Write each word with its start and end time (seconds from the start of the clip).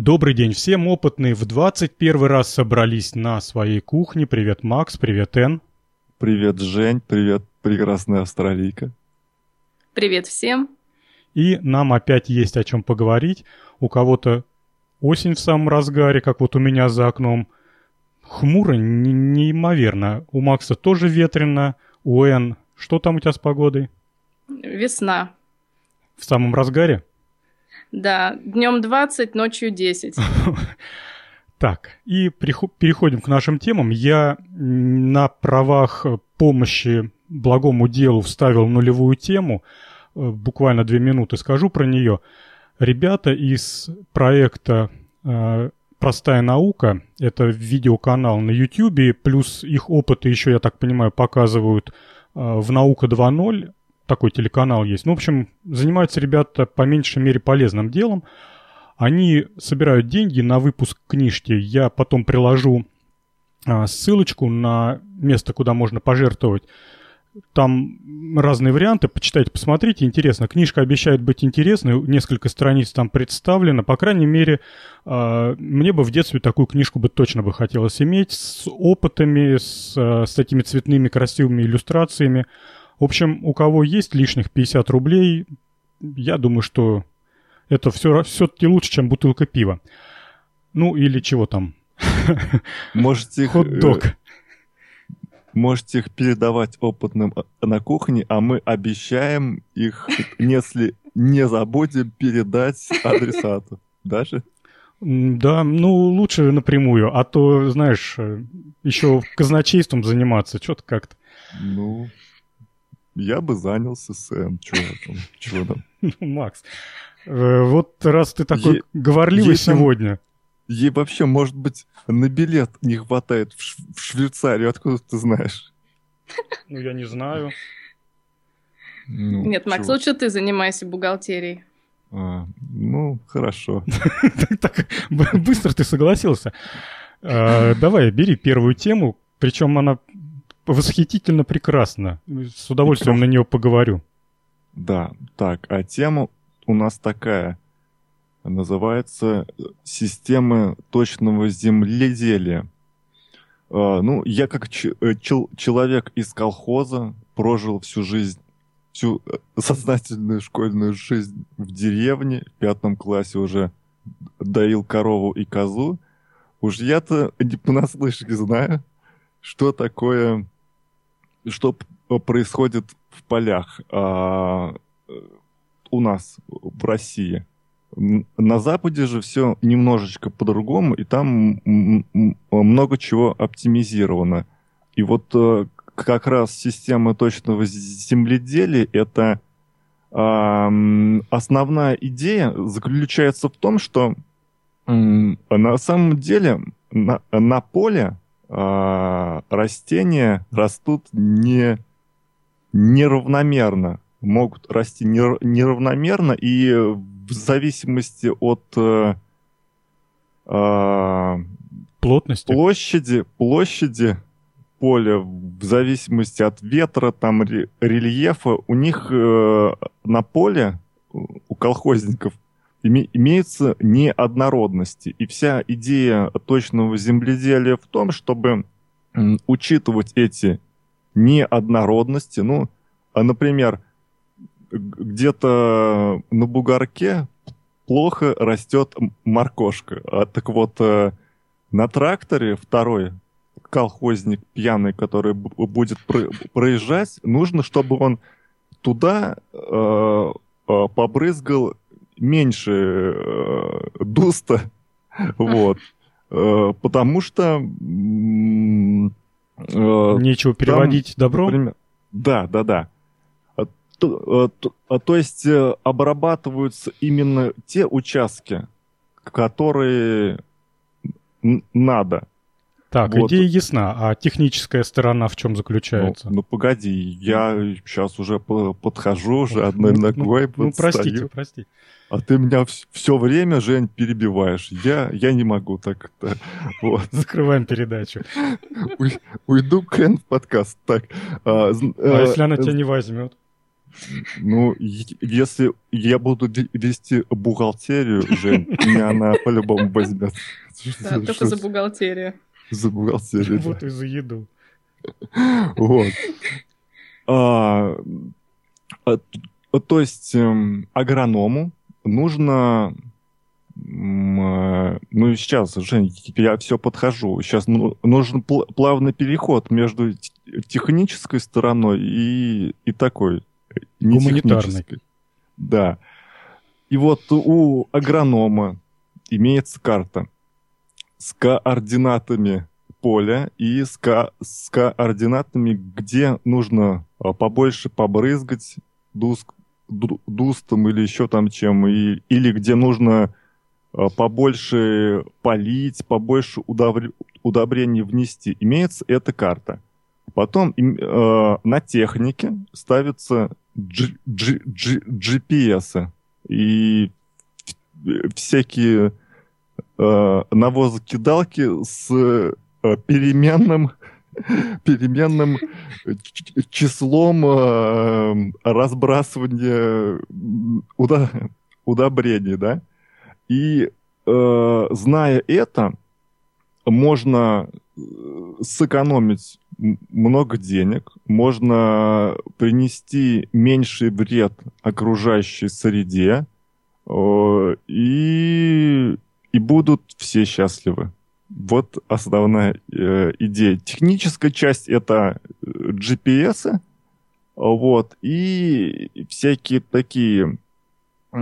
Добрый 0.00 0.32
день 0.32 0.52
всем, 0.52 0.88
опытные 0.88 1.34
в 1.34 1.44
21 1.44 2.24
раз 2.24 2.48
собрались 2.48 3.14
на 3.14 3.38
своей 3.42 3.80
кухне. 3.80 4.26
Привет, 4.26 4.62
Макс, 4.62 4.96
привет, 4.96 5.36
Эн. 5.36 5.60
Привет, 6.16 6.58
Жень, 6.58 7.02
привет, 7.06 7.42
прекрасная 7.60 8.22
австралийка. 8.22 8.92
Привет 9.92 10.26
всем. 10.26 10.70
И 11.34 11.58
нам 11.60 11.92
опять 11.92 12.30
есть 12.30 12.56
о 12.56 12.64
чем 12.64 12.82
поговорить. 12.82 13.44
У 13.78 13.90
кого-то 13.90 14.44
осень 15.02 15.34
в 15.34 15.38
самом 15.38 15.68
разгаре, 15.68 16.22
как 16.22 16.40
вот 16.40 16.56
у 16.56 16.58
меня 16.58 16.88
за 16.88 17.06
окном. 17.06 17.46
Хмуро 18.22 18.72
не 18.72 19.12
неимоверно. 19.12 20.24
У 20.32 20.40
Макса 20.40 20.76
тоже 20.76 21.08
ветрено. 21.08 21.74
У 22.04 22.24
Эн 22.24 22.56
что 22.74 23.00
там 23.00 23.16
у 23.16 23.20
тебя 23.20 23.34
с 23.34 23.38
погодой? 23.38 23.90
Весна. 24.48 25.34
В 26.16 26.24
самом 26.24 26.54
разгаре? 26.54 27.04
Да, 27.92 28.36
днем 28.44 28.80
20, 28.80 29.34
ночью 29.34 29.70
10. 29.70 30.16
Так, 31.58 31.98
и 32.06 32.30
переходим 32.30 33.20
к 33.20 33.28
нашим 33.28 33.58
темам. 33.58 33.90
Я 33.90 34.38
на 34.48 35.28
правах 35.28 36.06
помощи 36.38 37.10
благому 37.28 37.86
делу 37.86 38.22
вставил 38.22 38.66
нулевую 38.66 39.14
тему. 39.14 39.62
Э, 40.14 40.30
буквально 40.30 40.84
две 40.84 41.00
минуты 41.00 41.36
скажу 41.36 41.68
про 41.68 41.84
нее. 41.84 42.20
Ребята 42.78 43.32
из 43.32 43.90
проекта 44.14 44.88
э, 45.22 45.68
«Простая 45.98 46.40
наука»— 46.40 47.02
это 47.20 47.44
видеоканал 47.44 48.40
на 48.40 48.52
YouTube, 48.52 49.14
плюс 49.22 49.62
их 49.62 49.90
опыты 49.90 50.30
еще, 50.30 50.52
я 50.52 50.60
так 50.60 50.78
понимаю, 50.78 51.10
показывают 51.10 51.90
э, 51.90 51.92
в 52.34 52.72
«Наука 52.72 53.06
2.0», 53.06 53.74
такой 54.10 54.32
телеканал 54.32 54.82
есть. 54.82 55.06
Ну, 55.06 55.12
в 55.12 55.16
общем, 55.16 55.48
занимаются 55.64 56.18
ребята 56.18 56.66
по 56.66 56.82
меньшей 56.82 57.22
мере 57.22 57.38
полезным 57.38 57.90
делом. 57.90 58.24
Они 58.96 59.46
собирают 59.56 60.08
деньги 60.08 60.40
на 60.40 60.58
выпуск 60.58 60.98
книжки. 61.06 61.52
Я 61.52 61.90
потом 61.90 62.24
приложу 62.24 62.86
а, 63.66 63.86
ссылочку 63.86 64.50
на 64.50 65.00
место, 65.16 65.52
куда 65.52 65.74
можно 65.74 66.00
пожертвовать. 66.00 66.64
Там 67.52 68.00
разные 68.36 68.72
варианты, 68.72 69.06
почитайте, 69.06 69.52
посмотрите, 69.52 70.04
интересно. 70.04 70.48
Книжка 70.48 70.80
обещает 70.80 71.22
быть 71.22 71.44
интересной, 71.44 72.00
несколько 72.02 72.48
страниц 72.48 72.90
там 72.90 73.08
представлено. 73.08 73.84
По 73.84 73.96
крайней 73.96 74.26
мере, 74.26 74.58
э, 75.06 75.54
мне 75.56 75.92
бы 75.92 76.02
в 76.02 76.10
детстве 76.10 76.40
такую 76.40 76.66
книжку 76.66 76.98
бы 76.98 77.08
точно 77.08 77.44
бы 77.44 77.52
хотелось 77.52 78.02
иметь 78.02 78.32
с 78.32 78.66
опытами, 78.66 79.56
с, 79.56 79.94
э, 79.96 80.26
с 80.26 80.34
такими 80.34 80.62
цветными 80.62 81.06
красивыми 81.06 81.62
иллюстрациями. 81.62 82.46
В 83.00 83.04
общем, 83.04 83.40
у 83.44 83.54
кого 83.54 83.82
есть 83.82 84.14
лишних 84.14 84.50
50 84.50 84.90
рублей, 84.90 85.46
я 86.00 86.36
думаю, 86.36 86.60
что 86.62 87.04
это 87.70 87.90
все, 87.90 88.22
все-таки 88.22 88.66
лучше, 88.66 88.90
чем 88.90 89.08
бутылка 89.08 89.46
пива. 89.46 89.80
Ну, 90.74 90.94
или 90.96 91.20
чего 91.20 91.46
там. 91.46 91.74
Можете 92.94 93.44
их... 93.44 93.52
Хот-дог. 93.52 94.04
Э, 94.04 94.14
можете 95.52 95.98
их 95.98 96.10
передавать 96.10 96.76
опытным 96.80 97.32
э, 97.34 97.66
на 97.66 97.80
кухне, 97.80 98.24
а 98.28 98.40
мы 98.40 98.62
обещаем 98.64 99.62
их, 99.74 100.08
если 100.38 100.94
не 101.14 101.48
забудем, 101.48 102.10
передать 102.10 102.88
адресату. 103.02 103.80
Даже? 104.04 104.42
Да, 105.00 105.64
ну 105.64 105.92
лучше 105.92 106.52
напрямую, 106.52 107.16
а 107.16 107.24
то, 107.24 107.70
знаешь, 107.70 108.14
э, 108.18 108.42
еще 108.84 109.22
казначейством 109.34 110.04
заниматься, 110.04 110.62
что-то 110.62 110.82
как-то. 110.84 111.16
Ну, 111.60 112.08
я 113.14 113.40
бы 113.40 113.54
занялся 113.54 114.14
Сэм. 114.14 114.58
Чего 114.58 114.82
там? 115.06 115.16
Чего 115.38 115.64
там? 115.64 115.84
Ну, 116.00 116.26
Макс, 116.26 116.62
э, 117.26 117.62
вот 117.62 118.04
раз 118.06 118.32
ты 118.34 118.44
такой 118.44 118.76
е- 118.76 118.82
говорливый 118.92 119.56
сегодня. 119.56 120.18
Ей 120.68 120.90
вообще, 120.90 121.26
может 121.26 121.54
быть, 121.56 121.86
на 122.06 122.28
билет 122.28 122.70
не 122.82 122.96
хватает 122.96 123.52
в, 123.54 123.60
Ш- 123.62 123.82
в 123.96 124.00
Швейцарию. 124.00 124.70
Откуда 124.70 124.98
ты 124.98 125.18
знаешь? 125.18 125.72
Ну, 126.68 126.78
я 126.80 126.92
не 126.92 127.04
знаю. 127.04 127.50
Ну, 129.08 129.44
Нет, 129.44 129.66
Макс, 129.66 129.84
чего? 129.86 129.94
лучше 129.94 130.14
ты 130.14 130.30
занимайся 130.30 130.86
бухгалтерией. 130.86 131.64
А, 132.12 132.46
ну, 132.72 133.18
хорошо. 133.26 133.84
Так 134.60 134.86
быстро 135.10 135.72
ты 135.72 135.82
согласился. 135.84 136.52
А, 137.22 137.74
давай, 137.74 138.10
бери 138.10 138.36
первую 138.36 138.74
тему. 138.74 139.16
Причем 139.40 139.76
она 139.78 139.98
восхитительно 140.66 141.44
прекрасно. 141.44 142.20
С 142.26 142.70
удовольствием 142.70 143.14
Прекрасно. 143.14 143.26
на 143.26 143.30
нее 143.30 143.44
поговорю. 143.44 144.02
Да, 144.74 145.12
так, 145.36 145.66
а 145.68 145.82
тема 145.82 146.28
у 146.66 146.74
нас 146.74 146.98
такая. 146.98 147.58
Называется 148.44 149.46
«Системы 149.84 150.76
точного 150.90 151.48
земледелия». 151.48 152.66
Uh, 153.68 154.00
ну, 154.00 154.22
я 154.24 154.48
как 154.48 154.68
ч- 154.68 154.94
э, 155.00 155.14
ч- 155.14 155.46
человек 155.56 156.10
из 156.16 156.32
колхоза 156.34 157.14
прожил 157.36 157.78
всю 157.78 158.02
жизнь, 158.02 158.40
всю 158.90 159.22
э, 159.26 159.36
сознательную 159.60 160.40
школьную 160.40 160.92
жизнь 160.92 161.44
в 161.56 161.70
деревне, 161.70 162.42
в 162.48 162.52
пятом 162.58 162.96
классе 162.96 163.38
уже 163.38 163.70
доил 164.40 164.82
корову 164.82 165.30
и 165.32 165.44
козу. 165.44 165.98
Уж 166.60 166.80
я-то 166.80 167.32
не 167.38 167.56
понаслышке 167.56 168.34
знаю, 168.34 168.82
что 169.40 169.72
такое 169.72 170.46
что 171.46 171.76
происходит 172.26 172.84
в 173.08 173.22
полях 173.24 173.80
а, 173.90 174.74
у 175.90 176.00
нас 176.00 176.36
в 176.48 176.84
России. 176.84 177.46
На 178.36 178.60
Западе 178.60 179.06
же 179.06 179.20
все 179.20 179.56
немножечко 179.62 180.30
по-другому, 180.30 180.94
и 180.94 181.04
там 181.04 181.60
много 182.50 182.98
чего 182.98 183.34
оптимизировано. 183.36 184.46
И 184.94 185.02
вот 185.02 185.24
э, 185.34 185.66
как 185.96 186.28
раз 186.28 186.52
система 186.52 187.14
точного 187.16 187.64
земледелия 187.64 188.86
это 188.92 189.40
основная 190.12 191.94
идея 191.94 192.52
заключается 192.66 193.48
в 193.48 193.56
том, 193.56 193.78
что 193.78 194.16
на 194.86 195.76
самом 195.76 196.18
деле 196.18 196.60
на, 196.90 197.22
на 197.30 197.60
поле 197.60 198.16
э, 198.50 199.40
растения 199.48 200.46
растут 200.50 201.06
не 201.12 201.78
неравномерно, 202.72 204.00
могут 204.20 204.70
расти 204.70 205.04
неравномерно 205.04 206.32
и 206.32 206.72
в 206.74 207.32
зависимости 207.32 208.30
от 208.40 208.62
э, 208.76 209.14
э, 210.46 211.36
плотности. 212.00 212.52
площади 212.52 213.24
площади 213.38 214.16
поля 214.78 215.18
в 215.18 215.62
зависимости 215.62 216.42
от 216.42 216.60
ветра 216.62 217.12
там 217.12 217.42
рельефа 217.80 218.58
у 218.66 218.74
них 218.74 219.08
э, 219.10 219.74
на 220.04 220.22
поле 220.22 220.78
у 221.12 221.54
колхозников 221.54 222.32
имеются 222.82 223.76
неоднородности. 223.80 225.14
И 225.18 225.26
вся 225.26 225.62
идея 225.66 226.30
точного 226.46 226.96
земледелия 226.96 227.76
в 227.76 227.86
том, 227.86 228.10
чтобы 228.10 228.64
учитывать 229.46 230.12
эти 230.14 230.60
неоднородности. 231.14 232.40
Ну, 232.40 232.68
а, 233.12 233.22
например, 233.22 233.80
где-то 234.70 236.22
на 236.30 236.46
бугорке 236.46 237.26
плохо 237.86 238.34
растет 238.38 238.94
моркошка. 239.24 240.00
А 240.10 240.26
так 240.26 240.48
вот, 240.48 240.76
э, 240.80 241.12
на 241.72 241.88
тракторе 241.88 242.56
второй 242.56 243.12
колхозник 243.68 244.40
пьяный, 244.52 244.92
который 244.92 245.34
будет 245.34 245.98
проезжать, 246.52 247.18
нужно, 247.22 247.62
чтобы 247.62 247.96
он 247.98 248.18
туда 248.80 249.36
э, 249.52 250.32
э, 250.68 250.86
побрызгал 250.94 251.74
меньше 252.20 253.14
э, 253.16 253.80
дуста, 253.98 254.70
вот, 255.38 255.78
э, 256.30 256.72
потому 256.80 257.20
что... 257.20 257.60
Э, 259.58 260.16
Нечего 260.18 260.54
переводить 260.54 261.16
там, 261.16 261.26
добро? 261.26 261.46
Например, 261.46 261.74
да, 262.12 262.46
да, 262.46 262.62
да. 262.62 262.88
А, 263.56 263.66
то, 263.98 264.22
а, 264.26 264.48
то, 264.48 264.74
а, 264.88 264.98
то 264.98 265.16
есть 265.16 265.44
э, 265.46 265.74
обрабатываются 265.82 266.92
именно 267.00 267.52
те 267.66 267.86
участки, 267.86 268.66
которые 269.24 270.40
надо. 271.74 272.26
Так, 272.90 273.14
вот. 273.14 273.30
идея 273.30 273.46
ясна, 273.46 273.94
а 273.96 274.14
техническая 274.16 274.82
сторона 274.82 275.28
в 275.28 275.36
чем 275.36 275.54
заключается? 275.54 276.28
Ну, 276.28 276.36
ну 276.36 276.42
погоди, 276.42 276.90
я 276.90 277.54
сейчас 277.86 278.18
уже 278.18 278.40
подхожу, 278.40 279.42
уже 279.42 279.64
одной 279.64 279.92
ну, 279.92 280.00
ногой 280.00 280.48
ну, 280.56 280.64
ну, 280.64 280.72
простите, 280.76 281.28
простите. 281.28 281.68
А 282.08 282.20
ты 282.20 282.36
меня 282.38 282.64
все 282.90 283.16
время, 283.16 283.60
Жень, 283.60 283.86
перебиваешь. 283.86 284.72
Я, 284.84 285.08
я 285.12 285.32
не 285.32 285.44
могу 285.44 285.78
так. 285.78 286.10
-то. 286.20 286.36
Вот. 286.82 287.06
Закрываем 287.12 287.64
передачу. 287.64 288.22
Уйду 289.46 289.82
Кен 289.82 290.18
в 290.18 290.24
подкаст. 290.24 290.76
Так. 290.86 291.04
А, 291.44 291.70
а, 291.70 291.72
а 291.98 292.20
если 292.22 292.42
она 292.42 292.56
тебя 292.56 292.72
не 292.72 292.82
возьмет? 292.82 293.32
Ну, 294.38 294.74
если 295.20 295.72
я 295.92 296.18
буду 296.18 296.48
вести 296.72 297.22
бухгалтерию, 297.30 298.22
Жень, 298.22 298.66
меня 298.86 299.10
она 299.10 299.34
по-любому 299.44 299.88
возьмет. 299.90 300.32
Да, 301.00 301.20
только 301.20 301.46
за 301.46 301.56
бухгалтерию. 301.56 302.34
За 302.70 302.90
бухгалтерию. 302.90 303.60
Вот 303.60 303.82
и 303.82 303.88
за 303.88 304.06
еду. 304.06 304.46
Вот. 305.76 306.12
А, 307.26 307.96
а, 309.04 309.18
то 309.80 310.00
есть 310.00 310.34
эм, 310.34 310.88
агроному 310.92 311.70
нужно 312.04 312.94
ну, 313.76 315.34
сейчас, 315.36 315.74
Жень, 315.74 316.14
я 316.36 316.56
все 316.58 316.78
подхожу. 316.78 317.40
Сейчас 317.40 317.66
ну, 317.66 317.96
нужен 318.02 318.42
плавный 318.42 319.12
переход 319.12 319.70
между 319.70 320.12
технической 320.66 321.40
стороной 321.40 322.00
и, 322.00 322.74
и 322.84 322.92
такой. 322.92 323.42
Не 324.00 324.18
Гуманитарной. 324.18 324.84
Да. 325.56 325.98
И 326.88 326.96
вот 326.96 327.22
у 327.30 327.88
агронома 327.92 328.76
имеется 329.30 329.80
карта 329.80 330.26
с 331.20 331.32
координатами 331.34 332.66
поля 333.00 333.50
и 333.58 333.84
с, 333.84 333.96
ко 333.96 334.32
с 334.42 334.70
координатами, 334.70 335.74
где 335.74 336.40
нужно 336.44 337.04
а, 337.18 337.32
побольше 337.32 337.88
побрызгать 337.88 338.76
дуск, 339.14 339.54
дустом 339.88 340.88
или 340.88 341.02
еще 341.02 341.28
там 341.28 341.48
чем, 341.48 341.86
и, 341.86 342.22
или 342.28 342.52
где 342.52 342.74
нужно 342.74 343.32
Э, 343.92 344.08
побольше 344.14 345.24
полить, 345.42 346.04
побольше 346.06 346.62
удобр... 346.66 347.12
удобрений 347.42 348.02
внести. 348.02 348.56
Имеется 348.60 349.04
эта 349.08 349.32
карта. 349.32 349.80
Потом 350.34 350.72
э, 350.76 351.56
на 351.64 351.80
технике 351.80 352.56
ставятся 352.72 353.50
G, 353.74 354.14
G, 354.26 354.60
G, 354.64 355.00
GPS 355.00 356.08
и 356.48 357.10
всякие 358.34 359.12
э, 359.98 360.42
навозокидалки 360.50 361.84
с 361.84 362.10
э, 362.10 362.52
переменным 363.06 363.92
переменным 364.84 365.58
числом 366.70 367.44
э, 367.44 368.52
разбрасывания 368.64 370.20
удобрений, 371.84 372.56
да? 372.56 372.80
И 373.48 373.90
э, 374.26 374.86
зная 374.90 375.42
это, 375.46 375.92
можно 376.86 377.68
э, 377.96 378.00
сэкономить 378.62 379.58
много 379.78 380.56
денег, 380.56 381.12
можно 381.26 382.36
принести 382.58 383.48
меньший 383.52 384.10
вред 384.10 384.52
окружающей 384.82 385.68
среде, 385.68 386.46
э, 387.06 387.76
и, 387.88 389.16
и 389.52 389.58
будут 389.58 390.02
все 390.16 390.44
счастливы. 390.44 391.12
Вот 391.48 391.98
основная 392.08 392.80
э, 392.92 393.32
идея. 393.38 393.76
Техническая 393.76 394.50
часть 394.50 394.88
это 394.88 395.40
э, 395.62 395.66
GPS, 395.66 396.78
вот, 397.56 398.16
и 398.22 399.10
всякие 399.28 399.80
такие 399.80 400.58
Э, 401.32 401.38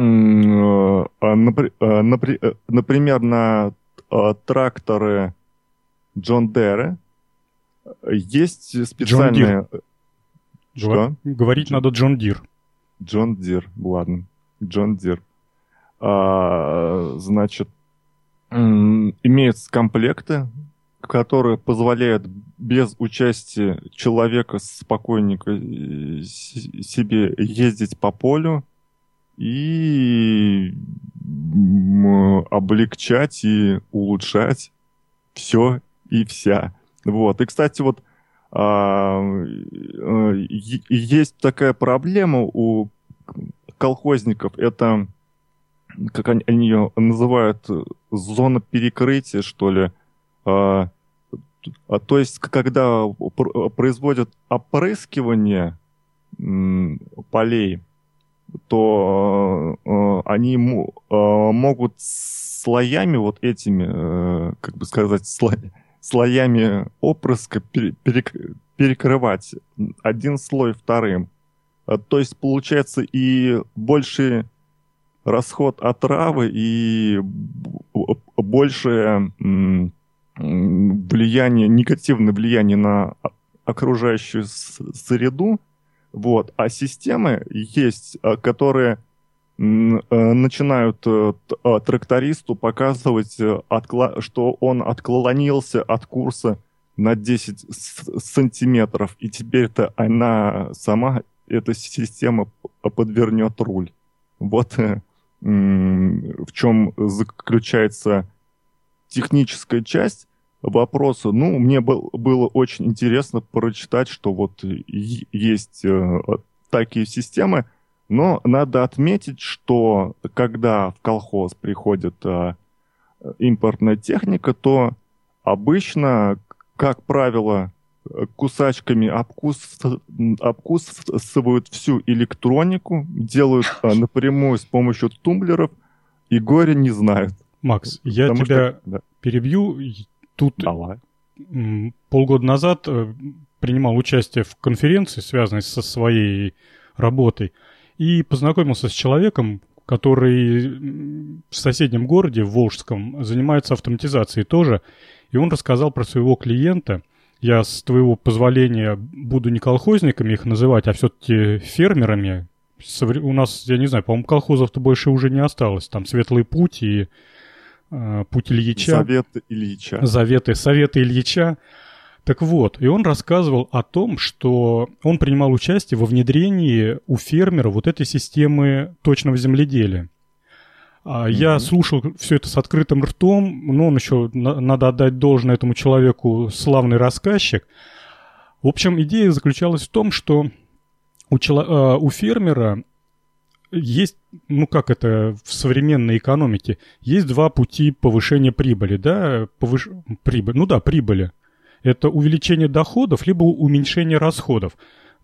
а, 1.20 1.34
э, 1.34 2.02
например, 2.68 3.20
на 3.20 3.72
э, 4.10 4.34
тракторы 4.44 5.34
Джон 6.18 6.52
Дерре 6.52 6.96
есть 8.06 8.86
специальные... 8.86 9.42
Джон 9.42 9.68
Дир. 9.70 9.80
Что? 10.74 11.14
Говорить 11.24 11.70
надо 11.70 11.88
Джон 11.88 12.18
Дир. 12.18 12.42
Джон 13.02 13.36
Дир, 13.36 13.68
ладно. 13.82 14.24
Джон 14.62 14.96
Дир. 14.96 15.22
А, 16.00 17.14
значит, 17.16 17.68
имеются 18.50 19.70
комплекты, 19.70 20.46
которые 21.00 21.58
позволяют 21.58 22.26
без 22.56 22.94
участия 22.98 23.80
человека 23.92 24.58
спокойненько 24.58 25.58
себе 26.22 27.34
ездить 27.38 27.98
по 27.98 28.10
полю, 28.10 28.64
и 29.38 30.74
облегчать 32.50 33.44
и 33.44 33.80
улучшать 33.92 34.72
все 35.32 35.80
и 36.10 36.24
вся. 36.24 36.74
Вот. 37.04 37.40
И, 37.40 37.46
кстати, 37.46 37.80
вот 37.80 38.02
а, 38.50 39.22
э, 39.22 40.46
есть 40.88 41.36
такая 41.38 41.72
проблема 41.72 42.40
у 42.42 42.88
колхозников. 43.78 44.58
Это, 44.58 45.06
как 46.12 46.28
они, 46.28 46.44
они 46.46 46.66
ее 46.68 46.92
называют, 46.96 47.66
зона 48.10 48.60
перекрытия, 48.60 49.42
что 49.42 49.70
ли. 49.70 49.92
А, 50.44 50.90
а, 51.88 51.98
то 51.98 52.18
есть, 52.18 52.38
когда 52.38 53.04
производят 53.76 54.30
опрыскивание 54.48 55.76
полей, 57.30 57.80
то 58.68 59.76
э, 59.84 60.22
они 60.24 60.54
э, 60.54 60.86
могут 61.10 61.94
слоями 61.98 63.16
вот 63.16 63.38
этими, 63.42 63.86
э, 63.88 64.52
как 64.60 64.76
бы 64.76 64.84
сказать, 64.86 65.26
сло, 65.26 65.52
слоями 66.00 66.86
опрыска 67.00 67.60
пере, 67.60 67.94
перекрывать 68.76 69.54
один 70.02 70.38
слой 70.38 70.72
вторым. 70.72 71.28
Э, 71.86 71.98
то 71.98 72.18
есть 72.18 72.36
получается 72.36 73.02
и 73.02 73.60
больше 73.76 74.46
расход 75.30 75.80
отравы 75.80 76.50
и 76.52 77.20
большее 78.36 79.32
влияние, 80.36 81.68
негативное 81.68 82.32
влияние 82.32 82.76
на 82.76 83.14
окружающую 83.64 84.44
среду, 84.44 85.60
вот. 86.12 86.52
А 86.56 86.68
системы 86.68 87.44
есть, 87.50 88.18
э, 88.22 88.36
которые 88.36 88.98
э, 89.58 89.62
начинают 89.62 91.06
э, 91.06 91.32
трактористу 91.84 92.54
показывать, 92.54 93.34
что 94.18 94.56
он 94.60 94.82
отклонился 94.82 95.82
от 95.82 96.06
курса 96.06 96.58
на 96.96 97.14
10 97.14 97.66
сантиметров, 98.20 99.16
и 99.20 99.28
теперь-то 99.28 99.92
она 99.96 100.70
сама, 100.72 101.22
эта 101.46 101.72
система 101.74 102.48
подвернет 102.82 103.60
руль. 103.60 103.92
Вот 104.40 104.76
в 105.40 106.52
чем 106.52 106.92
заключается 106.96 108.26
техническая 109.08 109.82
часть, 109.82 110.28
вопросу. 110.62 111.32
Ну, 111.32 111.58
мне 111.58 111.80
был, 111.80 112.10
было 112.12 112.46
очень 112.46 112.86
интересно 112.86 113.40
прочитать, 113.40 114.08
что 114.08 114.32
вот 114.32 114.62
есть 114.62 115.84
э, 115.84 116.20
такие 116.70 117.06
системы, 117.06 117.64
но 118.08 118.40
надо 118.44 118.84
отметить, 118.84 119.40
что 119.40 120.16
когда 120.34 120.90
в 120.90 121.00
колхоз 121.00 121.54
приходит 121.54 122.14
э, 122.24 122.54
импортная 123.38 123.96
техника, 123.96 124.54
то 124.54 124.94
обычно, 125.44 126.38
как 126.76 127.02
правило, 127.02 127.72
кусачками 128.36 129.08
обкус, 129.08 129.78
обкусывают 130.40 131.68
всю 131.68 132.02
электронику, 132.06 133.06
делают 133.08 133.66
э, 133.82 133.94
напрямую 133.94 134.58
с 134.58 134.64
помощью 134.64 135.10
тумблеров, 135.10 135.70
и 136.30 136.38
горе 136.38 136.74
не 136.74 136.90
знают. 136.90 137.34
Макс, 137.62 138.00
я 138.04 138.28
Потому 138.28 138.44
тебя 138.44 138.70
что, 138.70 138.80
да. 138.86 139.00
перебью. 139.20 139.78
Тут 140.36 140.54
Давай. 140.58 140.98
полгода 142.08 142.44
назад 142.44 142.84
э, 142.86 143.12
принимал 143.60 143.96
участие 143.96 144.44
в 144.44 144.54
конференции, 144.56 145.20
связанной 145.20 145.62
со 145.62 145.82
своей 145.82 146.54
работой, 146.96 147.52
и 147.96 148.22
познакомился 148.22 148.88
с 148.88 148.92
человеком, 148.92 149.60
который 149.86 150.68
в 151.48 151.56
соседнем 151.56 152.06
городе, 152.06 152.44
в 152.44 152.50
Волжском, 152.50 153.24
занимается 153.24 153.74
автоматизацией 153.74 154.44
тоже. 154.44 154.82
И 155.30 155.36
он 155.36 155.50
рассказал 155.50 155.90
про 155.90 156.04
своего 156.04 156.36
клиента. 156.36 157.02
Я 157.40 157.62
с 157.62 157.82
твоего 157.82 158.16
позволения 158.16 158.96
буду 158.96 159.48
не 159.50 159.58
колхозниками 159.58 160.32
их 160.32 160.44
называть, 160.44 160.88
а 160.88 160.92
все-таки 160.92 161.58
фермерами. 161.58 162.46
У 163.22 163.32
нас, 163.32 163.64
я 163.66 163.76
не 163.76 163.86
знаю, 163.86 164.04
по-моему, 164.04 164.24
колхозов-то 164.24 164.80
больше 164.80 165.10
уже 165.10 165.30
не 165.30 165.40
осталось. 165.40 165.88
Там 165.88 166.06
Светлый 166.06 166.44
Путь 166.44 166.82
и 166.82 167.08
Э, 167.90 168.24
путь 168.30 168.50
Ильича. 168.52 168.96
Заветы 168.96 169.42
Ильича. 169.48 170.04
Заветы, 170.04 170.54
советы 170.54 171.00
Ильича. 171.00 171.56
Так 172.24 172.42
вот, 172.42 172.80
и 172.80 172.86
он 172.86 173.02
рассказывал 173.04 173.68
о 173.72 173.82
том, 173.82 174.18
что 174.18 174.90
он 175.02 175.18
принимал 175.18 175.50
участие 175.50 175.96
во 175.96 176.04
внедрении 176.04 176.98
у 177.06 177.16
фермера 177.16 177.70
вот 177.70 177.86
этой 177.86 178.04
системы 178.04 178.94
точного 179.02 179.38
земледелия. 179.38 180.10
Mm-hmm. 181.08 181.32
Я 181.32 181.58
слушал 181.58 182.02
все 182.18 182.36
это 182.36 182.48
с 182.48 182.56
открытым 182.58 183.02
ртом, 183.02 183.62
но 183.66 183.86
он 183.86 183.96
еще, 183.96 184.30
надо 184.34 184.88
отдать 184.88 185.18
должное 185.18 185.54
этому 185.54 185.72
человеку, 185.72 186.50
славный 186.52 186.98
рассказчик. 186.98 187.66
В 188.62 188.68
общем, 188.68 189.00
идея 189.00 189.30
заключалась 189.30 189.86
в 189.86 189.90
том, 189.90 190.12
что 190.12 190.50
у, 191.30 191.38
чело, 191.38 191.62
э, 191.62 191.96
у 191.98 192.10
фермера 192.10 192.82
есть, 193.70 194.16
ну 194.48 194.66
как 194.66 194.90
это 194.90 195.34
в 195.44 195.52
современной 195.52 196.18
экономике, 196.18 196.76
есть 197.00 197.26
два 197.26 197.48
пути 197.48 197.90
повышения 197.90 198.52
прибыли, 198.52 198.96
да, 198.96 199.48
повыш... 199.58 199.88
прибыль, 200.22 200.56
ну 200.56 200.66
да, 200.66 200.78
прибыли. 200.78 201.32
Это 201.82 202.10
увеличение 202.10 202.68
доходов, 202.68 203.26
либо 203.26 203.44
уменьшение 203.44 204.18
расходов. 204.18 204.76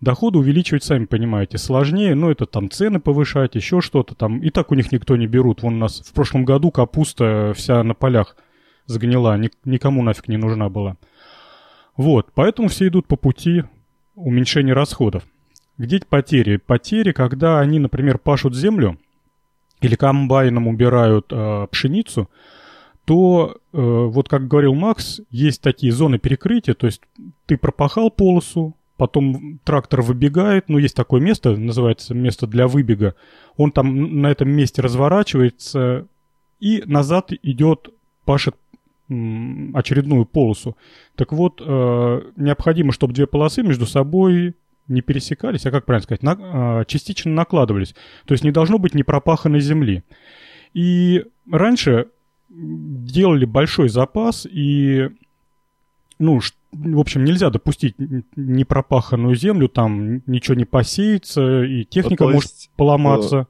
Доходы 0.05 0.37
увеличивать, 0.37 0.83
сами 0.83 1.05
понимаете, 1.05 1.57
сложнее, 1.57 2.13
но 2.13 2.29
это 2.29 2.45
там 2.45 2.69
цены 2.69 2.99
повышать, 2.99 3.55
еще 3.55 3.81
что-то 3.81 4.13
там. 4.13 4.37
И 4.37 4.51
так 4.51 4.69
у 4.69 4.75
них 4.75 4.91
никто 4.91 5.17
не 5.17 5.25
берут. 5.25 5.63
Вон 5.63 5.73
у 5.73 5.77
нас 5.79 5.99
в 5.99 6.13
прошлом 6.13 6.45
году 6.45 6.69
капуста 6.69 7.53
вся 7.55 7.81
на 7.81 7.95
полях 7.95 8.37
сгнила, 8.85 9.35
никому 9.63 10.03
нафиг 10.03 10.27
не 10.27 10.37
нужна 10.37 10.69
была. 10.69 10.97
Вот, 11.97 12.27
поэтому 12.35 12.67
все 12.67 12.87
идут 12.87 13.07
по 13.07 13.15
пути 13.15 13.63
уменьшения 14.13 14.73
расходов. 14.73 15.23
Где 15.79 15.99
потери? 16.07 16.57
Потери, 16.57 17.11
когда 17.11 17.59
они, 17.59 17.79
например, 17.79 18.19
пашут 18.19 18.55
землю 18.55 18.99
или 19.81 19.95
комбайном 19.95 20.67
убирают 20.67 21.29
э, 21.31 21.65
пшеницу, 21.71 22.29
то, 23.05 23.57
э, 23.73 23.77
вот 23.81 24.29
как 24.29 24.47
говорил 24.47 24.75
Макс, 24.75 25.21
есть 25.31 25.63
такие 25.63 25.91
зоны 25.91 26.19
перекрытия, 26.19 26.75
то 26.75 26.85
есть 26.85 27.01
ты 27.47 27.57
пропахал 27.57 28.11
полосу, 28.11 28.75
потом 28.97 29.59
трактор 29.63 30.01
выбегает, 30.01 30.69
ну, 30.69 30.77
есть 30.77 30.95
такое 30.95 31.21
место, 31.21 31.55
называется 31.55 32.13
место 32.13 32.47
для 32.47 32.67
выбега, 32.67 33.15
он 33.57 33.71
там 33.71 34.21
на 34.21 34.27
этом 34.27 34.49
месте 34.49 34.81
разворачивается 34.81 36.07
и 36.59 36.83
назад 36.85 37.31
идет, 37.43 37.89
пашет 38.25 38.55
очередную 39.07 40.25
полосу. 40.25 40.75
Так 41.15 41.31
вот, 41.31 41.61
э, 41.63 42.21
необходимо, 42.37 42.91
чтобы 42.91 43.13
две 43.13 43.27
полосы 43.27 43.61
между 43.61 43.85
собой 43.85 44.55
не 44.87 45.01
пересекались, 45.01 45.65
а 45.65 45.71
как 45.71 45.85
правильно 45.85 46.03
сказать, 46.03 46.23
на, 46.23 46.81
э, 46.81 46.85
частично 46.87 47.31
накладывались. 47.31 47.93
То 48.25 48.33
есть 48.33 48.43
не 48.43 48.51
должно 48.51 48.79
быть 48.79 48.95
непропаханной 48.95 49.59
земли. 49.59 50.03
И 50.73 51.25
раньше 51.51 52.07
делали 52.49 53.45
большой 53.45 53.89
запас, 53.89 54.47
и, 54.49 55.09
ну, 56.19 56.39
в 56.75 56.99
общем, 56.99 57.23
нельзя 57.23 57.49
допустить 57.49 57.95
непропаханную 58.35 59.35
землю, 59.35 59.69
там 59.69 60.21
ничего 60.25 60.55
не 60.55 60.65
посеется, 60.65 61.63
и 61.63 61.83
техника 61.85 62.27
может 62.27 62.51
поломаться 62.75 63.47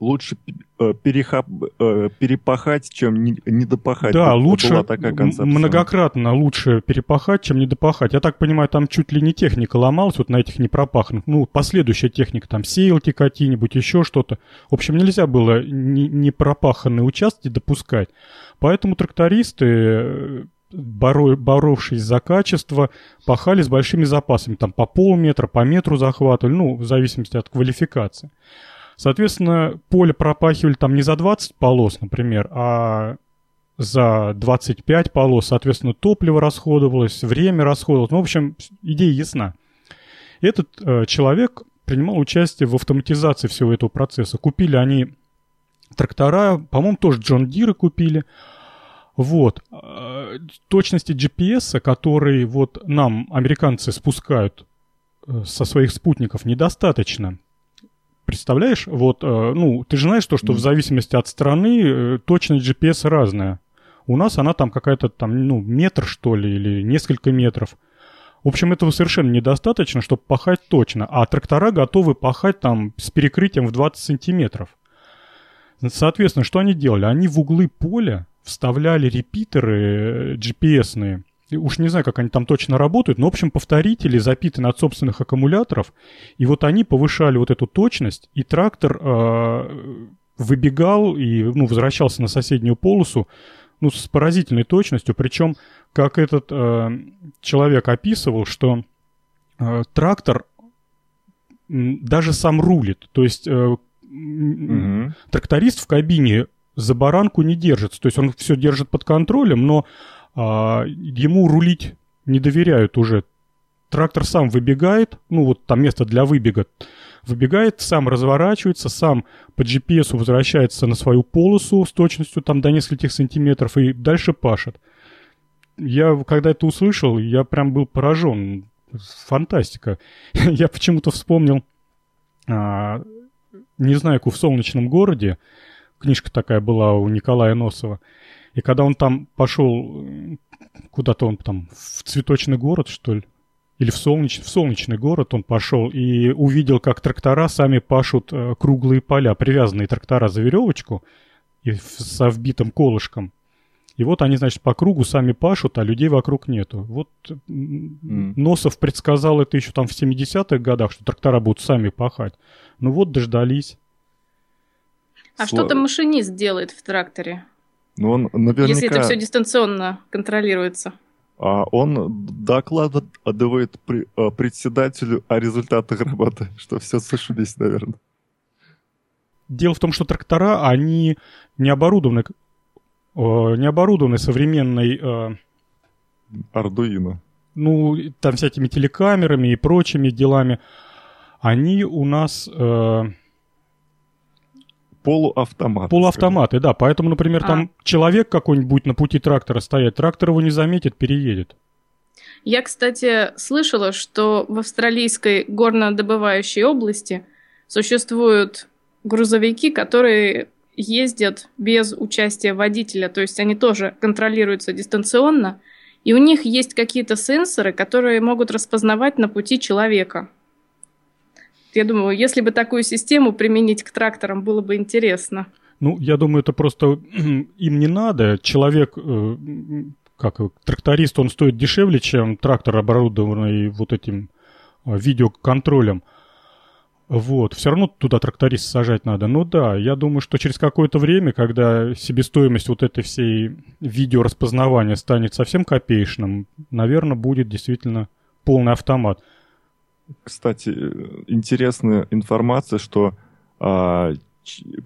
лучше 0.00 0.36
э, 0.78 0.94
перехап, 0.94 1.46
э, 1.78 2.08
перепахать, 2.18 2.88
чем 2.90 3.22
не, 3.22 3.36
не 3.44 3.66
допахать. 3.66 4.12
Да, 4.12 4.34
вот 4.34 4.42
лучше, 4.42 4.82
такая 4.82 5.14
концепция. 5.14 5.44
многократно 5.44 6.34
лучше 6.34 6.80
перепахать, 6.80 7.42
чем 7.42 7.58
не 7.58 7.66
допахать. 7.66 8.14
Я 8.14 8.20
так 8.20 8.38
понимаю, 8.38 8.68
там 8.68 8.88
чуть 8.88 9.12
ли 9.12 9.20
не 9.20 9.34
техника 9.34 9.76
ломалась 9.76 10.18
вот 10.18 10.30
на 10.30 10.38
этих 10.38 10.58
непропаханных. 10.58 11.24
Ну, 11.26 11.46
последующая 11.46 12.08
техника, 12.08 12.48
там 12.48 12.64
сеялки 12.64 13.12
какие-нибудь, 13.12 13.74
еще 13.74 14.02
что-то. 14.02 14.38
В 14.70 14.74
общем, 14.74 14.96
нельзя 14.96 15.26
было 15.26 15.62
непропаханные 15.62 17.04
участки 17.04 17.48
допускать. 17.48 18.08
Поэтому 18.58 18.96
трактористы 18.96 19.66
э, 19.66 20.44
боро, 20.72 21.36
боровшись 21.36 22.02
за 22.02 22.20
качество, 22.20 22.90
пахали 23.26 23.62
с 23.62 23.68
большими 23.68 24.04
запасами, 24.04 24.54
там 24.54 24.72
по 24.72 24.86
полметра, 24.86 25.46
по 25.46 25.64
метру 25.64 25.96
захватывали, 25.96 26.54
ну, 26.54 26.76
в 26.76 26.84
зависимости 26.84 27.36
от 27.36 27.48
квалификации. 27.48 28.30
Соответственно, 28.96 29.80
поле 29.88 30.12
пропахивали 30.12 30.74
там 30.74 30.94
не 30.94 31.02
за 31.02 31.16
20 31.16 31.54
полос, 31.56 32.00
например, 32.00 32.48
а 32.50 33.16
за 33.78 34.34
25 34.34 35.10
полос, 35.10 35.46
соответственно, 35.46 35.94
топливо 35.94 36.40
расходовалось, 36.40 37.22
время 37.22 37.64
расходовалось. 37.64 38.10
Ну, 38.10 38.18
в 38.18 38.20
общем, 38.20 38.56
идея 38.82 39.10
ясна. 39.10 39.54
Этот 40.42 40.68
э, 40.84 41.06
человек 41.06 41.62
принимал 41.86 42.18
участие 42.18 42.66
в 42.66 42.74
автоматизации 42.74 43.48
всего 43.48 43.72
этого 43.72 43.88
процесса. 43.88 44.36
Купили 44.36 44.76
они 44.76 45.14
трактора, 45.96 46.58
по-моему, 46.58 46.98
тоже 47.00 47.20
Джон 47.20 47.46
Диры 47.46 47.74
купили. 47.74 48.24
Вот. 49.20 49.62
Э, 49.70 50.38
точности 50.68 51.12
GPS, 51.12 51.78
который 51.80 52.46
вот 52.46 52.82
нам 52.88 53.28
американцы 53.30 53.92
спускают 53.92 54.64
э, 55.26 55.44
со 55.44 55.66
своих 55.66 55.92
спутников, 55.92 56.46
недостаточно. 56.46 57.38
Представляешь, 58.24 58.86
вот, 58.86 59.22
э, 59.22 59.26
ну, 59.26 59.84
ты 59.84 59.98
же 59.98 60.08
знаешь 60.08 60.26
то, 60.26 60.38
что 60.38 60.54
в 60.54 60.58
зависимости 60.58 61.16
от 61.16 61.26
страны 61.26 62.18
точность 62.20 62.66
GPS 62.66 63.06
разная. 63.10 63.60
У 64.06 64.16
нас 64.16 64.38
она 64.38 64.54
там 64.54 64.70
какая-то 64.70 65.10
там, 65.10 65.46
ну, 65.46 65.60
метр, 65.60 66.06
что 66.06 66.34
ли, 66.34 66.54
или 66.54 66.82
несколько 66.82 67.30
метров. 67.30 67.76
В 68.42 68.48
общем, 68.48 68.72
этого 68.72 68.90
совершенно 68.90 69.30
недостаточно, 69.30 70.00
чтобы 70.00 70.22
пахать 70.26 70.60
точно. 70.68 71.04
А 71.04 71.26
трактора 71.26 71.72
готовы 71.72 72.14
пахать 72.14 72.60
там 72.60 72.94
с 72.96 73.10
перекрытием 73.10 73.66
в 73.66 73.72
20 73.72 74.02
сантиметров. 74.02 74.70
Соответственно, 75.86 76.42
что 76.42 76.58
они 76.58 76.72
делали? 76.72 77.04
Они 77.04 77.28
в 77.28 77.38
углы 77.38 77.68
поля 77.68 78.26
вставляли 78.42 79.08
репитеры 79.08 80.34
э, 80.34 80.34
GPS-ные 80.36 81.24
уж 81.52 81.78
не 81.78 81.88
знаю, 81.88 82.04
как 82.04 82.18
они 82.18 82.28
там 82.28 82.46
точно 82.46 82.78
работают, 82.78 83.18
но, 83.18 83.26
в 83.26 83.28
общем, 83.28 83.50
повторители 83.50 84.18
запитаны 84.18 84.68
от 84.68 84.78
собственных 84.78 85.20
аккумуляторов, 85.20 85.92
и 86.38 86.46
вот 86.46 86.64
они 86.64 86.84
повышали 86.84 87.38
вот 87.38 87.50
эту 87.50 87.66
точность, 87.66 88.30
и 88.34 88.42
трактор 88.42 88.98
э, 89.00 90.06
выбегал 90.38 91.16
и, 91.16 91.42
ну, 91.42 91.66
возвращался 91.66 92.22
на 92.22 92.28
соседнюю 92.28 92.76
полосу, 92.76 93.28
ну, 93.80 93.90
с 93.90 94.08
поразительной 94.08 94.64
точностью, 94.64 95.14
причем, 95.14 95.56
как 95.92 96.18
этот 96.18 96.46
э, 96.50 96.98
человек 97.40 97.88
описывал, 97.88 98.44
что 98.44 98.84
э, 99.58 99.82
трактор 99.92 100.44
даже 101.68 102.32
сам 102.32 102.60
рулит, 102.60 103.08
то 103.12 103.22
есть 103.22 103.46
э, 103.46 103.66
угу. 103.66 105.14
тракторист 105.30 105.80
в 105.80 105.86
кабине 105.86 106.46
за 106.80 106.94
баранку 106.94 107.42
не 107.42 107.54
держится, 107.54 108.00
то 108.00 108.06
есть 108.06 108.18
он 108.18 108.32
все 108.32 108.56
держит 108.56 108.88
под 108.88 109.04
контролем, 109.04 109.66
но 109.66 109.86
а, 110.34 110.84
ему 110.86 111.48
рулить 111.48 111.94
не 112.26 112.40
доверяют 112.40 112.98
уже. 112.98 113.24
Трактор 113.88 114.24
сам 114.24 114.48
выбегает, 114.50 115.18
ну 115.30 115.44
вот 115.44 115.64
там 115.66 115.82
место 115.82 116.04
для 116.04 116.24
выбега, 116.24 116.66
выбегает, 117.26 117.80
сам 117.80 118.08
разворачивается, 118.08 118.88
сам 118.88 119.24
по 119.56 119.62
GPS 119.62 120.16
возвращается 120.16 120.86
на 120.86 120.94
свою 120.94 121.22
полосу 121.22 121.84
с 121.84 121.92
точностью 121.92 122.42
там 122.42 122.60
до 122.60 122.70
нескольких 122.70 123.12
сантиметров 123.12 123.76
и 123.76 123.92
дальше 123.92 124.32
пашет. 124.32 124.76
Я, 125.76 126.16
когда 126.26 126.50
это 126.50 126.66
услышал, 126.66 127.18
я 127.18 127.44
прям 127.44 127.72
был 127.72 127.86
поражен. 127.86 128.66
Фантастика. 129.26 129.98
я 130.34 130.68
почему-то 130.68 131.10
вспомнил 131.10 131.64
а, 132.48 133.02
«Незнайку 133.78 134.30
в 134.30 134.36
солнечном 134.36 134.88
городе». 134.88 135.38
Книжка 136.00 136.32
такая 136.32 136.60
была 136.60 136.94
у 136.94 137.08
Николая 137.08 137.54
Носова. 137.54 138.00
И 138.54 138.62
когда 138.62 138.84
он 138.84 138.94
там 138.94 139.28
пошел 139.36 140.04
куда-то 140.90 141.26
он 141.26 141.36
там 141.36 141.68
в 141.72 142.02
цветочный 142.02 142.58
город, 142.58 142.88
что 142.88 143.14
ли, 143.14 143.24
или 143.78 143.90
в, 143.90 143.96
солнеч... 143.96 144.40
в 144.40 144.48
солнечный 144.48 144.98
город 144.98 145.34
он 145.34 145.42
пошел 145.42 145.88
и 145.88 146.30
увидел, 146.30 146.80
как 146.80 147.00
трактора 147.00 147.48
сами 147.48 147.78
пашут 147.78 148.32
э, 148.32 148.54
круглые 148.58 149.00
поля, 149.00 149.34
привязанные 149.34 149.88
трактора 149.88 150.28
за 150.28 150.42
веревочку 150.42 151.02
и 151.62 151.72
со 151.72 152.28
вбитым 152.28 152.70
колышком. 152.70 153.32
И 153.96 154.04
вот 154.04 154.22
они, 154.22 154.36
значит, 154.36 154.62
по 154.62 154.74
кругу 154.74 155.04
сами 155.04 155.32
пашут, 155.32 155.78
а 155.78 155.82
людей 155.82 156.08
вокруг 156.08 156.48
нету. 156.48 156.82
Вот 156.82 157.08
mm. 157.28 158.32
Носов 158.36 158.78
предсказал 158.78 159.40
это 159.40 159.56
еще 159.56 159.72
там 159.72 159.86
в 159.86 159.92
70-х 159.92 160.58
годах, 160.58 160.92
что 160.92 161.04
трактора 161.04 161.40
будут 161.40 161.60
сами 161.60 161.88
пахать. 161.90 162.34
Ну 162.78 162.92
вот 162.92 163.12
дождались. 163.12 163.78
А 165.36 165.46
Сло... 165.46 165.60
что 165.60 165.68
там 165.68 165.78
машинист 165.78 166.34
делает 166.34 166.70
в 166.70 166.82
тракторе? 166.82 167.44
Ну, 167.96 168.12
он 168.12 168.30
наверняка... 168.32 168.66
Если 168.66 168.88
это 168.88 169.02
все 169.02 169.16
дистанционно 169.16 170.00
контролируется. 170.10 170.94
А 171.38 171.64
он 171.64 172.26
докладывает 172.44 173.78
при, 173.86 174.06
а, 174.16 174.30
председателю 174.30 175.24
о 175.28 175.38
результатах 175.38 176.00
работы, 176.00 176.48
что 176.56 176.78
все 176.78 177.00
слышались, 177.00 177.56
наверное. 177.56 177.98
Дело 179.48 179.74
в 179.74 179.78
том, 179.78 179.92
что 179.92 180.04
трактора, 180.04 180.68
они 180.68 181.18
не 181.58 181.70
оборудованы, 181.70 182.24
не 183.14 183.66
оборудованы 183.66 184.18
современной... 184.18 185.38
Ардуино. 186.52 187.20
Ну, 187.56 187.96
там 188.20 188.36
всякими 188.36 188.68
телекамерами 188.68 189.48
и 189.48 189.56
прочими 189.56 190.10
делами. 190.10 190.60
Они 191.40 191.82
у 191.82 192.04
нас 192.04 192.48
полуавтоматы. 195.02 195.90
Полуавтоматы, 195.90 196.58
скажем. 196.58 196.62
да. 196.62 196.74
Поэтому, 196.74 197.10
например, 197.10 197.42
а. 197.44 197.46
там 197.46 197.70
человек 197.84 198.28
какой-нибудь 198.28 198.86
на 198.86 198.94
пути 198.94 199.18
трактора 199.18 199.60
стоит, 199.60 199.96
трактор 199.96 200.30
его 200.30 200.40
не 200.40 200.50
заметит, 200.50 200.96
переедет. 200.96 201.56
Я, 202.44 202.62
кстати, 202.62 203.32
слышала, 203.36 203.92
что 203.92 204.46
в 204.48 204.58
австралийской 204.58 205.44
горнодобывающей 205.46 206.64
области 206.64 207.24
существуют 207.66 208.68
грузовики, 209.04 209.70
которые 209.70 210.48
ездят 210.76 211.48
без 211.58 211.92
участия 211.92 212.54
водителя, 212.54 213.08
то 213.08 213.20
есть 213.20 213.38
они 213.40 213.54
тоже 213.54 213.94
контролируются 214.00 214.72
дистанционно, 214.72 215.60
и 216.04 216.14
у 216.14 216.18
них 216.18 216.44
есть 216.44 216.74
какие-то 216.74 217.16
сенсоры, 217.16 217.72
которые 217.72 218.20
могут 218.20 218.50
распознавать 218.50 219.18
на 219.18 219.28
пути 219.28 219.60
человека. 219.60 220.30
Я 221.74 221.84
думаю, 221.84 222.16
если 222.16 222.40
бы 222.40 222.50
такую 222.50 222.82
систему 222.82 223.32
применить 223.32 223.82
к 223.82 223.90
тракторам, 223.90 224.42
было 224.42 224.60
бы 224.60 224.76
интересно. 224.76 225.46
Ну, 225.78 225.96
я 225.98 226.16
думаю, 226.16 226.40
это 226.40 226.52
просто 226.52 226.98
им 227.58 227.78
не 227.78 227.86
надо. 227.86 228.38
Человек, 228.42 228.92
э, 228.96 229.36
как 230.16 230.40
тракторист, 230.64 231.18
он 231.18 231.30
стоит 231.30 231.56
дешевле, 231.56 232.00
чем 232.00 232.36
трактор, 232.36 232.76
оборудованный 232.76 233.68
вот 233.68 233.92
этим 233.92 234.30
э, 234.84 234.98
видеоконтролем. 234.98 236.02
Вот, 237.10 237.54
все 237.54 237.70
равно 237.70 237.88
туда 237.88 238.20
тракторист 238.20 238.66
сажать 238.66 239.04
надо. 239.04 239.26
Ну 239.26 239.44
да, 239.44 239.74
я 239.74 239.96
думаю, 239.96 240.20
что 240.20 240.38
через 240.38 240.58
какое-то 240.58 241.00
время, 241.00 241.32
когда 241.32 241.92
себестоимость 241.96 242.68
вот 242.68 242.84
этой 242.84 243.02
всей 243.02 243.56
видеораспознавания 243.80 244.94
станет 244.94 245.34
совсем 245.34 245.64
копеечным, 245.64 246.46
наверное, 246.70 247.16
будет 247.16 247.48
действительно 247.48 248.08
полный 248.44 248.74
автомат. 248.74 249.20
Кстати, 250.22 250.68
интересная 251.26 252.06
информация, 252.10 252.78
что 252.78 253.14
а, 253.58 254.12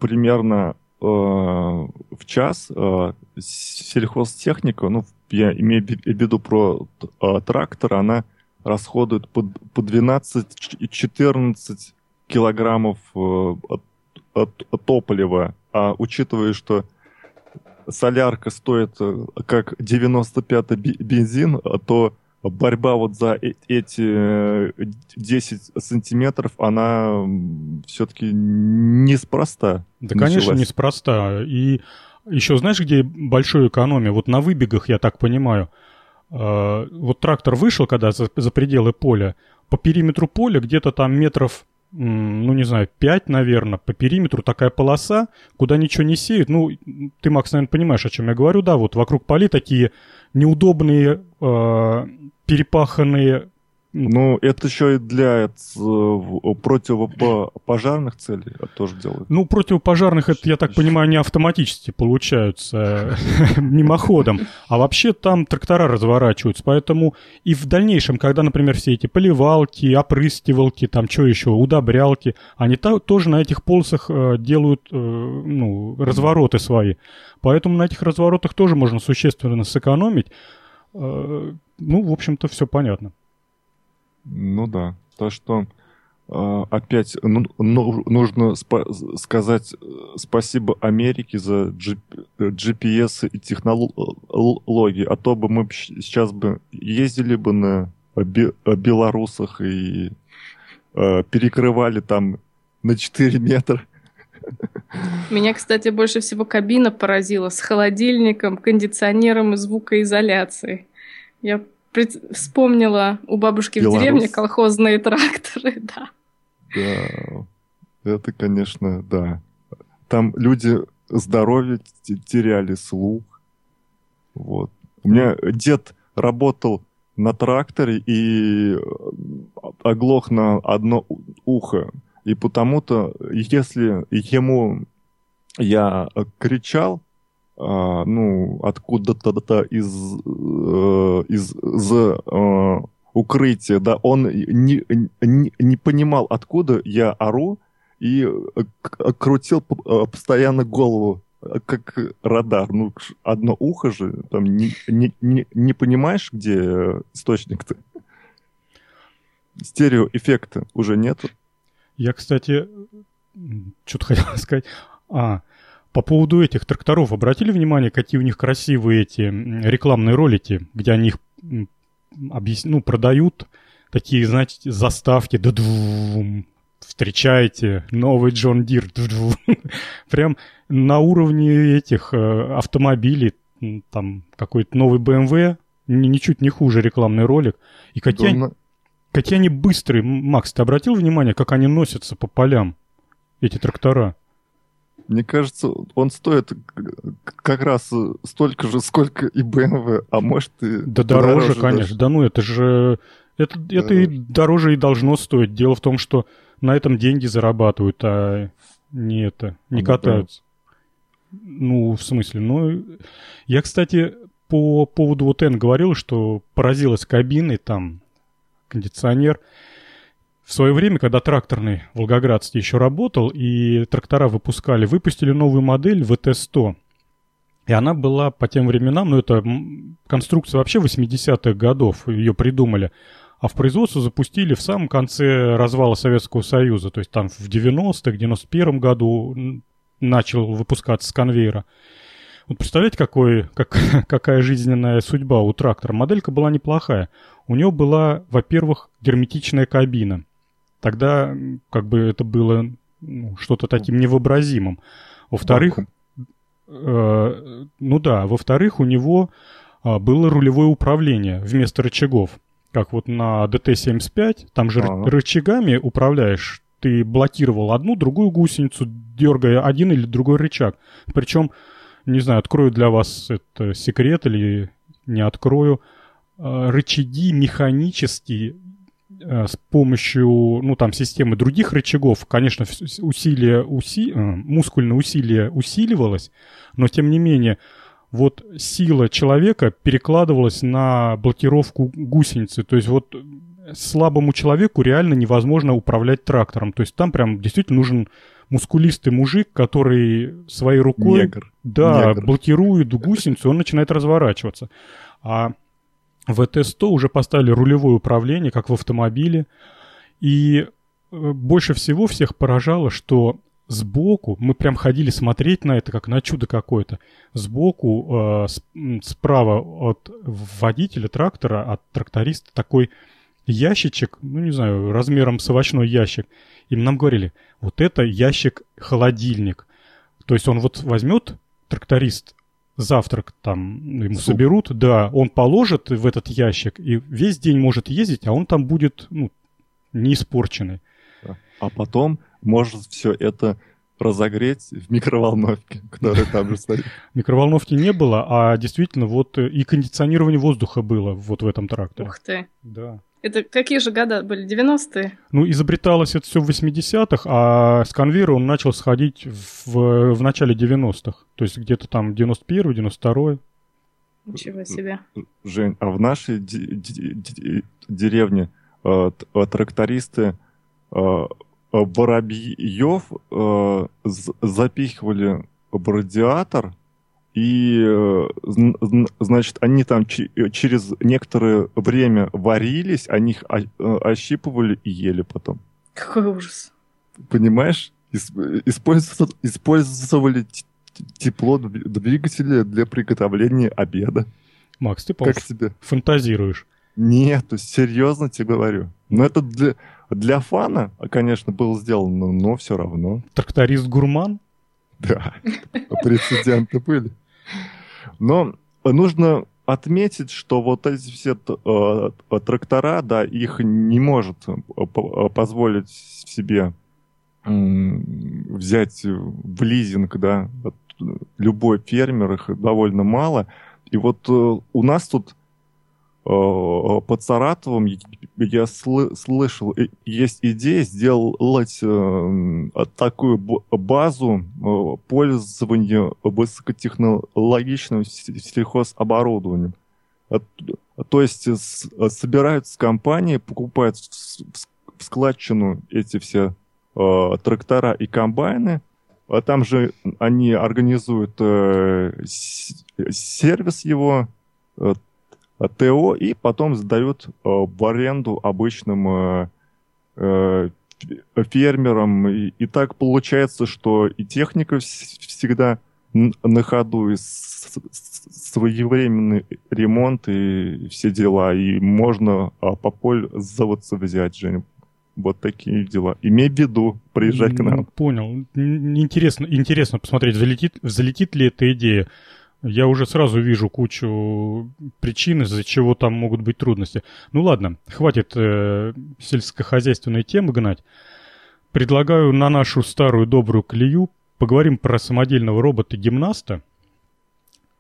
примерно 0.00 0.76
а, 1.00 1.04
в 1.04 2.24
час 2.26 2.70
а, 2.74 3.14
сельхозтехника, 3.38 4.88
ну, 4.88 5.04
я 5.30 5.52
имею 5.52 5.84
в 5.84 6.06
виду 6.06 6.38
про 6.38 6.86
а, 7.20 7.40
трактор, 7.40 7.94
она 7.94 8.24
расходует 8.64 9.28
по, 9.28 9.42
по 9.74 9.80
12-14 9.80 11.92
килограммов 12.26 12.98
э, 13.14 13.18
от, 13.18 13.82
от 14.32 14.64
топлива, 14.86 15.54
а 15.72 15.94
учитывая, 15.98 16.54
что 16.54 16.84
солярка 17.88 18.50
стоит 18.50 18.96
э, 19.00 19.26
как 19.46 19.74
95-й 19.74 20.76
бензин, 21.02 21.60
то 21.86 22.14
борьба 22.52 22.94
вот 22.94 23.16
за 23.16 23.38
э, 23.40 23.52
эти 23.68 24.72
10 25.16 25.72
сантиметров, 25.78 26.52
она 26.58 27.24
все-таки 27.86 28.30
неспроста. 28.32 29.84
Да, 30.00 30.14
началась. 30.14 30.44
конечно, 30.44 30.52
неспроста. 30.52 31.42
И 31.42 31.80
еще 32.28 32.56
знаешь, 32.56 32.80
где 32.80 33.02
большая 33.02 33.68
экономия? 33.68 34.12
Вот 34.12 34.28
на 34.28 34.40
выбегах, 34.40 34.88
я 34.88 34.98
так 34.98 35.18
понимаю. 35.18 35.70
Вот 36.30 37.20
трактор 37.20 37.54
вышел, 37.54 37.86
когда 37.86 38.10
за, 38.10 38.28
за 38.34 38.50
пределы 38.50 38.92
поля, 38.92 39.36
по 39.68 39.76
периметру 39.76 40.26
поля 40.26 40.60
где-то 40.60 40.90
там 40.90 41.12
метров 41.12 41.64
ну, 41.96 42.52
не 42.54 42.64
знаю, 42.64 42.88
5, 42.98 43.28
наверное, 43.28 43.78
по 43.78 43.92
периметру 43.92 44.42
такая 44.42 44.70
полоса, 44.70 45.28
куда 45.56 45.76
ничего 45.76 46.02
не 46.02 46.16
сеют. 46.16 46.48
Ну, 46.48 46.70
ты, 47.20 47.30
Макс, 47.30 47.52
наверное, 47.52 47.68
понимаешь, 47.68 48.04
о 48.04 48.10
чем 48.10 48.26
я 48.26 48.34
говорю, 48.34 48.62
да, 48.62 48.76
вот 48.76 48.96
вокруг 48.96 49.24
полей 49.24 49.48
такие 49.48 49.92
неудобные, 50.32 51.22
э, 51.40 52.06
перепаханные 52.46 53.48
ну, 53.96 54.38
это 54.42 54.66
еще 54.66 54.96
и 54.96 54.98
для 54.98 55.44
э, 55.44 55.48
противопожарных 56.62 58.16
целей 58.16 58.52
тоже 58.74 58.96
делают. 58.96 59.30
Ну, 59.30 59.46
противопожарных, 59.46 60.28
это, 60.28 60.40
я 60.48 60.56
так 60.56 60.74
понимаю, 60.74 61.08
не 61.08 61.16
автоматически 61.16 61.92
получаются 61.92 63.16
мимоходом, 63.56 64.40
а 64.68 64.78
вообще 64.78 65.12
там 65.12 65.46
трактора 65.46 65.86
разворачиваются, 65.86 66.64
поэтому 66.64 67.14
и 67.44 67.54
в 67.54 67.66
дальнейшем, 67.66 68.18
когда, 68.18 68.42
например, 68.42 68.74
все 68.74 68.94
эти 68.94 69.06
поливалки, 69.06 69.94
опрыскивалки, 69.94 70.88
там 70.88 71.08
что 71.08 71.26
еще, 71.26 71.50
удобрялки, 71.50 72.34
они 72.56 72.76
тоже 72.76 73.30
на 73.30 73.40
этих 73.40 73.62
полосах 73.62 74.06
э, 74.10 74.38
делают 74.38 74.88
э, 74.90 74.96
ну, 74.96 75.94
развороты 76.00 76.58
свои. 76.58 76.96
Поэтому 77.40 77.78
на 77.78 77.84
этих 77.84 78.02
разворотах 78.02 78.54
тоже 78.54 78.74
можно 78.74 78.98
существенно 78.98 79.62
сэкономить. 79.62 80.26
Ну, 80.94 81.58
в 81.78 82.12
общем-то, 82.12 82.48
все 82.48 82.66
понятно. 82.66 83.12
Ну 84.24 84.66
да. 84.66 84.94
То, 85.16 85.30
что 85.30 85.66
э, 86.28 86.64
опять 86.70 87.16
ну, 87.22 87.44
ну, 87.58 88.02
нужно 88.06 88.54
сказать 89.16 89.74
э, 89.74 89.86
спасибо 90.16 90.76
Америке 90.80 91.38
за 91.38 91.66
G- 91.66 91.98
GPS 92.38 93.28
и 93.28 93.38
технологии, 93.38 95.04
а 95.04 95.16
то 95.16 95.36
бы 95.36 95.48
мы 95.48 95.68
сейчас 95.70 96.32
бы 96.32 96.60
ездили 96.72 97.36
бы 97.36 97.52
на 97.52 97.92
белорусах 98.16 99.60
и 99.60 100.12
э, 100.94 101.22
перекрывали 101.30 102.00
там 102.00 102.38
на 102.82 102.96
4 102.96 103.38
метра. 103.38 103.82
Меня, 105.30 105.54
кстати, 105.54 105.88
больше 105.88 106.20
всего 106.20 106.44
кабина 106.44 106.90
поразила 106.90 107.48
с 107.48 107.60
холодильником, 107.60 108.56
кондиционером 108.56 109.54
и 109.54 109.56
звукоизоляцией. 109.56 110.87
Я 111.42 111.62
вспомнила 112.33 113.18
у 113.26 113.37
бабушки 113.37 113.78
Белорус. 113.78 113.98
в 113.98 114.00
деревне 114.00 114.28
колхозные 114.28 114.98
тракторы, 114.98 115.80
да. 115.80 116.11
Да, 116.74 117.46
это, 118.04 118.33
конечно, 118.33 119.02
да. 119.02 119.40
Там 120.09 120.35
люди 120.37 120.78
здоровье 121.09 121.78
теряли, 122.02 122.74
слух. 122.74 123.22
Вот. 124.35 124.70
У 125.02 125.09
меня 125.09 125.37
дед 125.52 125.94
работал 126.14 126.83
на 127.16 127.33
тракторе 127.33 128.02
и 128.07 128.76
оглох 129.83 130.30
на 130.30 130.57
одно 130.57 131.07
ухо. 131.44 131.90
И 132.24 132.35
потому-то, 132.35 133.14
если 133.30 134.04
ему 134.11 134.85
я 135.59 136.09
кричал, 136.38 137.00
а, 137.56 138.04
ну, 138.04 138.58
откуда-то 138.62 139.62
из, 139.62 139.86
э, 139.86 141.24
из, 141.28 141.54
из 141.54 141.92
э, 141.92 142.80
укрытия, 143.12 143.78
да, 143.78 143.96
он 143.96 144.28
не, 144.28 144.84
не, 145.20 145.52
не 145.58 145.76
понимал, 145.76 146.26
откуда 146.28 146.80
я 146.84 147.12
ору, 147.12 147.58
и 148.00 148.26
э, 148.26 148.62
крутил 149.18 149.60
постоянно 149.60 150.64
голову, 150.64 151.22
как 151.66 151.96
радар. 152.22 152.72
Ну, 152.72 152.92
одно 153.22 153.56
ухо 153.58 153.92
же, 153.92 154.12
там 154.30 154.44
не, 154.44 154.72
не, 154.88 155.12
не, 155.20 155.46
не 155.54 155.72
понимаешь, 155.74 156.30
где 156.32 157.00
источник-то? 157.12 157.76
Стереоэффекта 159.62 160.66
уже 160.74 160.96
нету. 160.96 161.28
Я, 161.96 162.12
кстати, 162.12 162.66
что-то 163.84 164.06
хотел 164.06 164.24
сказать. 164.36 164.64
А, 165.08 165.42
по 165.94 166.02
поводу 166.02 166.42
этих 166.42 166.66
тракторов, 166.66 167.12
обратили 167.12 167.52
внимание, 167.52 167.90
какие 167.90 168.18
у 168.18 168.22
них 168.22 168.37
красивые 168.37 169.02
эти 169.02 169.22
рекламные 169.22 170.16
ролики, 170.16 170.66
где 170.74 170.90
они 170.90 171.09
их 171.09 171.18
объяс... 172.30 172.64
ну, 172.64 172.83
продают, 172.83 173.46
такие, 173.92 174.26
знаете, 174.26 174.72
заставки, 174.72 175.37
да 175.37 175.52
встречайте, 176.80 177.85
новый 177.92 178.33
Джон 178.33 178.64
Дир, 178.64 178.90
прям 180.11 180.37
на 180.68 180.98
уровне 180.98 181.76
этих 181.76 182.12
автомобилей, 182.12 183.33
там 183.90 184.24
какой-то 184.35 184.76
новый 184.76 184.98
BMW, 184.98 185.59
ничуть 185.87 186.40
не 186.40 186.48
хуже 186.48 186.80
рекламный 186.80 187.24
ролик. 187.24 187.54
И 187.94 188.00
какие, 188.00 188.30
они, 188.30 188.44
какие 189.12 189.38
они 189.38 189.48
быстрые, 189.48 190.02
Макс, 190.02 190.52
ты 190.52 190.61
обратил 190.61 190.94
внимание, 190.94 191.35
как 191.35 191.52
они 191.52 191.68
носятся 191.68 192.16
по 192.16 192.26
полям, 192.26 192.74
эти 193.40 193.59
трактора? 193.59 194.16
Мне 195.08 195.24
кажется, 195.24 195.68
он 195.94 196.10
стоит 196.10 196.52
как 197.24 197.62
раз 197.62 197.90
столько 198.22 198.68
же, 198.68 198.80
сколько 198.80 199.26
и 199.26 199.42
BMW, 199.42 200.04
а 200.10 200.20
может 200.20 200.50
и 200.62 200.78
Да 200.86 201.02
дороже, 201.02 201.48
дороже 201.48 201.60
конечно. 201.60 201.78
Даже. 201.80 201.96
Да 201.96 202.08
ну 202.08 202.22
это 202.22 202.42
же... 202.42 202.98
Это, 203.36 203.58
да. 203.58 203.76
это 203.76 203.94
и 203.94 204.06
дороже 204.06 204.74
и 204.74 204.76
должно 204.76 205.16
стоить. 205.16 205.54
Дело 205.54 205.74
в 205.74 205.80
том, 205.80 205.98
что 205.98 206.26
на 206.60 206.76
этом 206.76 206.98
деньги 206.98 207.26
зарабатывают, 207.26 207.98
а 208.02 208.50
не 208.92 209.26
это, 209.26 209.56
не 209.70 209.80
ну, 209.80 209.86
катаются. 209.86 210.40
Да. 210.40 211.38
Ну, 211.42 211.92
в 211.96 212.02
смысле, 212.02 212.40
ну... 212.40 212.84
Я, 213.46 213.60
кстати, 213.60 214.14
по 214.48 214.86
поводу 214.86 215.24
вот 215.26 215.42
N 215.42 215.58
говорил, 215.58 215.94
что 215.94 216.42
поразилась 216.54 217.04
кабиной, 217.04 217.56
там, 217.56 218.00
кондиционер. 218.68 219.40
В 220.44 220.52
свое 220.52 220.74
время, 220.74 220.98
когда 220.98 221.20
тракторный 221.20 221.83
в 221.94 221.98
Волгоградске 221.98 222.59
еще 222.59 222.76
работал, 222.76 223.28
и 223.28 223.87
трактора 223.87 224.28
выпускали, 224.28 224.85
выпустили 224.85 225.33
новую 225.33 225.62
модель 225.62 226.02
ВТ-100. 226.02 226.76
И 227.66 227.72
она 227.72 227.94
была 227.94 228.30
по 228.30 228.46
тем 228.46 228.66
временам, 228.66 229.11
ну 229.11 229.18
это 229.18 229.42
конструкция 230.07 230.59
вообще 230.59 230.80
80-х 230.80 231.54
годов, 231.54 232.07
ее 232.09 232.35
придумали. 232.35 232.92
А 233.40 233.48
в 233.48 233.54
производство 233.54 234.02
запустили 234.02 234.54
в 234.54 234.61
самом 234.61 234.88
конце 234.88 235.57
развала 235.57 235.94
Советского 235.94 236.42
Союза. 236.42 236.90
То 236.90 237.00
есть 237.00 237.11
там 237.11 237.28
в 237.30 237.48
90-х, 237.48 238.11
91-м 238.11 238.80
году 238.80 239.35
начал 240.00 240.46
выпускаться 240.52 241.09
с 241.09 241.12
конвейера. 241.12 241.64
Вот 242.48 242.59
представляете, 242.59 242.98
какой, 242.98 243.48
как, 243.54 243.78
какая 244.09 244.42
жизненная 244.42 245.00
судьба 245.00 245.40
у 245.40 245.52
трактора. 245.54 245.94
Моделька 245.94 246.30
была 246.30 246.50
неплохая. 246.50 247.09
У 247.46 247.57
него 247.57 247.70
была, 247.70 248.24
во-первых, 248.28 248.90
герметичная 249.00 249.64
кабина. 249.64 250.24
Тогда 250.85 251.35
как 251.70 251.87
бы 251.87 252.01
это 252.01 252.25
было 252.25 252.70
ну, 253.01 253.38
что-то 253.38 253.68
таким 253.68 253.97
невообразимым. 253.97 254.81
Во-вторых, 255.31 255.79
э, 256.68 257.64
ну 257.81 257.99
да, 258.01 258.27
во-вторых, 258.27 258.81
у 258.81 258.85
него 258.85 259.31
э, 259.83 259.99
было 259.99 260.29
рулевое 260.29 260.68
управление 260.68 261.40
вместо 261.40 261.83
рычагов. 261.83 262.38
Как 262.70 262.92
вот 262.92 263.09
на 263.09 263.47
DT-75, 263.47 264.49
там 264.53 264.68
же 264.68 264.83
ага. 264.83 265.11
рычагами 265.11 265.77
управляешь 265.77 266.61
ты 266.81 267.03
блокировал 267.03 267.73
одну, 267.73 267.97
другую 267.97 268.31
гусеницу, 268.31 268.85
дергая 268.87 269.62
один 269.62 269.90
или 269.90 270.05
другой 270.05 270.37
рычаг. 270.37 270.77
Причем, 271.14 271.51
не 272.05 272.20
знаю, 272.20 272.40
открою 272.40 272.70
для 272.70 272.90
вас 272.90 273.31
это 273.31 273.73
секрет 273.73 274.27
или 274.27 274.68
не 275.07 275.23
открою, 275.23 275.81
э, 276.37 276.68
рычаги 276.68 277.33
механические 277.33 278.51
э, 278.51 278.55
с 279.20 279.57
помощью, 279.70 280.29
ну, 280.62 280.77
там, 280.77 280.92
системы 280.92 281.37
других 281.37 281.72
рычагов, 281.72 282.27
конечно, 282.27 282.64
усилие, 283.00 283.64
уси, 283.64 284.12
э, 284.12 284.18
мускульное 284.18 284.96
усилие 284.96 285.50
усиливалось, 285.50 286.31
но, 286.77 286.88
тем 286.88 287.11
не 287.11 287.18
менее, 287.18 287.59
вот 288.11 288.44
сила 288.59 289.09
человека 289.09 289.72
перекладывалась 289.83 290.62
на 290.62 291.16
блокировку 291.16 291.90
гусеницы. 291.94 292.62
То 292.62 292.77
есть 292.77 292.87
вот 292.87 293.14
слабому 293.72 294.33
человеку 294.33 294.83
реально 294.83 295.14
невозможно 295.14 295.74
управлять 295.74 296.24
трактором. 296.24 296.72
То 296.72 296.83
есть 296.83 296.94
там 296.94 297.11
прям 297.11 297.40
действительно 297.40 297.79
нужен 297.79 298.09
мускулистый 298.50 299.12
мужик, 299.12 299.48
который 299.53 300.48
своей 300.48 300.81
рукой 300.81 301.22
Негр. 301.22 301.53
Да, 301.64 302.11
Негр. 302.11 302.24
блокирует 302.24 302.94
гусеницу, 302.94 303.50
он 303.50 303.57
начинает 303.59 303.90
разворачиваться. 303.90 304.68
А 305.22 305.55
в 306.26 306.46
т-100 306.46 306.87
уже 306.87 307.08
поставили 307.08 307.50
рулевое 307.50 307.96
управление, 307.96 308.50
как 308.50 308.68
в 308.68 308.72
автомобиле. 308.72 309.46
И 310.20 310.60
э, 310.60 310.66
больше 311.10 311.74
всего 311.74 312.06
всех 312.06 312.37
поражало, 312.37 312.90
что 312.90 313.38
сбоку, 313.68 314.37
мы 314.40 314.54
прям 314.54 314.74
ходили 314.74 315.10
смотреть 315.10 315.64
на 315.64 315.76
это, 315.78 315.90
как 315.92 316.08
на 316.08 316.20
чудо 316.20 316.46
какое-то. 316.46 316.98
Сбоку, 317.32 318.46
э, 318.46 319.00
справа 319.02 319.60
от 319.60 320.10
водителя 320.22 321.08
трактора, 321.08 321.70
от 321.70 321.80
тракториста, 321.92 322.50
такой 322.52 322.90
ящичек, 323.46 324.18
ну 324.22 324.40
не 324.40 324.52
знаю, 324.52 324.92
размером 324.92 325.38
с 325.38 325.48
овощной 325.50 325.88
ящик. 325.88 326.26
И 326.70 326.76
нам 326.76 326.96
говорили, 326.96 327.32
вот 327.60 327.80
это 327.80 328.02
ящик-холодильник. 328.02 329.66
То 330.26 330.34
есть 330.34 330.48
он 330.48 330.60
вот 330.60 330.82
возьмет 330.82 331.37
тракторист 331.68 332.34
завтрак 332.76 333.32
там 333.40 334.00
ему 334.02 334.14
Суп. 334.14 334.24
соберут, 334.24 334.76
да, 334.76 335.10
он 335.12 335.28
положит 335.28 335.90
в 335.90 336.06
этот 336.06 336.28
ящик 336.28 336.80
и 336.80 336.96
весь 337.08 337.38
день 337.38 337.58
может 337.58 337.88
ездить, 337.88 338.26
а 338.26 338.32
он 338.32 338.46
там 338.46 338.66
будет 338.66 339.06
ну, 339.10 339.30
не 339.92 340.14
испорченный. 340.14 340.80
А 341.60 341.70
потом 341.70 342.18
может 342.42 342.82
все 342.87 343.12
это 343.12 343.56
разогреть 343.98 344.70
в 344.70 344.90
микроволновке, 344.90 345.80
которая 345.90 346.26
там 346.26 346.48
же 346.48 346.56
стоит. 346.56 346.84
Микроволновки 347.14 347.74
не 347.74 347.92
было, 347.92 348.26
а 348.28 348.56
действительно 348.56 349.06
вот 349.06 349.38
и 349.38 349.62
кондиционирование 349.64 350.38
воздуха 350.38 350.82
было 350.82 351.12
вот 351.12 351.42
в 351.42 351.46
этом 351.46 351.68
тракторе. 351.68 352.08
Ух 352.08 352.18
ты. 352.18 352.48
Да. 352.62 353.00
Это 353.24 353.42
какие 353.42 353.78
же 353.78 353.90
года 353.90 354.22
были? 354.22 354.46
90-е? 354.46 355.18
Ну, 355.32 355.48
изобреталось 355.48 356.14
это 356.14 356.26
все 356.26 356.40
в 356.40 356.50
80-х, 356.50 357.22
а 357.24 357.82
с 357.87 357.94
конвейера 357.94 358.34
он 358.34 358.44
начал 358.44 358.74
сходить 358.74 359.26
в, 359.26 360.12
в 360.12 360.20
начале 360.20 360.54
90-х. 360.54 361.24
То 361.34 361.44
есть 361.44 361.56
где-то 361.56 361.88
там 361.88 362.12
91-й, 362.12 362.74
92-й. 362.82 363.38
Ничего 364.26 364.64
себе. 364.64 365.00
Жень, 365.42 365.74
а 365.80 365.88
в 365.88 365.98
нашей 365.98 366.38
деревне 367.88 368.50
э, 368.84 369.10
э, 369.34 369.46
трактористы 369.46 370.37
э, 370.92 371.26
воробьев 371.72 373.04
запихивали 374.42 375.48
в 375.72 375.88
радиатор 375.88 376.74
и, 377.35 377.83
э, 377.85 378.29
значит, 379.18 379.59
они 379.61 379.83
там 379.83 380.07
через 380.07 380.92
некоторое 381.01 381.68
время 381.75 382.31
варились, 382.33 383.09
они 383.09 383.33
их 383.33 383.44
э, 383.51 383.97
ощипывали 384.03 384.79
и 384.85 384.90
ели 384.90 385.23
потом. 385.23 385.59
Какой 385.94 386.27
ужас. 386.27 386.73
Понимаешь? 387.29 387.92
Использовали, 388.12 389.33
использовали 389.42 390.47
тепло 391.18 391.59
двигателя 391.59 392.62
для 392.62 392.87
приготовления 392.87 393.68
обеда. 393.68 394.27
Макс, 394.79 395.05
ты, 395.05 395.14
как 395.14 395.42
тебе? 395.42 395.73
фантазируешь. 395.81 396.66
Нет, 396.94 397.47
серьезно 397.57 398.29
тебе 398.29 398.55
говорю. 398.55 398.90
Но 399.09 399.25
это 399.25 399.42
для, 399.42 399.75
для 400.09 400.38
фана, 400.38 400.92
конечно, 401.11 401.53
было 401.53 401.81
сделано, 401.81 402.31
но 402.31 402.55
все 402.57 402.77
равно. 402.77 403.23
Тракторист-гурман? 403.35 404.38
Да, 405.01 405.35
прецеденты 406.03 406.79
были. 406.79 407.11
Но 408.18 408.55
нужно 408.85 409.44
отметить, 409.66 410.31
что 410.31 410.61
вот 410.61 410.87
эти 410.87 411.11
все 411.11 411.37
э, 411.46 412.38
трактора, 412.40 413.03
да, 413.03 413.24
их 413.24 413.61
не 413.61 414.00
может 414.00 414.37
э, 414.46 415.29
позволить 415.35 415.88
себе 415.88 416.72
взять 417.46 419.05
в 419.05 419.62
лизинг, 419.62 420.16
да, 420.16 420.48
любой 421.37 421.79
фермер, 421.79 422.33
их 422.33 422.61
довольно 422.61 423.05
мало. 423.05 423.46
И 423.90 423.98
вот 423.98 424.27
э, 424.29 424.33
у 424.72 424.83
нас 424.83 425.09
тут 425.09 425.35
Э, 425.35 425.43
под 426.24 427.22
Саратовом 427.22 427.87
я 428.37 428.66
сл 428.66 429.14
слышал, 429.14 429.74
есть 430.06 430.38
идея 430.40 430.82
сделать 430.82 431.78
э, 431.82 432.68
такую 432.96 433.38
базу 433.70 434.40
э, 434.40 434.96
пользования 435.06 436.12
высокотехнологичным 436.22 438.04
сельхозоборудованием. 438.04 439.74
То 441.10 441.20
есть 441.20 441.46
собираются 442.10 442.78
компании, 442.78 443.37
покупают 443.37 443.96
в 443.96 445.04
складчину 445.04 445.82
эти 445.90 446.18
все 446.18 446.54
трактора 446.94 447.92
и 447.92 448.06
комбайны, 448.06 448.80
а 449.28 449.42
там 449.42 449.64
же 449.64 449.92
они 450.18 450.52
организуют 450.52 451.37
сервис 453.10 453.84
его, 453.84 454.28
ТО 455.76 456.14
и 456.14 456.34
потом 456.34 456.74
сдают 456.74 457.26
э, 457.26 457.30
в 457.44 457.84
аренду 457.84 458.40
обычным 458.42 459.08
э, 459.08 459.48
э, 460.16 460.70
фермерам. 461.50 462.28
И, 462.28 462.66
так 462.66 462.96
получается, 462.96 463.66
что 463.66 464.06
и 464.06 464.24
техника 464.24 464.78
всегда 464.78 465.78
на 466.12 466.62
ходу, 466.62 467.10
и 467.10 467.16
своевременный 467.16 469.46
ремонт, 469.70 470.28
и 470.28 470.88
все 470.88 471.10
дела. 471.10 471.54
И 471.54 471.80
можно 471.80 472.52
а, 472.60 472.76
попользоваться 472.76 473.96
взять, 473.96 474.36
Женя. 474.36 474.62
Вот 475.16 475.40
такие 475.40 475.84
дела. 475.84 476.16
Имей 476.22 476.48
в 476.48 476.58
виду, 476.58 476.98
приезжай 477.12 477.54
к 477.54 477.62
нам. 477.62 477.84
Понял. 477.84 478.46
Интересно, 478.54 479.46
интересно 479.46 479.98
посмотреть, 479.98 480.36
залетит, 480.36 480.78
залетит 480.82 481.36
ли 481.36 481.46
эта 481.46 481.72
идея. 481.72 482.08
Я 482.66 482.87
уже 482.87 483.05
сразу 483.05 483.40
вижу 483.40 483.68
кучу 483.68 484.70
причин, 485.00 485.42
из-за 485.42 485.62
чего 485.64 485.94
там 485.94 486.14
могут 486.14 486.40
быть 486.40 486.57
трудности. 486.57 487.03
Ну 487.33 487.42
ладно, 487.42 487.77
хватит 487.87 488.33
э, 488.37 488.94
сельскохозяйственной 489.18 490.22
темы 490.22 490.55
гнать. 490.55 490.83
Предлагаю 491.72 492.33
на 492.33 492.48
нашу 492.48 492.83
старую 492.83 493.27
добрую 493.27 493.62
клею 493.64 494.09
поговорим 494.38 494.79
про 494.79 494.98
самодельного 494.98 495.61
робота-гимнаста, 495.61 496.62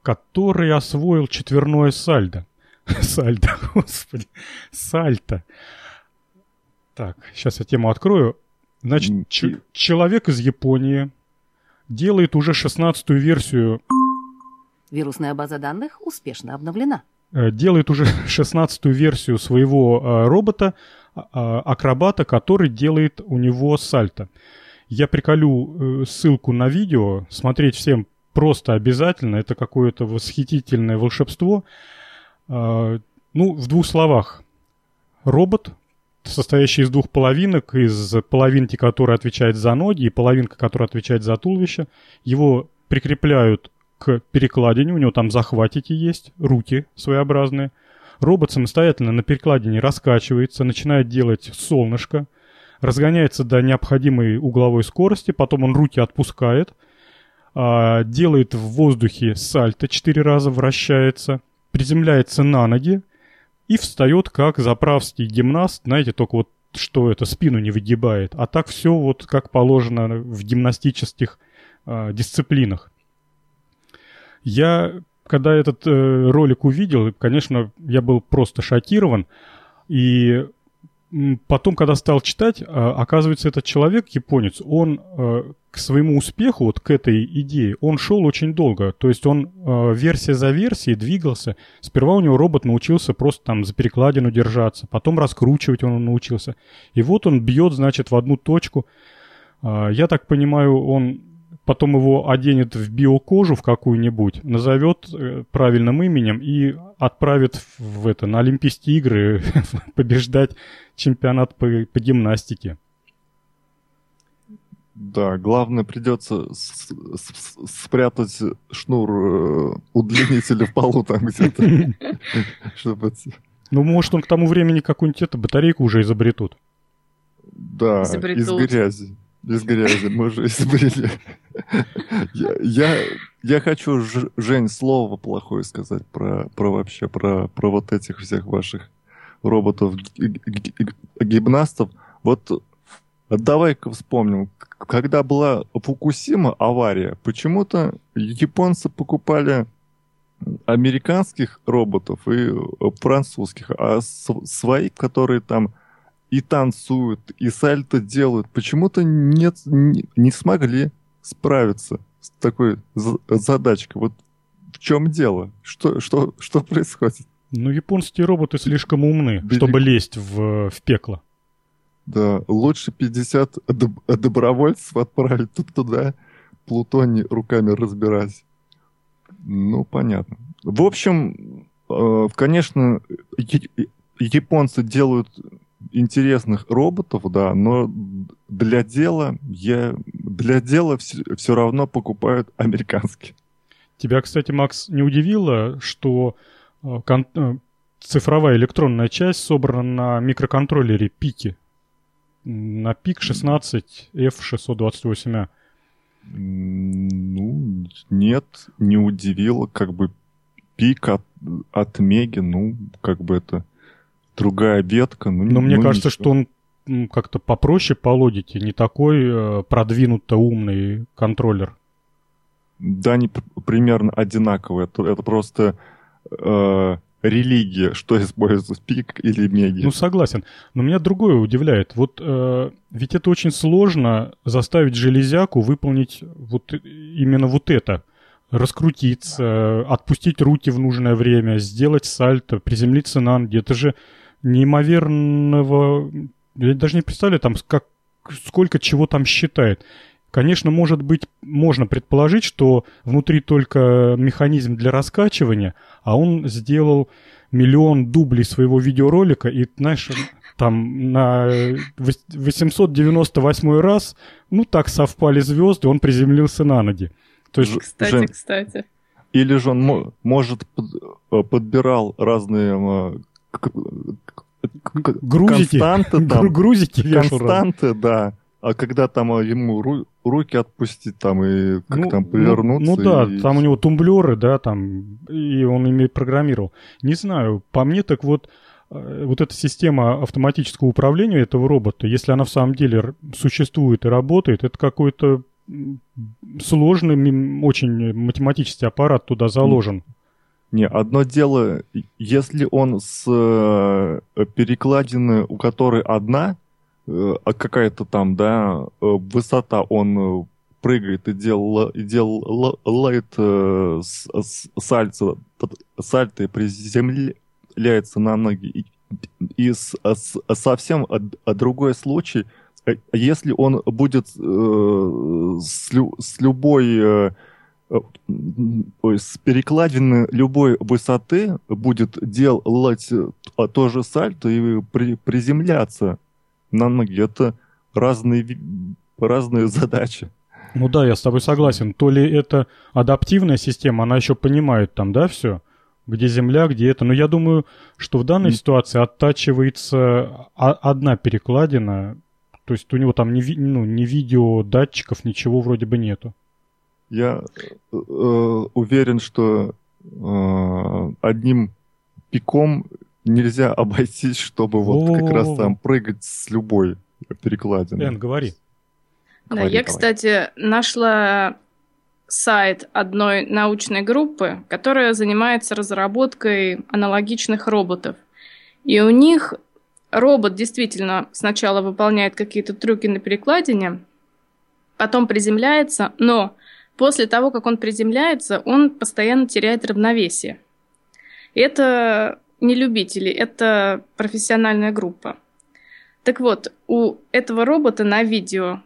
который 0.02 0.70
освоил 0.70 1.28
четверное 1.28 1.90
сальдо. 1.90 2.46
Сальдо, 3.00 3.56
господи, 3.72 4.26
сальто. 4.70 5.42
Так, 6.94 7.16
сейчас 7.34 7.58
я 7.58 7.64
тему 7.64 7.88
открою. 7.88 8.36
Значит, 8.82 9.26
человек 9.72 10.28
из 10.28 10.40
Японии 10.40 11.10
делает 11.88 12.36
уже 12.36 12.52
шестнадцатую 12.52 13.18
версию 13.18 13.80
Вирусная 14.94 15.34
база 15.34 15.58
данных 15.58 16.00
успешно 16.06 16.54
обновлена. 16.54 17.02
Э, 17.32 17.50
делает 17.50 17.90
уже 17.90 18.06
шестнадцатую 18.28 18.94
версию 18.94 19.38
своего 19.38 20.00
э, 20.00 20.28
робота, 20.28 20.74
а, 21.16 21.60
акробата, 21.62 22.24
который 22.24 22.68
делает 22.68 23.20
у 23.26 23.36
него 23.36 23.76
сальто. 23.76 24.28
Я 24.88 25.08
приколю 25.08 26.02
э, 26.02 26.04
ссылку 26.06 26.52
на 26.52 26.68
видео, 26.68 27.26
смотреть 27.28 27.74
всем 27.74 28.06
просто 28.34 28.74
обязательно, 28.74 29.34
это 29.34 29.56
какое-то 29.56 30.06
восхитительное 30.06 30.96
волшебство. 30.96 31.64
Ну, 32.48 33.00
в 33.32 33.66
двух 33.68 33.86
словах. 33.86 34.42
Робот, 35.24 35.70
состоящий 36.22 36.82
из 36.82 36.90
двух 36.90 37.08
половинок, 37.10 37.74
из 37.74 38.14
половинки, 38.28 38.76
которая 38.76 39.16
отвечает 39.16 39.56
за 39.56 39.74
ноги, 39.74 40.04
и 40.04 40.10
половинка, 40.10 40.56
которая 40.56 40.88
отвечает 40.88 41.22
за 41.22 41.36
туловище. 41.36 41.86
Его 42.24 42.68
прикрепляют 42.88 43.70
к 43.98 44.20
перекладине, 44.30 44.92
у 44.92 44.98
него 44.98 45.10
там 45.10 45.30
захватики 45.30 45.92
есть, 45.92 46.32
руки 46.38 46.86
своеобразные. 46.94 47.70
Робот 48.20 48.52
самостоятельно 48.52 49.12
на 49.12 49.22
перекладине 49.22 49.80
раскачивается, 49.80 50.64
начинает 50.64 51.08
делать 51.08 51.50
солнышко, 51.52 52.26
разгоняется 52.80 53.44
до 53.44 53.60
необходимой 53.62 54.36
угловой 54.36 54.84
скорости, 54.84 55.30
потом 55.30 55.64
он 55.64 55.74
руки 55.74 56.00
отпускает, 56.00 56.72
а, 57.54 58.04
делает 58.04 58.54
в 58.54 58.58
воздухе 58.58 59.34
сальто 59.34 59.88
четыре 59.88 60.22
раза, 60.22 60.50
вращается, 60.50 61.40
приземляется 61.70 62.42
на 62.42 62.66
ноги 62.66 63.00
и 63.68 63.76
встает 63.76 64.30
как 64.30 64.58
заправский 64.58 65.26
гимнаст, 65.26 65.82
знаете, 65.84 66.12
только 66.12 66.36
вот 66.36 66.48
что 66.76 67.10
это 67.10 67.24
спину 67.24 67.58
не 67.58 67.70
выгибает, 67.70 68.34
а 68.34 68.46
так 68.46 68.66
все 68.66 68.92
вот 68.92 69.26
как 69.26 69.50
положено 69.50 70.08
в 70.08 70.42
гимнастических 70.42 71.38
э, 71.86 72.12
дисциплинах. 72.12 72.90
Я, 74.44 74.92
когда 75.26 75.54
этот 75.54 75.86
э, 75.86 76.30
ролик 76.30 76.64
увидел, 76.64 77.12
конечно, 77.18 77.72
я 77.78 78.00
был 78.02 78.20
просто 78.20 78.62
шокирован. 78.62 79.26
И 79.88 80.46
потом, 81.46 81.74
когда 81.74 81.94
стал 81.94 82.20
читать, 82.20 82.60
э, 82.60 82.64
оказывается, 82.64 83.48
этот 83.48 83.64
человек, 83.64 84.08
японец, 84.10 84.60
он 84.64 85.00
э, 85.16 85.52
к 85.70 85.78
своему 85.78 86.18
успеху, 86.18 86.66
вот 86.66 86.80
к 86.80 86.90
этой 86.90 87.24
идее, 87.24 87.76
он 87.80 87.98
шел 87.98 88.24
очень 88.24 88.54
долго. 88.54 88.92
То 88.92 89.08
есть 89.08 89.26
он 89.26 89.46
э, 89.46 89.94
версия 89.94 90.34
за 90.34 90.50
версией 90.50 90.96
двигался. 90.96 91.56
Сперва 91.80 92.14
у 92.14 92.20
него 92.20 92.36
робот 92.36 92.64
научился 92.64 93.14
просто 93.14 93.44
там 93.44 93.64
за 93.64 93.74
перекладину 93.74 94.30
держаться, 94.30 94.86
потом 94.88 95.18
раскручивать 95.18 95.82
он 95.82 96.04
научился. 96.04 96.54
И 96.94 97.02
вот 97.02 97.26
он 97.26 97.40
бьет, 97.40 97.72
значит, 97.72 98.10
в 98.10 98.16
одну 98.16 98.36
точку. 98.36 98.86
Э, 99.62 99.88
я 99.92 100.06
так 100.06 100.26
понимаю, 100.26 100.80
он 100.84 101.20
потом 101.64 101.96
его 101.96 102.30
оденет 102.30 102.74
в 102.74 102.90
биокожу 102.90 103.54
в 103.54 103.62
какую-нибудь, 103.62 104.44
назовет 104.44 105.08
э, 105.12 105.44
правильным 105.50 106.02
именем 106.02 106.40
и 106.40 106.76
отправит 106.98 107.60
в 107.78 108.06
это, 108.06 108.26
на 108.26 108.40
Олимпийские 108.40 108.98
игры 108.98 109.42
побеждать 109.94 110.56
чемпионат 110.96 111.54
по, 111.56 111.66
по 111.90 112.00
гимнастике. 112.00 112.78
Да, 114.94 115.38
главное 115.38 115.82
придется 115.82 116.46
спрятать 116.54 118.40
шнур 118.70 119.10
э, 119.10 119.74
удлинителя 119.92 120.66
в 120.66 120.74
полу 120.74 121.02
там 121.02 121.24
где-то. 121.26 121.64
Чтобы... 122.76 123.12
Ну, 123.72 123.82
может, 123.82 124.14
он 124.14 124.20
к 124.20 124.28
тому 124.28 124.46
времени 124.46 124.78
какую-нибудь 124.78 125.22
эту 125.22 125.38
батарейку 125.38 125.82
уже 125.82 126.02
изобретут. 126.02 126.56
Да, 127.42 128.02
изобретут. 128.02 128.60
из 128.60 128.70
грязи 128.70 129.16
без 129.44 129.62
грязи 129.62 130.08
мы 130.08 130.26
уже 130.26 130.46
изобрели. 130.46 131.08
Я, 132.32 132.54
я, 132.62 132.96
я 133.42 133.60
хочу, 133.60 134.00
Жень, 134.36 134.68
слово 134.68 135.16
плохое 135.16 135.64
сказать 135.64 136.06
про, 136.06 136.48
про 136.54 136.70
вообще, 136.72 137.08
про, 137.08 137.48
про 137.48 137.70
вот 137.70 137.92
этих 137.92 138.18
всех 138.18 138.46
ваших 138.46 138.88
роботов-гимнастов. 139.42 141.90
Вот 142.22 142.62
давай-ка 143.28 143.90
вспомним, 143.90 144.48
когда 144.78 145.22
была 145.22 145.64
Фукусима 145.74 146.54
авария, 146.58 147.18
почему-то 147.22 147.94
японцы 148.14 148.88
покупали 148.88 149.66
американских 150.66 151.60
роботов 151.66 152.20
и 152.26 152.50
французских, 153.00 153.70
а 153.78 154.00
свои, 154.00 154.88
которые 154.88 155.40
там 155.40 155.74
и 156.34 156.40
танцуют, 156.40 157.20
и 157.38 157.48
сальто 157.48 158.00
делают, 158.00 158.48
почему-то 158.48 159.04
нет, 159.04 159.58
не, 159.66 160.04
не 160.16 160.32
смогли 160.32 160.90
справиться 161.22 162.00
с 162.20 162.30
такой 162.40 162.78
задачкой. 163.28 164.02
Вот 164.02 164.12
в 164.72 164.80
чем 164.80 165.12
дело? 165.12 165.52
Что, 165.62 166.00
что, 166.00 166.34
что 166.40 166.60
происходит? 166.60 167.28
Ну, 167.52 167.70
японские 167.70 168.26
роботы 168.26 168.58
слишком 168.58 169.04
умны, 169.04 169.38
Берег... 169.44 169.52
чтобы 169.52 169.78
лезть 169.78 170.16
в, 170.16 170.70
в 170.70 170.82
пекло. 170.82 171.22
Да, 172.04 172.42
лучше 172.48 172.90
50 172.90 173.58
доб- 173.68 174.16
добровольцев 174.16 174.96
отправить 174.96 175.52
туда, 175.52 176.14
Плутоний 176.66 177.22
руками 177.30 177.70
разбирать. 177.70 178.44
Ну, 179.44 179.84
понятно. 179.84 180.36
В 180.64 180.82
общем, 180.82 181.66
э, 181.88 182.28
конечно, 182.34 183.02
японцы 184.18 184.82
делают 184.82 185.28
интересных 185.94 186.66
роботов, 186.68 187.22
да, 187.30 187.54
но 187.54 187.90
для 188.48 188.82
дела 188.82 189.36
я 189.48 189.94
для 190.12 190.60
дела 190.60 190.98
все, 190.98 191.22
все 191.36 191.54
равно 191.54 191.86
покупают 191.86 192.50
американские. 192.56 193.34
Тебя, 193.96 194.20
кстати, 194.20 194.50
Макс, 194.50 194.88
не 194.88 195.02
удивило, 195.02 195.80
что 195.80 196.36
э, 196.82 197.00
кон- 197.06 197.26
э, 197.34 197.56
цифровая 198.00 198.56
электронная 198.56 199.08
часть 199.08 199.44
собрана 199.44 199.82
на 199.82 200.20
микроконтроллере 200.20 201.08
Пики, 201.08 201.56
на 202.42 202.94
пик 202.94 203.22
16 203.22 204.10
F628A? 204.12 205.48
Ну, 206.24 207.86
нет, 208.10 208.44
не 208.78 208.96
удивило, 208.96 209.66
как 209.66 209.94
бы 209.94 210.10
пик 210.74 211.08
от, 211.08 211.22
от 211.70 211.98
Меги, 212.00 212.40
ну, 212.40 212.76
как 213.00 213.20
бы 213.22 213.36
это 213.36 213.64
другая 214.36 214.82
ветка. 214.82 215.30
Ну, 215.30 215.44
Но 215.44 215.52
ну, 215.52 215.60
мне 215.60 215.80
кажется, 215.80 216.08
ничего. 216.08 216.22
что 216.22 216.30
он 216.30 217.08
как-то 217.08 217.38
попроще 217.38 217.96
по 218.00 218.10
логике, 218.10 218.60
не 218.60 218.72
такой 218.72 219.22
э, 219.24 219.62
продвинуто 219.68 220.36
умный 220.36 221.06
контроллер. 221.14 221.74
Да, 222.78 223.12
они 223.12 223.30
примерно 223.64 224.12
одинаковые. 224.12 224.84
Это, 224.84 225.06
это 225.06 225.22
просто 225.22 225.76
э, 226.30 226.96
религия, 227.22 227.94
что 227.94 228.20
используется, 228.20 228.82
пик 228.84 229.20
или 229.22 229.48
меги. 229.48 229.82
Ну, 229.82 229.90
согласен. 229.90 230.44
Но 230.74 230.82
меня 230.82 230.98
другое 230.98 231.36
удивляет. 231.36 231.96
Вот 231.96 232.20
э, 232.20 232.70
ведь 232.90 233.14
это 233.14 233.30
очень 233.30 233.50
сложно 233.50 234.32
заставить 234.44 234.94
железяку 234.94 235.60
выполнить 235.60 236.22
вот 236.36 236.72
именно 236.72 237.46
вот 237.46 237.70
это. 237.70 238.02
Раскрутиться, 238.50 239.80
отпустить 239.88 240.40
руки 240.40 240.70
в 240.70 240.78
нужное 240.78 241.16
время, 241.16 241.58
сделать 241.58 242.04
сальто, 242.04 242.60
приземлиться 242.60 243.20
на 243.20 243.38
ноги. 243.38 243.58
Это 243.58 243.74
же 243.74 243.94
неимоверного... 244.44 246.10
Я 246.56 246.74
даже 246.74 246.96
не 246.96 247.02
представляю, 247.02 247.40
там, 247.40 247.56
как, 247.66 247.84
сколько 248.46 248.78
чего 248.78 249.06
там 249.06 249.24
считает. 249.24 249.84
Конечно, 250.30 250.70
может 250.70 251.02
быть, 251.02 251.22
можно 251.42 251.86
предположить, 251.86 252.44
что 252.44 252.84
внутри 253.04 253.40
только 253.40 254.14
механизм 254.18 254.76
для 254.76 254.90
раскачивания, 254.90 255.74
а 256.02 256.16
он 256.16 256.48
сделал 256.48 257.08
миллион 257.52 258.06
дублей 258.10 258.44
своего 258.44 258.80
видеоролика, 258.80 259.48
и, 259.48 259.66
знаешь, 259.76 260.10
там 260.56 261.12
на 261.12 261.48
898 261.98 263.80
раз, 263.80 264.16
ну, 264.50 264.64
так 264.64 264.88
совпали 264.88 265.40
звезды, 265.40 265.88
он 265.88 266.00
приземлился 266.00 266.64
на 266.64 266.82
ноги. 266.82 267.10
То 267.52 267.60
есть, 267.60 267.78
кстати, 267.78 268.10
Жень, 268.10 268.28
кстати. 268.28 268.84
Или 269.32 269.56
же 269.56 269.70
он, 269.70 270.12
может, 270.22 270.64
подбирал 271.28 272.14
разные 272.18 272.74
э, 272.76 273.18
грузики, 274.94 275.78
константы 275.78 276.26
там. 276.28 276.48
грузики 276.52 277.02
Константы, 277.02 277.94
да. 277.94 278.34
А 278.60 278.72
когда 278.72 279.08
там 279.08 279.28
ему 279.42 279.82
ру- 279.82 280.06
руки 280.24 280.56
отпустить 280.56 281.18
там 281.18 281.44
и 281.44 281.80
как 281.86 281.98
ну, 281.98 282.08
там 282.08 282.22
ну, 282.22 282.30
повернуться. 282.30 282.90
Ну, 282.90 282.96
ну 282.96 283.02
да, 283.02 283.24
и... 283.24 283.40
там 283.40 283.58
у 283.58 283.60
него 283.60 283.76
тумблеры, 283.76 284.36
да, 284.36 284.58
там, 284.58 285.18
и 285.28 285.64
он 285.64 285.86
ими 285.86 286.06
программировал. 286.06 286.72
Не 287.02 287.12
знаю, 287.12 287.62
по 287.72 287.84
мне 287.84 288.02
так 288.02 288.24
вот, 288.24 288.48
э, 288.90 289.24
вот 289.26 289.42
эта 289.42 289.52
система 289.52 290.22
автоматического 290.22 290.88
управления 290.88 291.40
этого 291.40 291.68
робота, 291.68 292.06
если 292.06 292.32
она 292.32 292.44
в 292.44 292.48
самом 292.48 292.74
деле 292.74 293.12
существует 293.36 294.06
и 294.06 294.08
работает, 294.08 294.64
это 294.64 294.78
какой-то 294.78 295.42
сложный, 296.62 297.62
очень 297.62 298.14
математический 298.14 298.88
аппарат 298.88 299.26
туда 299.26 299.48
заложен. 299.48 300.02
Не, 300.74 300.88
одно 300.88 301.22
дело, 301.22 301.82
если 302.18 302.66
он 302.68 302.98
с 302.98 303.22
э, 303.28 304.20
перекладины, 304.56 305.44
у 305.48 305.56
которой 305.56 306.02
одна, 306.02 306.56
э, 307.06 307.34
а 307.44 307.52
какая-то 307.52 308.04
там, 308.04 308.34
да, 308.34 308.84
э, 308.84 308.88
высота, 309.00 309.82
он 309.82 310.48
прыгает 310.80 311.28
и 311.28 311.32
делал, 311.32 311.90
и 311.90 312.02
делает 312.02 313.26
э, 313.36 314.00
сальто, 314.80 315.38
сальто 316.00 316.42
и 316.42 316.48
приземляется 316.48 318.18
на 318.18 318.34
ноги. 318.34 318.66
И, 318.66 318.86
и 319.56 319.72
с, 319.72 319.94
с, 320.02 320.36
совсем 320.54 321.06
другой 321.46 321.94
случай, 321.94 322.46
если 323.12 323.54
он 323.56 323.80
будет 323.86 324.26
э, 324.26 325.58
с, 325.60 325.92
лю, 325.92 326.14
с 326.18 326.40
любой... 326.40 326.98
Э, 326.98 327.30
с 327.90 329.38
перекладины 329.38 330.26
любой 330.30 330.76
высоты 330.80 331.58
будет 331.68 332.18
делать 332.20 333.10
а, 333.56 333.68
то 333.68 333.88
же 333.88 334.02
сальто 334.02 334.48
и 334.48 334.80
при, 334.80 335.16
приземляться 335.16 336.18
на 336.70 336.88
ноги. 336.88 337.22
Это 337.22 337.54
разные, 337.94 338.58
разные 339.18 339.68
задачи. 339.68 340.30
Ну 340.74 340.88
да, 340.88 341.06
я 341.06 341.14
с 341.14 341.22
тобой 341.22 341.40
согласен. 341.40 341.94
То 341.94 342.10
ли 342.10 342.28
это 342.28 342.66
адаптивная 342.92 343.56
система, 343.56 344.04
она 344.04 344.16
еще 344.16 344.34
понимает 344.34 344.92
там, 344.94 345.12
да, 345.12 345.28
все, 345.28 345.60
где 346.06 346.26
земля, 346.26 346.66
где 346.66 346.90
это. 346.90 347.04
Но 347.04 347.12
я 347.12 347.28
думаю, 347.28 347.64
что 347.96 348.18
в 348.18 348.24
данной 348.24 348.50
ситуации 348.52 349.00
оттачивается 349.00 350.48
одна 350.54 351.16
перекладина, 351.16 352.16
то 352.64 352.74
есть 352.74 352.92
у 352.92 352.96
него 352.96 353.12
там 353.12 353.34
ни, 353.34 353.54
ну, 353.54 353.84
ни 353.84 354.04
видео, 354.04 354.62
датчиков, 354.62 355.24
ничего 355.24 355.60
вроде 355.60 355.86
бы 355.86 355.96
нету. 355.96 356.34
Я 357.14 357.44
э, 357.92 357.96
уверен, 358.74 359.20
что 359.20 359.74
э, 360.02 361.12
одним 361.20 361.70
пиком 362.30 362.86
нельзя 363.24 363.72
обойтись, 363.76 364.38
чтобы 364.38 364.82
вот 364.82 365.16
как 365.16 365.30
раз 365.30 365.56
там 365.56 365.76
прыгать 365.76 366.24
с 366.24 366.50
любой 366.50 366.96
перекладиной. 367.40 368.06
Эн, 368.06 368.18
говори. 368.18 368.54
Да, 369.48 369.62
я, 369.62 369.84
кстати, 369.84 370.50
нашла 370.56 371.56
сайт 372.26 372.88
одной 372.92 373.46
научной 373.46 374.02
группы, 374.02 374.64
которая 374.68 375.12
занимается 375.12 375.76
разработкой 375.76 376.80
аналогичных 376.88 377.68
роботов. 377.68 378.16
И 378.84 379.00
у 379.00 379.10
них 379.10 379.54
робот 380.10 380.56
действительно 380.56 381.28
сначала 381.30 381.80
выполняет 381.80 382.34
какие-то 382.34 382.74
трюки 382.74 383.06
на 383.06 383.20
перекладине, 383.20 384.00
потом 384.96 385.28
приземляется, 385.28 386.12
но 386.18 386.56
после 386.96 387.26
того, 387.26 387.50
как 387.50 387.66
он 387.66 387.76
приземляется, 387.76 388.60
он 388.64 388.90
постоянно 388.90 389.46
теряет 389.46 389.84
равновесие. 389.84 390.60
Это 391.54 392.40
не 392.60 392.74
любители, 392.74 393.30
это 393.30 394.04
профессиональная 394.16 394.92
группа. 394.92 395.36
Так 396.22 396.40
вот, 396.40 396.72
у 396.86 397.16
этого 397.32 397.64
робота 397.64 398.02
на 398.04 398.22
видео, 398.22 398.82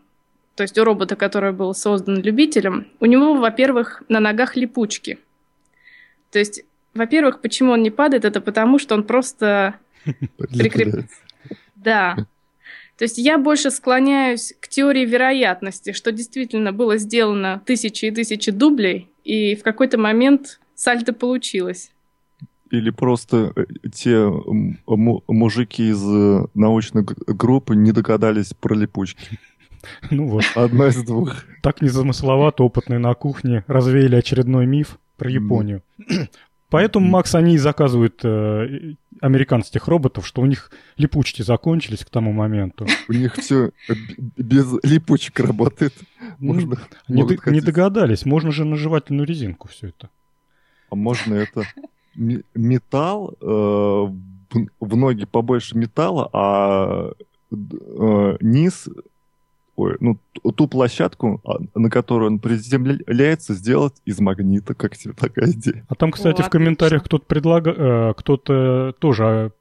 то 0.56 0.62
есть 0.62 0.76
у 0.76 0.84
робота, 0.84 1.14
который 1.14 1.52
был 1.52 1.74
создан 1.74 2.20
любителем, 2.20 2.88
у 2.98 3.06
него, 3.06 3.34
во-первых, 3.34 4.02
на 4.08 4.18
ногах 4.18 4.56
липучки. 4.56 5.18
То 6.32 6.38
есть, 6.40 6.64
во-первых, 6.94 7.40
почему 7.40 7.72
он 7.72 7.82
не 7.82 7.90
падает, 7.90 8.24
это 8.24 8.40
потому, 8.40 8.78
что 8.78 8.94
он 8.94 9.04
просто 9.04 9.76
прикреп... 10.36 11.06
Да. 11.76 12.16
То 12.98 13.04
есть 13.04 13.16
я 13.16 13.38
больше 13.38 13.70
склоняюсь 13.70 14.52
к 14.60 14.66
теории 14.66 15.06
вероятности, 15.06 15.92
что 15.92 16.10
действительно 16.10 16.72
было 16.72 16.98
сделано 16.98 17.62
тысячи 17.64 18.06
и 18.06 18.10
тысячи 18.10 18.50
дублей, 18.50 19.08
и 19.22 19.54
в 19.54 19.62
какой-то 19.62 19.98
момент 19.98 20.60
сальто 20.74 21.12
получилось. 21.12 21.92
Или 22.70 22.90
просто 22.90 23.52
э, 23.54 23.64
те 23.94 24.28
мужики 24.86 25.90
из 25.90 26.02
э, 26.04 26.46
научной 26.54 27.04
группы 27.26 27.76
не 27.76 27.92
догадались 27.92 28.52
про 28.52 28.74
липучки. 28.74 29.38
Ну 30.10 30.26
вот. 30.26 30.44
Одна 30.56 30.88
из 30.88 31.02
двух. 31.04 31.44
Так 31.62 31.80
незамысловато 31.80 32.64
опытные 32.64 32.98
на 32.98 33.14
кухне 33.14 33.64
развеяли 33.68 34.16
очередной 34.16 34.66
миф 34.66 34.98
про 35.16 35.30
Японию. 35.30 35.82
Поэтому, 36.68 37.08
Макс, 37.08 37.34
они 37.36 37.54
и 37.54 37.58
заказывают 37.58 38.20
э, 38.24 38.94
американских 39.20 39.88
роботов, 39.88 40.26
что 40.26 40.42
у 40.42 40.46
них 40.46 40.70
липучки 40.96 41.42
закончились 41.42 42.04
к 42.04 42.10
тому 42.10 42.32
моменту. 42.32 42.86
У 43.08 43.12
них 43.12 43.36
все 43.36 43.70
без 44.36 44.72
липучек 44.82 45.40
работает. 45.40 45.94
Ну, 46.38 46.54
можно, 46.54 46.78
не, 47.08 47.52
не 47.52 47.60
догадались, 47.60 48.24
можно 48.24 48.50
же 48.52 48.64
на 48.64 48.76
жевательную 48.76 49.26
резинку 49.26 49.68
все 49.68 49.88
это. 49.88 50.10
А 50.90 50.94
можно 50.94 51.34
это 51.34 51.64
металл, 52.54 53.36
э, 53.40 53.46
в 54.80 54.96
ноги 54.96 55.24
побольше 55.24 55.76
металла, 55.76 56.28
а 56.32 57.12
э, 57.50 58.36
низ 58.40 58.88
ой, 59.78 59.96
ну, 60.00 60.18
ту 60.52 60.66
площадку, 60.66 61.40
а, 61.44 61.58
на 61.78 61.88
которую 61.88 62.32
он 62.32 62.38
приземляется, 62.40 63.54
сделать 63.54 63.94
из 64.04 64.18
магнита. 64.20 64.74
Как 64.74 64.96
тебе 64.96 65.14
такая 65.14 65.50
идея? 65.52 65.86
А 65.88 65.94
там, 65.94 66.10
кстати, 66.10 66.42
О, 66.42 66.44
в 66.44 66.50
комментариях 66.50 67.04
кто-то 67.04 67.24
предлагал, 67.24 67.74
э, 67.74 68.14
кто-то 68.16 68.94
тоже 68.98 69.52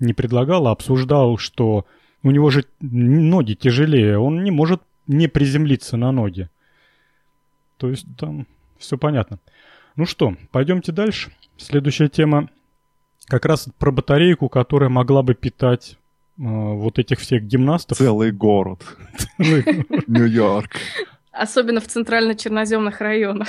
не 0.00 0.12
предлагал, 0.12 0.68
а 0.68 0.72
обсуждал, 0.72 1.38
что 1.38 1.86
у 2.22 2.30
него 2.30 2.50
же 2.50 2.64
ноги 2.80 3.54
тяжелее, 3.54 4.18
он 4.18 4.44
не 4.44 4.50
может 4.50 4.82
не 5.06 5.28
приземлиться 5.28 5.96
на 5.96 6.12
ноги. 6.12 6.50
То 7.78 7.88
есть 7.88 8.06
там 8.18 8.46
все 8.78 8.98
понятно. 8.98 9.38
Ну 9.96 10.04
что, 10.04 10.36
пойдемте 10.50 10.92
дальше. 10.92 11.32
Следующая 11.56 12.08
тема 12.08 12.50
как 13.26 13.46
раз 13.46 13.68
про 13.78 13.90
батарейку, 13.90 14.48
которая 14.50 14.90
могла 14.90 15.22
бы 15.22 15.34
питать 15.34 15.96
вот 16.36 16.98
этих 16.98 17.20
всех 17.20 17.42
гимнастов. 17.44 17.98
Целый 17.98 18.32
город. 18.32 18.84
Нью-Йорк. 19.38 20.70
Особенно 21.32 21.80
в 21.80 21.88
центрально-черноземных 21.88 23.00
районах. 23.00 23.48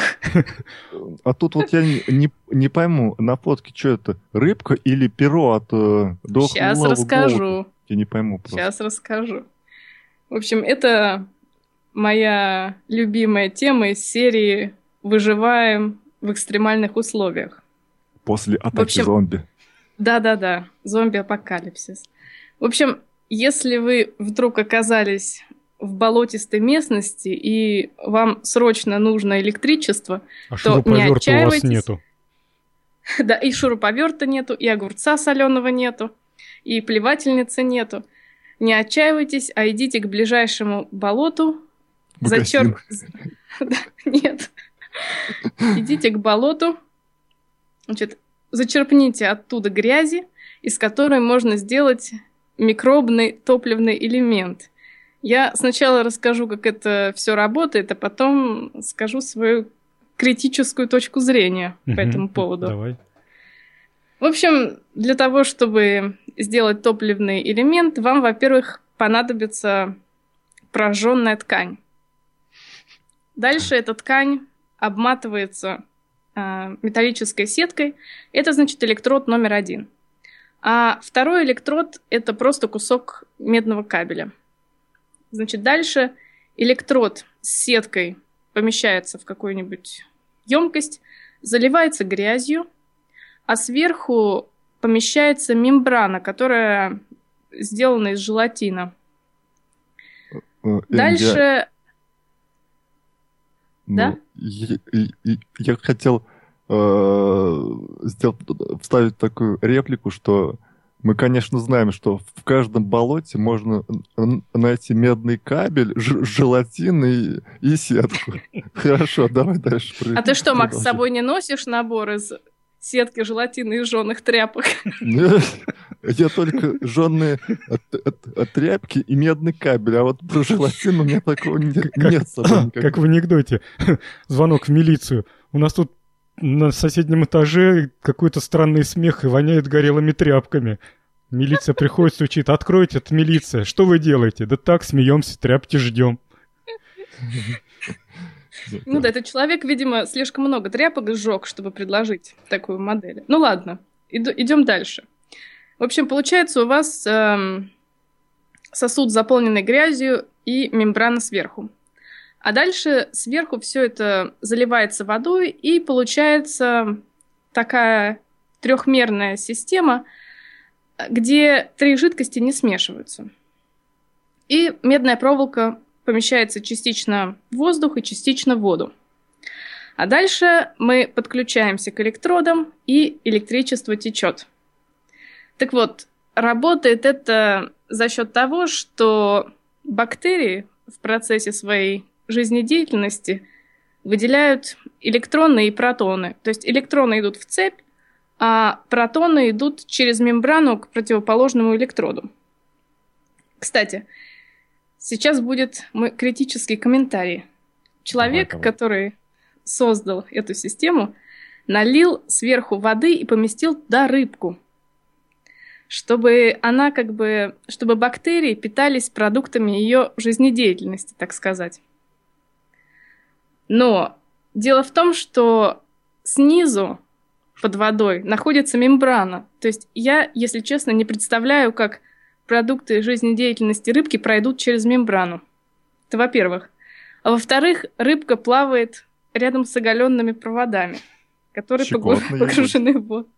А 1.23 1.33
тут 1.33 1.53
вот 1.53 1.71
я 1.71 1.83
не, 1.83 2.03
не, 2.07 2.31
не 2.49 2.67
пойму, 2.67 3.13
на 3.19 3.37
фотке 3.37 3.71
что 3.75 3.89
это, 3.89 4.17
рыбка 4.33 4.73
или 4.73 5.07
перо 5.07 5.51
от 5.53 5.71
э, 5.71 6.15
Сейчас 6.23 6.83
расскажу. 6.83 7.37
Голода? 7.37 7.69
Я 7.87 7.95
не 7.95 8.05
пойму 8.05 8.39
просто. 8.39 8.57
Сейчас 8.57 8.79
расскажу. 8.79 9.43
В 10.31 10.35
общем, 10.35 10.63
это 10.63 11.27
моя 11.93 12.75
любимая 12.87 13.49
тема 13.49 13.89
из 13.89 14.03
серии 14.03 14.73
«Выживаем 15.03 15.99
в 16.21 16.31
экстремальных 16.31 16.95
условиях». 16.95 17.61
После 18.23 18.55
атаки 18.57 18.81
общем, 18.81 19.03
зомби. 19.03 19.43
Да-да-да, 19.99 20.67
зомби-апокалипсис. 20.83 22.03
В 22.59 22.65
общем, 22.65 23.01
если 23.29 23.77
вы 23.77 24.13
вдруг 24.17 24.57
оказались 24.59 25.43
в 25.79 25.93
болотистой 25.93 26.59
местности 26.59 27.29
и 27.29 27.91
вам 27.97 28.43
срочно 28.43 28.97
нужно 28.99 29.41
электричество, 29.41 30.21
а 30.49 30.57
то 30.57 30.81
не 30.85 31.03
отчаивайтесь. 31.03 31.63
у 31.63 31.67
вас 31.67 31.71
нету. 31.71 32.01
Да, 33.19 33.35
и 33.35 33.51
шуруповерта 33.51 34.25
нету, 34.25 34.55
и 34.55 34.67
огурца 34.67 35.15
соленого 35.17 35.67
нету, 35.67 36.11
и 36.63 36.81
плевательницы 36.81 37.61
нету. 37.61 38.03
Не 38.59 38.73
отчаивайтесь, 38.73 39.51
а 39.53 39.67
идите 39.67 39.99
к 39.99 40.07
ближайшему 40.07 40.87
болоту. 40.91 41.61
Зачер... 42.21 42.81
Нет. 44.05 44.49
Идите 45.59 46.09
к 46.09 46.17
болоту, 46.17 46.77
значит, 47.85 48.17
зачерпните 48.51 49.27
оттуда 49.27 49.69
грязи, 49.69 50.23
из 50.61 50.79
которой 50.79 51.19
можно 51.19 51.57
сделать 51.57 52.13
микробный 52.57 53.31
топливный 53.31 53.97
элемент. 53.97 54.69
Я 55.21 55.55
сначала 55.55 56.03
расскажу, 56.03 56.47
как 56.47 56.65
это 56.65 57.13
все 57.15 57.35
работает, 57.35 57.91
а 57.91 57.95
потом 57.95 58.71
скажу 58.81 59.21
свою 59.21 59.67
критическую 60.17 60.87
точку 60.87 61.19
зрения 61.19 61.77
по 61.85 61.99
этому 61.99 62.29
поводу. 62.29 62.67
Давай. 62.67 62.95
В 64.19 64.25
общем, 64.25 64.79
для 64.93 65.15
того, 65.15 65.43
чтобы 65.43 66.17
сделать 66.37 66.81
топливный 66.81 67.41
элемент, 67.41 67.99
вам, 67.99 68.21
во-первых, 68.21 68.81
понадобится 68.97 69.95
прожженная 70.71 71.35
ткань. 71.35 71.77
Дальше 73.35 73.75
эта 73.75 73.93
ткань 73.93 74.41
обматывается 74.77 75.83
э, 76.35 76.75
металлической 76.81 77.45
сеткой. 77.45 77.95
Это 78.31 78.53
значит 78.53 78.83
электрод 78.83 79.27
номер 79.27 79.53
один. 79.53 79.87
А 80.67 80.99
второй 81.03 81.43
электрод– 81.43 82.01
это 82.09 82.33
просто 82.33 82.67
кусок 82.67 83.25
медного 83.37 83.83
кабеля. 83.83 84.31
Значит, 85.29 85.61
дальше 85.61 86.15
электрод 86.57 87.23
с 87.41 87.49
сеткой 87.65 88.17
помещается 88.53 89.19
в 89.19 89.25
какую-нибудь 89.25 90.07
емкость, 90.47 91.01
заливается 91.43 92.03
грязью, 92.03 92.65
а 93.45 93.57
сверху 93.57 94.49
помещается 94.81 95.53
мембрана, 95.53 96.19
которая 96.19 96.99
сделана 97.51 98.13
из 98.13 98.19
желатина. 98.19 98.95
Э, 100.31 100.39
э, 100.63 100.79
дальше... 100.89 101.69
Ну, 103.85 103.95
да? 103.97 104.17
Я, 104.33 104.77
я, 105.23 105.37
я 105.59 105.75
хотел 105.75 106.25
э, 106.69 107.63
сделать, 108.03 108.37
вставить 108.81 109.17
такую 109.17 109.57
реплику, 109.61 110.09
что 110.11 110.55
мы, 111.05 111.13
конечно, 111.13 111.59
знаем, 111.59 111.91
что 111.91 112.19
в 112.33 112.43
каждом 112.43 112.85
болоте 112.85 113.37
можно 113.37 113.83
найти 114.55 114.95
медный 114.95 115.37
кабель, 115.37 115.93
желатин 115.95 117.05
и, 117.05 117.41
и 117.61 117.75
сетку. 117.75 118.33
Хорошо, 118.73 119.29
давай 119.29 119.59
дальше. 119.59 119.93
А 120.15 120.23
ты 120.23 120.33
что, 120.33 120.55
Макс, 120.55 120.77
с 120.77 120.81
собой 120.81 121.11
не 121.11 121.21
носишь 121.21 121.67
набор 121.67 122.09
из 122.09 122.31
сетки 122.79 123.23
желатина 123.23 123.73
и 123.73 123.83
жженых 123.83 124.21
тряпок? 124.21 124.65
Нет, 125.01 125.43
я 126.03 126.29
только 126.29 126.83
жженые 126.85 127.39
тряпки 128.53 128.99
и 128.99 129.15
медный 129.15 129.53
кабель, 129.53 129.97
а 129.97 130.03
вот 130.03 130.19
про 130.27 130.43
желатин 130.43 130.99
у 130.99 131.03
меня 131.03 131.21
такого 131.21 131.57
нет, 131.57 131.95
нет 131.97 132.27
с 132.27 132.33
собой. 132.33 132.71
Как 132.73 132.97
в 132.97 133.03
анекдоте. 133.03 133.61
Звонок 134.27 134.67
в 134.67 134.71
милицию. 134.71 135.25
У 135.51 135.59
нас 135.59 135.73
тут 135.73 135.91
на 136.37 136.71
соседнем 136.71 137.23
этаже 137.23 137.91
какой-то 138.01 138.39
странный 138.39 138.83
смех 138.83 139.23
и 139.23 139.27
воняет 139.27 139.67
горелыми 139.67 140.11
тряпками. 140.11 140.79
Милиция 141.31 141.73
приходит, 141.73 142.15
стучит. 142.15 142.49
Откройте, 142.49 142.99
это 142.99 143.13
милиция. 143.13 143.63
Что 143.63 143.85
вы 143.85 143.99
делаете? 143.99 144.45
Да 144.45 144.57
так, 144.57 144.83
смеемся, 144.83 145.39
тряпки 145.39 145.77
ждем. 145.77 146.19
Ну 148.85 148.99
да, 148.99 149.09
этот 149.09 149.25
человек, 149.25 149.63
видимо, 149.63 150.05
слишком 150.05 150.45
много 150.45 150.69
тряпок 150.69 151.13
сжег, 151.15 151.45
чтобы 151.45 151.71
предложить 151.71 152.35
такую 152.49 152.79
модель. 152.79 153.23
Ну 153.27 153.39
ладно, 153.39 153.79
идем 154.09 154.65
дальше. 154.65 155.03
В 155.77 155.83
общем, 155.83 156.07
получается 156.07 156.63
у 156.63 156.67
вас 156.67 157.05
эм, 157.05 157.71
сосуд, 158.71 159.11
заполненный 159.11 159.61
грязью, 159.61 160.25
и 160.45 160.69
мембрана 160.69 161.19
сверху. 161.19 161.69
А 162.45 162.51
дальше 162.51 163.09
сверху 163.11 163.59
все 163.59 163.85
это 163.85 164.35
заливается 164.39 165.03
водой, 165.03 165.49
и 165.49 165.79
получается 165.79 167.01
такая 167.53 168.19
трехмерная 168.61 169.35
система, 169.35 170.05
где 171.09 171.71
три 171.75 171.97
жидкости 171.97 172.37
не 172.37 172.51
смешиваются. 172.51 173.29
И 174.47 174.73
медная 174.83 175.15
проволока 175.15 175.79
помещается 176.03 176.61
частично 176.61 177.35
в 177.49 177.55
воздух 177.55 177.97
и 177.97 178.03
частично 178.03 178.55
в 178.55 178.59
воду. 178.59 178.93
А 179.95 180.05
дальше 180.05 180.69
мы 180.77 181.11
подключаемся 181.11 181.89
к 181.89 181.99
электродам, 181.99 182.71
и 182.85 183.17
электричество 183.23 183.95
течет. 183.95 184.45
Так 185.57 185.73
вот, 185.73 186.05
работает 186.35 187.07
это 187.07 187.73
за 187.89 188.07
счет 188.07 188.33
того, 188.33 188.67
что 188.67 189.51
бактерии 189.83 190.67
в 190.85 190.99
процессе 190.99 191.51
своей 191.51 192.05
жизнедеятельности 192.27 193.47
выделяют 194.03 194.77
электроны 195.01 195.67
и 195.67 195.71
протоны. 195.71 196.35
То 196.43 196.49
есть 196.49 196.67
электроны 196.67 197.19
идут 197.19 197.37
в 197.37 197.45
цепь, 197.45 197.79
а 198.37 198.81
протоны 198.89 199.49
идут 199.49 199.85
через 199.85 200.19
мембрану 200.19 200.77
к 200.77 200.89
противоположному 200.89 201.75
электроду. 201.75 202.29
Кстати, 203.59 204.05
сейчас 204.97 205.41
будет 205.41 205.83
мой 205.93 206.11
критический 206.11 206.75
комментарий. 206.75 207.45
Человек, 208.03 208.49
давай, 208.49 208.61
давай. 208.61 208.71
который 208.71 209.15
создал 209.63 210.25
эту 210.29 210.53
систему, 210.53 211.15
налил 211.67 212.23
сверху 212.27 212.77
воды 212.77 213.15
и 213.15 213.25
поместил 213.25 213.75
туда 213.75 214.07
рыбку, 214.07 214.59
чтобы 215.87 216.59
она 216.61 216.91
как 216.91 217.13
бы, 217.13 217.55
чтобы 217.67 217.95
бактерии 217.95 218.53
питались 218.53 219.09
продуктами 219.09 219.71
ее 219.71 220.11
жизнедеятельности, 220.17 221.15
так 221.17 221.33
сказать. 221.33 221.81
Но 223.67 224.17
дело 224.53 224.83
в 224.83 224.91
том, 224.91 225.13
что 225.13 225.83
снизу 226.23 226.99
под 227.61 227.75
водой 227.75 228.23
находится 228.23 228.77
мембрана. 228.77 229.47
То 229.59 229.67
есть 229.67 229.87
я, 229.95 230.29
если 230.33 230.59
честно, 230.59 230.91
не 230.91 231.05
представляю, 231.05 231.73
как 231.73 232.01
продукты 232.47 233.01
жизнедеятельности 233.01 233.91
рыбки 233.91 234.17
пройдут 234.17 234.57
через 234.57 234.85
мембрану. 234.85 235.41
Это 236.07 236.17
во-первых. 236.17 236.69
А 237.23 237.31
во-вторых, 237.31 237.85
рыбка 237.97 238.35
плавает 238.35 239.05
рядом 239.33 239.65
с 239.65 239.75
оголенными 239.75 240.31
проводами, 240.31 240.99
которые 241.53 241.85
Щекотно 241.85 242.37
погружены 242.37 242.93
в 242.93 243.07
воду. 243.07 243.29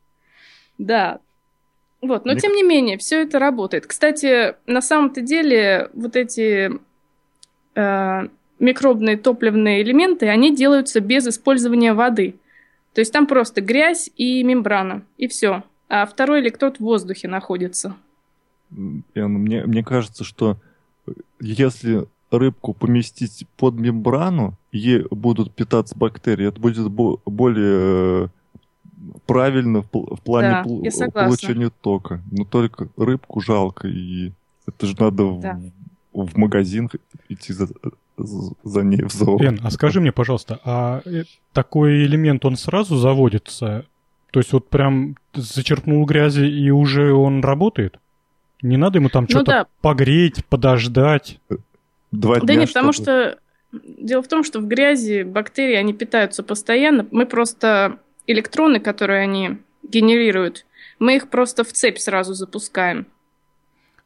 Да. 0.77 1.19
Вот, 2.01 2.25
но 2.25 2.33
Мне... 2.33 2.41
тем 2.41 2.53
не 2.53 2.63
менее, 2.63 2.97
все 2.97 3.21
это 3.23 3.39
работает. 3.39 3.87
Кстати, 3.87 4.55
на 4.67 4.81
самом-то 4.81 5.21
деле 5.21 5.89
вот 5.93 6.15
эти 6.15 6.71
э, 7.75 8.27
микробные 8.59 9.17
топливные 9.17 9.81
элементы, 9.81 10.27
они 10.27 10.55
делаются 10.55 10.99
без 10.99 11.27
использования 11.27 11.93
воды. 11.93 12.35
То 12.93 13.01
есть 13.01 13.13
там 13.13 13.27
просто 13.27 13.61
грязь 13.61 14.09
и 14.17 14.43
мембрана, 14.43 15.03
и 15.17 15.27
все. 15.27 15.63
А 15.89 16.05
второй 16.05 16.41
электрод 16.41 16.77
в 16.77 16.81
воздухе 16.81 17.27
находится. 17.27 17.95
Мне, 18.69 19.63
мне 19.65 19.83
кажется, 19.83 20.23
что 20.23 20.57
если 21.39 22.07
рыбку 22.31 22.73
поместить 22.73 23.45
под 23.55 23.75
мембрану, 23.75 24.55
ей 24.71 25.05
будут 25.11 25.53
питаться 25.53 25.97
бактерии, 25.97 26.47
это 26.47 26.59
будет 26.59 26.89
более 26.89 28.25
э, 28.25 28.27
правильно 29.25 29.81
в 29.81 30.19
плане 30.23 30.49
да, 30.49 30.63
пл- 30.63 31.11
получения 31.11 31.69
тока. 31.81 32.21
Но 32.31 32.43
только 32.43 32.89
рыбку 32.97 33.39
жалко, 33.39 33.87
и 33.87 34.33
это 34.65 34.85
же 34.85 34.95
надо 34.99 35.39
да. 35.39 35.61
в, 36.11 36.25
в 36.25 36.37
магазин 36.37 36.89
идти 37.29 37.53
за, 37.53 37.69
за 38.17 38.83
ней 38.83 39.03
в 39.03 39.11
зоопарк. 39.11 39.41
Эн, 39.41 39.59
а 39.63 39.71
скажи 39.71 40.01
мне, 40.01 40.11
пожалуйста, 40.11 40.59
а 40.63 41.01
э, 41.05 41.23
такой 41.53 42.05
элемент, 42.05 42.45
он 42.45 42.55
сразу 42.55 42.97
заводится? 42.97 43.85
То 44.31 44.39
есть 44.39 44.53
вот 44.53 44.69
прям 44.69 45.15
зачерпнул 45.33 46.05
грязи 46.05 46.45
и 46.45 46.69
уже 46.69 47.13
он 47.13 47.41
работает? 47.41 47.99
Не 48.61 48.77
надо 48.77 48.97
ему 48.97 49.09
там 49.09 49.23
ну, 49.23 49.29
что-то 49.29 49.51
да. 49.51 49.67
погреть, 49.81 50.43
подождать? 50.45 51.39
Два 52.11 52.39
да 52.39 52.55
нет, 52.55 52.69
потому 52.69 52.91
что 52.91 53.37
дело 53.71 54.23
в 54.23 54.27
том, 54.27 54.43
что 54.43 54.59
в 54.59 54.67
грязи 54.67 55.23
бактерии, 55.23 55.75
они 55.75 55.93
питаются 55.93 56.41
постоянно. 56.41 57.07
Мы 57.11 57.25
просто 57.25 57.99
электроны, 58.25 58.79
которые 58.79 59.21
они 59.21 59.57
генерируют, 59.83 60.65
мы 60.99 61.15
их 61.15 61.29
просто 61.29 61.63
в 61.63 61.71
цепь 61.71 61.99
сразу 61.99 62.33
запускаем. 62.33 63.07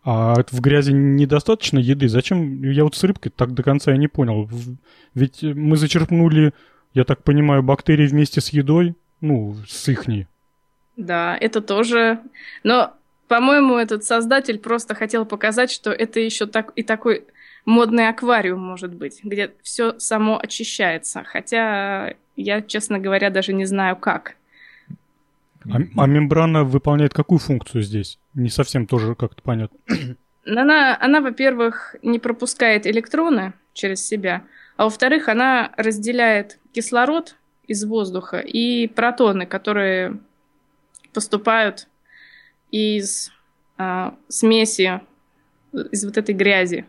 А 0.04 0.36
в 0.49 0.62
грязи 0.62 0.91
недостаточно 0.91 1.78
еды? 1.78 2.08
Зачем? 2.08 2.64
Я 2.64 2.84
вот 2.84 2.95
с 2.95 3.04
рыбкой 3.04 3.32
так 3.36 3.54
до 3.54 3.62
конца 3.62 3.93
и 3.93 3.97
не 3.97 4.08
понял. 4.08 4.49
Ведь 5.14 5.43
мы 5.43 5.78
зачерпнули, 5.78 6.54
я 6.93 7.04
так 7.04 7.24
понимаю, 7.24 7.62
бактерии 7.62 8.08
вместе 8.08 8.41
с 8.41 8.49
едой, 8.49 8.95
ну, 9.22 9.56
с 9.68 9.88
ихней. 9.88 10.28
Да, 10.97 11.38
это 11.39 11.62
тоже. 11.62 12.20
Но, 12.64 12.93
по-моему, 13.28 13.78
этот 13.78 14.04
создатель 14.04 14.58
просто 14.58 14.95
хотел 14.95 15.26
показать, 15.26 15.70
что 15.70 15.91
это 15.91 16.20
еще 16.20 16.47
так 16.47 16.72
и 16.76 16.82
такой 16.84 17.26
модный 17.66 18.10
аквариум 18.10 18.60
может 18.60 18.93
быть, 18.93 19.24
где 19.24 19.52
все 19.62 19.99
само 19.99 20.39
очищается. 20.39 21.24
Хотя 21.24 22.16
я, 22.36 22.62
честно 22.62 22.97
говоря, 22.97 23.30
даже 23.30 23.54
не 23.54 23.66
знаю 23.66 23.95
как. 23.95 24.36
А, 25.70 25.78
а 25.95 26.08
мембрана 26.08 26.64
выполняет 26.64 27.14
какую 27.14 27.38
функцию 27.38 27.84
здесь? 27.84 28.18
Не 28.34 28.49
совсем 28.49 28.88
тоже 28.88 29.15
как-то 29.15 29.41
понятно. 29.41 29.77
Она, 30.45 30.97
она, 30.99 31.21
во-первых, 31.21 31.95
не 32.01 32.17
пропускает 32.17 32.88
электроны 32.88 33.53
через 33.73 34.03
себя, 34.03 34.43
а 34.75 34.86
во-вторых, 34.86 35.29
она 35.29 35.71
разделяет 35.77 36.57
кислород 36.71 37.36
из 37.67 37.86
воздуха 37.86 38.39
и 38.39 38.88
протоны, 38.88 39.45
которые 39.45 40.19
поступают 41.13 41.88
из 42.71 43.32
а, 43.77 44.15
смеси, 44.29 45.01
из 45.91 46.03
вот 46.03 46.17
этой 46.17 46.34
грязи. 46.34 46.86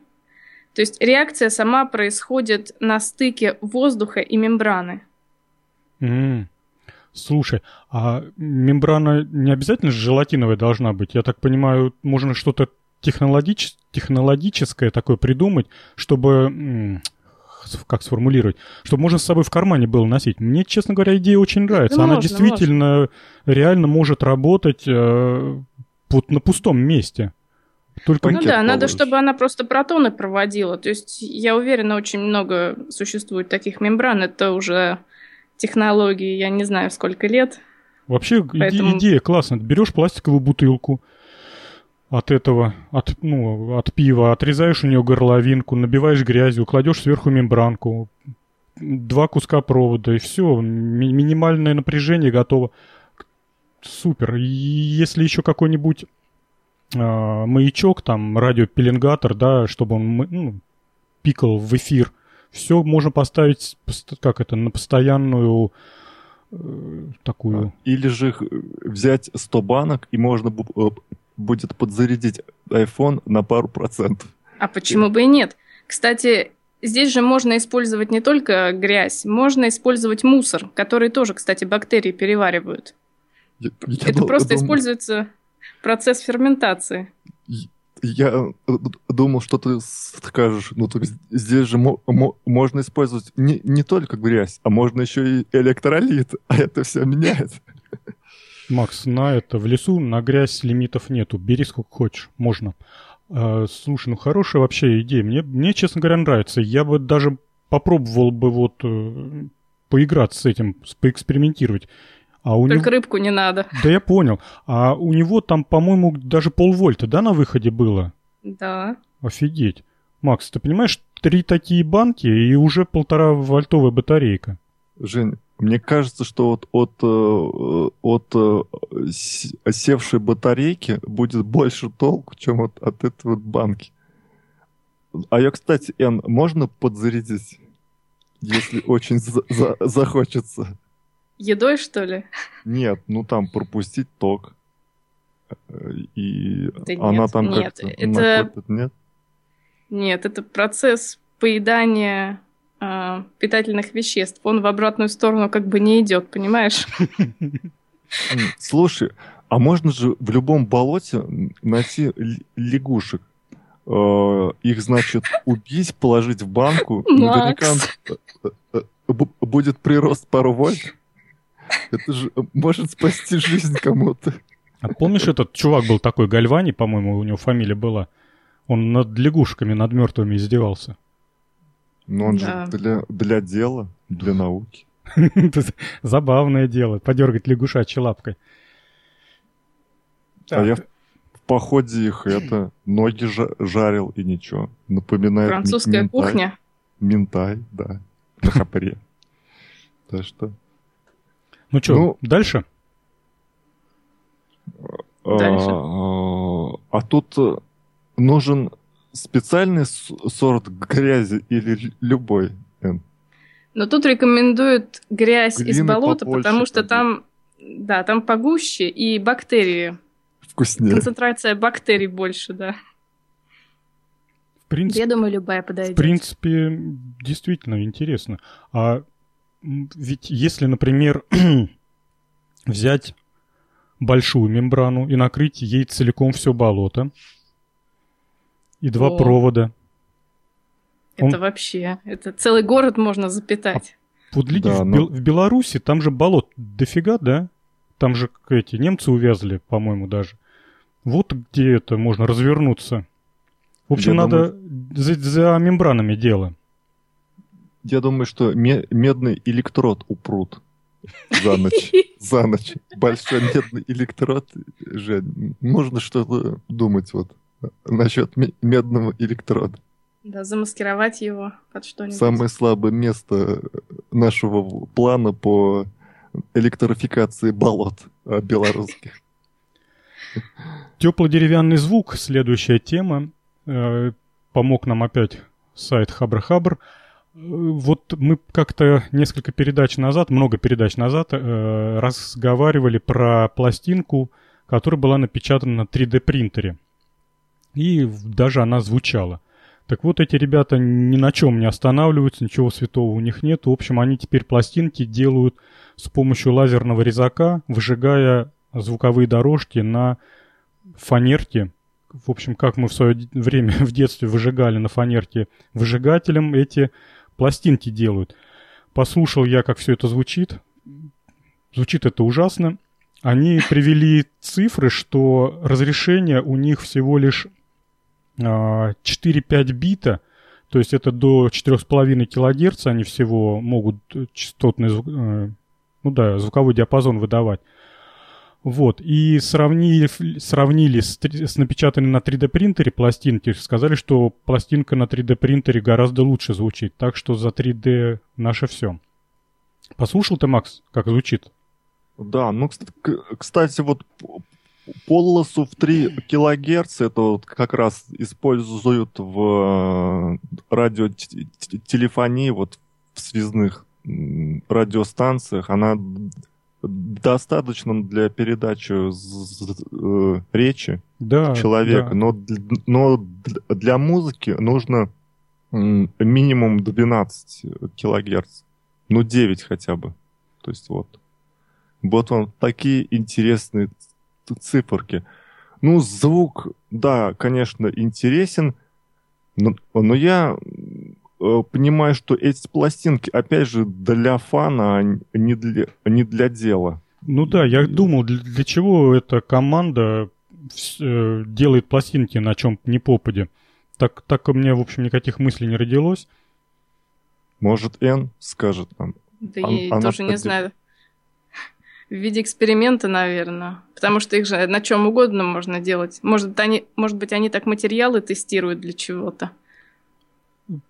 То 0.74 0.80
есть 0.80 1.00
реакция 1.02 1.50
сама 1.50 1.84
происходит 1.84 2.74
на 2.80 2.98
стыке 3.00 3.58
воздуха 3.60 4.20
и 4.20 4.36
мембраны. 4.36 5.04
Mm. 6.00 6.46
Слушай, 7.12 7.60
а 7.90 8.24
мембрана 8.36 9.22
не 9.30 9.52
обязательно 9.52 9.90
желатиновая 9.90 10.56
должна 10.56 10.92
быть? 10.92 11.14
Я 11.14 11.22
так 11.22 11.40
понимаю, 11.40 11.94
можно 12.02 12.34
что-то 12.34 12.68
технологич... 13.00 13.74
технологическое 13.90 14.90
такое 14.90 15.16
придумать, 15.16 15.66
чтобы 15.94 17.00
как 17.86 18.02
сформулировать, 18.02 18.56
чтобы 18.82 19.02
можно 19.02 19.18
с 19.18 19.24
собой 19.24 19.44
в 19.44 19.50
кармане 19.50 19.86
было 19.86 20.04
носить. 20.06 20.40
Мне, 20.40 20.64
честно 20.64 20.94
говоря, 20.94 21.16
идея 21.16 21.38
очень 21.38 21.62
нравится. 21.62 21.98
Да 21.98 22.04
Она 22.04 22.14
можно, 22.14 22.28
действительно 22.28 22.96
можно. 22.96 23.10
реально 23.46 23.86
может 23.86 24.22
работать 24.22 24.84
э, 24.86 25.60
вот 26.10 26.30
на 26.30 26.40
пустом 26.40 26.78
месте. 26.78 27.32
Только 28.06 28.30
ну 28.30 28.42
да, 28.42 28.62
надо, 28.62 28.88
чтобы 28.88 29.18
она 29.18 29.34
просто 29.34 29.64
протоны 29.64 30.10
проводила. 30.10 30.78
То 30.78 30.88
есть 30.88 31.20
я 31.20 31.54
уверена, 31.54 31.94
очень 31.96 32.20
много 32.20 32.76
существует 32.88 33.48
таких 33.48 33.80
мембран. 33.80 34.22
Это 34.22 34.52
уже 34.52 34.98
технологии, 35.62 36.36
я 36.36 36.50
не 36.50 36.64
знаю, 36.64 36.90
сколько 36.90 37.26
лет. 37.26 37.60
Вообще 38.08 38.42
Поэтому... 38.42 38.98
идея 38.98 39.20
классная. 39.20 39.58
Берешь 39.58 39.92
пластиковую 39.92 40.40
бутылку 40.40 41.00
от 42.10 42.30
этого, 42.30 42.74
от, 42.90 43.14
ну, 43.22 43.78
от 43.78 43.94
пива, 43.94 44.32
отрезаешь 44.32 44.84
у 44.84 44.88
нее 44.88 45.02
горловинку, 45.02 45.76
набиваешь 45.76 46.24
грязью, 46.24 46.66
кладешь 46.66 47.00
сверху 47.00 47.30
мембранку, 47.30 48.08
два 48.76 49.28
куска 49.28 49.60
провода, 49.60 50.14
и 50.14 50.18
все, 50.18 50.60
ми- 50.60 51.12
минимальное 51.12 51.74
напряжение 51.74 52.30
готово. 52.30 52.70
Супер. 53.80 54.34
И 54.34 54.42
если 54.42 55.22
еще 55.22 55.42
какой-нибудь 55.42 56.04
э, 56.94 56.98
маячок, 56.98 58.02
там, 58.02 58.36
радиопеленгатор, 58.36 59.34
да, 59.34 59.66
чтобы 59.66 59.96
он 59.96 60.16
ну, 60.16 60.54
пикал 61.22 61.58
в 61.58 61.72
эфир, 61.72 62.12
все 62.52 62.82
можно 62.82 63.10
поставить, 63.10 63.76
как 64.20 64.40
это, 64.40 64.54
на 64.56 64.70
постоянную 64.70 65.72
э, 66.52 66.56
такую... 67.24 67.72
Или 67.84 68.08
же 68.08 68.34
э, 68.38 68.44
взять 68.82 69.30
100 69.34 69.62
банок, 69.62 70.06
и 70.12 70.18
можно 70.18 70.48
э, 70.48 70.90
будет 71.36 71.74
подзарядить 71.74 72.42
iPhone 72.68 73.22
на 73.24 73.42
пару 73.42 73.68
процентов. 73.68 74.28
А 74.58 74.68
почему 74.68 75.08
бы 75.08 75.22
и 75.22 75.26
нет? 75.26 75.56
Кстати, 75.86 76.52
здесь 76.82 77.12
же 77.12 77.22
можно 77.22 77.56
использовать 77.56 78.10
не 78.10 78.20
только 78.20 78.72
грязь, 78.72 79.24
можно 79.24 79.68
использовать 79.68 80.22
мусор, 80.22 80.68
который 80.74 81.08
тоже, 81.08 81.34
кстати, 81.34 81.64
бактерии 81.64 82.12
переваривают. 82.12 82.94
Я, 83.60 83.70
я 83.86 84.08
Это 84.08 84.18
дум, 84.18 84.28
просто 84.28 84.50
дум... 84.50 84.58
используется 84.58 85.28
процесс 85.82 86.20
ферментации 86.20 87.10
я 88.02 88.28
э, 88.68 88.72
думал, 89.08 89.40
что 89.40 89.58
ты 89.58 89.78
скажешь, 89.80 90.72
ну, 90.74 90.88
так 90.88 91.04
здесь 91.04 91.66
же 91.68 91.78
мо- 91.78 92.00
мо- 92.06 92.36
можно 92.44 92.80
использовать 92.80 93.32
не, 93.36 93.60
не 93.62 93.82
только 93.82 94.16
грязь, 94.16 94.60
а 94.62 94.70
можно 94.70 95.02
еще 95.02 95.40
и 95.40 95.46
электролит, 95.52 96.34
а 96.48 96.56
это 96.56 96.82
все 96.82 97.04
меняет. 97.04 97.52
Макс, 98.68 99.06
на 99.06 99.34
это 99.34 99.58
в 99.58 99.66
лесу 99.66 100.00
на 100.00 100.20
грязь 100.20 100.64
лимитов 100.64 101.10
нету, 101.10 101.38
бери 101.38 101.64
сколько 101.64 101.90
хочешь, 101.90 102.30
можно. 102.38 102.74
А, 103.28 103.66
слушай, 103.68 104.08
ну 104.08 104.16
хорошая 104.16 104.60
вообще 104.60 105.00
идея, 105.02 105.22
мне, 105.22 105.42
мне, 105.42 105.72
честно 105.72 106.00
говоря, 106.00 106.16
нравится. 106.16 106.60
Я 106.60 106.84
бы 106.84 106.98
даже 106.98 107.38
попробовал 107.68 108.30
бы 108.30 108.50
вот 108.50 108.80
э, 108.84 109.44
поиграться 109.88 110.40
с 110.40 110.46
этим, 110.46 110.76
поэкспериментировать. 111.00 111.88
А 112.42 112.56
у 112.56 112.66
Только 112.68 112.90
него... 112.90 112.96
рыбку 112.96 113.16
не 113.18 113.30
надо. 113.30 113.66
Да 113.82 113.90
я 113.90 114.00
понял. 114.00 114.40
А 114.66 114.94
у 114.94 115.12
него 115.12 115.40
там, 115.40 115.64
по-моему, 115.64 116.12
даже 116.16 116.50
полвольта, 116.50 117.06
да, 117.06 117.22
на 117.22 117.32
выходе 117.32 117.70
было? 117.70 118.12
Да. 118.42 118.96
Офигеть. 119.20 119.84
Макс, 120.22 120.50
ты 120.50 120.58
понимаешь, 120.60 121.00
три 121.20 121.42
такие 121.42 121.84
банки 121.84 122.26
и 122.26 122.54
уже 122.54 122.84
полтора 122.84 123.32
вольтовая 123.32 123.90
батарейка. 123.92 124.56
Жень, 124.98 125.36
мне 125.58 125.78
кажется, 125.78 126.24
что 126.24 126.50
вот 126.50 126.68
от, 126.72 126.92
э, 127.02 127.90
от 128.02 128.26
э, 128.34 128.62
с- 129.10 129.52
севшей 129.70 130.18
батарейки 130.18 130.98
будет 131.06 131.44
больше 131.44 131.90
толку, 131.90 132.34
чем 132.36 132.60
от, 132.60 132.76
от 132.82 133.04
этой 133.04 133.22
вот 133.24 133.38
банки. 133.38 133.92
А 135.30 135.40
я, 135.40 135.50
кстати, 135.50 135.94
Эн, 135.98 136.22
можно 136.26 136.66
подзарядить, 136.66 137.60
если 138.40 138.80
очень 138.86 139.18
за- 139.18 139.42
за- 139.48 139.76
захочется? 139.80 140.76
Едой, 141.42 141.76
что 141.76 142.04
ли? 142.04 142.24
Нет, 142.64 143.00
ну 143.08 143.24
там 143.24 143.48
пропустить 143.48 144.06
ток. 144.18 144.54
Э, 145.68 145.90
И 146.14 146.68
Да 146.86 146.94
она 147.08 147.12
нет, 147.24 147.32
там 147.32 147.50
нет, 147.50 147.64
как-то 147.64 147.88
это- 147.88 148.06
накопит, 148.08 148.68
нет? 148.68 148.92
Нет, 149.90 150.24
это 150.24 150.42
процесс 150.42 151.18
поедания 151.40 152.40
а, 152.80 153.24
питательных 153.38 153.92
веществ. 153.94 154.40
Он 154.44 154.60
в 154.60 154.66
обратную 154.66 155.08
сторону 155.08 155.50
как 155.50 155.66
бы 155.66 155.80
не 155.80 156.00
идет, 156.00 156.30
понимаешь? 156.30 156.86
Слушай, 158.58 159.10
а 159.48 159.58
можно 159.58 159.90
же 159.92 160.16
в 160.18 160.30
любом 160.30 160.66
болоте 160.66 161.24
найти 161.62 162.12
лягушек? 162.56 163.20
Э, 163.86 164.50
Их, 164.62 164.80
значит, 164.80 165.24
убить, 165.44 165.94
положить 165.96 166.42
в 166.42 166.46
банку. 166.48 167.04
Наверняка 167.08 167.66
э, 168.08 168.48
э, 168.74 168.82
бу- 169.08 169.28
будет 169.40 169.78
прирост 169.78 170.26
пару 170.28 170.52
вольт. 170.52 170.94
Это 171.90 172.12
же 172.12 172.30
может 172.54 172.90
спасти 172.90 173.36
жизнь 173.38 173.74
кому-то. 173.76 174.34
А 174.80 174.88
помнишь, 174.88 175.28
этот 175.28 175.52
чувак 175.52 175.84
был 175.86 175.98
такой, 175.98 176.26
Гальвани, 176.26 176.72
по-моему, 176.72 177.16
у 177.18 177.24
него 177.24 177.36
фамилия 177.36 177.74
была? 177.74 178.08
Он 178.66 178.92
над 178.92 179.16
лягушками, 179.18 179.74
над 179.74 179.92
мертвыми 179.92 180.36
издевался. 180.36 180.96
Но 182.06 182.26
он 182.26 182.36
Да. 182.36 182.66
же 182.66 182.72
для, 182.78 183.02
для 183.08 183.40
дела, 183.40 183.88
для 184.08 184.34
науки. 184.34 184.86
Забавное 186.02 186.66
дело, 186.66 186.98
подергать 186.98 187.46
лягушачьей 187.46 188.02
лапкой. 188.02 188.36
А 190.50 190.64
я 190.64 190.74
в 190.76 191.40
походе 191.46 192.06
их 192.06 192.26
это 192.26 192.70
ноги 192.86 193.24
жа- 193.24 193.54
жарил 193.58 194.12
и 194.16 194.24
ничего. 194.24 194.70
Напоминает 194.88 195.48
ми- 195.50 195.54
Французская 195.54 196.08
кухня. 196.08 196.58
Минтай, 197.00 197.58
да. 197.72 198.00
На 198.42 198.50
хапре. 198.50 198.96
Так 200.08 200.24
что... 200.24 200.52
Ну 201.72 201.80
что, 201.82 201.94
Ну, 201.94 202.18
дальше? 202.20 202.64
Дальше. 205.24 205.70
А, 205.70 206.72
а 206.90 207.02
тут 207.02 207.34
э, 207.38 207.56
нужен 208.16 208.70
специальный 209.12 209.84
сорт 209.86 210.68
грязи 210.68 211.44
или 211.48 211.92
любой? 212.00 212.52
Но 213.74 213.86
тут 213.86 214.04
рекомендуют 214.04 215.00
грязь 215.08 215.58
из 215.58 215.76
Глины 215.78 215.84
болота, 215.86 216.26
побольше 216.26 216.42
потому 216.42 216.66
что 216.66 216.84
там, 216.84 217.24
да, 217.58 218.02
там 218.02 218.20
погуще 218.20 218.88
и 218.88 219.18
бактерии. 219.18 219.96
Вкуснее. 220.40 220.92
Концентрация 220.92 221.54
бактерий 221.54 222.06
больше, 222.08 222.52
да. 222.52 222.76
В 224.66 224.68
принципе, 224.68 225.00
Я 225.00 225.06
думаю, 225.06 225.32
любая 225.32 225.62
В 225.62 225.66
подойдет. 225.66 225.96
принципе, 225.96 226.78
действительно 227.22 227.82
интересно. 227.82 228.38
А 228.72 229.04
ведь 229.62 230.30
если, 230.30 230.66
например, 230.66 231.24
взять 232.66 233.14
большую 234.00 234.50
мембрану 234.50 235.08
и 235.08 235.16
накрыть 235.16 235.62
ей 235.62 235.84
целиком 235.84 236.32
все 236.32 236.52
болото 236.52 237.10
и 238.80 238.90
два 238.90 239.08
О. 239.08 239.16
провода. 239.16 239.70
Это 241.16 241.36
он- 241.36 241.40
вообще, 241.40 241.98
это 242.04 242.32
целый 242.32 242.62
город 242.62 242.96
можно 242.96 243.28
запитать. 243.28 243.96
Вот 244.32 244.46
гляди, 244.46 244.68
Да, 244.68 244.82
в, 244.82 244.84
но- 244.86 244.96
Бел- 244.96 245.08
в 245.08 245.20
Беларуси 245.20 245.78
там 245.78 246.00
же 246.02 246.10
болот 246.10 246.50
дофига, 246.56 247.18
да? 247.18 247.48
Там 247.98 248.14
же 248.14 248.30
эти 248.48 248.76
немцы 248.76 249.10
увязли, 249.12 249.60
по-моему, 249.68 250.08
даже. 250.08 250.36
Вот 251.04 251.32
где 251.32 251.74
это 251.74 251.96
можно 251.96 252.26
развернуться. 252.26 253.06
В 253.88 253.92
общем, 253.92 254.12
Я 254.14 254.18
надо 254.22 254.56
за, 254.96 255.14
за 255.14 255.58
мембранами 255.58 256.14
дело. 256.16 256.54
Я 257.84 258.00
думаю, 258.00 258.26
что 258.26 258.52
ме- 258.54 258.86
медный 258.90 259.42
электрод 259.44 260.04
упрут 260.08 260.60
за 261.42 261.56
ночь. 261.56 261.90
За 262.18 262.46
ночь. 262.46 262.74
Большой 262.96 263.40
медный 263.40 263.84
электрод. 263.88 264.48
Жень, 264.86 265.56
можно 265.60 265.98
что-то 265.98 266.58
думать 266.68 267.12
вот 267.12 267.32
насчет 267.84 268.36
ме- 268.36 268.52
медного 268.62 269.12
электрода. 269.18 269.76
Да, 270.22 270.44
замаскировать 270.44 271.20
его 271.20 271.52
под 271.72 271.84
что-нибудь. 271.84 272.16
Самое 272.16 272.48
слабое 272.48 272.92
место 272.92 273.60
нашего 274.12 274.86
плана 274.86 275.32
по 275.32 275.86
электрификации 276.54 277.50
болот 277.50 277.94
э, 278.26 278.40
белорусских. 278.40 279.20
Теплодеревянный 280.98 281.76
звук, 281.76 282.14
следующая 282.16 282.78
тема. 282.78 283.30
Э, 283.66 284.12
помог 284.52 284.86
нам 284.86 285.02
опять 285.02 285.40
сайт 285.74 286.10
Хабр-Хабр. 286.10 286.74
Э, 286.74 286.76
Вот 287.34 288.12
мы 288.18 288.38
как-то 288.52 289.04
несколько 289.10 289.52
передач 289.52 289.96
назад, 289.96 290.28
много 290.28 290.58
передач 290.58 290.96
назад, 290.96 291.28
э, 291.32 291.98
разговаривали 291.98 292.98
про 292.98 293.48
пластинку, 293.48 294.30
которая 294.66 295.00
была 295.00 295.16
напечатана 295.16 295.74
на 295.74 295.86
3D 295.86 296.20
принтере. 296.20 296.76
И 297.74 298.04
в- 298.04 298.34
даже 298.34 298.60
она 298.60 298.80
звучала. 298.80 299.40
Так 299.86 300.04
вот, 300.04 300.20
эти 300.20 300.36
ребята 300.36 300.76
ни 300.78 301.16
на 301.16 301.32
чем 301.32 301.58
не 301.58 301.66
останавливаются, 301.66 302.44
ничего 302.44 302.70
святого 302.70 303.10
у 303.10 303.20
них 303.20 303.42
нет. 303.42 303.64
В 303.66 303.70
общем, 303.70 303.98
они 303.98 304.18
теперь 304.18 304.44
пластинки 304.44 305.04
делают 305.04 305.54
с 305.96 306.08
помощью 306.10 306.52
лазерного 306.52 307.00
резака, 307.00 307.62
выжигая 307.66 308.52
звуковые 308.74 309.26
дорожки 309.26 309.78
на 309.78 310.18
фанерке. 310.96 311.70
В 312.12 312.30
общем, 312.30 312.54
как 312.54 312.76
мы 312.76 312.88
в 312.88 312.92
свое 312.92 313.16
время 313.32 313.72
в 313.80 313.92
детстве 313.92 314.28
выжигали 314.28 314.76
на 314.76 314.88
фанерке 314.88 315.48
выжигателем, 315.72 316.54
эти 316.54 316.90
пластинки 317.42 317.90
делают. 317.90 318.36
Послушал 318.94 319.44
я, 319.44 319.64
как 319.64 319.78
все 319.78 319.94
это 319.94 320.06
звучит. 320.06 320.60
Звучит 321.74 322.06
это 322.06 322.22
ужасно. 322.22 322.76
Они 323.20 323.60
привели 323.68 324.26
цифры, 324.38 324.90
что 324.90 325.60
разрешение 325.64 326.40
у 326.40 326.54
них 326.56 326.80
всего 326.80 327.18
лишь 327.18 327.48
а, 328.40 328.92
4-5 329.02 329.72
бита, 329.72 330.20
то 330.68 330.78
есть 330.78 330.94
это 330.94 331.10
до 331.10 331.48
4,5 331.48 332.26
килогерца 332.26 332.90
они 332.90 333.02
всего 333.02 333.60
могут 333.60 333.96
частотный 334.32 334.90
э, 334.90 335.50
ну 336.04 336.10
да, 336.12 336.38
звуковой 336.38 336.74
диапазон 336.74 337.18
выдавать. 337.18 337.60
Вот, 338.64 339.00
и 339.00 339.40
сравнили, 339.40 340.08
сравнили 340.38 341.00
с, 341.00 341.18
с 341.20 341.56
напечатанной 341.56 342.10
на 342.10 342.18
3D 342.18 342.46
принтере 342.46 342.92
пластинки, 342.92 343.52
сказали, 343.52 343.96
что 343.96 344.30
пластинка 344.30 344.94
на 344.94 345.04
3D 345.04 345.34
принтере 345.34 345.80
гораздо 345.80 346.22
лучше 346.22 346.54
звучит, 346.54 346.94
так 346.96 347.16
что 347.16 347.34
за 347.34 347.48
3D 347.48 348.20
наше 348.36 348.68
все. 348.68 349.00
Послушал 349.96 350.36
ты, 350.36 350.46
Макс, 350.46 350.82
как 350.92 351.08
звучит? 351.08 351.50
Да, 352.18 352.52
ну, 352.52 352.70
кстати, 353.36 353.80
вот 353.80 354.04
полосу 355.06 355.64
в 355.64 355.74
3 355.74 356.22
килогерца 356.28 357.06
это 357.06 357.20
вот 357.20 357.46
как 357.46 357.74
раз 357.74 358.04
используют 358.18 359.18
в 359.18 360.38
э, 360.38 360.38
радиотелефонии, 360.70 362.50
вот 362.50 362.78
в 363.14 363.20
связных 363.20 363.86
радиостанциях. 364.04 365.70
Она 365.70 365.96
д- 366.82 367.20
достаточно 367.22 368.02
для 368.02 368.28
передачи 368.28 368.92
э, 368.92 370.40
речи 370.52 371.00
Да. 371.20 371.54
человека, 371.54 372.10
да. 372.10 372.14
но, 372.14 372.36
но 372.86 373.14
дл- 373.16 373.74
для 373.74 373.98
музыки 373.98 374.50
нужно 374.58 375.08
минимум 375.70 376.80
12 376.80 377.64
килогерц. 377.96 378.62
Ну, 379.08 379.22
9 379.22 379.62
хотя 379.62 379.96
бы. 379.96 380.12
То 380.62 380.70
есть 380.70 380.88
вот. 380.88 381.06
Вот 382.02 382.30
вам 382.30 382.52
такие 382.58 383.06
интересные 383.14 383.88
циферки. 384.60 385.24
Ну, 385.80 386.00
звук, 386.00 386.68
да, 386.90 387.34
конечно, 387.34 387.86
интересен, 387.88 388.74
но, 389.56 389.74
но 389.94 390.14
я 390.14 390.56
понимаю, 391.70 392.14
что 392.14 392.34
эти 392.34 392.68
пластинки, 392.68 393.30
опять 393.30 393.68
же, 393.68 393.84
для 393.84 394.38
фана, 394.38 394.98
а 394.98 395.02
не 395.32 395.54
для, 395.54 395.86
не 396.04 396.24
для 396.24 396.48
дела. 396.48 397.00
Ну 397.26 397.46
да, 397.46 397.64
я 397.64 397.86
думал, 397.86 398.24
для, 398.24 398.38
для 398.38 398.64
чего 398.64 399.14
эта 399.14 399.40
команда 399.40 400.28
э, 401.00 401.44
делает 401.46 401.86
пластинки 401.86 402.38
на 402.38 402.54
чем 402.54 402.78
ни 402.84 402.98
попади. 402.98 403.48
Так, 403.96 404.22
так 404.22 404.48
у 404.48 404.52
меня, 404.52 404.74
в 404.74 404.80
общем, 404.80 405.02
никаких 405.02 405.38
мыслей 405.38 405.66
не 405.68 405.76
родилось. 405.76 406.28
Может, 407.60 408.02
Н 408.02 408.30
скажет 408.38 408.88
нам. 408.98 409.14
Да 409.40 409.62
Ан- 409.64 409.76
я 409.76 409.92
она 409.92 410.00
тоже 410.00 410.24
не 410.24 410.36
знаю. 410.36 410.72
В 412.10 412.14
виде 412.14 412.40
эксперимента, 412.40 413.08
наверное. 413.08 413.78
Потому 413.94 414.20
что 414.20 414.36
их 414.36 414.46
же 414.46 414.66
на 414.66 414.80
чем 414.80 415.06
угодно 415.06 415.44
можно 415.44 415.80
делать. 415.80 416.18
Может, 416.22 416.58
они, 416.60 416.84
может 416.96 417.16
быть, 417.16 417.32
они 417.32 417.48
так 417.48 417.66
материалы 417.66 418.20
тестируют 418.20 418.80
для 418.80 418.92
чего-то. 418.92 419.50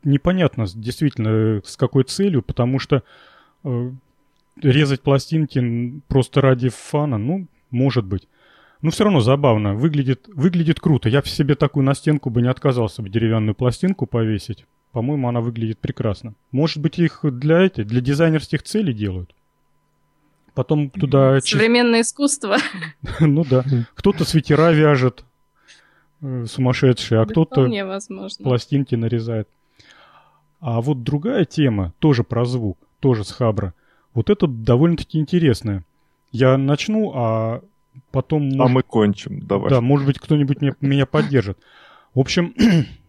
Непонятно, 0.04 0.66
действительно, 0.74 1.60
с 1.64 1.76
какой 1.76 2.04
целью, 2.04 2.42
потому 2.42 2.78
что 2.78 3.02
э, 3.64 3.90
резать 4.60 5.00
пластинки 5.00 6.00
просто 6.08 6.40
ради 6.40 6.68
фана, 6.68 7.18
ну, 7.18 7.46
может 7.70 8.04
быть. 8.04 8.28
Но 8.82 8.90
все 8.90 9.04
равно 9.04 9.20
забавно, 9.20 9.74
выглядит, 9.74 10.28
выглядит 10.28 10.80
круто. 10.80 11.08
Я 11.08 11.22
в 11.22 11.28
себе 11.28 11.54
такую 11.54 11.84
на 11.84 11.94
стенку 11.94 12.30
бы 12.30 12.42
не 12.42 12.48
отказался 12.48 13.00
бы 13.00 13.08
деревянную 13.08 13.54
пластинку 13.54 14.06
повесить. 14.06 14.66
По-моему, 14.90 15.28
она 15.28 15.40
выглядит 15.40 15.78
прекрасно. 15.78 16.34
Может 16.50 16.78
быть, 16.78 16.98
их 16.98 17.20
для 17.22 17.62
этих, 17.62 17.86
для 17.86 18.00
дизайнерских 18.00 18.62
целей 18.62 18.92
делают. 18.92 19.34
Потом 20.54 20.90
туда... 20.90 21.40
Современное 21.40 22.02
искусство. 22.02 22.58
Ну 23.20 23.44
да. 23.44 23.64
Кто-то 23.94 24.24
свитера 24.24 24.70
вяжет, 24.72 25.24
э, 26.20 26.44
сумасшедший, 26.46 27.20
а 27.20 27.26
кто-то 27.26 27.70
пластинки 28.42 28.96
нарезает. 28.96 29.48
А 30.62 30.80
вот 30.80 31.02
другая 31.02 31.44
тема, 31.44 31.92
тоже 31.98 32.24
про 32.24 32.46
звук, 32.46 32.78
тоже 33.00 33.24
с 33.24 33.32
Хабра. 33.32 33.74
Вот 34.14 34.30
это 34.30 34.46
довольно-таки 34.46 35.18
интересная. 35.18 35.84
Я 36.30 36.56
начну, 36.56 37.12
а 37.14 37.60
потом... 38.10 38.48
А 38.52 38.56
может... 38.56 38.74
мы 38.74 38.82
кончим, 38.82 39.40
давай. 39.40 39.68
Да, 39.68 39.82
может 39.82 40.06
быть, 40.06 40.18
кто-нибудь 40.18 40.62
меня, 40.62 40.74
меня 40.80 41.04
поддержит. 41.04 41.58
В 42.14 42.20
общем, 42.20 42.54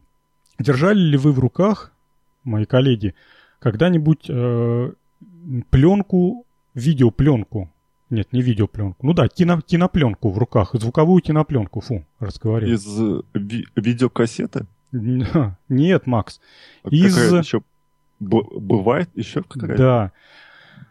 Держали 0.59 0.99
ли 0.99 1.17
вы 1.17 1.31
в 1.31 1.39
руках, 1.39 1.91
мои 2.43 2.65
коллеги, 2.65 3.15
когда-нибудь 3.59 4.25
э, 4.29 4.91
пленку, 5.69 6.45
видеопленку? 6.75 7.69
Нет, 8.09 8.31
не 8.31 8.41
видеопленку. 8.41 9.05
Ну 9.05 9.13
да, 9.13 9.27
кино, 9.27 9.61
кинопленку 9.61 10.29
в 10.29 10.37
руках, 10.37 10.71
звуковую 10.73 11.21
кинопленку. 11.21 11.81
Фу, 11.81 12.05
разговариваю. 12.19 12.75
Из 12.75 12.85
ви- 13.33 13.67
видеокассеты? 13.75 14.67
Нет, 15.69 16.07
Макс. 16.07 16.39
А 16.83 16.89
Из... 16.89 17.17
еще 17.33 17.61
бывает 18.19 19.09
еще 19.15 19.43
какая-то? 19.43 19.77
Да. 19.77 20.11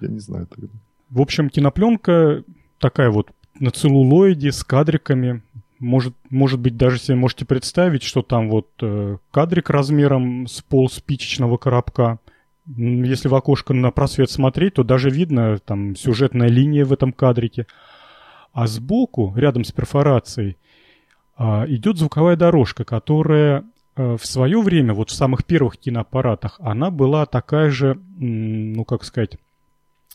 Я 0.00 0.08
не 0.08 0.18
знаю 0.18 0.46
тогда. 0.46 0.68
В 1.10 1.20
общем, 1.20 1.48
кинопленка 1.48 2.42
такая 2.78 3.10
вот 3.10 3.30
на 3.58 3.70
целлулоиде 3.70 4.50
с 4.50 4.64
кадриками 4.64 5.42
может, 5.82 6.14
может 6.30 6.60
быть, 6.60 6.76
даже 6.76 6.98
себе 6.98 7.16
можете 7.16 7.44
представить, 7.44 8.02
что 8.02 8.22
там 8.22 8.48
вот 8.48 8.68
э, 8.80 9.16
кадрик 9.32 9.68
размером 9.68 10.46
с 10.46 10.62
пол 10.62 10.88
спичечного 10.88 11.56
коробка. 11.56 12.18
Если 12.66 13.26
в 13.26 13.34
окошко 13.34 13.74
на 13.74 13.90
просвет 13.90 14.30
смотреть, 14.30 14.74
то 14.74 14.84
даже 14.84 15.10
видно 15.10 15.58
там 15.58 15.96
сюжетная 15.96 16.48
линия 16.48 16.84
в 16.84 16.92
этом 16.92 17.12
кадрике. 17.12 17.66
А 18.52 18.68
сбоку, 18.68 19.32
рядом 19.36 19.64
с 19.64 19.72
перфорацией, 19.72 20.56
э, 21.36 21.44
идет 21.66 21.98
звуковая 21.98 22.36
дорожка, 22.36 22.84
которая 22.84 23.64
в 23.96 24.20
свое 24.24 24.60
время, 24.60 24.94
вот 24.94 25.10
в 25.10 25.14
самых 25.14 25.44
первых 25.44 25.76
киноаппаратах, 25.76 26.58
она 26.60 26.90
была 26.90 27.26
такая 27.26 27.70
же, 27.70 27.98
ну 28.16 28.84
как 28.84 29.04
сказать, 29.04 29.36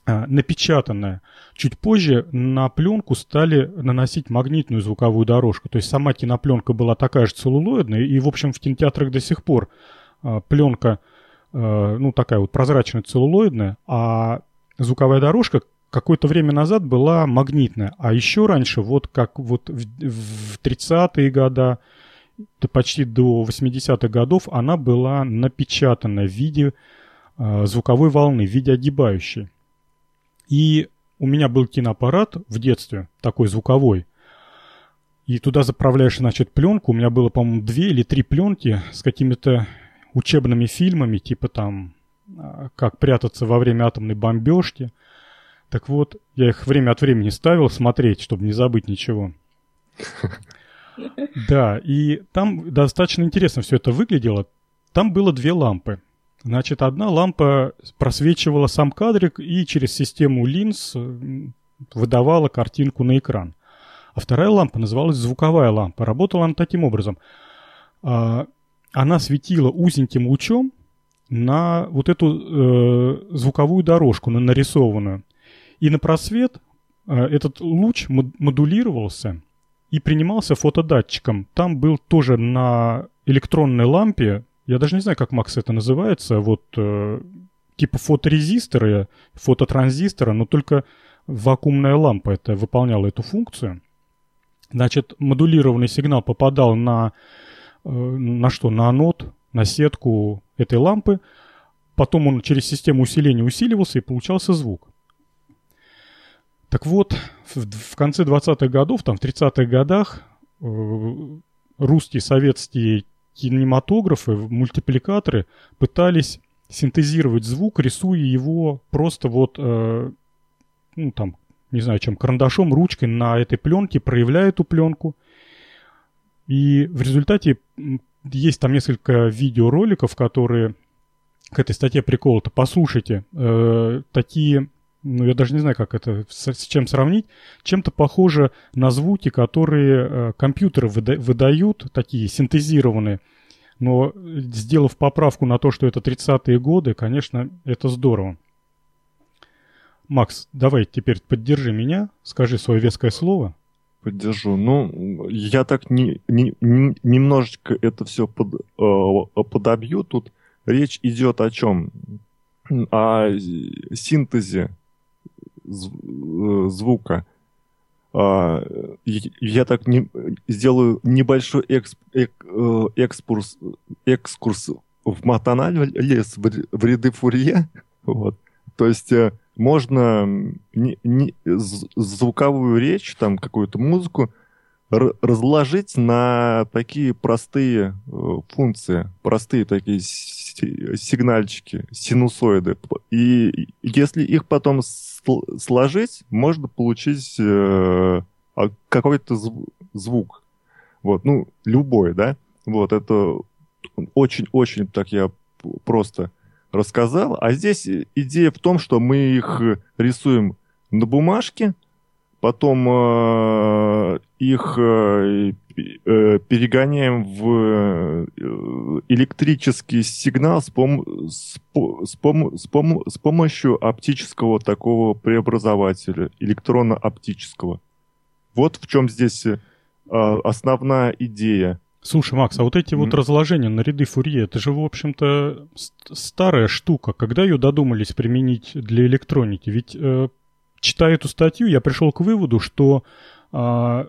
а, 0.09 0.25
напечатанная. 0.25 1.21
Чуть 1.53 1.77
позже 1.77 2.27
на 2.31 2.69
пленку 2.69 3.13
стали 3.13 3.69
наносить 3.75 4.29
магнитную 4.29 4.81
звуковую 4.81 5.25
дорожку. 5.25 5.67
То 5.67 5.77
есть 5.77 5.89
сама 5.89 6.13
кинопленка 6.13 6.71
была 6.71 6.95
такая 6.95 7.25
же 7.25 7.33
целлулоидная, 7.33 8.01
и, 8.01 8.17
в 8.19 8.27
общем, 8.27 8.53
в 8.53 8.59
кинотеатрах 8.59 9.11
до 9.11 9.19
сих 9.19 9.43
пор 9.43 9.67
а, 10.23 10.39
пленка, 10.39 10.99
ну, 11.53 12.11
такая 12.11 12.39
вот 12.39 12.51
прозрачная 12.51 13.01
целлулоидная, 13.01 13.77
а 13.87 14.41
звуковая 14.77 15.21
дорожка 15.21 15.61
какое-то 15.89 16.27
время 16.27 16.51
назад 16.51 16.85
была 16.85 17.25
магнитная. 17.25 17.95
А 17.97 18.13
еще 18.13 18.45
раньше, 18.45 18.81
вот 18.81 19.07
как 19.07 19.39
вот 19.39 19.69
в, 19.69 19.85
в 19.99 20.59
30-е 20.61 21.31
годы, 21.31 21.77
почти 22.71 23.03
до 23.03 23.43
80-х 23.43 24.07
годов, 24.07 24.47
она 24.49 24.77
была 24.77 25.23
напечатана 25.23 26.23
в 26.23 26.31
виде 26.31 26.73
звуковой 27.37 28.09
волны, 28.09 28.45
в 28.47 28.49
виде 28.49 28.71
огибающей. 28.71 29.49
И 30.49 30.89
у 31.19 31.27
меня 31.27 31.49
был 31.49 31.67
киноаппарат 31.67 32.35
в 32.47 32.59
детстве, 32.59 33.07
такой 33.21 33.47
звуковой. 33.47 34.05
И 35.25 35.39
туда 35.39 35.63
заправляешь, 35.63 36.17
значит, 36.17 36.51
пленку. 36.53 36.91
У 36.91 36.95
меня 36.95 37.09
было, 37.09 37.29
по-моему, 37.29 37.61
две 37.61 37.89
или 37.89 38.03
три 38.03 38.23
пленки 38.23 38.81
с 38.91 39.03
какими-то 39.03 39.67
учебными 40.13 40.67
фильмами, 40.67 41.17
типа 41.17 41.49
там 41.49 41.93
а, 42.37 42.69
«Как 42.75 42.97
прятаться 42.97 43.45
во 43.45 43.59
время 43.59 43.85
атомной 43.85 44.15
бомбежки». 44.15 44.91
Так 45.69 45.89
вот, 45.89 46.15
я 46.35 46.49
их 46.49 46.65
время 46.65 46.91
от 46.91 47.01
времени 47.01 47.29
ставил 47.29 47.69
смотреть, 47.69 48.21
чтобы 48.21 48.45
не 48.45 48.53
забыть 48.53 48.87
ничего. 48.87 49.33
Да, 51.49 51.77
и 51.83 52.21
там 52.31 52.73
достаточно 52.73 53.23
интересно 53.23 53.61
все 53.61 53.77
это 53.77 53.91
выглядело. 53.91 54.47
Там 54.93 55.13
было 55.13 55.31
две 55.33 55.51
лампы. 55.51 56.01
Значит, 56.43 56.81
одна 56.81 57.09
лампа 57.09 57.73
просвечивала 57.97 58.67
сам 58.67 58.91
кадрик 58.91 59.39
и 59.39 59.65
через 59.65 59.93
систему 59.93 60.45
линз 60.45 60.93
э, 60.95 61.47
выдавала 61.93 62.47
картинку 62.47 63.03
на 63.03 63.17
экран. 63.17 63.53
А 64.13 64.19
вторая 64.19 64.49
лампа 64.49 64.79
называлась 64.79 65.17
звуковая 65.17 65.69
лампа. 65.71 66.05
Работала 66.05 66.45
она 66.45 66.53
таким 66.53 66.83
образом. 66.83 67.17
А, 68.01 68.47
она 68.91 69.19
светила 69.19 69.69
узеньким 69.69 70.27
лучом 70.27 70.71
на 71.29 71.87
вот 71.89 72.09
эту 72.09 72.39
э, 72.39 73.35
звуковую 73.37 73.83
дорожку, 73.83 74.31
на 74.31 74.39
нарисованную. 74.39 75.23
И 75.79 75.89
на 75.89 75.99
просвет 75.99 76.57
э, 77.07 77.13
этот 77.15 77.59
луч 77.59 78.07
модулировался 78.09 79.41
и 79.89 79.99
принимался 79.99 80.55
фотодатчиком. 80.55 81.47
Там 81.53 81.77
был 81.77 81.97
тоже 81.97 82.37
на 82.37 83.07
электронной 83.25 83.85
лампе 83.85 84.43
я 84.67 84.79
даже 84.79 84.95
не 84.95 85.01
знаю, 85.01 85.17
как, 85.17 85.31
Макс, 85.31 85.57
это 85.57 85.71
называется. 85.71 86.39
Вот 86.39 86.61
э, 86.75 87.21
типа 87.77 87.97
фоторезистора, 87.97 89.07
фототранзистора, 89.33 90.33
но 90.33 90.45
только 90.45 90.83
вакуумная 91.25 91.95
лампа 91.95 92.31
это 92.31 92.55
выполняла 92.55 93.07
эту 93.07 93.23
функцию. 93.23 93.81
Значит, 94.69 95.15
модулированный 95.19 95.87
сигнал 95.87 96.21
попадал 96.21 96.75
на, 96.75 97.13
э, 97.85 97.89
на 97.89 98.49
что? 98.49 98.69
На 98.69 98.89
анод, 98.89 99.33
на 99.53 99.63
сетку 99.63 100.43
этой 100.57 100.77
лампы. 100.77 101.21
Потом 101.95 102.27
он 102.27 102.41
через 102.41 102.65
систему 102.65 103.03
усиления 103.03 103.43
усиливался 103.43 103.99
и 103.99 104.01
получался 104.01 104.51
звук. 104.51 104.89
Так 106.69 106.85
вот, 106.85 107.15
в, 107.55 107.65
в 107.65 107.95
конце 107.95 108.23
20-х 108.23 108.67
годов, 108.67 109.03
там 109.03 109.17
в 109.17 109.21
30-х 109.21 109.65
годах, 109.65 110.23
э, 110.61 111.37
русские 111.77 112.21
советские 112.21 113.05
кинематографы, 113.33 114.31
мультипликаторы 114.35 115.45
пытались 115.77 116.39
синтезировать 116.69 117.45
звук, 117.45 117.79
рисуя 117.79 118.19
его 118.19 118.81
просто 118.89 119.29
вот, 119.29 119.55
э, 119.57 120.11
ну 120.95 121.11
там, 121.11 121.37
не 121.71 121.81
знаю 121.81 121.99
чем, 121.99 122.15
карандашом, 122.15 122.73
ручкой 122.73 123.05
на 123.05 123.37
этой 123.39 123.57
пленке, 123.57 123.99
проявляя 123.99 124.49
эту 124.49 124.63
пленку. 124.63 125.15
И 126.47 126.87
в 126.87 127.01
результате 127.01 127.57
есть 128.23 128.59
там 128.59 128.73
несколько 128.73 129.27
видеороликов, 129.27 130.15
которые 130.15 130.75
к 131.51 131.59
этой 131.59 131.73
статье 131.73 132.01
приколоты. 132.01 132.49
Послушайте, 132.49 133.23
э, 133.33 134.01
такие 134.11 134.67
ну, 135.03 135.25
я 135.25 135.33
даже 135.33 135.53
не 135.53 135.59
знаю, 135.59 135.75
как 135.75 135.93
это, 135.93 136.25
с, 136.29 136.65
чем 136.65 136.87
сравнить, 136.87 137.25
чем-то 137.63 137.91
похоже 137.91 138.51
на 138.73 138.91
звуки, 138.91 139.29
которые 139.29 140.07
э, 140.09 140.33
компьютеры 140.37 140.87
выда- 140.87 141.17
выдают, 141.17 141.87
такие 141.93 142.27
синтезированные. 142.27 143.19
Но 143.79 144.11
сделав 144.15 144.97
поправку 144.97 145.45
на 145.45 145.59
то, 145.59 145.71
что 145.71 145.85
это 145.85 145.99
30-е 145.99 146.59
годы, 146.59 146.93
конечно, 146.93 147.49
это 147.63 147.89
здорово. 147.89 148.37
Макс, 150.07 150.47
давай 150.51 150.85
теперь 150.85 151.21
поддержи 151.21 151.71
меня, 151.71 152.09
скажи 152.23 152.57
свое 152.57 152.79
веское 152.79 153.11
слово. 153.11 153.53
Поддержу. 154.01 154.55
Ну, 154.55 155.27
я 155.29 155.63
так 155.63 155.89
не, 155.89 156.21
не, 156.27 156.53
не, 156.61 156.95
немножечко 157.03 157.77
это 157.81 158.05
все 158.05 158.25
под, 158.25 158.55
э, 158.55 159.43
подобью. 159.43 160.03
Тут 160.03 160.31
речь 160.65 160.99
идет 161.03 161.41
о 161.41 161.51
чем? 161.51 161.91
О 162.91 163.29
синтезе 163.93 164.71
звука. 165.67 167.25
А, 168.13 168.63
я 169.05 169.65
так 169.65 169.87
не, 169.87 170.09
сделаю 170.47 170.99
небольшой 171.03 171.63
эксп, 171.67 171.99
эк, 172.13 172.31
э, 172.45 172.85
экскурс, 172.95 173.57
экскурс 174.05 174.69
в 175.05 175.25
матанализ 175.25 176.37
в 176.37 176.85
ряды 176.85 177.11
Фурье. 177.11 177.69
Вот. 178.03 178.35
То 178.75 178.87
есть 178.87 179.11
э, 179.11 179.33
можно 179.55 180.25
не, 180.73 180.97
не, 181.03 181.33
звуковую 181.95 182.79
речь, 182.79 183.15
там 183.15 183.37
какую-то 183.37 183.77
музыку 183.77 184.33
разложить 184.89 185.97
на 185.97 186.65
такие 186.71 187.13
простые 187.13 187.95
функции, 188.49 189.09
простые 189.21 189.65
такие 189.65 189.99
сигнальчики, 189.99 191.85
синусоиды. 191.91 192.77
И 193.11 193.67
если 193.81 194.23
их 194.23 194.45
потом 194.45 194.81
сложить, 194.81 196.23
можно 196.29 196.67
получить 196.67 197.35
э, 197.39 198.21
а, 198.55 198.69
какой-то 198.89 199.35
звук. 199.93 200.43
Вот, 201.03 201.25
ну, 201.25 201.47
любой, 201.65 202.13
да? 202.13 202.37
Вот, 202.65 202.93
это 202.93 203.37
очень-очень 204.13 204.87
так 204.87 205.11
я 205.11 205.31
просто 205.83 206.31
рассказал. 206.71 207.37
А 207.39 207.51
здесь 207.51 207.87
идея 208.15 208.51
в 208.51 208.59
том, 208.59 208.79
что 208.79 208.99
мы 208.99 209.17
их 209.17 209.61
рисуем 209.97 210.55
на 210.91 211.05
бумажке, 211.05 211.73
потом 212.39 212.87
э, 212.89 214.19
их 214.39 214.75
э, 214.77 215.53
э, 215.75 216.39
перегоняем 216.39 217.23
в 217.23 217.49
э, 217.49 218.27
электрический 219.07 220.03
сигнал 220.03 220.61
с, 220.61 220.69
пом 220.69 221.03
с, 221.29 221.59
пом 221.81 222.57
с, 222.57 222.67
пом 222.67 223.03
с 223.07 223.17
помощью 223.17 223.83
оптического 223.83 224.59
такого 224.59 225.13
преобразователя, 225.13 226.29
электронно-оптического. 226.39 227.79
Вот 228.53 228.77
в 228.77 228.87
чем 228.87 229.09
здесь 229.09 229.45
основная 230.09 231.11
идея. 231.19 231.79
Слушай, 232.01 232.35
Макс, 232.35 232.57
а 232.57 232.63
вот 232.63 232.77
эти 232.77 232.93
mm-hmm. 232.93 232.97
вот 232.97 233.13
разложения 233.13 233.67
на 233.67 233.81
ряды 233.81 234.05
Фурье, 234.05 234.45
это 234.45 234.59
же, 234.59 234.71
в 234.71 234.79
общем-то, 234.79 235.67
старая 236.13 236.67
штука. 236.67 237.11
Когда 237.11 237.43
ее 237.43 237.57
додумались 237.57 238.13
применить 238.13 238.71
для 238.73 239.05
электроники? 239.05 239.69
Ведь, 239.69 239.93
э, 239.93 240.29
читая 240.79 241.15
эту 241.15 241.27
статью, 241.27 241.67
я 241.67 241.81
пришел 241.81 242.13
к 242.13 242.21
выводу, 242.21 242.61
что 242.61 243.03
э, 243.51 244.05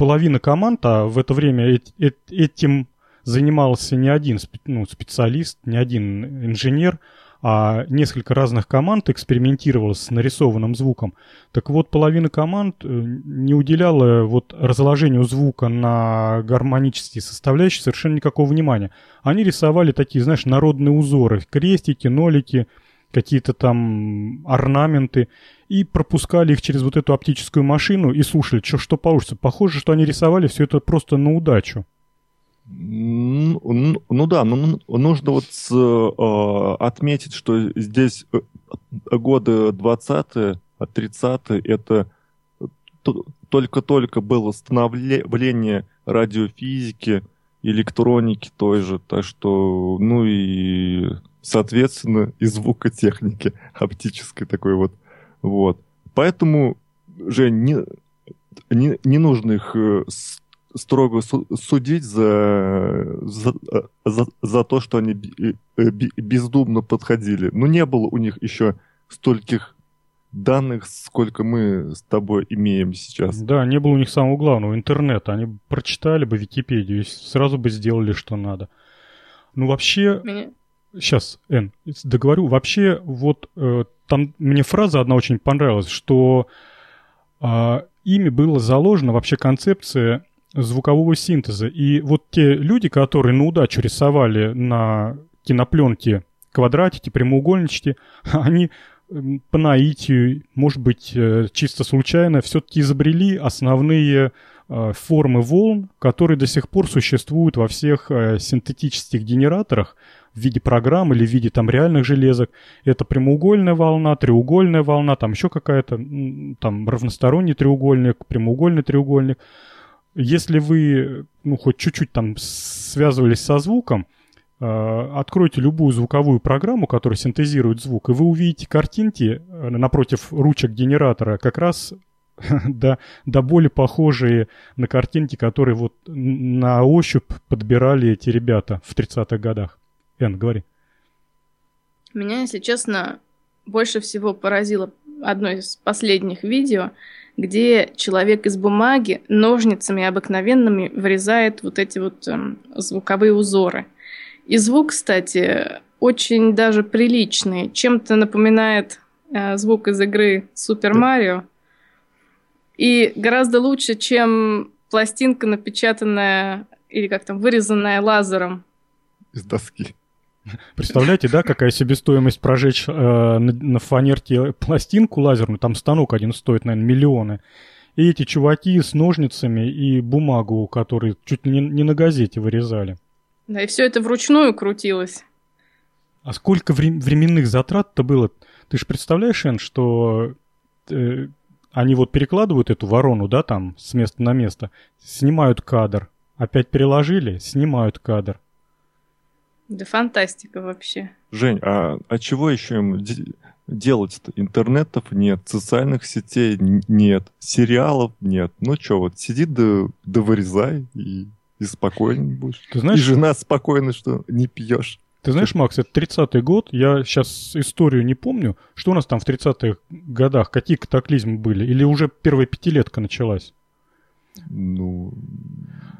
половина 0.00 0.38
команд, 0.38 0.80
а 0.84 1.04
в 1.04 1.18
это 1.18 1.34
время 1.34 1.76
э- 1.76 1.78
э- 1.98 2.12
этим 2.30 2.88
занимался 3.24 3.96
не 3.96 4.08
один 4.08 4.38
ну, 4.64 4.86
специалист, 4.86 5.58
не 5.66 5.76
один 5.76 6.24
инженер, 6.46 6.98
а 7.42 7.84
несколько 7.90 8.32
разных 8.32 8.66
команд 8.66 9.10
экспериментировало 9.10 9.92
с 9.92 10.10
нарисованным 10.10 10.74
звуком. 10.74 11.12
Так 11.52 11.68
вот, 11.68 11.90
половина 11.90 12.30
команд 12.30 12.76
э, 12.82 12.88
не 12.88 13.52
уделяла 13.52 14.22
вот 14.22 14.54
разложению 14.58 15.24
звука 15.24 15.68
на 15.68 16.40
гармонические 16.44 17.20
составляющие 17.20 17.82
совершенно 17.82 18.14
никакого 18.14 18.48
внимания. 18.48 18.92
Они 19.22 19.44
рисовали 19.44 19.92
такие, 19.92 20.24
знаешь, 20.24 20.46
народные 20.46 20.92
узоры, 20.92 21.42
крестики, 21.50 22.08
нолики, 22.08 22.66
какие-то 23.12 23.52
там 23.52 24.46
орнаменты, 24.46 25.28
и 25.68 25.84
пропускали 25.84 26.52
их 26.52 26.62
через 26.62 26.82
вот 26.82 26.96
эту 26.96 27.12
оптическую 27.12 27.62
машину 27.62 28.12
и 28.12 28.22
слушали, 28.22 28.60
что, 28.64 28.76
что 28.76 28.96
получится. 28.96 29.36
Похоже, 29.36 29.78
что 29.78 29.92
они 29.92 30.04
рисовали 30.04 30.48
все 30.48 30.64
это 30.64 30.80
просто 30.80 31.16
на 31.16 31.32
удачу. 31.32 31.84
Ну, 32.66 34.02
ну 34.08 34.26
да, 34.26 34.44
ну, 34.44 34.80
нужно 34.88 35.32
вот 35.32 35.44
э, 35.44 36.74
отметить, 36.78 37.34
что 37.34 37.70
здесь 37.74 38.26
э, 38.32 38.40
годы 39.16 39.70
20-е, 39.70 40.60
30-е, 40.78 41.60
это 41.60 42.10
только-только 43.48 44.20
было 44.20 44.52
становление 44.52 45.86
радиофизики, 46.04 47.22
электроники 47.62 48.50
той 48.56 48.80
же, 48.82 48.98
так 48.98 49.24
что, 49.24 49.98
ну 50.00 50.24
и, 50.24 51.10
соответственно, 51.42 52.32
и 52.38 52.46
звукотехники 52.46 53.52
оптической 53.74 54.46
такой 54.46 54.74
вот. 54.74 54.92
Вот. 55.42 55.80
Поэтому, 56.14 56.76
же 57.18 57.50
не, 57.50 57.78
не, 58.70 58.98
не 59.04 59.18
нужно 59.18 59.52
их 59.52 59.74
э, 59.74 60.04
строго 60.74 61.20
судить 61.22 62.04
за, 62.04 63.06
за, 63.22 63.54
за, 64.04 64.26
за 64.42 64.64
то, 64.64 64.80
что 64.80 64.98
они 64.98 65.12
э, 65.38 65.90
бездумно 66.16 66.82
подходили. 66.82 67.50
Но 67.52 67.66
не 67.66 67.84
было 67.86 68.06
у 68.06 68.16
них 68.18 68.42
еще 68.42 68.76
стольких 69.08 69.74
данных, 70.32 70.86
сколько 70.86 71.42
мы 71.42 71.94
с 71.94 72.02
тобой 72.02 72.46
имеем 72.48 72.94
сейчас. 72.94 73.40
Да, 73.42 73.64
не 73.66 73.80
было 73.80 73.92
у 73.92 73.98
них 73.98 74.08
самого 74.08 74.36
главного, 74.36 74.74
интернета. 74.74 75.32
Они 75.32 75.58
прочитали 75.68 76.24
бы 76.24 76.36
Википедию 76.36 77.00
и 77.00 77.04
сразу 77.04 77.58
бы 77.58 77.70
сделали, 77.70 78.12
что 78.12 78.36
надо. 78.36 78.68
Ну, 79.54 79.66
вообще... 79.66 80.20
Меня... 80.22 80.50
Сейчас, 80.94 81.38
Эн, 81.48 81.72
договорю. 82.04 82.46
Вообще, 82.46 83.00
вот 83.04 83.48
э, 83.56 83.84
там 84.06 84.34
мне 84.38 84.62
фраза 84.62 85.00
одна 85.00 85.14
очень 85.14 85.38
понравилась, 85.38 85.88
что 85.88 86.48
э, 87.40 87.80
ими 88.04 88.28
было 88.28 88.58
заложено 88.58 89.12
вообще 89.12 89.36
концепция 89.36 90.24
звукового 90.52 91.14
синтеза. 91.14 91.68
И 91.68 92.00
вот 92.00 92.24
те 92.30 92.54
люди, 92.54 92.88
которые 92.88 93.34
на 93.34 93.44
удачу 93.44 93.80
рисовали 93.80 94.52
на 94.52 95.16
кинопленке 95.42 96.24
квадратики, 96.52 97.10
прямоугольнички, 97.10 97.96
они 98.32 98.70
по 99.50 99.58
наитию, 99.58 100.42
может 100.54 100.80
быть, 100.80 101.12
э, 101.14 101.48
чисто 101.52 101.84
случайно, 101.84 102.40
все-таки 102.40 102.80
изобрели 102.80 103.36
основные 103.36 104.30
э, 104.68 104.92
формы 104.94 105.42
волн, 105.42 105.90
которые 105.98 106.36
до 106.36 106.46
сих 106.46 106.68
пор 106.68 106.88
существуют 106.88 107.56
во 107.56 107.66
всех 107.66 108.10
э, 108.10 108.38
синтетических 108.38 109.22
генераторах 109.22 109.96
в 110.34 110.38
виде 110.38 110.60
программ 110.60 111.12
или 111.12 111.26
в 111.26 111.30
виде 111.30 111.50
там 111.50 111.68
реальных 111.68 112.04
железок. 112.04 112.50
Это 112.84 113.04
прямоугольная 113.04 113.74
волна, 113.74 114.16
треугольная 114.16 114.82
волна, 114.82 115.16
там 115.16 115.32
еще 115.32 115.48
какая-то, 115.48 116.00
там 116.60 116.88
равносторонний 116.88 117.54
треугольник, 117.54 118.26
прямоугольный 118.26 118.82
треугольник– 118.82 119.38
если 120.14 120.58
вы, 120.58 121.26
ну, 121.44 121.56
хоть 121.56 121.76
чуть-чуть 121.76 122.12
там 122.12 122.36
связывались 122.36 123.40
со 123.40 123.58
звуком, 123.58 124.06
э, 124.60 125.10
откройте 125.14 125.60
любую 125.60 125.92
звуковую 125.92 126.40
программу, 126.40 126.86
которая 126.86 127.16
синтезирует 127.16 127.80
звук, 127.80 128.08
и 128.08 128.12
вы 128.12 128.24
увидите 128.26 128.66
картинки 128.68 129.40
э, 129.48 129.68
напротив 129.70 130.32
ручек 130.32 130.72
генератора, 130.72 131.38
как 131.38 131.58
раз 131.58 131.94
до, 132.66 132.98
до 133.24 133.42
боли 133.42 133.68
похожие 133.68 134.48
на 134.76 134.88
картинки, 134.88 135.36
которые 135.36 135.76
вот 135.76 135.94
на 136.06 136.82
ощупь 136.82 137.32
подбирали 137.48 138.10
эти 138.10 138.30
ребята 138.30 138.80
в 138.84 138.94
30-х 138.94 139.38
годах. 139.38 139.79
Эн, 140.20 140.38
говори. 140.38 140.62
Меня, 142.14 142.42
если 142.42 142.60
честно, 142.60 143.18
больше 143.66 144.00
всего 144.00 144.34
поразило 144.34 144.92
одно 145.22 145.50
из 145.50 145.76
последних 145.76 146.44
видео– 146.44 146.92
где 147.40 147.90
человек 147.96 148.46
из 148.46 148.56
бумаги 148.56 149.22
ножницами 149.28 150.04
обыкновенными 150.04 150.88
вырезает 150.94 151.62
вот 151.62 151.78
эти 151.78 151.98
вот 151.98 152.28
э, 152.28 152.54
звуковые 152.76 153.32
узоры. 153.32 153.86
И 154.46 154.58
звук, 154.58 154.90
кстати, 154.90 155.80
очень 156.00 156.54
даже 156.54 156.82
приличный. 156.82 157.70
Чем-то 157.70 158.16
напоминает 158.16 159.00
э, 159.32 159.56
звук 159.56 159.88
из 159.88 160.00
игры 160.00 160.48
Супер 160.54 160.94
Марио. 160.94 161.44
И 162.76 163.12
гораздо 163.16 163.60
лучше, 163.60 163.94
чем 163.94 164.72
пластинка, 164.90 165.46
напечатанная 165.46 166.66
или 166.90 167.08
как 167.08 167.24
там, 167.24 167.38
вырезанная 167.38 168.02
лазером. 168.02 168.64
Из 169.32 169.44
доски. 169.44 169.94
Представляете, 170.74 171.28
да, 171.28 171.42
какая 171.42 171.70
себестоимость 171.70 172.40
прожечь 172.40 172.84
э, 172.88 172.92
на, 172.92 173.52
на 173.52 173.78
фанерке 173.78 174.52
пластинку 174.52 175.20
лазерную, 175.20 175.58
там 175.58 175.74
станок 175.74 176.14
один 176.14 176.32
стоит, 176.32 176.64
наверное, 176.64 176.86
миллионы. 176.86 177.40
И 177.96 178.08
эти 178.08 178.24
чуваки 178.24 178.80
с 178.80 178.94
ножницами 178.94 179.68
и 179.70 180.00
бумагу, 180.00 180.66
которые 180.66 181.16
чуть 181.24 181.44
не, 181.44 181.60
не 181.60 181.82
на 181.84 181.94
газете 181.94 182.40
вырезали. 182.40 182.96
Да, 183.48 183.62
и 183.62 183.66
все 183.66 183.84
это 183.84 184.00
вручную 184.00 184.54
крутилось. 184.54 185.24
А 186.22 186.32
сколько 186.32 186.72
вре- 186.72 186.92
временных 186.92 187.46
затрат-то 187.46 188.02
было? 188.02 188.30
Ты 188.68 188.78
же 188.78 188.86
представляешь, 188.86 189.44
Эн, 189.44 189.58
что 189.58 190.34
э, 190.88 191.26
они 191.72 191.94
вот 191.94 192.12
перекладывают 192.12 192.70
эту 192.70 192.86
ворону, 192.86 193.28
да, 193.28 193.42
там, 193.42 193.74
с 193.76 193.94
места 193.94 194.22
на 194.22 194.32
место, 194.32 194.70
снимают 195.02 195.60
кадр, 195.60 196.08
опять 196.36 196.68
переложили, 196.68 197.38
снимают 197.38 197.98
кадр. 197.98 198.38
Да 199.70 199.84
фантастика 199.84 200.60
вообще. 200.60 201.12
Жень, 201.30 201.60
а, 201.62 201.98
а 202.08 202.18
чего 202.18 202.50
еще 202.50 202.78
им 202.78 202.98
делать-то? 203.68 204.32
Интернетов 204.34 205.12
нет, 205.12 205.42
социальных 205.46 206.04
сетей 206.04 206.58
нет, 206.58 207.30
сериалов 207.38 208.10
нет. 208.20 208.52
Ну 208.58 208.74
что, 208.74 208.98
вот 208.98 209.16
сиди 209.20 209.44
да, 209.44 209.86
да 210.04 210.22
вырезай 210.22 210.86
и, 210.94 211.28
и 211.60 211.64
спокойно 211.64 212.34
будешь. 212.34 212.60
Ты 212.72 212.80
знаешь, 212.80 212.98
и 212.98 213.02
жена 213.02 213.32
спокойна, 213.32 213.92
что 213.92 214.24
не 214.26 214.48
пьешь. 214.48 214.98
Ты 215.22 215.30
знаешь, 215.30 215.54
Макс, 215.54 215.78
это 215.78 216.00
30-й 216.00 216.42
год, 216.42 216.70
я 216.72 217.04
сейчас 217.04 217.54
историю 217.54 218.04
не 218.04 218.14
помню, 218.16 218.56
что 218.74 218.90
у 218.90 218.94
нас 218.94 219.06
там 219.06 219.20
в 219.20 219.26
30-х 219.26 219.78
годах, 219.88 220.50
какие 220.50 220.78
катаклизмы 220.78 221.38
были, 221.38 221.64
или 221.64 221.84
уже 221.84 222.08
первая 222.08 222.46
пятилетка 222.46 223.00
началась? 223.00 223.54
Ну, 224.48 225.12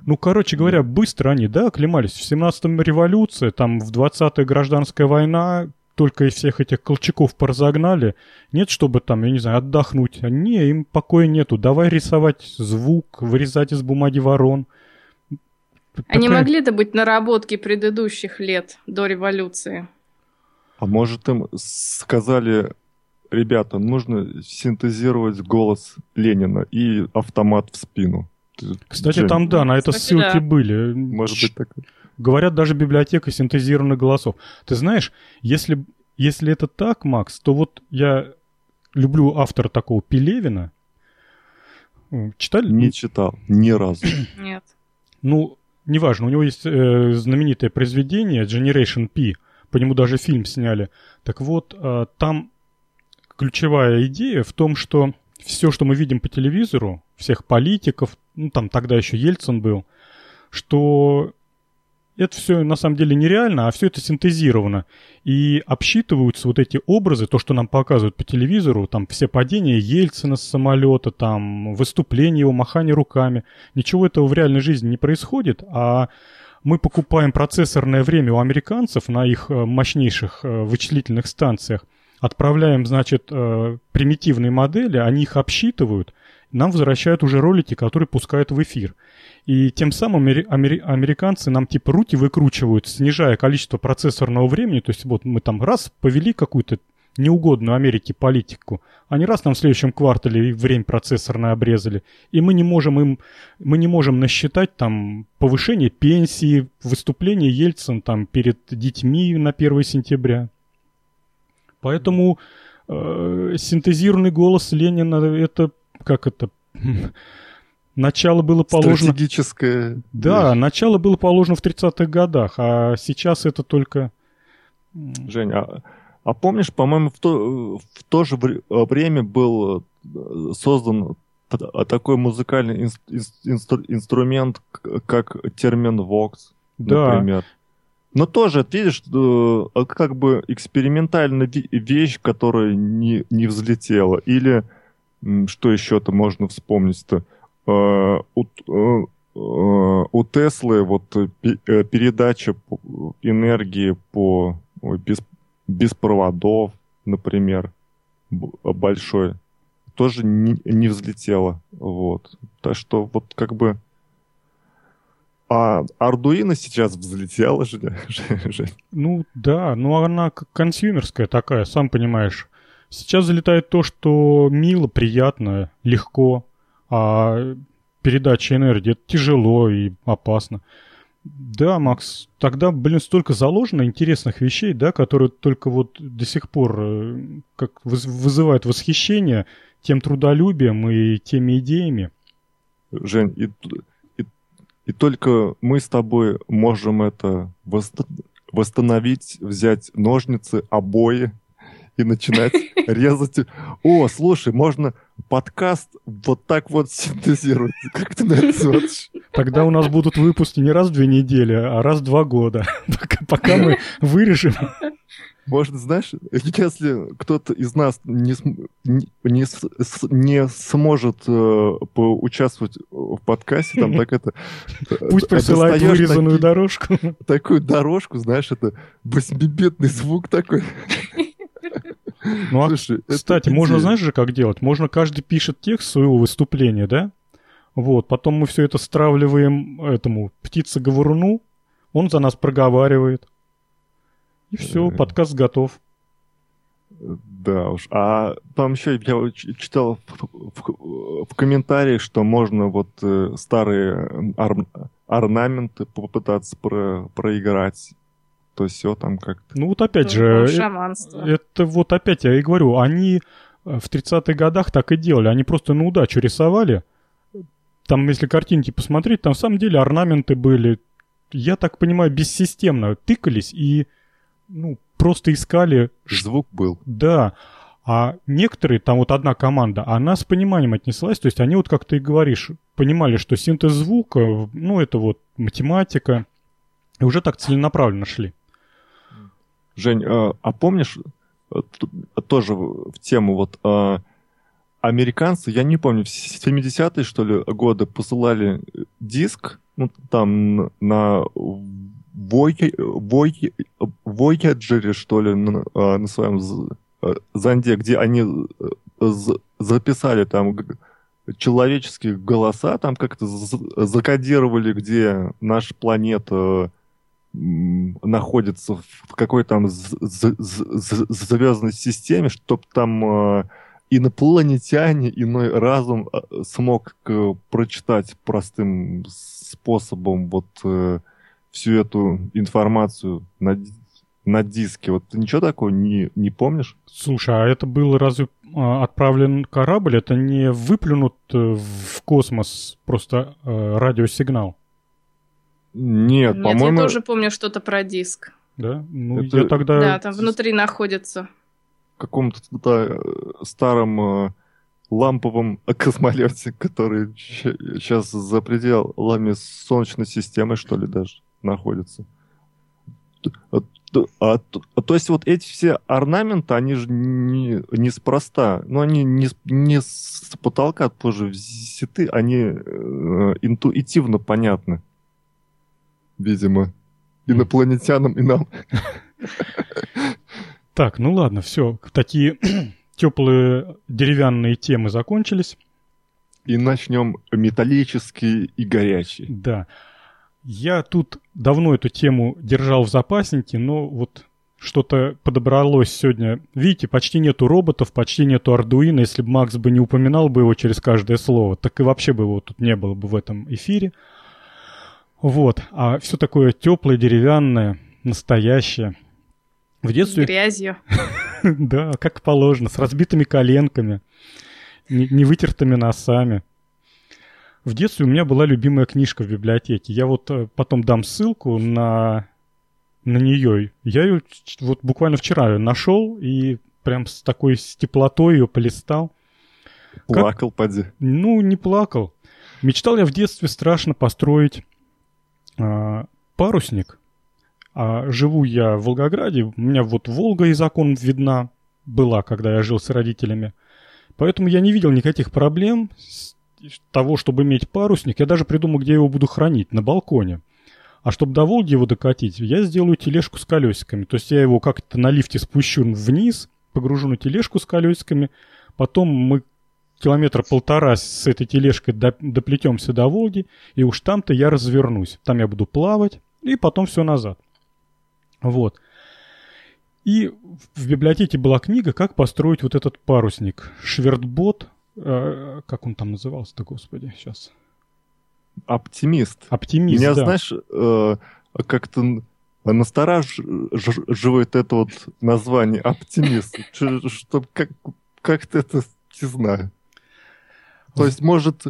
ну, 0.07 0.17
короче 0.17 0.57
говоря, 0.57 0.83
быстро 0.83 1.31
они, 1.31 1.47
да, 1.47 1.69
оклемались. 1.69 2.13
В 2.13 2.33
17-м 2.33 2.81
революция, 2.81 3.51
там 3.51 3.81
в 3.81 3.91
20-й 3.93 4.45
гражданская 4.45 5.07
война, 5.07 5.69
только 5.95 6.25
и 6.25 6.31
всех 6.31 6.61
этих 6.61 6.83
колчаков 6.83 7.35
поразогнали. 7.35 8.15
Нет, 8.53 8.71
чтобы 8.71 9.01
там, 9.01 9.23
я 9.25 9.31
не 9.31 9.39
знаю, 9.39 9.59
отдохнуть. 9.59 10.21
А 10.23 10.31
не, 10.31 10.69
им 10.69 10.85
покоя 10.85 11.27
нету. 11.27 11.59
Давай 11.59 11.89
рисовать 11.91 12.43
звук, 12.57 13.21
вырезать 13.21 13.73
из 13.73 13.83
бумаги 13.83 14.19
ворон. 14.19 14.67
Они 16.09 16.29
такая... 16.29 16.41
могли 16.41 16.61
это 16.61 16.73
быть 16.73 16.95
наработки 16.95 17.57
предыдущих 17.57 18.41
лет 18.41 18.79
до 18.87 19.07
революции. 19.07 19.89
А 20.79 20.87
может 20.87 21.29
им 21.29 21.49
сказали, 21.55 22.73
ребята, 23.31 23.79
нужно 23.79 24.43
синтезировать 24.43 25.41
голос 25.41 25.97
Ленина 26.15 26.67
и 26.71 27.07
автомат 27.13 27.71
в 27.73 27.77
спину. 27.77 28.29
Кстати, 28.89 29.27
там, 29.27 29.49
да, 29.49 29.65
на 29.65 29.79
это 29.79 29.93
Кстати, 29.93 30.05
ссылки 30.05 30.35
да. 30.35 30.41
были. 30.41 30.93
Может 30.93 31.41
быть, 31.43 31.55
так. 31.55 31.69
Говорят, 32.19 32.55
даже 32.55 32.75
библиотека 32.75 33.31
синтезированных 33.31 33.99
голосов. 33.99 34.35
Ты 34.67 34.75
знаешь, 34.75 35.13
если, 35.41 35.85
если 36.19 36.53
это 36.53 36.67
так, 36.67 37.05
Макс, 37.05 37.41
то 37.41 37.55
вот 37.55 37.83
я 37.91 38.33
люблю 38.95 39.37
автора 39.37 39.69
такого 39.69 40.03
Пелевина. 40.03 40.73
Читали? 42.37 42.71
Не 42.71 42.93
читал, 42.93 43.39
ни 43.49 43.71
разу. 43.71 44.05
Нет. 44.39 44.65
Ну, 45.23 45.59
неважно, 45.87 46.27
у 46.27 46.31
него 46.31 46.43
есть 46.43 46.67
э, 46.67 47.13
знаменитое 47.13 47.71
произведение 47.71 48.45
Generation 48.45 49.09
P, 49.09 49.35
по 49.71 49.77
нему 49.77 49.95
даже 49.95 50.17
фильм 50.17 50.45
сняли. 50.45 50.91
Так 51.23 51.41
вот, 51.41 51.75
э, 51.79 52.07
там 52.19 52.51
ключевая 53.41 54.05
идея 54.05 54.43
в 54.43 54.53
том, 54.53 54.77
что 54.77 55.15
все, 55.43 55.71
что 55.71 55.87
мы 55.87 55.95
видим 55.95 56.21
по 56.21 56.29
телевизору, 56.29 57.03
всех 57.17 57.47
политиков, 57.47 58.19
ну 58.37 58.51
там 58.51 58.69
тогда 58.69 58.97
еще 58.97 59.17
Ельцин 59.17 59.63
был, 59.63 59.87
что 60.51 61.33
это 62.19 62.37
все 62.37 62.63
на 62.63 62.77
самом 62.77 62.97
деле 62.97 63.17
нереально, 63.17 63.67
а 63.67 63.71
все 63.71 63.87
это 63.87 63.99
синтезировано. 63.99 64.85
И 65.25 65.63
обсчитываются 65.65 66.49
вот 66.49 66.59
эти 66.59 66.81
образы, 66.85 67.27
то, 67.27 67.39
что 67.39 67.55
нам 67.55 67.67
показывают 67.67 68.15
по 68.15 68.25
телевизору, 68.25 68.87
там 68.87 69.07
все 69.07 69.27
падения 69.27 69.79
Ельцина 69.79 70.37
с 70.37 70.43
самолета, 70.43 71.11
там 71.11 71.75
выступления 71.75 72.41
его, 72.41 72.53
махание 72.53 72.93
руками. 72.93 73.45
Ничего 73.75 74.05
этого 74.05 74.27
в 74.27 74.35
реальной 74.35 74.61
жизни 74.61 74.91
не 74.91 74.97
происходит, 74.99 75.65
а 75.73 76.11
мы 76.63 76.79
покупаем 76.79 77.33
процессорное 77.33 78.05
время 78.05 78.35
у 78.35 78.39
американцев 78.39 79.09
на 79.09 79.25
их 79.25 79.47
э, 79.49 79.55
мощнейших 79.65 80.41
э, 80.43 80.63
вычислительных 80.65 81.27
станциях, 81.27 81.87
отправляем, 82.21 82.87
значит, 82.87 83.29
э, 83.31 83.79
примитивные 83.93 84.51
модели, 84.51 84.99
они 84.99 85.23
их 85.23 85.37
обсчитывают, 85.37 86.15
нам 86.53 86.71
возвращают 86.71 87.23
уже 87.23 87.41
ролики, 87.41 87.75
которые 87.75 88.07
пускают 88.07 88.51
в 88.51 88.63
эфир. 88.63 88.95
И 89.47 89.71
тем 89.71 89.93
самым 89.93 90.27
амери- 90.27 90.47
амери- 90.47 90.81
американцы 90.81 91.51
нам 91.51 91.67
типа 91.67 91.93
руки 91.93 92.17
выкручивают, 92.17 92.87
снижая 92.87 93.37
количество 93.37 93.79
процессорного 93.79 94.47
времени. 94.49 94.81
То 94.81 94.91
есть 94.91 95.05
вот 95.05 95.25
мы 95.25 95.41
там 95.41 95.63
раз 95.63 95.93
повели 96.01 96.33
какую-то 96.33 96.79
неугодную 97.17 97.75
Америке 97.75 98.15
политику, 98.15 98.81
они 99.09 99.27
раз 99.27 99.45
нам 99.45 99.55
в 99.55 99.59
следующем 99.59 99.93
квартале 99.93 100.55
время 100.55 100.85
процессорное 100.85 101.53
обрезали, 101.53 102.03
и 102.31 102.41
мы 102.41 102.55
не 102.55 102.63
можем 102.63 103.01
им, 103.01 103.19
мы 103.59 103.79
не 103.79 103.89
можем 103.89 104.21
насчитать 104.21 104.77
там 104.77 105.27
повышение 105.39 105.91
пенсии, 105.91 106.69
выступление 106.83 107.51
Ельцин 107.51 108.03
там 108.03 108.27
перед 108.27 108.59
детьми 108.71 109.35
на 109.37 109.51
1 109.51 109.83
сентября. 109.83 110.49
Поэтому 111.81 112.39
э, 112.89 113.55
синтезированный 113.57 114.31
голос 114.31 114.73
Ленина 114.73 115.17
это 115.17 115.71
как 116.05 116.27
это 116.27 116.51
начало 117.97 118.43
было 118.43 118.63
положено... 118.63 119.11
Стратегическое... 119.11 120.03
Да, 120.13 120.55
начало 120.55 120.99
было 120.99 121.17
положено 121.17 121.57
в 121.57 121.63
30-х 121.63 122.07
годах, 122.07 122.55
а 122.59 122.97
сейчас 122.97 123.47
это 123.47 123.63
только... 123.63 124.13
Жень, 124.95 125.53
а, 125.53 125.83
а 126.25 126.35
помнишь, 126.35 126.73
по-моему, 126.73 127.11
в 127.11 127.19
то, 127.19 127.79
в 127.79 128.05
то 128.09 128.25
же 128.25 128.37
время 128.69 129.23
был 129.23 129.85
э, 130.05 130.53
создан 130.55 131.17
такой 131.89 132.17
музыкальный 132.17 132.91
инстру 133.45 133.83
инструмент, 133.89 134.61
как 135.07 135.37
термин 135.57 136.01
Vox, 136.01 136.53
да. 136.79 137.15
например. 137.15 137.45
Но 138.13 138.27
тоже, 138.27 138.67
видишь, 138.71 139.03
э, 139.13 139.85
как 139.89 140.17
бы 140.17 140.43
экспериментальная 140.49 141.49
вещь, 141.71 142.19
которая 142.21 142.75
не, 142.75 143.25
не 143.31 143.47
взлетела. 143.47 144.19
Или 144.19 144.65
что 145.47 145.71
еще-то 145.71 146.11
можно 146.11 146.49
вспомнить-то? 146.49 147.23
Э, 147.67 148.19
у, 148.35 148.45
э, 148.45 149.07
у 149.35 150.25
Теслы 150.25 150.83
вот 150.83 151.05
передача 151.43 152.57
энергии 153.23 153.97
по 154.11 154.59
без, 154.83 155.19
без 155.69 155.95
проводов, 155.95 156.73
например, 157.05 157.73
большой, 158.31 159.35
тоже 159.95 160.25
не, 160.25 160.57
не 160.65 160.89
взлетела. 160.89 161.61
Вот. 161.71 162.37
Так 162.61 162.75
что 162.75 163.09
вот 163.13 163.35
как 163.37 163.55
бы 163.55 163.77
а 165.51 165.85
Ардуино 165.99 166.55
сейчас 166.55 166.97
взлетела 166.97 167.65
же. 167.65 167.81
Ну 168.93 169.25
да, 169.35 169.75
ну 169.75 169.97
она 169.97 170.31
консюмерская 170.31 171.27
такая, 171.27 171.65
сам 171.65 171.89
понимаешь. 171.89 172.49
Сейчас 172.89 173.25
залетает 173.25 173.69
то, 173.69 173.83
что 173.83 174.49
мило, 174.51 174.87
приятно, 174.87 175.71
легко, 175.83 176.47
а 176.89 177.55
передача 178.03 178.57
энергии 178.57 178.93
это 178.93 179.01
тяжело 179.07 179.69
и 179.69 179.93
опасно. 180.05 180.61
Да, 181.25 181.79
Макс, 181.79 182.29
тогда, 182.39 182.71
блин, 182.71 183.01
столько 183.01 183.33
заложено 183.35 183.83
интересных 183.83 184.41
вещей, 184.41 184.73
да, 184.73 184.91
которые 184.93 185.29
только 185.29 185.69
вот 185.69 185.97
до 185.99 186.25
сих 186.25 186.49
пор 186.49 186.81
э, 186.81 187.21
как 187.57 187.85
вызывают 187.85 188.65
восхищение 188.65 189.47
тем 189.83 190.01
трудолюбием 190.01 190.89
и 190.89 191.19
теми 191.19 191.59
идеями. 191.59 192.11
Жень, 192.91 193.35
и 193.37 193.51
и 194.91 194.93
только 194.93 195.55
мы 195.61 195.79
с 195.79 195.89
тобой 195.89 196.41
можем 196.49 197.03
это 197.03 197.49
восстановить, 198.51 199.37
взять 199.41 199.93
ножницы, 199.95 200.65
обои 200.69 201.31
и 201.97 202.03
начинать 202.03 202.53
резать. 202.89 203.47
О, 203.85 204.09
слушай, 204.09 204.53
можно 204.53 204.95
подкаст 205.29 205.91
вот 206.07 206.45
так 206.45 206.71
вот 206.71 206.91
синтезировать. 206.91 207.71
Как 207.93 208.17
ты 208.17 208.25
на 208.25 208.33
это 208.33 208.53
смотришь? 208.53 209.13
Тогда 209.31 209.65
у 209.65 209.71
нас 209.71 209.87
будут 209.87 210.17
выпуски 210.17 210.59
не 210.59 210.73
раз 210.73 210.89
в 210.89 210.93
две 210.93 211.07
недели, 211.07 211.53
а 211.53 211.83
раз 211.83 212.01
в 212.01 212.03
два 212.03 212.25
года. 212.25 212.67
Пока 213.29 213.59
мы 213.59 213.79
вырежем 214.01 214.55
можно, 215.51 215.79
знаешь, 215.79 216.13
если 216.33 217.15
кто-то 217.17 217.53
из 217.53 217.75
нас 217.75 218.01
не, 218.05 218.35
не, 218.85 219.45
не, 220.11 220.49
сможет 220.49 221.17
э, 221.27 221.73
поучаствовать 221.93 222.79
в 222.91 223.19
подкасте, 223.19 223.81
там 223.81 223.97
так 223.97 224.13
это... 224.13 224.33
Э, 224.91 225.09
Пусть 225.11 225.29
присылает 225.29 225.83
вырезанную 225.83 226.39
таки, 226.39 226.43
дорожку. 226.43 226.99
Такую 227.27 227.61
дорожку, 227.61 228.19
знаешь, 228.19 228.51
это 228.51 228.73
восьмибитный 229.05 229.89
звук 229.89 230.29
такой. 230.29 230.63
Ну, 232.53 232.63
а, 232.63 232.69
Слушай, 232.69 233.01
кстати, 233.07 233.49
можно, 233.49 233.79
знаешь 233.79 234.01
же, 234.01 234.13
как 234.13 234.33
делать? 234.33 234.61
Можно 234.63 234.89
каждый 234.89 235.23
пишет 235.23 235.61
текст 235.61 235.91
своего 235.91 236.19
выступления, 236.19 236.87
да? 236.87 237.13
Вот, 237.75 238.09
потом 238.09 238.35
мы 238.35 238.47
все 238.47 238.65
это 238.65 238.79
стравливаем 238.79 239.83
этому 239.83 240.33
птице-говоруну, 240.43 241.43
он 241.93 242.11
за 242.11 242.19
нас 242.19 242.37
проговаривает. 242.37 243.27
И 244.51 244.57
все, 244.57 244.89
э. 244.89 244.91
подкаст 244.91 245.35
готов. 245.35 245.81
Да 247.01 247.71
уж. 247.71 247.87
А 247.91 248.35
там 248.55 248.73
еще 248.73 248.95
я 248.95 249.31
читал 249.33 249.99
в, 250.07 250.29
в, 250.33 251.25
в 251.25 251.35
комментариях, 251.35 252.01
что 252.03 252.25
можно 252.25 252.67
вот 252.67 252.91
э, 253.03 253.33
старые 253.37 254.35
ор, 254.37 254.67
орнаменты 255.07 255.87
попытаться 255.87 256.57
про, 256.57 257.09
проиграть. 257.15 257.95
То 258.55 258.67
все 258.67 258.95
там 258.95 259.17
как-то. 259.17 259.59
Ну 259.59 259.69
вот 259.69 259.81
опять 259.81 260.07
ну, 260.07 260.11
же, 260.11 260.47
это, 260.49 261.19
это 261.25 261.65
вот 261.65 261.93
опять 261.93 262.25
я 262.25 262.39
и 262.39 262.43
говорю, 262.43 262.79
они 262.79 263.21
э, 263.65 263.79
в 263.79 263.89
30-х 263.89 264.35
годах 264.35 264.71
так 264.71 264.93
и 264.93 264.97
делали. 264.97 265.29
Они 265.29 265.45
просто 265.45 265.73
на 265.73 265.85
удачу 265.85 266.21
рисовали. 266.21 266.83
Там, 267.87 268.07
если 268.09 268.27
картинки 268.27 268.71
посмотреть, 268.71 269.23
там 269.23 269.33
в 269.33 269.39
самом 269.39 269.59
деле 269.59 269.79
орнаменты 269.79 270.35
были, 270.35 270.79
я 271.33 271.57
так 271.57 271.79
понимаю, 271.79 272.11
бессистемно 272.11 272.95
тыкались 272.97 273.55
и 273.55 273.87
ну, 274.51 274.79
просто 274.97 275.33
искали... 275.33 275.91
Звук 276.09 276.47
был. 276.53 276.79
Да. 276.85 277.35
А 277.85 278.17
некоторые, 278.27 278.79
там 278.79 278.99
вот 278.99 279.11
одна 279.11 279.35
команда, 279.35 279.85
она 279.87 280.15
с 280.15 280.25
пониманием 280.25 280.75
отнеслась, 280.75 281.19
то 281.19 281.27
есть 281.27 281.41
они 281.41 281.57
вот, 281.57 281.69
как 281.69 281.85
ты 281.85 281.97
и 281.97 282.01
говоришь, 282.01 282.51
понимали, 282.77 283.17
что 283.17 283.37
синтез 283.37 283.73
звука, 283.73 284.49
ну, 284.53 284.81
это 284.81 284.99
вот 284.99 285.19
математика, 285.37 286.27
и 287.01 287.05
уже 287.05 287.23
так 287.23 287.39
целенаправленно 287.39 288.05
шли. 288.05 288.35
Жень, 289.77 290.05
а, 290.05 290.35
а 290.43 290.53
помнишь, 290.53 290.99
тоже 292.29 292.55
в 292.55 292.99
тему 293.01 293.35
вот 293.35 293.59
а, 293.65 294.03
американцы, 294.83 295.51
я 295.51 295.63
не 295.63 295.79
помню, 295.79 296.05
в 296.05 296.09
70-е, 296.09 297.03
что 297.03 297.25
ли, 297.25 297.43
годы 297.47 297.87
посылали 297.87 298.61
диск, 299.01 299.59
ну, 299.77 299.91
там 300.11 300.71
на 300.81 301.25
Voyager, 304.05 304.93
что 304.93 305.21
ли, 305.21 305.35
на, 305.35 305.65
а, 305.75 305.99
на 305.99 306.07
своем 306.07 306.41
зонде, 307.33 307.77
где 307.77 307.99
они 307.99 308.21
э, 308.21 309.13
записали 309.59 310.25
там 310.25 310.57
человеческие 311.39 312.17
голоса 312.17 312.79
там 312.79 312.97
как-то 312.97 313.27
закодировали, 313.27 314.73
где 314.73 315.33
наша 315.41 315.75
планета 315.75 316.71
находится 317.33 318.77
в 318.77 319.15
какой 319.15 319.45
там 319.45 319.69
звездной 319.69 321.73
системе, 321.73 322.29
чтобы 322.29 322.65
там 322.73 323.05
э, 323.05 323.45
инопланетяне, 323.89 325.13
иной 325.15 325.57
разум 325.57 326.09
э, 326.13 326.43
смог 326.43 326.97
прочитать 327.51 328.17
простым 328.25 329.05
способом 329.09 330.29
вот 330.29 330.47
э, 330.65 330.99
всю 331.51 331.81
эту 331.81 332.21
информацию 332.35 333.27
на, 333.39 333.59
на 334.25 334.43
диске. 334.43 334.93
Вот 334.93 335.05
ты 335.09 335.19
ничего 335.19 335.41
такого 335.41 335.71
не, 335.71 336.11
не 336.15 336.31
помнишь? 336.31 336.77
Слушай, 336.87 337.35
а 337.35 337.49
это 337.49 337.67
был 337.67 337.99
разве 337.99 338.29
а, 338.55 338.85
отправлен 338.85 339.45
корабль? 339.45 339.97
Это 339.97 340.15
не 340.15 340.51
выплюнут 340.51 341.15
в 341.31 342.03
космос 342.05 342.79
просто 342.85 343.35
радиосигнал? 343.45 344.57
Нет, 345.73 346.35
Нет, 346.35 346.45
по-моему... 346.45 346.79
я 346.79 346.83
тоже 346.83 347.01
помню 347.01 347.31
что-то 347.31 347.61
про 347.61 347.85
диск. 347.85 348.33
Да? 348.57 348.85
Ну, 348.91 349.23
это... 349.23 349.39
я 349.39 349.45
тогда... 349.45 349.81
Да, 349.81 349.99
там 349.99 350.13
внутри 350.13 350.53
находится. 350.53 351.29
В 351.97 352.01
каком-то 352.01 352.41
э, 352.65 353.45
старом 353.45 354.01
э, 354.01 354.33
ламповом 354.91 355.61
космолете, 355.77 356.53
который 356.53 357.15
сейчас 357.17 358.11
за 358.11 358.41
пределами 358.41 359.33
Солнечной 359.33 360.07
системы, 360.07 360.57
что 360.57 360.77
ли, 360.77 360.87
даже 360.87 361.23
находится. 361.43 362.05
А, 363.51 363.59
а, 364.21 364.39
а, 364.77 364.83
то 364.83 364.95
есть 364.95 365.09
вот 365.09 365.27
эти 365.27 365.47
все 365.47 365.79
орнаменты, 365.87 366.55
они 366.55 366.75
же 366.75 366.89
не, 366.89 367.63
неспроста, 367.71 368.63
но 368.67 368.81
они 368.81 369.05
не, 369.05 369.29
не 369.45 369.81
с 369.81 370.33
потолка 370.41 370.89
позже 370.89 371.27
взяты, 371.27 372.07
они 372.07 372.37
э, 372.37 373.35
интуитивно 373.43 374.19
понятны 374.19 374.81
видимо, 376.21 376.73
инопланетянам 377.27 378.13
и 378.13 378.23
нам. 378.23 378.47
Так, 380.73 380.99
ну 380.99 381.13
ладно, 381.13 381.43
все. 381.43 381.79
Такие 381.93 382.39
теплые 382.97 383.77
деревянные 383.89 384.55
темы 384.55 384.89
закончились. 384.89 385.59
И 386.47 386.57
начнем 386.57 387.19
металлические 387.33 388.47
и 388.57 388.65
горячие. 388.65 389.27
Да. 389.29 389.67
Я 390.43 390.83
тут 390.83 391.19
давно 391.35 391.75
эту 391.75 391.89
тему 391.89 392.37
держал 392.41 392.85
в 392.85 392.91
запаснике, 392.91 393.59
но 393.59 393.87
вот 393.87 394.25
что-то 394.59 395.17
подобралось 395.23 395.93
сегодня. 395.93 396.41
Видите, 396.55 396.87
почти 396.87 397.19
нету 397.19 397.49
роботов, 397.49 397.93
почти 397.93 398.25
нету 398.25 398.53
Ардуина. 398.53 399.01
Если 399.01 399.23
бы 399.23 399.31
Макс 399.31 399.57
бы 399.57 399.71
не 399.71 399.81
упоминал 399.81 400.29
бы 400.29 400.43
его 400.43 400.55
через 400.55 400.81
каждое 400.81 401.17
слово, 401.17 401.57
так 401.57 401.81
и 401.81 401.83
вообще 401.83 402.13
бы 402.13 402.25
его 402.25 402.41
тут 402.41 402.59
не 402.59 402.77
было 402.77 402.95
бы 402.95 403.09
в 403.09 403.17
этом 403.17 403.53
эфире. 403.53 403.93
Вот. 405.23 405.63
А 405.73 405.99
все 405.99 406.17
такое 406.17 406.53
теплое, 406.53 406.97
деревянное, 406.97 407.79
настоящее. 408.05 408.97
В 409.83 409.93
детстве... 409.93 410.25
Грязью. 410.25 410.77
Да, 411.43 411.93
как 411.99 412.21
положено, 412.21 412.69
с 412.69 412.79
разбитыми 412.79 413.25
коленками, 413.25 414.03
невытертыми 414.91 415.75
носами. 415.75 416.43
В 417.65 417.75
детстве 417.75 418.07
у 418.07 418.09
меня 418.09 418.25
была 418.25 418.47
любимая 418.47 418.87
книжка 418.87 419.23
в 419.23 419.29
библиотеке. 419.29 419.93
Я 419.93 420.07
вот 420.07 420.31
э, 420.31 420.49
потом 420.55 420.83
дам 420.83 421.05
ссылку 421.05 421.59
на, 421.59 422.27
на 423.05 423.19
нее. 423.19 423.73
Я 423.85 424.05
ее 424.05 424.23
вот 424.61 424.79
буквально 424.83 425.19
вчера 425.19 425.59
нашел 425.59 426.17
и 426.19 426.59
прям 426.83 427.07
с 427.07 427.23
такой 427.23 427.57
с 427.57 427.77
теплотой 427.77 428.35
ее 428.35 428.49
полистал. 428.49 429.13
Плакал, 430.07 430.51
как... 430.51 430.57
поди. 430.57 430.85
Ну, 431.01 431.43
не 431.43 431.57
плакал. 431.57 432.15
Мечтал 432.63 432.97
я 432.97 433.05
в 433.05 433.11
детстве 433.11 433.49
страшно 433.49 433.93
построить 433.93 434.65
а, 435.59 436.07
парусник. 436.37 436.99
А 437.75 438.11
живу 438.11 438.45
я 438.45 438.77
в 438.77 438.85
Волгограде, 438.85 439.45
у 439.45 439.53
меня 439.57 439.83
вот 439.83 440.09
Волга 440.09 440.47
из 440.47 440.61
окон 440.61 440.95
видна 440.95 441.51
была, 441.87 442.23
когда 442.23 442.55
я 442.55 442.63
жил 442.63 442.79
с 442.79 442.91
родителями. 442.91 443.53
Поэтому 444.17 444.49
я 444.49 444.61
не 444.61 444.73
видел 444.73 444.91
никаких 444.91 445.31
проблем 445.31 445.91
с 445.97 446.35
того, 446.91 447.17
чтобы 447.17 447.43
иметь 447.43 447.69
парусник. 447.69 448.21
Я 448.21 448.27
даже 448.27 448.45
придумал, 448.45 448.79
где 448.79 448.93
я 448.93 448.97
его 448.97 449.09
буду 449.09 449.27
хранить, 449.27 449.73
на 449.73 449.83
балконе. 449.83 450.41
А 451.03 451.13
чтобы 451.13 451.33
до 451.33 451.45
Волги 451.45 451.73
его 451.73 451.87
докатить, 451.87 452.39
я 452.39 452.63
сделаю 452.63 452.97
тележку 452.97 453.39
с 453.39 453.45
колесиками. 453.47 454.05
То 454.05 454.17
есть 454.17 454.31
я 454.31 454.43
его 454.43 454.61
как-то 454.61 454.99
на 454.99 455.11
лифте 455.11 455.39
спущу 455.39 455.83
вниз, 455.85 456.49
погружу 456.73 457.09
на 457.09 457.17
тележку 457.17 457.59
с 457.59 457.65
колесиками, 457.65 458.31
потом 458.77 459.09
мы 459.09 459.43
километра 459.99 460.43
полтора 460.43 460.97
с 460.97 461.27
этой 461.27 461.47
тележкой 461.47 461.95
доплетемся 461.95 462.93
до 462.93 463.07
Волги, 463.07 463.47
и 463.75 463.83
уж 463.83 464.01
там-то 464.01 464.33
я 464.33 464.51
развернусь. 464.51 465.19
Там 465.25 465.39
я 465.39 465.47
буду 465.47 465.67
плавать, 465.67 466.21
и 466.43 466.57
потом 466.57 466.87
все 466.87 467.03
назад. 467.03 467.39
Вот. 468.41 468.81
И 470.05 470.33
в 470.75 470.89
библиотеке 470.89 471.37
была 471.37 471.59
книга 471.59 471.93
«Как 471.93 472.15
построить 472.15 472.63
вот 472.63 472.75
этот 472.75 472.99
парусник». 472.99 473.71
Швертбот, 473.83 474.69
э, 475.05 475.63
как 475.67 475.87
он 475.87 475.95
там 475.95 476.13
назывался-то, 476.13 476.65
господи, 476.65 477.13
сейчас. 477.17 477.51
Оптимист. 478.67 479.47
Оптимист, 479.49 480.01
Меня, 480.01 480.15
да. 480.15 480.25
знаешь, 480.25 480.53
э, 480.53 481.17
как-то 481.67 482.23
настораживает 482.65 484.55
это 484.55 484.77
вот 484.77 484.91
название 485.21 485.81
«Оптимист». 485.81 486.59
Что, 486.73 487.45
как, 487.53 487.71
как-то 488.21 488.59
это 488.59 488.83
не 489.21 489.29
знаю. 489.29 489.71
То 490.95 491.07
есть, 491.07 491.21
может, 491.21 491.65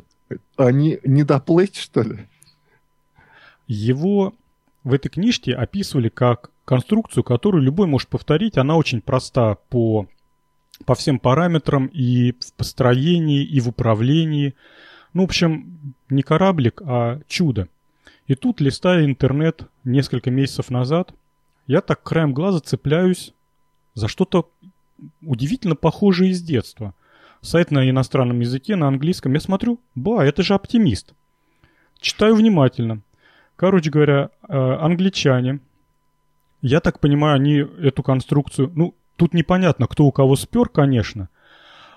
они 0.57 0.99
не 1.05 1.25
доплыть, 1.25 1.77
что 1.77 2.03
ли? 2.03 2.27
Его 3.67 4.35
в 4.83 4.93
этой 4.93 5.09
книжке 5.09 5.55
описывали 5.55 6.09
как 6.09 6.51
конструкцию, 6.65 7.23
которую 7.23 7.63
любой 7.63 7.87
может 7.87 8.09
повторить. 8.09 8.57
Она 8.57 8.77
очень 8.77 9.01
проста 9.01 9.57
по, 9.69 10.07
по 10.85 10.95
всем 10.95 11.19
параметрам 11.19 11.87
и 11.87 12.33
в 12.33 12.53
построении, 12.55 13.45
и 13.45 13.61
в 13.61 13.69
управлении. 13.69 14.55
Ну, 15.13 15.23
в 15.23 15.25
общем, 15.27 15.95
не 16.09 16.23
кораблик, 16.23 16.83
а 16.85 17.21
чудо. 17.27 17.69
И 18.27 18.35
тут, 18.35 18.61
листая 18.61 19.05
интернет 19.05 19.69
несколько 19.85 20.31
месяцев 20.31 20.71
назад, 20.71 21.13
я 21.67 21.81
так 21.81 22.03
краем 22.03 22.33
глаза 22.33 22.61
цепляюсь 22.61 23.35
за 23.95 24.09
что-то 24.09 24.49
удивительно 25.23 25.77
похожее 25.77 26.31
из 26.31 26.43
детства 26.43 26.95
сайт 27.43 27.71
на 27.71 27.89
иностранном 27.89 28.41
языке, 28.41 28.77
на 28.77 28.89
английском. 28.89 29.33
Я 29.33 29.41
смотрю, 29.41 29.81
ба, 29.95 30.25
это 30.25 30.43
же 30.43 30.55
оптимист. 30.55 31.15
Читаю 31.99 32.35
внимательно. 32.35 33.03
Короче 33.57 33.91
говоря, 33.91 34.31
э, 34.49 34.57
англичане, 34.57 35.61
я 36.63 36.81
так 36.81 37.01
понимаю, 37.01 37.37
они 37.37 37.57
эту 37.57 38.03
конструкцию, 38.03 38.73
ну, 38.75 38.95
тут 39.21 39.35
непонятно, 39.35 39.87
кто 39.87 40.07
у 40.07 40.13
кого 40.13 40.35
спер, 40.35 40.71
конечно. 40.71 41.29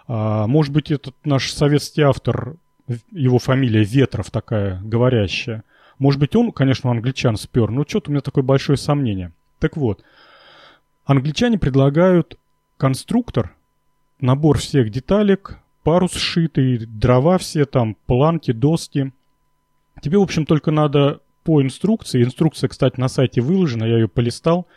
А, 0.09 0.45
может 0.45 0.73
быть, 0.73 0.91
этот 0.91 1.15
наш 1.23 1.53
советский 1.53 2.01
автор, 2.01 2.57
его 3.11 3.39
фамилия 3.39 3.81
Ветров 3.81 4.29
такая, 4.29 4.81
говорящая. 4.83 5.63
Может 5.99 6.19
быть, 6.19 6.35
он, 6.35 6.51
конечно, 6.51 6.91
англичан 6.91 7.37
спер, 7.37 7.71
но 7.71 7.85
что-то 7.87 8.09
у 8.09 8.11
меня 8.11 8.19
такое 8.19 8.43
большое 8.43 8.77
сомнение. 8.77 9.31
Так 9.59 9.77
вот, 9.77 10.03
англичане 11.05 11.57
предлагают 11.57 12.37
конструктор, 12.75 13.55
набор 14.19 14.57
всех 14.57 14.89
деталек, 14.89 15.59
парус 15.83 16.15
сшитый, 16.15 16.79
дрова 16.79 17.37
все 17.37 17.63
там, 17.63 17.95
планки, 18.05 18.51
доски. 18.51 19.13
Тебе, 20.01 20.17
в 20.17 20.23
общем, 20.23 20.45
только 20.45 20.71
надо 20.71 21.21
по 21.45 21.61
инструкции, 21.61 22.21
инструкция, 22.21 22.67
кстати, 22.67 22.99
на 22.99 23.07
сайте 23.07 23.39
выложена, 23.39 23.85
я 23.85 23.99
ее 23.99 24.09
полистал, 24.09 24.67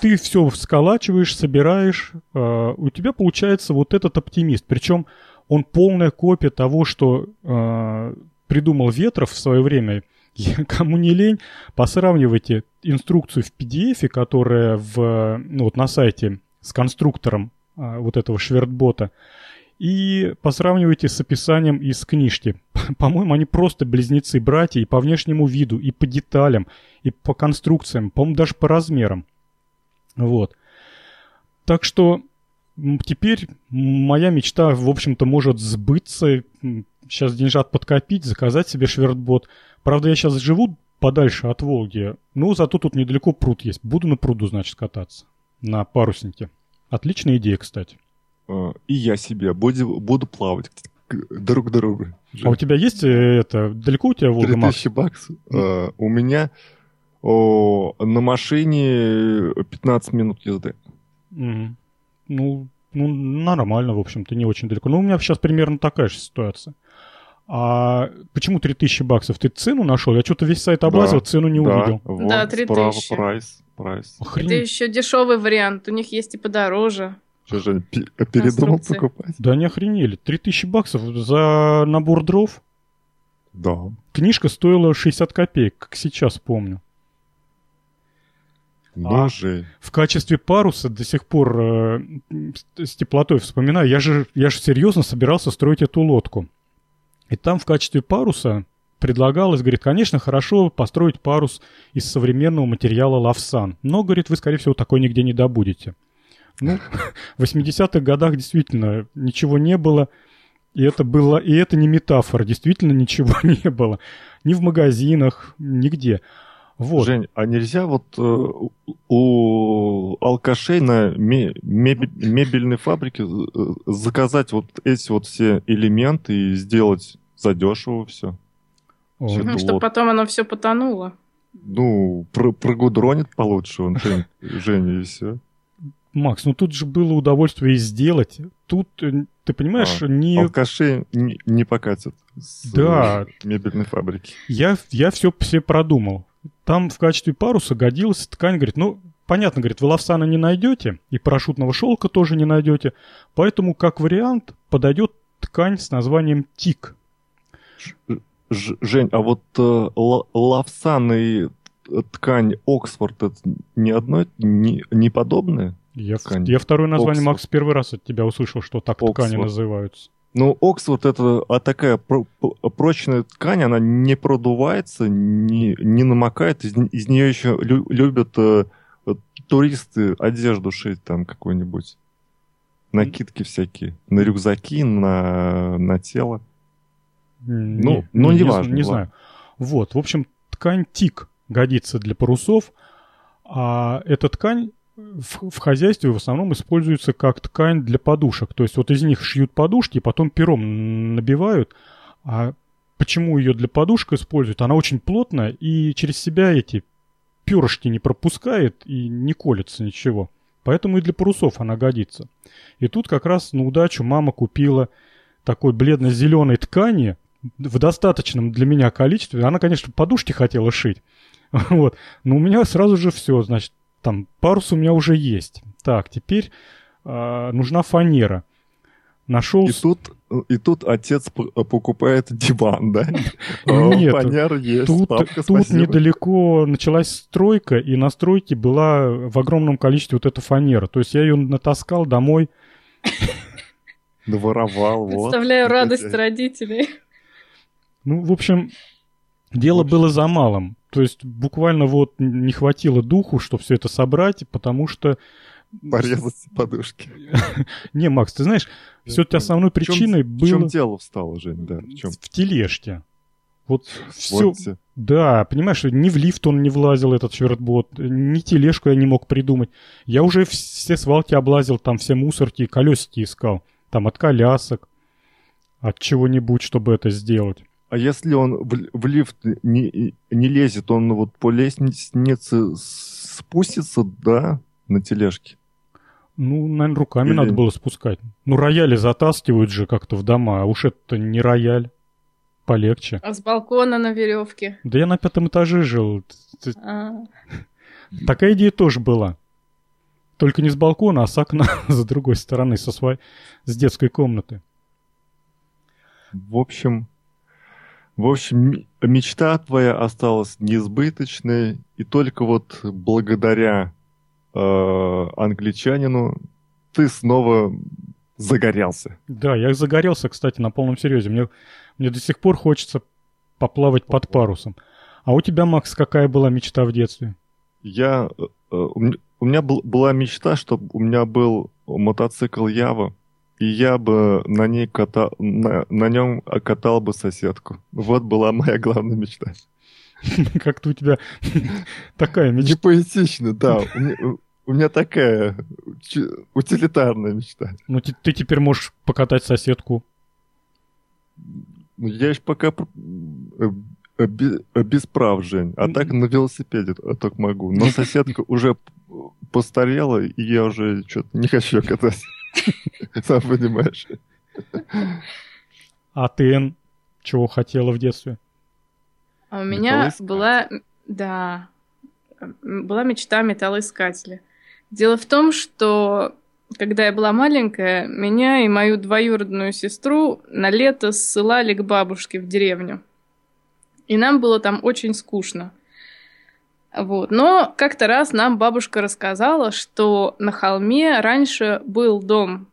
ты 0.00 0.16
все 0.16 0.48
сколачиваешь, 0.50 1.36
собираешь, 1.36 2.12
э, 2.34 2.74
у 2.76 2.90
тебя 2.90 3.12
получается 3.12 3.74
вот 3.74 3.94
этот 3.94 4.16
оптимист. 4.18 4.64
Причем 4.66 5.06
он 5.48 5.64
полная 5.64 6.10
копия 6.10 6.50
того, 6.50 6.84
что 6.84 7.26
э, 7.42 8.14
придумал 8.46 8.90
Ветров 8.90 9.30
в 9.30 9.38
свое 9.38 9.62
время. 9.62 10.02
Кому 10.68 10.96
не 10.96 11.10
лень, 11.10 11.40
посравнивайте 11.74 12.64
инструкцию 12.82 13.44
в 13.44 13.52
PDF, 13.58 14.08
которая 14.08 14.76
в, 14.76 15.38
ну, 15.38 15.64
вот 15.64 15.76
на 15.76 15.86
сайте 15.86 16.38
с 16.60 16.72
конструктором 16.72 17.50
а, 17.76 17.98
вот 17.98 18.16
этого 18.16 18.38
швертбота, 18.38 19.10
и 19.78 20.34
посравнивайте 20.42 21.08
с 21.08 21.20
описанием 21.20 21.78
из 21.78 22.04
книжки. 22.04 22.56
По-моему, 22.98 23.34
они 23.34 23.44
просто 23.44 23.84
близнецы-братья 23.84 24.80
и 24.80 24.84
по 24.84 25.00
внешнему 25.00 25.46
виду, 25.46 25.78
и 25.78 25.90
по 25.90 26.06
деталям, 26.06 26.66
и 27.02 27.10
по 27.10 27.34
конструкциям, 27.34 28.10
по-моему, 28.10 28.36
даже 28.36 28.54
по 28.54 28.68
размерам. 28.68 29.26
Вот. 30.16 30.56
Так 31.64 31.84
что 31.84 32.22
теперь 33.04 33.48
моя 33.70 34.30
мечта, 34.30 34.70
в 34.74 34.88
общем-то, 34.88 35.26
может 35.26 35.58
сбыться. 35.58 36.42
Сейчас 37.08 37.34
деньжат 37.34 37.70
подкопить, 37.70 38.24
заказать 38.24 38.68
себе 38.68 38.86
швертбот. 38.86 39.48
Правда, 39.82 40.08
я 40.08 40.16
сейчас 40.16 40.34
живу 40.34 40.76
подальше 40.98 41.48
от 41.48 41.60
Волги, 41.62 42.14
но 42.34 42.54
зато 42.54 42.78
тут 42.78 42.94
недалеко 42.94 43.32
пруд 43.32 43.62
есть. 43.62 43.80
Буду 43.82 44.08
на 44.08 44.16
пруду, 44.16 44.46
значит, 44.46 44.74
кататься. 44.74 45.26
На 45.60 45.84
паруснике. 45.84 46.48
Отличная 46.88 47.36
идея, 47.36 47.56
кстати. 47.56 47.98
А, 48.48 48.72
и 48.86 48.94
я 48.94 49.16
себе 49.16 49.52
буду, 49.52 50.00
буду 50.00 50.26
плавать 50.26 50.70
друг 51.10 51.68
к 51.68 51.70
другу. 51.70 52.06
А 52.42 52.50
у 52.50 52.56
тебя 52.56 52.76
есть 52.76 53.04
э, 53.04 53.08
это, 53.08 53.70
далеко 53.70 54.08
у 54.08 54.14
тебя 54.14 54.30
Волга 54.30 54.56
Макс? 54.56 54.76
3000 54.80 54.88
баксов. 54.88 55.36
А, 55.52 55.90
У 55.98 56.08
меня 56.08 56.50
о, 57.26 57.94
на 58.00 58.20
машине 58.20 59.52
15 59.70 60.12
минут 60.12 60.40
езды. 60.44 60.74
Мгм. 61.30 61.76
Ну, 62.28 62.68
ну, 62.92 63.08
нормально, 63.08 63.94
в 63.94 63.98
общем-то, 63.98 64.34
не 64.34 64.44
очень 64.44 64.68
далеко. 64.68 64.88
Ну, 64.90 64.98
у 64.98 65.02
меня 65.02 65.18
сейчас 65.18 65.38
примерно 65.38 65.78
такая 65.78 66.08
же 66.08 66.18
ситуация. 66.18 66.74
А 67.48 68.10
почему 68.32 68.58
3000 68.60 69.02
баксов? 69.02 69.38
Ты 69.38 69.48
цену 69.48 69.84
нашел? 69.84 70.14
Я 70.14 70.20
что-то 70.20 70.44
весь 70.46 70.62
сайт 70.62 70.84
облазил, 70.84 71.18
Да, 71.20 71.24
цену 71.24 71.48
не 71.48 71.60
да, 71.64 71.76
увидел. 71.76 72.00
вот, 72.04 72.28
Да, 72.28 72.46
справа 72.48 72.92
3000. 72.92 73.14
прайс. 73.16 73.62
Прайс. 73.76 74.18
Это 74.36 74.54
еще 74.54 74.88
дешевый 74.88 75.38
вариант. 75.38 75.88
У 75.88 75.92
них 75.92 76.12
есть 76.12 76.34
и 76.34 76.38
подороже. 76.38 77.16
Что 77.46 77.58
же, 77.58 77.80
пе- 77.90 78.06
передумал 78.32 78.78
покупать? 78.78 79.34
Да 79.38 79.56
не 79.56 79.64
охренели. 79.66 80.16
3000 80.16 80.66
баксов 80.66 81.02
за 81.02 81.84
набор 81.86 82.22
дров? 82.22 82.62
Да. 83.52 83.78
Книжка 84.12 84.48
стоила 84.48 84.94
60 84.94 85.32
копеек, 85.32 85.74
как 85.78 85.96
сейчас 85.96 86.38
помню. 86.38 86.80
А. 89.02 89.28
Жень. 89.28 89.66
В 89.80 89.90
качестве 89.90 90.38
паруса 90.38 90.88
до 90.88 91.04
сих 91.04 91.26
пор 91.26 91.60
э, 91.60 92.00
с 92.76 92.96
теплотой 92.96 93.38
вспоминаю. 93.38 93.88
Я 93.88 94.00
же, 94.00 94.26
я 94.34 94.50
же 94.50 94.60
серьезно 94.60 95.02
собирался 95.02 95.50
строить 95.50 95.82
эту 95.82 96.00
лодку. 96.00 96.48
И 97.28 97.36
там 97.36 97.58
в 97.58 97.64
качестве 97.64 98.02
паруса 98.02 98.64
предлагалось, 98.98 99.60
говорит, 99.60 99.82
конечно, 99.82 100.18
хорошо 100.18 100.70
построить 100.70 101.20
парус 101.20 101.60
из 101.92 102.10
современного 102.10 102.66
материала 102.66 103.16
лавсан. 103.16 103.76
Но, 103.82 104.02
говорит, 104.02 104.30
вы, 104.30 104.36
скорее 104.36 104.58
всего, 104.58 104.74
такой 104.74 105.00
нигде 105.00 105.22
не 105.22 105.32
добудете. 105.32 105.94
Ну, 106.60 106.78
в 107.36 107.42
80-х 107.42 108.00
годах 108.00 108.36
действительно 108.36 109.06
ничего 109.14 109.58
не 109.58 109.76
было. 109.76 110.08
И 110.74 110.82
это 110.82 111.04
было, 111.04 111.38
и 111.38 111.54
это 111.54 111.76
не 111.76 111.86
метафора, 111.86 112.44
действительно 112.44 112.92
ничего 112.92 113.34
не 113.42 113.70
было. 113.70 113.98
Ни 114.42 114.54
в 114.54 114.60
магазинах, 114.60 115.54
нигде. 115.58 116.20
Вот. 116.78 117.06
Жень, 117.06 117.28
а 117.34 117.46
нельзя 117.46 117.86
вот 117.86 118.04
э, 118.18 118.22
у- 119.08 120.16
алкашей 120.20 120.80
на 120.80 121.10
ме- 121.10 121.54
мебель- 121.62 122.10
мебельной 122.16 122.76
фабрике 122.76 123.24
э, 123.24 123.26
заказать 123.86 124.52
вот 124.52 124.66
эти 124.84 125.10
вот 125.12 125.26
все 125.26 125.62
элементы 125.66 126.34
и 126.50 126.54
сделать 126.54 127.16
задешево 127.36 128.06
все? 128.06 128.36
О, 129.18 129.28
Всё. 129.28 129.40
Это 129.42 129.58
Чтобы 129.58 129.80
потом 129.80 130.08
оно 130.08 130.26
все 130.26 130.44
потонуло. 130.44 131.12
Ну, 131.64 132.26
про 132.32 132.50
прогудронит 132.52 133.28
получше 133.36 133.82
он, 133.84 133.96
Жень, 133.98 134.24
Женя, 134.40 135.00
и 135.00 135.04
все. 135.04 135.38
Макс, 136.12 136.44
ну 136.44 136.54
тут 136.54 136.72
же 136.72 136.86
было 136.86 137.12
удовольствие 137.12 137.74
и 137.74 137.78
сделать. 137.78 138.40
Тут, 138.66 138.88
э, 139.02 139.24
ты 139.44 139.52
понимаешь, 139.52 140.02
А, 140.02 140.08
не... 140.08 140.38
Алкаши 140.40 141.04
не, 141.12 141.38
не 141.46 141.64
покатят 141.64 142.14
с 142.36 142.72
Да. 142.72 143.26
мебельной 143.44 143.84
фабрики. 143.84 144.34
я, 144.48 144.76
я 144.90 145.10
все, 145.12 145.32
все 145.38 145.60
продумал. 145.60 146.24
Там 146.64 146.90
в 146.90 146.98
качестве 146.98 147.32
паруса 147.34 147.74
годилась 147.74 148.26
ткань, 148.26 148.56
говорит, 148.56 148.76
ну, 148.76 148.98
понятно, 149.26 149.60
говорит, 149.62 149.80
вы 149.80 149.88
лавсана 149.88 150.24
не 150.24 150.36
найдете, 150.36 150.98
и 151.10 151.18
парашютного 151.18 151.72
шелка 151.72 152.08
тоже 152.08 152.36
не 152.36 152.44
найдете, 152.44 152.92
поэтому, 153.34 153.74
как 153.74 154.00
вариант, 154.00 154.54
подойдет 154.70 155.12
ткань 155.40 155.78
с 155.78 155.90
названием 155.90 156.46
тик. 156.56 156.96
Ж- 158.50 158.76
Жень, 158.80 159.08
а 159.12 159.18
вот 159.18 159.40
э, 159.58 159.88
ла- 159.96 160.24
лавсан 160.34 161.12
и 161.12 161.44
э, 161.44 162.02
ткань 162.12 162.54
Оксфорд 162.66 163.22
это 163.22 163.36
не 163.74 163.90
одно, 163.90 164.26
не, 164.38 164.84
не 164.90 165.10
подобное? 165.10 165.74
Я, 165.94 166.16
Ткань. 166.16 166.44
я 166.46 166.58
второе 166.58 166.88
название, 166.88 167.20
Оксфорд. 167.20 167.26
Макс, 167.26 167.46
первый 167.46 167.74
раз 167.74 167.94
от 167.94 168.04
тебя 168.04 168.24
услышал, 168.26 168.60
что 168.62 168.80
так 168.80 168.98
ткани 168.98 169.10
Оксфорд. 169.26 169.42
называются. 169.44 170.10
Ну, 170.34 170.58
Оксфорд 170.60 171.06
это 171.06 171.42
а 171.48 171.60
такая 171.60 171.96
про- 171.96 172.26
про- 172.40 172.70
прочная 172.70 173.22
ткань, 173.22 173.62
она 173.62 173.78
не 173.78 174.16
продувается, 174.16 175.08
не, 175.08 175.76
не 175.78 176.02
намокает, 176.02 176.64
из, 176.64 176.76
из 176.92 177.08
нее 177.08 177.28
еще 177.28 177.56
лю- 177.60 177.86
любят 177.88 178.36
э, 178.36 178.64
туристы 179.46 180.14
одежду 180.18 180.72
шить 180.72 181.02
там 181.04 181.24
какую-нибудь. 181.24 181.96
Накидки 182.92 183.42
всякие. 183.44 183.94
На 184.08 184.20
рюкзаки, 184.20 184.82
на, 184.82 185.78
на 185.78 185.98
тело. 185.98 186.40
Ну, 187.46 187.90
не, 187.90 188.08
ну, 188.12 188.32
не, 188.32 188.40
неважно, 188.40 188.72
Не 188.74 188.82
ладно. 188.82 188.84
знаю. 188.84 189.12
Вот, 189.58 189.94
в 189.94 189.98
общем, 189.98 190.26
ткань 190.50 190.84
тик 190.92 191.28
годится 191.48 191.98
для 191.98 192.14
парусов, 192.14 192.72
а 193.44 194.02
эта 194.04 194.28
ткань 194.28 194.70
в, 194.96 195.50
в 195.50 195.58
хозяйстве 195.58 196.10
в 196.10 196.16
основном 196.16 196.52
используется 196.52 197.12
как 197.12 197.40
ткань 197.40 197.82
для 197.82 197.98
подушек. 197.98 198.54
То 198.54 198.62
есть 198.62 198.76
вот 198.76 198.90
из 198.90 199.02
них 199.02 199.22
шьют 199.22 199.52
подушки, 199.52 199.98
потом 199.98 200.30
пером 200.30 201.14
набивают. 201.14 201.74
А 202.24 202.54
почему 202.96 203.38
ее 203.38 203.54
для 203.54 203.68
подушек 203.68 204.12
используют? 204.12 204.62
Она 204.62 204.74
очень 204.74 205.00
плотная 205.00 205.50
и 205.50 205.94
через 205.94 206.18
себя 206.18 206.52
эти 206.52 206.84
перышки 207.44 207.88
не 207.88 207.98
пропускает 207.98 208.82
и 208.86 209.08
не 209.08 209.32
колется 209.32 209.84
ничего. 209.84 210.30
Поэтому 210.62 210.98
и 210.98 211.02
для 211.02 211.12
парусов 211.12 211.60
она 211.60 211.76
годится. 211.76 212.28
И 212.78 212.88
тут 212.88 213.06
как 213.06 213.26
раз 213.26 213.52
на 213.52 213.64
удачу 213.64 214.02
мама 214.02 214.32
купила 214.32 214.88
такой 215.44 215.74
бледно-зеленой 215.74 216.56
ткани 216.56 217.16
в 217.58 217.78
достаточном 217.78 218.50
для 218.50 218.64
меня 218.64 218.90
количестве. 218.90 219.44
Она, 219.44 219.58
конечно, 219.58 219.92
подушки 219.94 220.32
хотела 220.32 220.70
шить. 220.70 221.02
Вот. 221.70 221.96
Но 222.24 222.36
у 222.36 222.38
меня 222.40 222.64
сразу 222.64 222.96
же 222.96 223.10
все, 223.10 223.42
значит, 223.42 223.72
там 224.04 224.28
парус 224.40 224.70
у 224.72 224.76
меня 224.76 224.92
уже 224.92 225.16
есть. 225.16 225.62
Так, 225.82 226.10
теперь 226.10 226.50
а, 227.04 227.50
нужна 227.52 227.82
фанера. 227.82 228.44
Нашел... 229.26 229.66
И 229.66 229.72
тут, 229.72 230.14
и 230.50 230.58
тут 230.58 230.84
отец 230.84 231.30
п- 231.30 231.50
покупает 231.64 232.26
диван, 232.30 232.92
да? 232.92 233.06
Нет, 233.66 234.12
Фанер 234.12 234.56
есть, 234.56 234.86
Тут, 234.86 235.08
папка, 235.08 235.42
тут 235.42 235.70
недалеко 235.70 236.66
началась 236.66 237.08
стройка, 237.08 237.78
и 237.78 237.96
на 237.96 238.10
стройке 238.10 238.54
была 238.54 239.08
в 239.08 239.38
огромном 239.38 239.78
количестве 239.78 240.16
вот 240.16 240.26
эта 240.26 240.42
фанера. 240.42 240.86
То 240.86 240.98
есть 240.98 241.14
я 241.14 241.22
ее 241.22 241.36
натаскал 241.36 242.04
домой. 242.04 242.50
Наворовал, 244.26 245.06
вот. 245.06 245.30
Представляю 245.30 245.68
радость 245.68 246.12
родителей. 246.12 246.90
Ну, 248.04 248.22
в 248.22 248.32
общем, 248.32 248.70
дело 249.54 249.78
В 249.78 249.80
общем. 249.82 249.90
было 249.90 250.08
за 250.08 250.26
малым. 250.26 250.76
То 250.90 251.02
есть 251.02 251.24
буквально 251.24 251.86
вот 251.86 252.14
не 252.18 252.52
хватило 252.52 253.02
духу, 253.02 253.38
чтобы 253.38 253.62
все 253.62 253.74
это 253.74 253.88
собрать, 253.88 254.44
потому 254.50 254.86
что... 254.86 255.18
Порезать 255.90 256.46
подушки. 256.54 257.10
Не, 257.92 258.08
Макс, 258.08 258.32
ты 258.32 258.44
знаешь, 258.44 258.68
все-таки 259.04 259.36
основной 259.36 259.72
причиной 259.72 260.22
В 260.22 260.46
чем 260.46 260.60
было 260.60 260.70
дело 260.70 260.98
встало, 260.98 261.40
Жень, 261.40 261.66
да? 261.66 261.80
В 261.80 262.28
тележке. 262.28 263.02
Вот 263.66 263.86
все, 264.12 264.52
Вот. 264.52 264.56
Да, 264.94 265.44
понимаешь, 265.46 265.82
ни 265.84 266.10
в 266.10 266.16
лифт 266.16 266.46
он 266.46 266.62
не 266.62 266.70
влазил, 266.70 267.14
этот 267.14 267.32
чертбот, 267.32 267.98
ни 267.98 268.38
тележку 268.40 268.90
я 268.90 268.94
не 268.94 269.06
мог 269.06 269.26
придумать. 269.26 269.70
Я 270.06 270.22
уже 270.22 270.44
все 270.44 270.96
свалки 270.96 271.34
облазил, 271.34 271.78
там 271.78 271.98
все 271.98 272.14
мусорки, 272.14 272.66
колесики 272.66 273.24
искал. 273.24 273.64
Там 273.90 274.06
от 274.06 274.18
колясок, 274.18 274.88
от 275.80 275.98
чего-нибудь, 275.98 276.62
чтобы 276.62 276.94
это 276.94 277.10
сделать. 277.10 277.64
А 277.94 277.96
если 277.96 278.34
он 278.34 278.56
в, 278.56 278.88
в 278.92 279.06
лифт 279.06 279.36
не, 279.62 280.14
не 280.28 280.48
лезет, 280.48 280.90
он 280.90 281.14
вот 281.14 281.32
по 281.36 281.52
лестнице 281.52 282.74
спустится, 282.76 284.02
да, 284.02 284.58
на 284.88 285.00
тележке? 285.00 285.58
Ну, 286.36 286.66
наверное, 286.66 286.96
руками 286.96 287.28
Или- 287.28 287.36
надо 287.36 287.52
было 287.52 287.70
спускать. 287.70 288.18
Ну, 288.46 288.56
рояли 288.56 288.96
затаскивают 288.96 289.70
же 289.70 289.86
как-то 289.86 290.16
в 290.16 290.24
дома, 290.24 290.62
а 290.62 290.64
уж 290.64 290.86
это 290.86 291.18
не 291.18 291.40
рояль. 291.40 291.88
Полегче. 292.66 293.20
А 293.22 293.32
с 293.32 293.40
балкона 293.40 293.98
на 293.98 294.12
веревке. 294.12 294.80
Да 294.82 294.98
я 294.98 295.06
на 295.06 295.16
пятом 295.16 295.46
этаже 295.46 295.82
жил. 295.84 296.24
А, 296.82 297.12
Такая 298.26 298.54
идея 298.54 298.72
тоже 298.72 298.98
была. 298.98 299.36
Только 300.36 300.62
не 300.62 300.68
с 300.68 300.74
балкона, 300.74 301.22
а 301.22 301.28
с 301.28 301.38
окна 301.38 301.66
с 301.88 302.04
другой 302.04 302.34
стороны, 302.34 302.76
со 302.76 302.90
своей, 302.90 303.20
с 303.66 303.76
детской 303.76 304.08
комнаты. 304.08 304.60
В 306.32 306.56
общем, 306.56 307.06
в 308.16 308.26
общем, 308.26 308.86
мечта 309.02 309.58
твоя 309.58 309.96
осталась 309.98 310.56
несбыточной, 310.60 311.78
и 311.96 312.04
только 312.04 312.44
вот 312.44 312.80
благодаря 312.82 313.92
э, 314.54 315.26
англичанину 315.36 316.36
ты 316.92 317.08
снова 317.08 317.72
загорелся. 318.36 319.18
Да, 319.28 319.56
я 319.56 319.74
загорелся, 319.74 320.28
кстати, 320.28 320.60
на 320.60 320.70
полном 320.70 320.96
серьезе. 320.96 321.30
Мне, 321.30 321.48
мне 321.98 322.10
до 322.10 322.20
сих 322.20 322.38
пор 322.38 322.56
хочется 322.56 323.02
поплавать 323.58 324.04
под 324.04 324.28
парусом. 324.28 324.76
А 325.24 325.32
у 325.32 325.40
тебя, 325.40 325.64
Макс, 325.64 325.94
какая 325.94 326.28
была 326.28 326.50
мечта 326.50 326.84
в 326.84 326.92
детстве? 326.92 327.34
Я, 327.82 328.28
э, 328.38 328.42
э, 328.42 328.76
у 328.76 329.00
меня, 329.00 329.16
у 329.40 329.46
меня 329.46 329.62
был- 329.62 329.82
была 329.82 330.12
мечта, 330.12 330.56
чтобы 330.56 330.88
у 330.92 331.00
меня 331.00 331.24
был 331.24 331.70
мотоцикл 331.86 332.66
Ява, 332.66 333.12
и 333.58 333.66
я 333.66 333.98
бы 333.98 334.42
на 334.46 334.66
ней 334.66 334.86
катал, 334.86 335.32
на, 335.38 335.86
на 335.88 336.08
нем 336.08 336.40
катал 336.40 337.00
бы 337.00 337.12
соседку. 337.12 337.78
Вот 337.92 338.22
была 338.22 338.52
моя 338.52 338.78
главная 338.78 339.16
мечта. 339.16 339.52
Как-то 340.60 340.90
у 340.90 340.92
тебя 340.92 341.18
такая 342.16 342.50
Не 342.50 342.62
мечта. 342.62 342.78
поэтично, 342.82 343.52
да. 343.52 343.82
У 344.66 344.72
меня, 344.72 344.88
такая 344.88 345.56
утилитарная 346.54 347.34
мечта. 347.34 347.76
Ну, 347.86 348.00
ты, 348.00 348.16
ты 348.22 348.32
теперь 348.32 348.60
можешь 348.60 348.94
покатать 349.04 349.44
соседку. 349.44 350.02
Ну, 351.36 352.08
я 352.08 352.30
еще 352.30 352.40
пока 352.40 352.72
без 354.16 355.06
прав, 355.06 355.44
Жень. 355.44 355.74
А 355.76 355.88
так 355.88 356.12
на 356.12 356.24
велосипеде 356.24 356.94
так 357.20 357.38
могу. 357.38 357.72
Но 357.72 357.86
соседка 357.86 358.42
уже 358.46 358.76
постарела, 359.52 360.24
и 360.24 360.42
я 360.42 360.64
уже 360.64 361.04
что-то 361.06 361.28
не 361.34 361.46
хочу 361.46 361.82
кататься. 361.82 362.26
Сам 363.22 363.40
понимаешь. 363.40 364.06
А 366.12 366.28
ты, 366.28 366.74
чего 367.22 367.46
хотела 367.46 367.90
в 367.90 367.98
детстве? 367.98 368.38
А 369.50 369.60
у 369.60 369.64
меня 369.64 370.12
была, 370.20 370.68
да, 371.06 371.68
была 372.62 373.04
мечта 373.04 373.42
металлоискателя. 373.42 374.40
Дело 374.90 375.16
в 375.16 375.26
том, 375.26 375.52
что 375.52 376.36
когда 376.78 377.06
я 377.06 377.12
была 377.12 377.32
маленькая, 377.32 378.06
меня 378.06 378.64
и 378.64 378.68
мою 378.68 378.96
двоюродную 378.96 379.72
сестру 379.72 380.42
на 380.48 380.70
лето 380.70 381.12
ссылали 381.12 381.74
к 381.74 381.82
бабушке 381.82 382.40
в 382.40 382.48
деревню. 382.48 383.02
И 384.06 384.16
нам 384.16 384.40
было 384.40 384.60
там 384.60 384.80
очень 384.82 385.14
скучно. 385.14 385.72
Вот. 386.96 387.30
Но 387.30 387.74
как-то 387.76 388.06
раз 388.06 388.32
нам 388.32 388.58
бабушка 388.58 389.00
рассказала, 389.00 389.72
что 389.72 390.36
на 390.38 390.52
холме 390.52 391.20
раньше 391.20 391.82
был 391.84 392.22
дом 392.22 392.68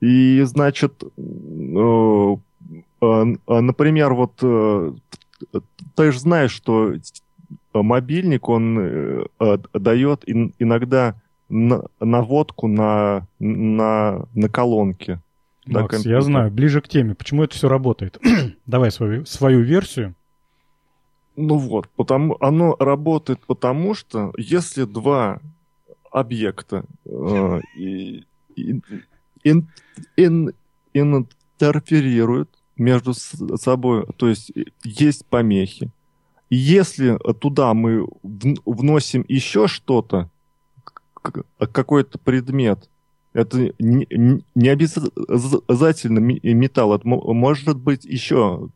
И, 0.00 0.42
значит, 0.42 1.02
э, 1.02 2.36
э, 3.00 3.34
например, 3.48 4.14
вот 4.14 4.32
э, 4.42 4.92
ты 5.96 6.12
же 6.12 6.20
знаешь, 6.20 6.52
что 6.52 6.94
мобильник, 7.72 8.48
он 8.48 9.26
дает 9.72 10.22
иногда 10.26 11.16
наводку 11.48 12.68
на, 12.68 13.26
на, 13.38 14.26
на 14.34 14.48
колонки. 14.48 15.20
Макс, 15.66 16.02
да, 16.02 16.10
я 16.10 16.20
знаю, 16.20 16.50
ближе 16.50 16.80
к 16.80 16.88
теме. 16.88 17.14
Почему 17.14 17.42
это 17.42 17.54
все 17.54 17.68
работает? 17.68 18.18
Давай 18.66 18.90
свою, 18.90 19.24
свою 19.24 19.62
версию. 19.62 20.14
Ну 21.36 21.56
вот, 21.58 21.88
потому, 21.96 22.36
оно 22.40 22.76
работает 22.78 23.40
потому, 23.46 23.94
что 23.94 24.32
если 24.36 24.84
два 24.84 25.40
объекта 26.12 26.84
э, 27.04 27.60
и, 27.76 28.24
и, 28.54 28.80
ин, 29.42 29.68
ин, 30.16 30.54
интерферируют 30.92 32.50
между 32.76 33.14
собой, 33.14 34.06
то 34.16 34.28
есть 34.28 34.52
есть 34.84 35.26
помехи, 35.26 35.90
если 36.50 37.18
туда 37.40 37.74
мы 37.74 38.06
вносим 38.64 39.24
еще 39.26 39.66
что-то, 39.66 40.30
какой-то 41.58 42.18
предмет, 42.18 42.88
Это 43.32 43.72
не, 43.78 44.06
не 44.54 44.68
обязательно 44.68 46.18
металл, 46.18 46.94
это 46.94 47.06
может 47.06 47.76
быть 47.78 48.04
еще 48.04 48.68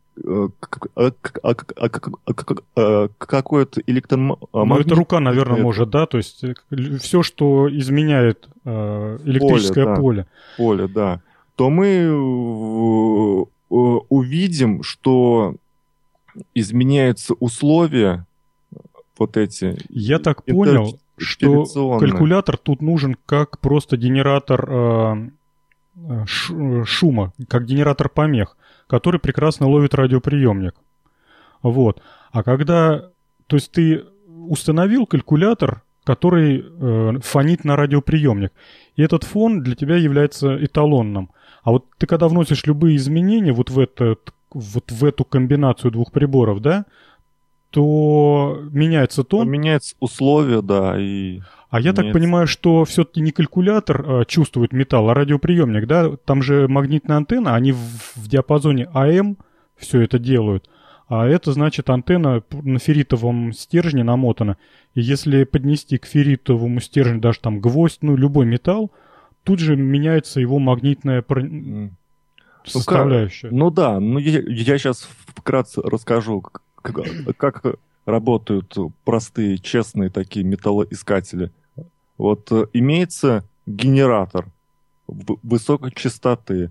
какой-то 3.18 3.80
электромагнит. 3.86 4.48
Ну, 4.52 4.78
это 4.78 4.94
рука, 4.94 5.20
наверное, 5.20 5.56
это... 5.56 5.62
может, 5.62 5.90
да? 5.90 6.06
То 6.06 6.16
есть 6.18 6.42
э, 6.42 6.54
все, 7.00 7.22
что 7.22 7.68
изменяет 7.70 8.48
э, 8.64 9.18
электрическое 9.24 9.96
поле. 9.96 10.26
Поле, 10.56 10.88
да. 10.88 10.88
поле, 10.88 10.88
да. 10.88 11.22
То 11.56 11.70
мы 11.70 11.86
э, 11.86 13.44
увидим, 13.70 14.82
что 14.82 15.54
изменяются 16.54 17.34
условия 17.34 18.26
вот 19.18 19.36
эти. 19.36 19.76
Я 19.88 20.18
так 20.18 20.44
понял, 20.44 20.98
что 21.18 21.98
калькулятор 21.98 22.56
тут 22.56 22.82
нужен 22.82 23.16
как 23.26 23.58
просто 23.60 23.96
генератор 23.96 24.68
э, 24.70 26.26
шума, 26.84 27.32
как 27.48 27.64
генератор 27.64 28.08
помех 28.08 28.56
который 28.88 29.20
прекрасно 29.20 29.68
ловит 29.68 29.94
радиоприемник. 29.94 30.74
Вот. 31.62 32.02
А 32.32 32.42
когда... 32.42 33.10
То 33.46 33.56
есть 33.56 33.70
ты 33.70 34.04
установил 34.26 35.06
калькулятор, 35.06 35.82
который 36.04 36.64
э, 36.64 37.18
фонит 37.22 37.64
на 37.64 37.76
радиоприемник. 37.76 38.52
И 38.96 39.02
этот 39.02 39.24
фон 39.24 39.62
для 39.62 39.74
тебя 39.74 39.96
является 39.96 40.62
эталонным. 40.64 41.30
А 41.62 41.70
вот 41.70 41.84
ты 41.98 42.06
когда 42.06 42.28
вносишь 42.28 42.64
любые 42.66 42.96
изменения 42.96 43.52
вот 43.52 43.70
в, 43.70 43.78
этот, 43.78 44.32
вот 44.50 44.90
в 44.90 45.04
эту 45.04 45.24
комбинацию 45.24 45.90
двух 45.90 46.12
приборов, 46.12 46.60
да, 46.60 46.86
то 47.70 48.58
меняется 48.70 49.24
тон. 49.24 49.48
Меняются 49.48 49.94
условия, 50.00 50.62
да, 50.62 50.98
и... 50.98 51.40
А 51.70 51.80
я 51.80 51.92
так 51.92 52.12
понимаю, 52.12 52.46
что 52.46 52.84
все-таки 52.86 53.20
не 53.20 53.30
калькулятор 53.30 54.04
а, 54.06 54.24
чувствует 54.24 54.72
металл, 54.72 55.10
а 55.10 55.14
радиоприемник, 55.14 55.86
да? 55.86 56.16
Там 56.16 56.42
же 56.42 56.66
магнитная 56.66 57.18
антенна, 57.18 57.54
они 57.54 57.72
в, 57.72 58.16
в 58.16 58.26
диапазоне 58.26 58.88
АМ 58.94 59.36
все 59.76 60.00
это 60.00 60.18
делают. 60.18 60.68
А 61.08 61.26
это 61.26 61.52
значит 61.52 61.90
антенна 61.90 62.42
на 62.50 62.78
ферритовом 62.78 63.52
стержне 63.52 64.02
намотана. 64.02 64.56
И 64.94 65.02
если 65.02 65.44
поднести 65.44 65.98
к 65.98 66.06
ферритовому 66.06 66.80
стержню 66.80 67.20
даже 67.20 67.40
там 67.40 67.60
гвоздь, 67.60 67.98
ну 68.02 68.16
любой 68.16 68.46
металл, 68.46 68.90
тут 69.44 69.58
же 69.58 69.76
меняется 69.76 70.40
его 70.40 70.58
магнитная 70.58 71.20
про... 71.20 71.42
составляющая. 72.64 73.50
Ну, 73.50 73.56
ну 73.56 73.70
да, 73.70 74.00
ну 74.00 74.18
я, 74.18 74.40
я 74.40 74.78
сейчас 74.78 75.08
вкратце 75.34 75.82
расскажу, 75.82 76.42
как, 77.36 77.64
работают 78.04 78.74
простые, 79.04 79.58
честные 79.58 80.10
такие 80.10 80.44
металлоискатели. 80.44 81.50
Вот 82.16 82.50
э, 82.50 82.66
имеется 82.72 83.44
генератор 83.66 84.46
высокой 85.06 85.92
частоты, 85.92 86.70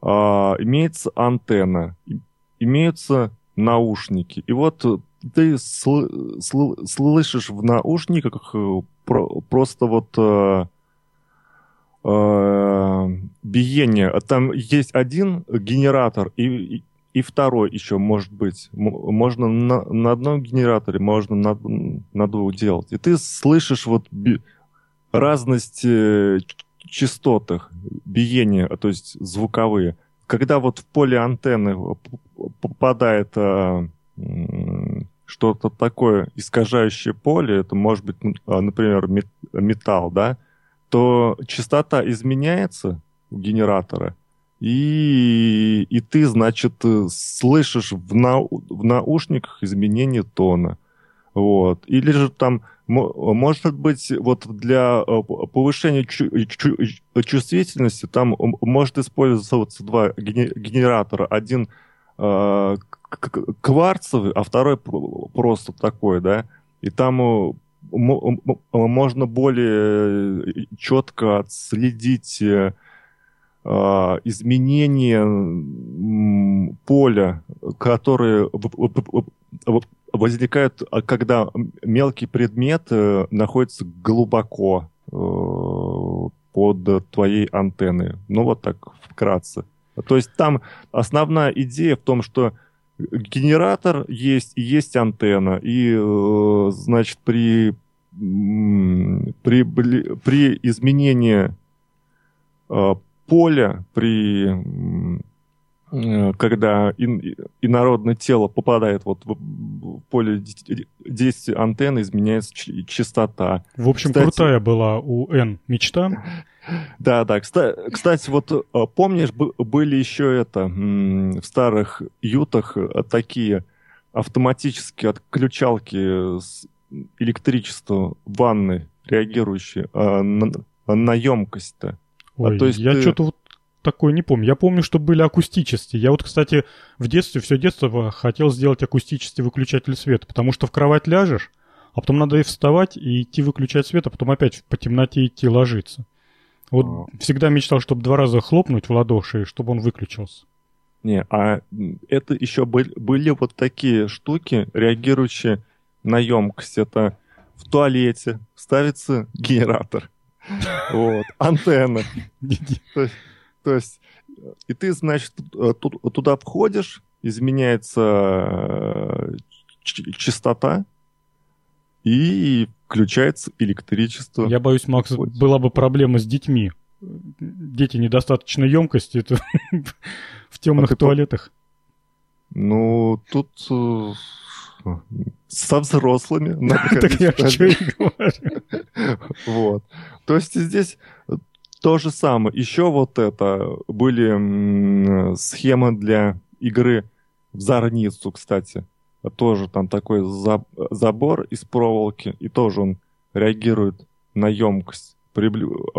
а, 0.00 0.56
имеется 0.58 1.10
антенна, 1.14 1.96
имеются 2.58 3.30
наушники. 3.56 4.44
И 4.46 4.52
вот 4.52 4.84
ты 5.34 5.54
сл- 5.54 6.38
сл- 6.38 6.86
слышишь 6.86 7.50
в 7.50 7.62
наушниках 7.62 8.50
э, 8.54 8.80
про- 9.04 9.40
просто 9.48 9.86
вот 9.86 10.08
э, 10.16 10.66
э, 12.04 13.08
биение. 13.42 14.20
Там 14.26 14.52
есть 14.52 14.94
один 14.94 15.44
генератор, 15.48 16.32
и, 16.36 16.82
и 17.14 17.22
второй 17.22 17.70
еще 17.70 17.98
может 17.98 18.32
быть. 18.32 18.68
Можно 18.72 19.48
на, 19.48 19.82
на 19.84 20.12
одном 20.12 20.42
генераторе, 20.42 20.98
можно 20.98 21.34
на, 21.34 21.58
на 22.12 22.28
двух 22.28 22.54
делать. 22.54 22.92
И 22.92 22.98
ты 22.98 23.16
слышишь 23.16 23.86
вот 23.86 24.06
би, 24.10 24.40
разность 25.12 25.84
э, 25.84 26.38
частотах, 26.78 27.70
биения, 28.04 28.68
то 28.68 28.88
есть 28.88 29.16
звуковые. 29.20 29.96
Когда 30.26 30.58
вот 30.58 30.80
в 30.80 30.84
поле 30.86 31.18
антенны 31.18 31.96
попадает 32.60 33.32
а, 33.36 33.88
что-то 35.24 35.70
такое 35.70 36.28
искажающее 36.36 37.14
поле, 37.14 37.56
это 37.60 37.74
может 37.74 38.04
быть, 38.04 38.16
а, 38.46 38.60
например, 38.60 39.08
металл, 39.52 40.10
да, 40.10 40.36
то 40.90 41.38
частота 41.46 42.06
изменяется 42.08 43.00
у 43.30 43.38
генератора, 43.38 44.14
и, 44.60 45.86
и 45.88 46.00
ты, 46.00 46.26
значит, 46.26 46.84
слышишь 47.10 47.92
в, 47.92 48.14
на, 48.14 48.40
в 48.40 48.84
наушниках 48.84 49.62
изменение 49.62 50.22
тона. 50.22 50.78
Вот. 51.34 51.84
Или 51.86 52.10
же 52.10 52.28
там, 52.28 52.62
может 52.88 53.74
быть, 53.74 54.10
вот 54.18 54.46
для 54.48 55.04
э, 55.06 55.22
повышения 55.52 56.04
чу 56.04 56.30
чу 56.46 56.76
чувствительности 57.22 58.06
там 58.06 58.34
может 58.60 58.98
использоваться 58.98 59.84
два 59.84 60.12
генератора. 60.16 61.26
Один 61.26 61.68
э, 62.16 62.76
кварцевый, 63.60 64.32
а 64.32 64.42
второй 64.42 64.76
просто 64.78 65.72
такой, 65.72 66.20
да. 66.20 66.46
И 66.80 66.90
там 66.90 67.20
э, 67.20 67.52
можно 68.72 69.26
более 69.26 70.66
четко 70.76 71.38
отследить 71.38 72.42
изменение 74.24 75.22
поля, 76.86 77.42
которые 77.76 78.48
возникают, 80.12 80.82
а, 80.90 81.02
когда 81.02 81.48
мелкий 81.82 82.26
предмет 82.26 82.86
э, 82.90 83.26
находится 83.30 83.84
глубоко 84.02 84.88
э, 85.12 86.28
под 86.52 87.10
твоей 87.10 87.46
антенной. 87.46 88.14
Ну, 88.28 88.44
вот 88.44 88.62
так 88.62 88.76
вкратце. 89.02 89.64
То 90.06 90.16
есть 90.16 90.30
там 90.36 90.62
основная 90.92 91.50
идея 91.50 91.96
в 91.96 92.00
том, 92.00 92.22
что 92.22 92.52
генератор 92.98 94.04
есть 94.08 94.52
и 94.56 94.62
есть 94.62 94.96
антенна. 94.96 95.60
И, 95.62 95.94
э, 95.94 96.70
значит, 96.72 97.18
при, 97.24 97.74
при, 99.42 99.62
при 99.62 100.58
изменении 100.62 101.54
поле 103.28 103.84
при 103.94 104.48
э, 105.92 106.32
когда 106.36 106.92
инородное 106.96 108.14
тело 108.14 108.48
попадает 108.48 109.04
вот 109.04 109.24
в 109.24 110.00
поле 110.10 110.42
действия 111.00 111.54
антенны, 111.54 112.00
изменяется 112.00 112.54
частота. 112.86 113.64
В 113.76 113.88
общем, 113.88 114.10
Кстати, 114.10 114.24
крутая 114.24 114.60
была 114.60 114.98
у 114.98 115.30
N 115.30 115.60
мечта. 115.68 116.10
Да, 116.98 117.24
да. 117.24 117.40
Кстати, 117.40 118.28
вот 118.28 118.52
э, 118.52 118.86
помнишь, 118.94 119.32
были 119.32 119.96
еще 119.96 120.36
это 120.38 120.66
в 120.66 121.42
старых 121.42 122.02
ютах 122.20 122.76
э, 122.76 123.04
такие 123.08 123.64
автоматические 124.12 125.12
отключалки 125.12 126.38
с 126.38 126.66
электричества 127.18 128.18
ванны, 128.26 128.86
реагирующие 129.06 129.88
на, 129.94 130.52
на 130.86 131.14
емкость-то. 131.14 131.96
А 132.38 132.42
Ой, 132.42 132.56
а, 132.56 132.58
то 132.58 132.66
есть 132.66 132.78
я 132.78 132.92
ты... 132.92 133.02
что-то 133.02 133.24
вот 133.24 133.36
такое 133.82 134.12
не 134.12 134.22
помню. 134.22 134.46
Я 134.46 134.54
помню, 134.54 134.82
что 134.82 134.98
были 134.98 135.22
акустические. 135.22 136.02
Я 136.02 136.10
вот, 136.10 136.22
кстати, 136.22 136.64
в 136.98 137.08
детстве, 137.08 137.40
все 137.40 137.58
детство 137.58 138.10
хотел 138.10 138.50
сделать 138.50 138.82
акустический 138.82 139.42
выключатель 139.42 139.96
света, 139.96 140.26
потому 140.26 140.52
что 140.52 140.66
в 140.66 140.70
кровать 140.70 141.06
ляжешь, 141.06 141.50
а 141.94 142.00
потом 142.00 142.18
надо 142.18 142.38
и 142.38 142.42
вставать, 142.42 142.96
и 142.96 143.22
идти 143.22 143.42
выключать 143.42 143.86
свет, 143.86 144.06
а 144.06 144.10
потом 144.10 144.30
опять 144.30 144.62
по 144.68 144.76
темноте 144.76 145.26
идти 145.26 145.48
ложиться. 145.48 146.04
Вот 146.70 146.86
а... 146.86 147.18
всегда 147.18 147.48
мечтал, 147.48 147.80
чтобы 147.80 148.02
два 148.02 148.16
раза 148.16 148.40
хлопнуть 148.40 148.88
в 148.88 148.92
ладоши, 148.92 149.44
чтобы 149.44 149.72
он 149.72 149.80
выключился. 149.80 150.44
Не, 151.02 151.24
а 151.30 151.60
это 152.08 152.34
еще 152.34 152.66
были, 152.66 152.92
были 152.96 153.30
вот 153.30 153.54
такие 153.54 154.08
штуки, 154.08 154.68
реагирующие 154.74 155.62
на 156.02 156.18
емкость. 156.18 156.76
Это 156.76 157.16
в 157.54 157.68
туалете 157.70 158.40
ставится 158.56 159.26
генератор 159.34 160.10
вот, 160.92 161.24
антенна. 161.38 162.02
То 163.62 163.74
есть, 163.74 164.00
и 164.66 164.74
ты, 164.74 164.92
значит, 164.92 165.32
туда 166.12 166.36
входишь, 166.36 167.02
изменяется 167.22 168.00
э, 168.00 169.32
частота, 169.82 170.84
и 172.04 172.68
включается 172.86 173.50
электричество. 173.58 174.46
Я 174.46 174.60
боюсь, 174.60 174.88
Макс, 174.88 175.12
была 175.12 175.58
бы 175.58 175.70
проблема 175.70 176.18
с 176.18 176.24
детьми. 176.24 176.72
Дети 177.00 177.96
недостаточно 177.96 178.64
емкости 178.64 179.24
в 180.50 180.58
темных 180.58 180.92
а 180.92 180.96
туалетах. 180.96 181.52
Ну, 182.54 183.22
тут 183.30 183.50
э, 184.94 185.24
со 185.48 185.80
взрослыми. 185.80 186.56
Так 187.00 187.20
я 187.20 187.30
и 187.30 187.76
говорю. 187.98 189.18
Вот. 189.46 189.84
То 190.24 190.34
есть 190.34 190.54
здесь 190.54 190.98
то 191.80 191.98
же 191.98 192.10
самое. 192.10 192.58
Еще 192.58 192.90
вот 192.90 193.18
это 193.18 193.76
были 193.86 195.34
схемы 195.36 195.96
для 195.96 196.38
игры 196.60 197.04
в 197.52 197.60
Зарницу, 197.60 198.32
кстати. 198.32 198.84
Тоже 199.36 199.68
там 199.68 199.88
такой 199.88 200.22
забор 200.90 201.42
из 201.50 201.64
проволоки, 201.64 202.36
и 202.40 202.48
тоже 202.48 202.80
он 202.80 202.98
реагирует 203.34 204.06
на 204.34 204.48
емкость. 204.48 205.16
при, 205.32 205.50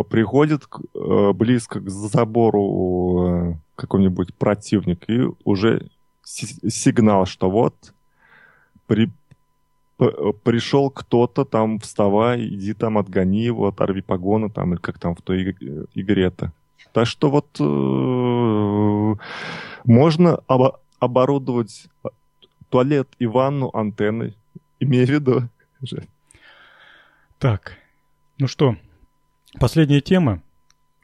приходит 0.09 0.63
э, 0.95 1.31
близко 1.33 1.79
к 1.79 1.89
забору 1.89 3.27
э, 3.27 3.55
какой-нибудь 3.75 4.33
противник, 4.35 5.09
и 5.09 5.27
уже 5.43 5.89
сигнал, 6.23 7.25
что 7.25 7.49
вот 7.49 7.93
при, 8.89 9.11
пришел 10.43 10.89
кто-то 10.89 11.45
там, 11.45 11.79
вставай, 11.79 12.43
иди 12.47 12.73
там, 12.73 12.97
отгони 12.97 13.43
его, 13.43 13.67
оторви 13.67 14.01
погоны 14.01 14.49
там, 14.49 14.73
или 14.73 14.79
как 14.81 14.97
там 14.97 15.15
в 15.15 15.21
той 15.21 15.55
игре-то. 15.93 16.51
Так 16.91 17.05
что 17.05 17.29
вот 17.29 17.45
э, 17.59 19.15
можно 19.85 20.39
об, 20.47 20.77
оборудовать 20.99 21.87
туалет 22.69 23.07
и 23.19 23.27
ванну 23.27 23.69
антенной, 23.73 24.35
имея 24.79 25.05
в 25.05 25.09
виду. 25.09 25.49
Так, 27.37 27.77
ну 28.37 28.47
что, 28.47 28.75
последняя 29.61 30.01
тема. 30.01 30.41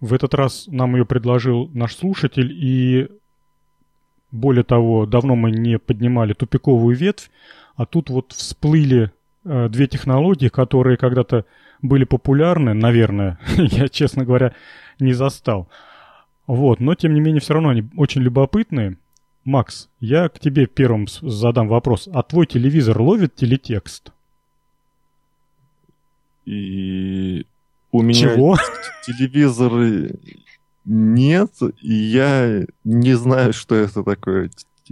В 0.02 0.14
этот 0.14 0.34
раз 0.34 0.68
нам 0.68 0.98
ее 0.98 1.06
предложил 1.06 1.70
наш 1.74 1.96
слушатель, 1.96 2.52
и 2.52 3.08
более 4.32 4.66
того, 4.66 5.06
давно 5.06 5.36
мы 5.36 5.52
не 5.52 5.80
поднимали 5.80 6.34
тупиковую 6.34 6.98
ветвь, 6.98 7.32
а 7.76 7.86
тут 7.86 8.10
вот 8.10 8.32
всплыли 8.32 9.12
э, 9.44 9.70
две 9.70 9.88
технологии, 9.88 10.48
которые 10.48 10.98
когда-то 10.98 11.46
были 11.82 12.04
популярны, 12.04 12.74
наверное, 12.74 13.40
я, 13.58 13.88
честно 13.88 14.26
говоря, 14.26 14.54
не 15.00 15.14
застал. 15.14 15.70
Вот, 16.48 16.80
но 16.80 16.96
тем 16.96 17.14
не 17.14 17.20
менее 17.20 17.42
все 17.42 17.54
равно 17.54 17.70
они 17.70 17.90
очень 17.98 18.22
любопытные. 18.22 18.98
Макс, 19.44 19.90
я 20.00 20.30
к 20.30 20.40
тебе 20.40 20.66
первым 20.66 21.08
задам 21.08 21.68
вопрос. 21.68 22.10
А 22.12 22.24
твой 22.24 22.48
телевизор 22.48 23.00
ловит 23.00 23.36
телетекст? 23.36 24.12
И 26.46 27.46
у 27.92 28.02
меня 28.02 28.34
Чего? 28.34 28.58
телевизор 29.06 30.18
нет, 30.86 31.52
и 31.82 31.94
я 31.94 32.66
не 32.84 33.14
знаю, 33.16 33.54
что 33.54 33.76
это 33.76 34.04
такое 34.04 34.52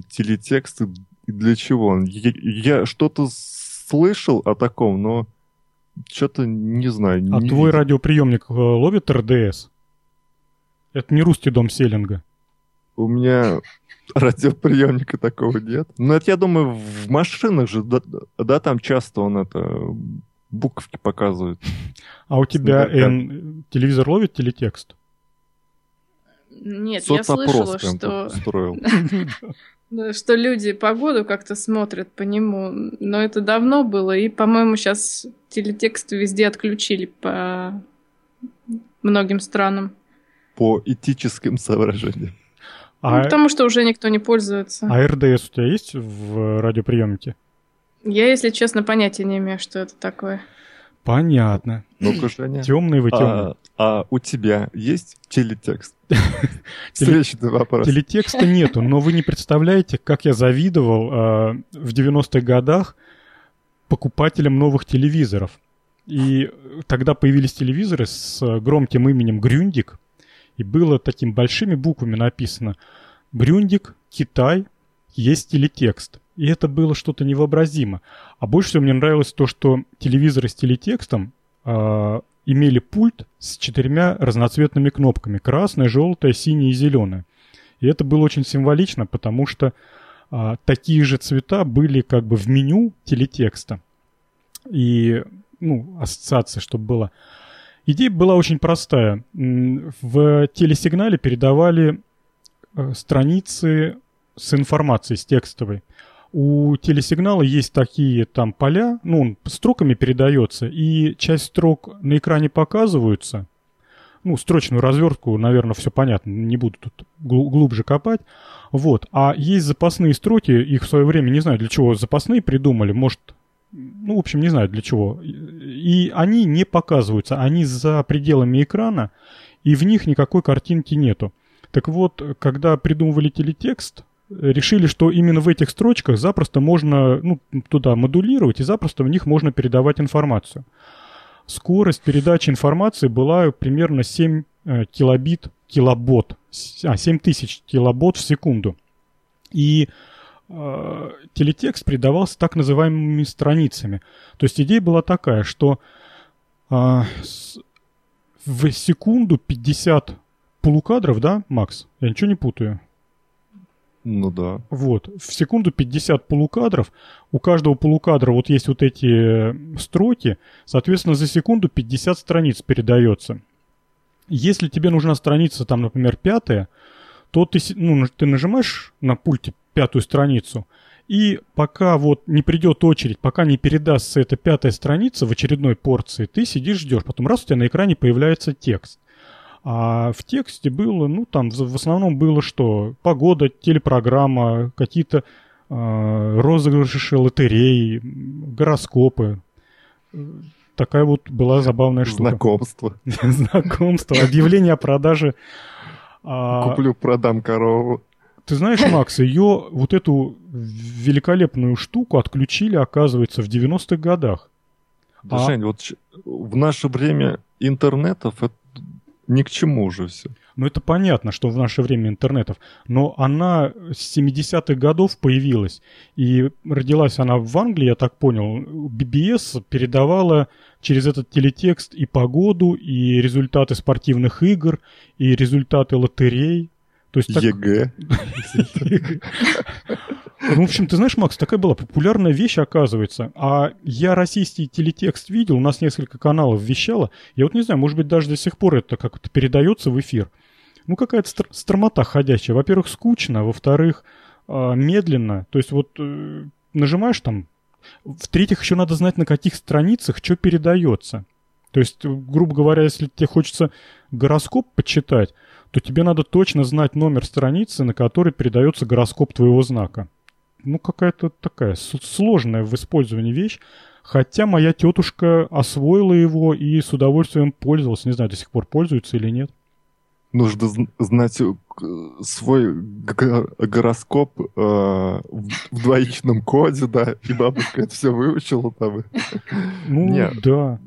телетекст 0.10 0.82
и 0.82 0.88
для 1.28 1.56
чего 1.56 1.88
он. 1.88 2.06
Я, 2.06 2.32
я 2.36 2.86
что-то 2.86 3.28
слышал 3.32 4.42
о 4.46 4.56
таком, 4.56 5.02
но 5.02 5.28
что-то 6.12 6.46
не 6.46 6.88
знаю. 6.90 7.20
А 7.32 7.42
не 7.42 7.50
твой 7.50 7.68
видел. 7.68 7.80
радиоприемник 7.80 8.46
э, 8.50 8.54
ловит 8.54 9.10
РДС? 9.10 9.70
Это 10.94 11.14
не 11.14 11.22
русский 11.22 11.50
дом 11.50 11.70
селлинга. 11.70 12.24
У 12.96 13.08
меня 13.08 13.62
радиоприемника 14.14 15.18
такого 15.18 15.58
нет. 15.58 15.90
Но 15.98 16.14
это, 16.16 16.32
я 16.32 16.38
думаю, 16.38 16.72
в 16.72 17.10
машинах 17.10 17.70
же, 17.70 17.84
да, 17.84 18.02
да 18.38 18.60
там 18.60 18.80
часто 18.80 19.22
он 19.22 19.38
это 19.38 19.80
буковки 20.52 20.98
показывает. 21.02 21.60
А 22.28 22.38
у 22.38 22.46
тебя 22.46 22.86
Н, 22.88 23.64
телевизор 23.70 24.08
ловит 24.10 24.34
телетекст? 24.34 24.96
Нет, 26.64 27.04
я 27.10 27.24
слышала, 27.24 27.78
что... 27.78 28.30
Строил. 28.30 28.78
что 30.14 30.36
люди 30.36 30.72
погоду 30.72 31.26
как-то 31.26 31.56
смотрят 31.56 32.12
по 32.12 32.24
нему, 32.24 32.72
но 33.00 33.22
это 33.22 33.42
давно 33.42 33.84
было, 33.84 34.16
и, 34.16 34.30
по-моему, 34.30 34.76
сейчас 34.76 35.28
телетекст 35.50 36.12
везде 36.14 36.48
отключили 36.48 37.06
по 37.06 37.84
многим 39.02 39.40
странам. 39.40 39.94
По 40.56 40.82
этическим 40.86 41.58
соображениям. 41.58 42.34
А... 43.02 43.18
Ну, 43.18 43.24
потому 43.24 43.50
что 43.50 43.66
уже 43.66 43.84
никто 43.84 44.08
не 44.08 44.20
пользуется. 44.20 44.88
А 44.90 45.06
РДС 45.06 45.50
у 45.50 45.54
тебя 45.54 45.66
есть 45.66 45.94
в 45.94 46.62
радиоприемнике? 46.62 47.36
Я, 48.06 48.30
если 48.30 48.50
честно, 48.50 48.84
понятия 48.84 49.26
не 49.26 49.40
имею, 49.40 49.60
что 49.60 49.80
это 49.80 49.96
такое. 49.96 50.42
Понятно. 51.04 51.84
Женя. 52.00 52.64
Темный 52.64 53.02
вы 53.02 53.12
темный. 53.12 53.26
А, 53.26 53.56
а 53.78 54.08
у 54.10 54.20
тебя 54.20 54.70
есть 54.74 55.18
телетекст? 55.28 55.96
Встречный 56.94 57.50
вопрос. 57.50 57.86
Телетекста 57.86 58.46
нету, 58.46 58.82
но 58.82 59.00
вы 59.00 59.14
не 59.14 59.22
представляете, 59.22 59.98
как 59.98 60.26
я 60.26 60.34
завидовал 60.34 61.12
э, 61.12 61.62
в 61.74 61.90
90-х 61.90 62.42
годах 62.42 62.96
покупателям 63.90 64.58
новых 64.58 64.86
телевизоров. 64.86 65.52
И 66.06 66.50
тогда 66.88 67.14
появились 67.14 67.54
телевизоры 67.54 68.06
с 68.06 68.42
громким 68.60 69.08
именем 69.08 69.40
Грюндик, 69.40 70.00
и 70.58 70.64
было 70.64 71.00
такими 71.00 71.32
большими 71.32 71.76
буквами 71.76 72.16
написано 72.16 72.76
«Грюндик, 73.32 73.96
Китай, 74.10 74.66
есть 75.16 75.52
телетекст». 75.52 76.20
И 76.36 76.48
это 76.48 76.68
было 76.68 76.96
что-то 76.96 77.26
невообразимо. 77.26 78.02
А 78.40 78.48
больше 78.48 78.70
всего 78.70 78.84
мне 78.84 78.94
нравилось 78.94 79.34
то, 79.34 79.46
что 79.46 79.84
телевизоры 80.00 80.50
с 80.50 80.56
телетекстом 80.56 81.32
э, 81.64 82.22
имели 82.46 82.80
пульт 82.80 83.28
с 83.38 83.58
четырьмя 83.58 84.16
разноцветными 84.20 84.90
кнопками. 84.90 85.38
Красная, 85.38 85.90
желтая, 85.90 86.34
синяя 86.34 86.72
и 86.72 86.74
зеленая. 86.74 87.26
И 87.80 87.88
это 87.88 88.04
было 88.04 88.22
очень 88.22 88.46
символично, 88.46 89.06
потому 89.06 89.46
что 89.46 89.74
э, 90.32 90.56
такие 90.66 91.04
же 91.04 91.18
цвета 91.18 91.66
были 91.66 92.02
как 92.02 92.24
бы 92.26 92.36
в 92.36 92.48
меню 92.48 92.94
телетекста. 93.04 93.80
И, 94.70 95.24
ну, 95.60 95.98
ассоциация, 96.00 96.62
чтобы 96.62 96.86
была. 96.86 97.12
Идея 97.86 98.10
была 98.10 98.36
очень 98.36 98.60
простая. 98.60 99.24
В 99.34 100.48
телесигнале 100.48 101.18
передавали 101.18 102.00
э, 102.76 102.94
страницы 102.96 103.98
с 104.36 104.54
информацией, 104.54 105.18
с 105.18 105.26
текстовой 105.26 105.84
у 106.34 106.76
телесигнала 106.78 107.44
есть 107.44 107.72
такие 107.74 108.26
там 108.26 108.54
поля, 108.54 109.00
ну, 109.04 109.22
он 109.22 109.38
строками 109.46 109.94
передается, 109.94 110.68
и 110.68 111.16
часть 111.16 111.46
строк 111.46 111.96
на 112.02 112.18
экране 112.18 112.50
показываются. 112.50 113.46
Ну, 114.24 114.36
строчную 114.38 114.82
развертку, 114.82 115.38
наверное, 115.38 115.74
все 115.74 115.92
понятно, 115.92 116.32
не 116.32 116.58
буду 116.58 116.78
тут 116.80 117.06
глубже 117.20 117.84
копать. 117.84 118.22
Вот. 118.72 119.06
А 119.12 119.36
есть 119.38 119.66
запасные 119.66 120.14
строки, 120.14 120.52
их 120.52 120.84
в 120.84 120.88
свое 120.88 121.06
время, 121.06 121.30
не 121.30 121.42
знаю, 121.42 121.60
для 121.60 121.68
чего 121.68 121.94
запасные 121.94 122.42
придумали, 122.42 122.94
может, 122.94 123.20
ну, 123.72 124.16
в 124.16 124.20
общем, 124.20 124.40
не 124.40 124.50
знаю 124.50 124.70
для 124.70 124.82
чего. 124.82 125.22
И 125.22 126.12
они 126.16 126.46
не 126.46 126.64
показываются, 126.64 127.40
они 127.42 127.66
за 127.66 128.02
пределами 128.04 128.64
экрана, 128.64 129.12
и 129.64 129.76
в 129.76 129.84
них 129.84 130.08
никакой 130.08 130.42
картинки 130.42 130.96
нету. 130.96 131.32
Так 131.72 131.88
вот, 131.90 132.22
когда 132.40 132.78
придумывали 132.78 133.30
телетекст, 133.30 134.04
решили, 134.42 134.88
что 134.88 135.12
именно 135.12 135.40
в 135.40 135.48
этих 135.48 135.70
строчках 135.70 136.18
запросто 136.18 136.60
можно 136.60 137.20
ну, 137.22 137.40
туда 137.70 137.96
модулировать, 137.96 138.60
и 138.60 138.64
запросто 138.64 139.04
в 139.04 139.10
них 139.10 139.26
можно 139.26 139.52
передавать 139.52 140.00
информацию. 140.00 140.66
Скорость 141.46 142.02
передачи 142.02 142.50
информации 142.50 143.08
была 143.08 143.52
примерно 143.52 144.04
7 144.04 144.44
э, 144.66 144.86
килобит, 144.86 145.48
килобот, 145.68 146.38
а, 146.86 146.98
7000 146.98 147.64
килобот 147.66 148.18
в 148.18 148.22
секунду. 148.22 148.78
И 149.52 149.90
э, 150.50 151.12
телетекст 151.34 151.84
передавался 151.84 152.38
так 152.38 152.56
называемыми 152.56 153.24
страницами. 153.24 154.02
То 154.38 154.46
есть 154.46 154.60
идея 154.62 154.82
была 154.82 155.02
такая, 155.02 155.44
что 155.44 155.80
э, 156.70 157.02
с, 157.24 157.60
в 158.46 158.72
секунду 158.72 159.38
50 159.38 160.16
полукадров, 160.62 161.20
да, 161.20 161.44
Макс? 161.50 161.88
Я 162.00 162.10
ничего 162.10 162.30
не 162.30 162.36
путаю. 162.36 162.80
Ну 164.04 164.32
да. 164.32 164.62
Вот. 164.70 165.10
В 165.22 165.34
секунду 165.34 165.72
50 165.72 166.28
полукадров. 166.28 166.92
У 167.32 167.40
каждого 167.40 167.76
полукадра 167.76 168.32
вот 168.32 168.50
есть 168.50 168.68
вот 168.68 168.84
эти 168.84 169.52
э, 169.52 169.78
строки. 169.78 170.38
Соответственно, 170.66 171.16
за 171.16 171.28
секунду 171.28 171.70
50 171.70 172.18
страниц 172.18 172.62
передается. 172.62 173.40
Если 174.28 174.68
тебе 174.68 174.90
нужна 174.90 175.16
страница, 175.16 175.66
там, 175.66 175.82
например, 175.82 176.18
пятая, 176.18 176.68
то 177.32 177.46
ты, 177.46 177.60
ну, 177.76 178.06
ты 178.08 178.26
нажимаешь 178.26 178.94
на 179.02 179.16
пульте 179.16 179.54
пятую 179.74 180.02
страницу, 180.02 180.68
и 181.08 181.40
пока 181.56 181.98
вот 181.98 182.24
не 182.28 182.42
придет 182.42 182.84
очередь, 182.84 183.20
пока 183.20 183.44
не 183.44 183.58
передастся 183.58 184.22
эта 184.22 184.38
пятая 184.38 184.72
страница 184.72 185.26
в 185.26 185.32
очередной 185.32 185.76
порции, 185.76 186.26
ты 186.26 186.46
сидишь, 186.46 186.80
ждешь. 186.80 187.04
Потом 187.04 187.28
раз 187.28 187.44
у 187.44 187.48
тебя 187.48 187.58
на 187.58 187.68
экране 187.68 187.96
появляется 187.96 188.54
текст. 188.54 189.00
А 189.64 190.12
в 190.12 190.24
тексте 190.24 190.70
было, 190.70 191.08
ну, 191.08 191.26
там 191.26 191.50
в 191.50 191.76
основном 191.76 192.18
было 192.18 192.42
что? 192.42 192.96
Погода, 193.02 193.48
телепрограмма, 193.48 194.72
какие-то 194.76 195.24
э, 195.70 196.40
розыгрыши 196.42 197.18
лотереи, 197.18 198.02
гороскопы. 198.04 199.40
Такая 200.76 201.06
вот 201.06 201.30
была 201.30 201.62
забавная 201.62 202.04
штука. 202.04 202.32
Знакомство. 202.32 202.96
Знакомство, 203.06 204.18
объявление 204.22 204.74
о 204.74 204.78
продаже. 204.78 205.34
А, 206.24 206.70
Куплю, 206.70 206.94
продам 206.94 207.42
корову. 207.42 208.02
Ты 208.46 208.56
знаешь, 208.56 208.82
Макс, 208.92 209.20
ее, 209.20 209.68
вот 209.72 209.94
эту 209.94 210.36
великолепную 210.52 211.78
штуку 211.78 212.18
отключили, 212.18 212.76
оказывается, 212.76 213.42
в 213.42 213.48
90-х 213.48 213.96
годах. 213.96 214.50
Да, 215.24 215.38
а... 215.38 215.40
Жень, 215.40 215.64
вот 215.64 215.80
в 216.26 216.56
наше 216.58 216.90
время 216.90 217.40
интернетов 217.62 218.44
это 218.44 218.54
ни 219.34 219.44
к 219.44 219.50
чему 219.50 219.86
уже 219.86 220.08
все. 220.08 220.30
Ну, 220.56 220.68
это 220.68 220.82
понятно, 220.82 221.32
что 221.32 221.50
в 221.50 221.58
наше 221.58 221.82
время 221.82 222.10
интернетов. 222.10 222.58
Но 222.88 223.16
она 223.18 223.74
с 223.92 224.18
70-х 224.18 224.76
годов 224.76 225.18
появилась. 225.18 225.82
И 226.16 226.50
родилась 226.64 227.20
она 227.20 227.38
в 227.38 227.58
Англии, 227.58 227.88
я 227.88 227.96
так 227.96 228.18
понял. 228.18 228.62
BBC 228.90 229.64
передавала 229.70 230.48
через 230.82 231.08
этот 231.08 231.30
телетекст 231.30 231.94
и 231.94 232.06
погоду, 232.06 232.74
и 232.74 233.22
результаты 233.22 233.76
спортивных 233.76 234.44
игр, 234.44 234.80
и 235.18 235.36
результаты 235.36 235.98
лотерей. 235.98 236.70
То 237.12 237.20
есть 237.20 237.34
так... 237.34 237.44
ЕГЭ. 237.44 237.92
Ну, 240.44 240.56
в 240.56 240.66
общем, 240.66 240.88
ты 240.88 240.98
знаешь, 240.98 241.16
Макс, 241.16 241.38
такая 241.38 241.58
была 241.58 241.74
популярная 241.74 242.34
вещь, 242.34 242.58
оказывается. 242.58 243.32
А 243.36 243.72
я 243.82 244.14
российский 244.14 244.68
телетекст 244.68 245.30
видел, 245.30 245.56
у 245.56 245.62
нас 245.62 245.80
несколько 245.80 246.18
каналов 246.18 246.62
вещало. 246.62 247.12
Я 247.36 247.46
вот 247.46 247.54
не 247.54 247.62
знаю, 247.62 247.80
может 247.80 247.96
быть, 247.96 248.08
даже 248.08 248.28
до 248.28 248.36
сих 248.36 248.58
пор 248.58 248.76
это 248.76 248.98
как-то 248.98 249.30
передается 249.30 249.90
в 249.90 250.00
эфир. 250.00 250.30
Ну, 250.86 250.98
какая-то 250.98 251.30
стр- 251.30 251.48
стромота 251.52 252.04
ходячая. 252.04 252.56
Во-первых, 252.56 252.90
скучно, 252.90 253.46
во-вторых, 253.46 254.04
э, 254.50 254.74
медленно. 254.76 255.48
То 255.50 255.60
есть 255.60 255.72
вот 255.72 255.92
э, 255.98 256.44
нажимаешь 256.74 257.22
там, 257.22 257.48
в-третьих, 258.04 258.62
еще 258.62 258.76
надо 258.76 258.96
знать, 258.96 259.18
на 259.18 259.26
каких 259.26 259.56
страницах 259.56 260.18
что 260.22 260.36
передается. 260.36 261.24
То 261.72 261.80
есть, 261.80 262.06
грубо 262.06 262.54
говоря, 262.54 262.84
если 262.84 263.10
тебе 263.14 263.28
хочется 263.28 263.72
гороскоп 264.12 264.68
почитать, 264.76 265.34
то 265.72 265.80
тебе 265.80 266.04
надо 266.04 266.24
точно 266.24 266.64
знать 266.64 266.96
номер 266.96 267.26
страницы, 267.26 267.84
на 267.84 267.94
которой 267.94 268.32
передается 268.32 268.86
гороскоп 268.86 269.34
твоего 269.34 269.62
знака. 269.64 270.08
Ну, 270.64 270.80
какая-то 270.80 271.30
такая 271.30 271.76
сложная 271.76 272.64
в 272.64 272.74
использовании 272.74 273.32
вещь. 273.32 273.60
Хотя 274.02 274.46
моя 274.46 274.74
тетушка 274.74 275.48
освоила 275.50 276.14
его 276.14 276.54
и 276.54 276.82
с 276.82 276.92
удовольствием 276.92 277.52
пользовалась. 277.52 278.06
Не 278.06 278.12
знаю, 278.12 278.30
до 278.30 278.36
сих 278.36 278.52
пор 278.52 278.66
пользуется 278.66 279.18
или 279.18 279.30
нет 279.30 279.52
нужно 280.34 280.88
знать 281.00 281.40
э, 281.40 281.54
свой 282.22 282.74
гороскоп 282.74 284.40
э, 284.40 284.46
в 284.56 285.52
двоичном 285.72 286.42
коде, 286.42 286.88
да, 286.88 287.16
и 287.22 287.34
бабушка 287.34 287.84
это 287.84 287.94
все 287.94 288.12
выучила 288.12 288.72
там. 288.72 289.04
Ну, 289.88 290.10
Нет. 290.10 290.34
да. 290.44 290.80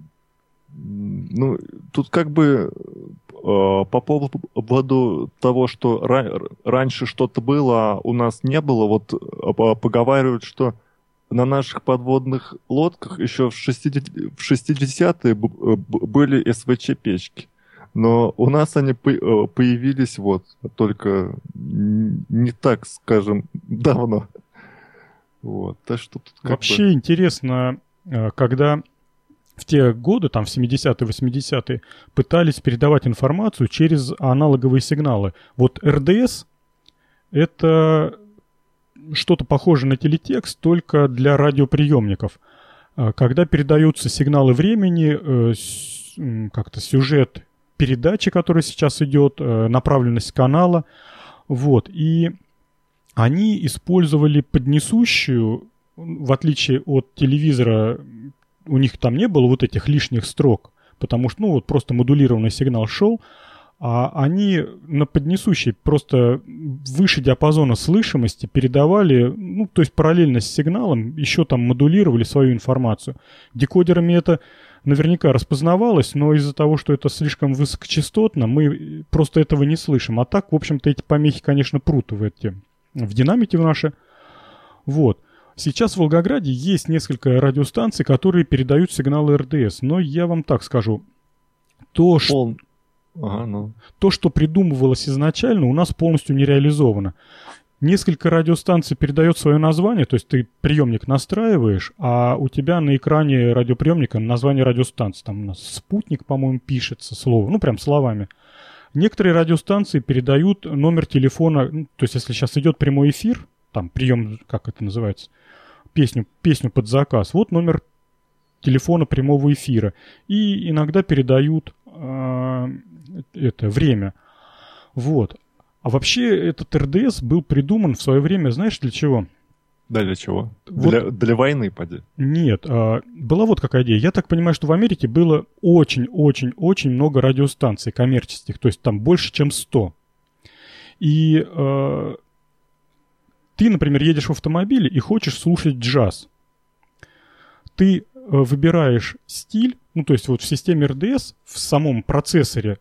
Ну, 0.78 1.58
тут 1.92 2.10
как 2.10 2.30
бы 2.30 2.70
э, 2.70 3.84
по 3.90 4.00
поводу 4.00 5.30
того, 5.40 5.66
что 5.66 6.04
ра- 6.04 6.54
раньше 6.64 7.06
что-то 7.06 7.40
было, 7.40 7.92
а 7.92 8.00
у 8.02 8.12
нас 8.12 8.40
не 8.42 8.60
было, 8.60 8.86
вот 8.86 9.14
э, 9.14 9.74
поговаривают, 9.74 10.44
что 10.44 10.74
на 11.30 11.44
наших 11.44 11.82
подводных 11.82 12.54
лодках 12.68 13.18
еще 13.18 13.50
в 13.50 13.54
60-е 13.54 15.34
были 15.34 16.52
СВЧ-печки. 16.52 17.48
Но 17.94 18.34
у 18.36 18.50
нас 18.50 18.76
они 18.76 18.92
э, 18.92 18.94
появились 18.94 20.18
вот 20.18 20.44
только 20.74 21.34
не 21.54 22.52
так, 22.52 22.86
скажем, 22.86 23.44
давно. 23.54 24.28
Вот. 25.40 25.78
Так 25.86 25.98
что 25.98 26.18
тут 26.18 26.34
Вообще 26.42 26.84
бы... 26.84 26.92
интересно, 26.92 27.78
э, 28.04 28.30
когда 28.32 28.82
в 29.56 29.64
те 29.64 29.92
годы, 29.92 30.28
там 30.28 30.44
в 30.44 30.48
70-е, 30.48 30.94
80-е, 31.08 31.80
пытались 32.14 32.60
передавать 32.60 33.06
информацию 33.06 33.68
через 33.68 34.12
аналоговые 34.18 34.80
сигналы. 34.80 35.32
Вот 35.56 35.78
РДС— 35.84 36.46
это 37.30 38.18
что-то 39.12 39.44
похожее 39.44 39.90
на 39.90 39.96
телетекст, 39.96 40.60
только 40.60 41.08
для 41.08 41.36
радиоприемников. 41.36 42.38
Э, 42.96 43.12
когда 43.14 43.46
передаются 43.46 44.08
сигналы 44.08 44.52
времени, 44.52 45.18
как-то 46.50 46.80
сюжет 46.80 47.42
передачи, 47.76 48.30
которая 48.30 48.62
сейчас 48.62 49.02
идет, 49.02 49.34
э, 49.38 49.68
направленность 49.68 50.32
канала. 50.32 50.84
Вот. 51.48 51.88
И 51.90 52.32
они 53.14 53.64
использовали 53.66 54.40
поднесущую, 54.40 55.68
в 55.96 56.32
отличие 56.32 56.80
от 56.80 57.14
телевизора, 57.14 58.00
у 58.66 58.78
них 58.78 58.98
там 58.98 59.16
не 59.16 59.28
было 59.28 59.47
вот 59.47 59.62
этих 59.62 59.88
лишних 59.88 60.24
строк, 60.24 60.72
потому 60.98 61.28
что, 61.28 61.43
ну, 61.43 61.52
вот 61.52 61.66
просто 61.66 61.94
модулированный 61.94 62.51
сигнал 62.51 62.86
шел, 62.86 63.20
а 63.78 64.10
они 64.14 64.64
на 64.86 65.05
поднесущей 65.05 65.74
просто 65.74 66.40
выше 66.47 67.20
диапазона 67.20 67.74
слышимости 67.74 68.47
передавали, 68.47 69.24
ну, 69.36 69.68
то 69.70 69.82
есть 69.82 69.93
параллельно 69.93 70.40
с 70.40 70.47
сигналом, 70.47 71.14
еще 71.16 71.44
там 71.44 71.60
модулировали 71.60 72.22
свою 72.22 72.55
информацию. 72.55 73.16
Декодерами 73.52 74.14
это 74.14 74.40
наверняка 74.84 75.30
распознавалось, 75.32 76.14
но 76.14 76.32
из-за 76.32 76.55
того, 76.55 76.78
что 76.78 76.94
это 76.94 77.10
слишком 77.10 77.52
высокочастотно, 77.52 78.47
мы 78.47 79.05
просто 79.10 79.40
этого 79.40 79.64
не 79.64 79.76
слышим. 79.76 80.20
А 80.20 80.24
так, 80.24 80.52
в 80.52 80.55
общем-то, 80.55 80.88
эти 80.88 81.02
помехи, 81.02 81.43
конечно, 81.43 81.78
прут 81.78 82.12
в 82.12 82.22
эти, 82.22 82.59
в 82.94 83.12
динамике 83.12 83.59
в 83.59 83.62
наши. 83.62 83.93
Вот. 84.86 85.20
Сейчас 85.56 85.94
в 85.94 85.96
Волгограде 85.98 86.52
есть 86.52 86.88
несколько 86.88 87.40
радиостанций, 87.40 88.04
которые 88.04 88.44
передают 88.44 88.92
сигналы 88.92 89.36
РДС, 89.36 89.82
но 89.82 89.98
я 89.98 90.26
вам 90.26 90.42
так 90.42 90.62
скажу, 90.62 91.02
то, 91.92 92.18
что... 92.18 92.54
Ага, 93.14 93.46
ну. 93.46 93.72
То, 93.98 94.10
что 94.10 94.28
придумывалось 94.28 95.08
изначально, 95.08 95.66
у 95.66 95.72
нас 95.72 95.92
полностью 95.94 96.36
не 96.36 96.44
реализовано 96.44 97.14
несколько 97.80 98.30
радиостанций 98.30 98.96
передает 98.96 99.38
свое 99.38 99.58
название, 99.58 100.06
то 100.06 100.14
есть 100.14 100.28
ты 100.28 100.48
приемник 100.60 101.06
настраиваешь, 101.08 101.92
а 101.98 102.36
у 102.36 102.48
тебя 102.48 102.80
на 102.80 102.96
экране 102.96 103.52
радиоприемника 103.52 104.18
название 104.18 104.64
радиостанции. 104.64 105.24
Там 105.24 105.42
у 105.42 105.44
нас 105.46 105.60
спутник, 105.60 106.24
по-моему, 106.24 106.58
пишется 106.58 107.14
слово, 107.14 107.50
ну 107.50 107.58
прям 107.58 107.78
словами. 107.78 108.28
Некоторые 108.94 109.34
радиостанции 109.34 110.00
передают 110.00 110.64
номер 110.64 111.04
телефона, 111.04 111.68
ну, 111.70 111.84
то 111.96 112.04
есть 112.04 112.14
если 112.14 112.32
сейчас 112.32 112.56
идет 112.56 112.78
прямой 112.78 113.10
эфир, 113.10 113.46
там 113.76 113.90
прием, 113.90 114.40
как 114.46 114.68
это 114.68 114.82
называется, 114.82 115.28
песню, 115.92 116.26
песню 116.40 116.70
под 116.70 116.88
заказ, 116.88 117.34
вот 117.34 117.52
номер 117.52 117.82
телефона 118.62 119.04
прямого 119.04 119.52
эфира. 119.52 119.92
И 120.28 120.70
иногда 120.70 121.02
передают 121.02 121.74
э, 121.84 122.68
это 123.34 123.68
время. 123.68 124.14
Вот. 124.94 125.36
А 125.82 125.90
вообще 125.90 126.48
этот 126.48 126.74
РДС 126.74 127.20
был 127.20 127.42
придуман 127.42 127.96
в 127.96 128.00
свое 128.00 128.22
время, 128.22 128.48
знаешь, 128.48 128.78
для 128.78 128.90
чего? 128.90 129.26
Да, 129.90 130.04
для 130.04 130.14
чего? 130.14 130.50
Вот, 130.70 130.88
для, 130.88 131.10
для 131.10 131.36
войны, 131.36 131.70
поди. 131.70 132.00
Нет, 132.16 132.64
а, 132.66 133.02
была 133.14 133.44
вот 133.44 133.60
какая 133.60 133.82
идея. 133.82 133.98
Я 133.98 134.10
так 134.10 134.26
понимаю, 134.26 134.54
что 134.54 134.66
в 134.68 134.72
Америке 134.72 135.06
было 135.06 135.44
очень-очень-очень 135.60 136.92
много 136.92 137.20
радиостанций 137.20 137.92
коммерческих, 137.92 138.58
то 138.58 138.68
есть 138.68 138.80
там 138.80 139.00
больше, 139.00 139.30
чем 139.34 139.50
100. 139.50 139.92
И 140.98 141.46
а, 141.46 142.14
ты, 143.56 143.70
например, 143.70 144.02
едешь 144.02 144.26
в 144.26 144.32
автомобиле 144.32 144.88
и 144.88 144.98
хочешь 144.98 145.38
слушать 145.38 145.76
джаз. 145.76 146.28
Ты 147.74 148.04
а, 148.14 148.18
выбираешь 148.42 149.16
стиль, 149.26 149.76
ну 149.94 150.04
то 150.04 150.12
есть 150.12 150.28
вот 150.28 150.42
в 150.42 150.46
системе 150.46 150.86
РДС, 150.86 151.34
в 151.44 151.58
самом 151.58 152.02
процессоре 152.02 152.78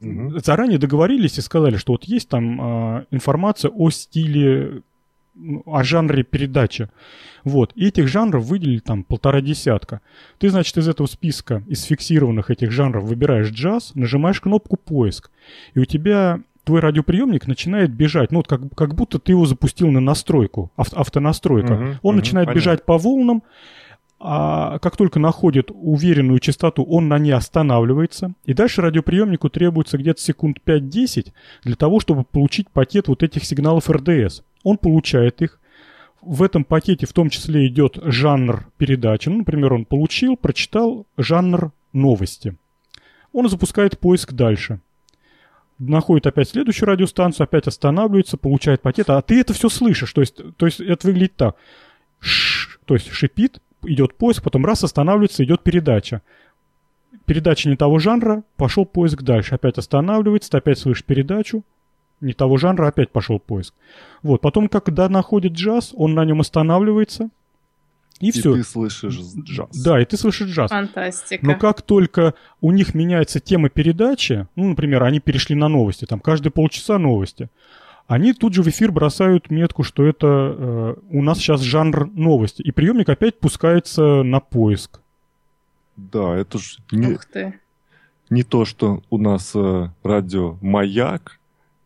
Угу. 0.00 0.38
Заранее 0.38 0.78
договорились 0.78 1.38
и 1.38 1.42
сказали, 1.42 1.76
что 1.76 1.92
вот 1.92 2.04
есть 2.04 2.28
там 2.28 2.60
э, 2.60 3.04
информация 3.10 3.70
о 3.70 3.90
стиле, 3.90 4.82
о 5.66 5.84
жанре 5.84 6.22
передачи. 6.22 6.88
Вот. 7.44 7.72
И 7.74 7.86
этих 7.86 8.08
жанров 8.08 8.44
выделили 8.44 8.78
там 8.78 9.04
полтора 9.04 9.40
десятка. 9.40 10.00
Ты, 10.38 10.48
значит, 10.50 10.76
из 10.78 10.88
этого 10.88 11.06
списка, 11.06 11.62
из 11.66 11.82
фиксированных 11.84 12.50
этих 12.50 12.70
жанров 12.70 13.04
выбираешь 13.04 13.50
джаз, 13.50 13.92
нажимаешь 13.94 14.40
кнопку 14.40 14.76
«Поиск», 14.76 15.30
и 15.74 15.78
у 15.78 15.84
тебя 15.84 16.40
твой 16.64 16.80
радиоприемник 16.80 17.46
начинает 17.46 17.92
бежать, 17.92 18.30
ну 18.30 18.38
вот 18.38 18.48
как, 18.48 18.60
как 18.74 18.94
будто 18.94 19.18
ты 19.18 19.32
его 19.32 19.46
запустил 19.46 19.90
на 19.90 20.00
настройку, 20.00 20.70
ав, 20.76 20.92
автонастройка. 20.92 21.72
Угу, 21.72 21.82
Он 21.82 21.98
угу, 22.02 22.12
начинает 22.12 22.46
понятно. 22.46 22.60
бежать 22.60 22.84
по 22.84 22.98
волнам, 22.98 23.42
а 24.22 24.78
как 24.80 24.98
только 24.98 25.18
находит 25.18 25.70
уверенную 25.72 26.40
частоту, 26.40 26.84
он 26.84 27.08
на 27.08 27.18
ней 27.18 27.32
останавливается. 27.32 28.34
И 28.44 28.52
дальше 28.52 28.82
радиоприемнику 28.82 29.48
требуется 29.48 29.96
где-то 29.96 30.20
секунд 30.20 30.58
5-10 30.64 31.32
для 31.64 31.74
того, 31.74 32.00
чтобы 32.00 32.24
получить 32.24 32.68
пакет 32.68 33.08
вот 33.08 33.22
этих 33.22 33.44
сигналов 33.44 33.88
РДС. 33.88 34.42
Он 34.62 34.76
получает 34.76 35.40
их. 35.40 35.58
В 36.20 36.42
этом 36.42 36.64
пакете 36.64 37.06
в 37.06 37.14
том 37.14 37.30
числе 37.30 37.66
идет 37.66 37.98
жанр 38.02 38.66
передачи. 38.76 39.30
Ну, 39.30 39.38
например, 39.38 39.72
он 39.72 39.86
получил, 39.86 40.36
прочитал 40.36 41.06
жанр 41.16 41.72
новости. 41.94 42.56
Он 43.32 43.48
запускает 43.48 43.98
поиск 43.98 44.34
дальше. 44.34 44.80
Находит 45.80 46.26
опять 46.26 46.50
следующую 46.50 46.88
радиостанцию, 46.88 47.44
опять 47.44 47.66
останавливается, 47.66 48.36
получает 48.36 48.82
пакет, 48.82 49.08
а 49.08 49.22
ты 49.22 49.40
это 49.40 49.54
все 49.54 49.70
слышишь. 49.70 50.12
То 50.12 50.20
есть, 50.20 50.36
то 50.58 50.66
есть 50.66 50.78
это 50.78 51.06
выглядит 51.06 51.36
так. 51.36 51.56
Ш, 52.18 52.78
то 52.84 52.92
есть 52.92 53.10
шипит, 53.10 53.62
идет 53.84 54.14
поиск, 54.14 54.42
потом 54.42 54.66
раз 54.66 54.84
останавливается, 54.84 55.42
идет 55.42 55.62
передача. 55.62 56.20
Передача 57.24 57.70
не 57.70 57.76
того 57.76 57.98
жанра, 57.98 58.42
пошел 58.56 58.84
поиск 58.84 59.22
дальше. 59.22 59.54
Опять 59.54 59.78
останавливается, 59.78 60.50
ты 60.50 60.58
опять 60.58 60.78
слышишь 60.78 61.02
передачу, 61.02 61.64
не 62.20 62.34
того 62.34 62.58
жанра, 62.58 62.88
опять 62.88 63.10
пошел 63.10 63.38
поиск. 63.38 63.72
Вот, 64.22 64.42
потом, 64.42 64.68
когда 64.68 65.08
находит 65.08 65.52
джаз, 65.52 65.92
он 65.96 66.12
на 66.12 66.26
нем 66.26 66.40
останавливается, 66.40 67.30
И, 68.20 68.28
И 68.28 68.30
все. 68.32 68.54
ты 68.54 68.62
слышишь 68.62 69.18
джаз. 69.38 69.70
Да, 69.82 70.00
и 70.00 70.04
ты 70.04 70.16
слышишь 70.18 70.50
джаз. 70.50 70.70
Фантастика. 70.70 71.44
Но 71.44 71.54
как 71.56 71.80
только 71.82 72.34
у 72.60 72.70
них 72.70 72.94
меняется 72.94 73.40
тема 73.40 73.70
передачи, 73.70 74.46
ну, 74.56 74.68
например, 74.68 75.02
они 75.04 75.20
перешли 75.20 75.56
на 75.56 75.68
новости, 75.68 76.04
там 76.04 76.20
каждые 76.20 76.52
полчаса 76.52 76.98
новости, 76.98 77.48
они 78.06 78.32
тут 78.34 78.52
же 78.54 78.62
в 78.62 78.68
эфир 78.68 78.92
бросают 78.92 79.50
метку, 79.50 79.84
что 79.84 80.04
это 80.04 80.26
э, 80.26 80.94
у 81.10 81.22
нас 81.22 81.38
сейчас 81.38 81.60
жанр 81.62 82.10
новости. 82.12 82.60
И 82.60 82.72
приемник 82.72 83.08
опять 83.08 83.38
пускается 83.38 84.22
на 84.22 84.40
поиск. 84.40 85.00
Да, 85.96 86.34
это 86.36 86.58
же 86.58 86.78
не, 86.92 87.12
Ух 87.14 87.24
ты. 87.24 87.58
не 88.28 88.42
то, 88.42 88.64
что 88.64 89.02
у 89.10 89.16
нас 89.18 89.52
э, 89.54 89.88
радио 90.02 90.58
«Маяк», 90.60 91.38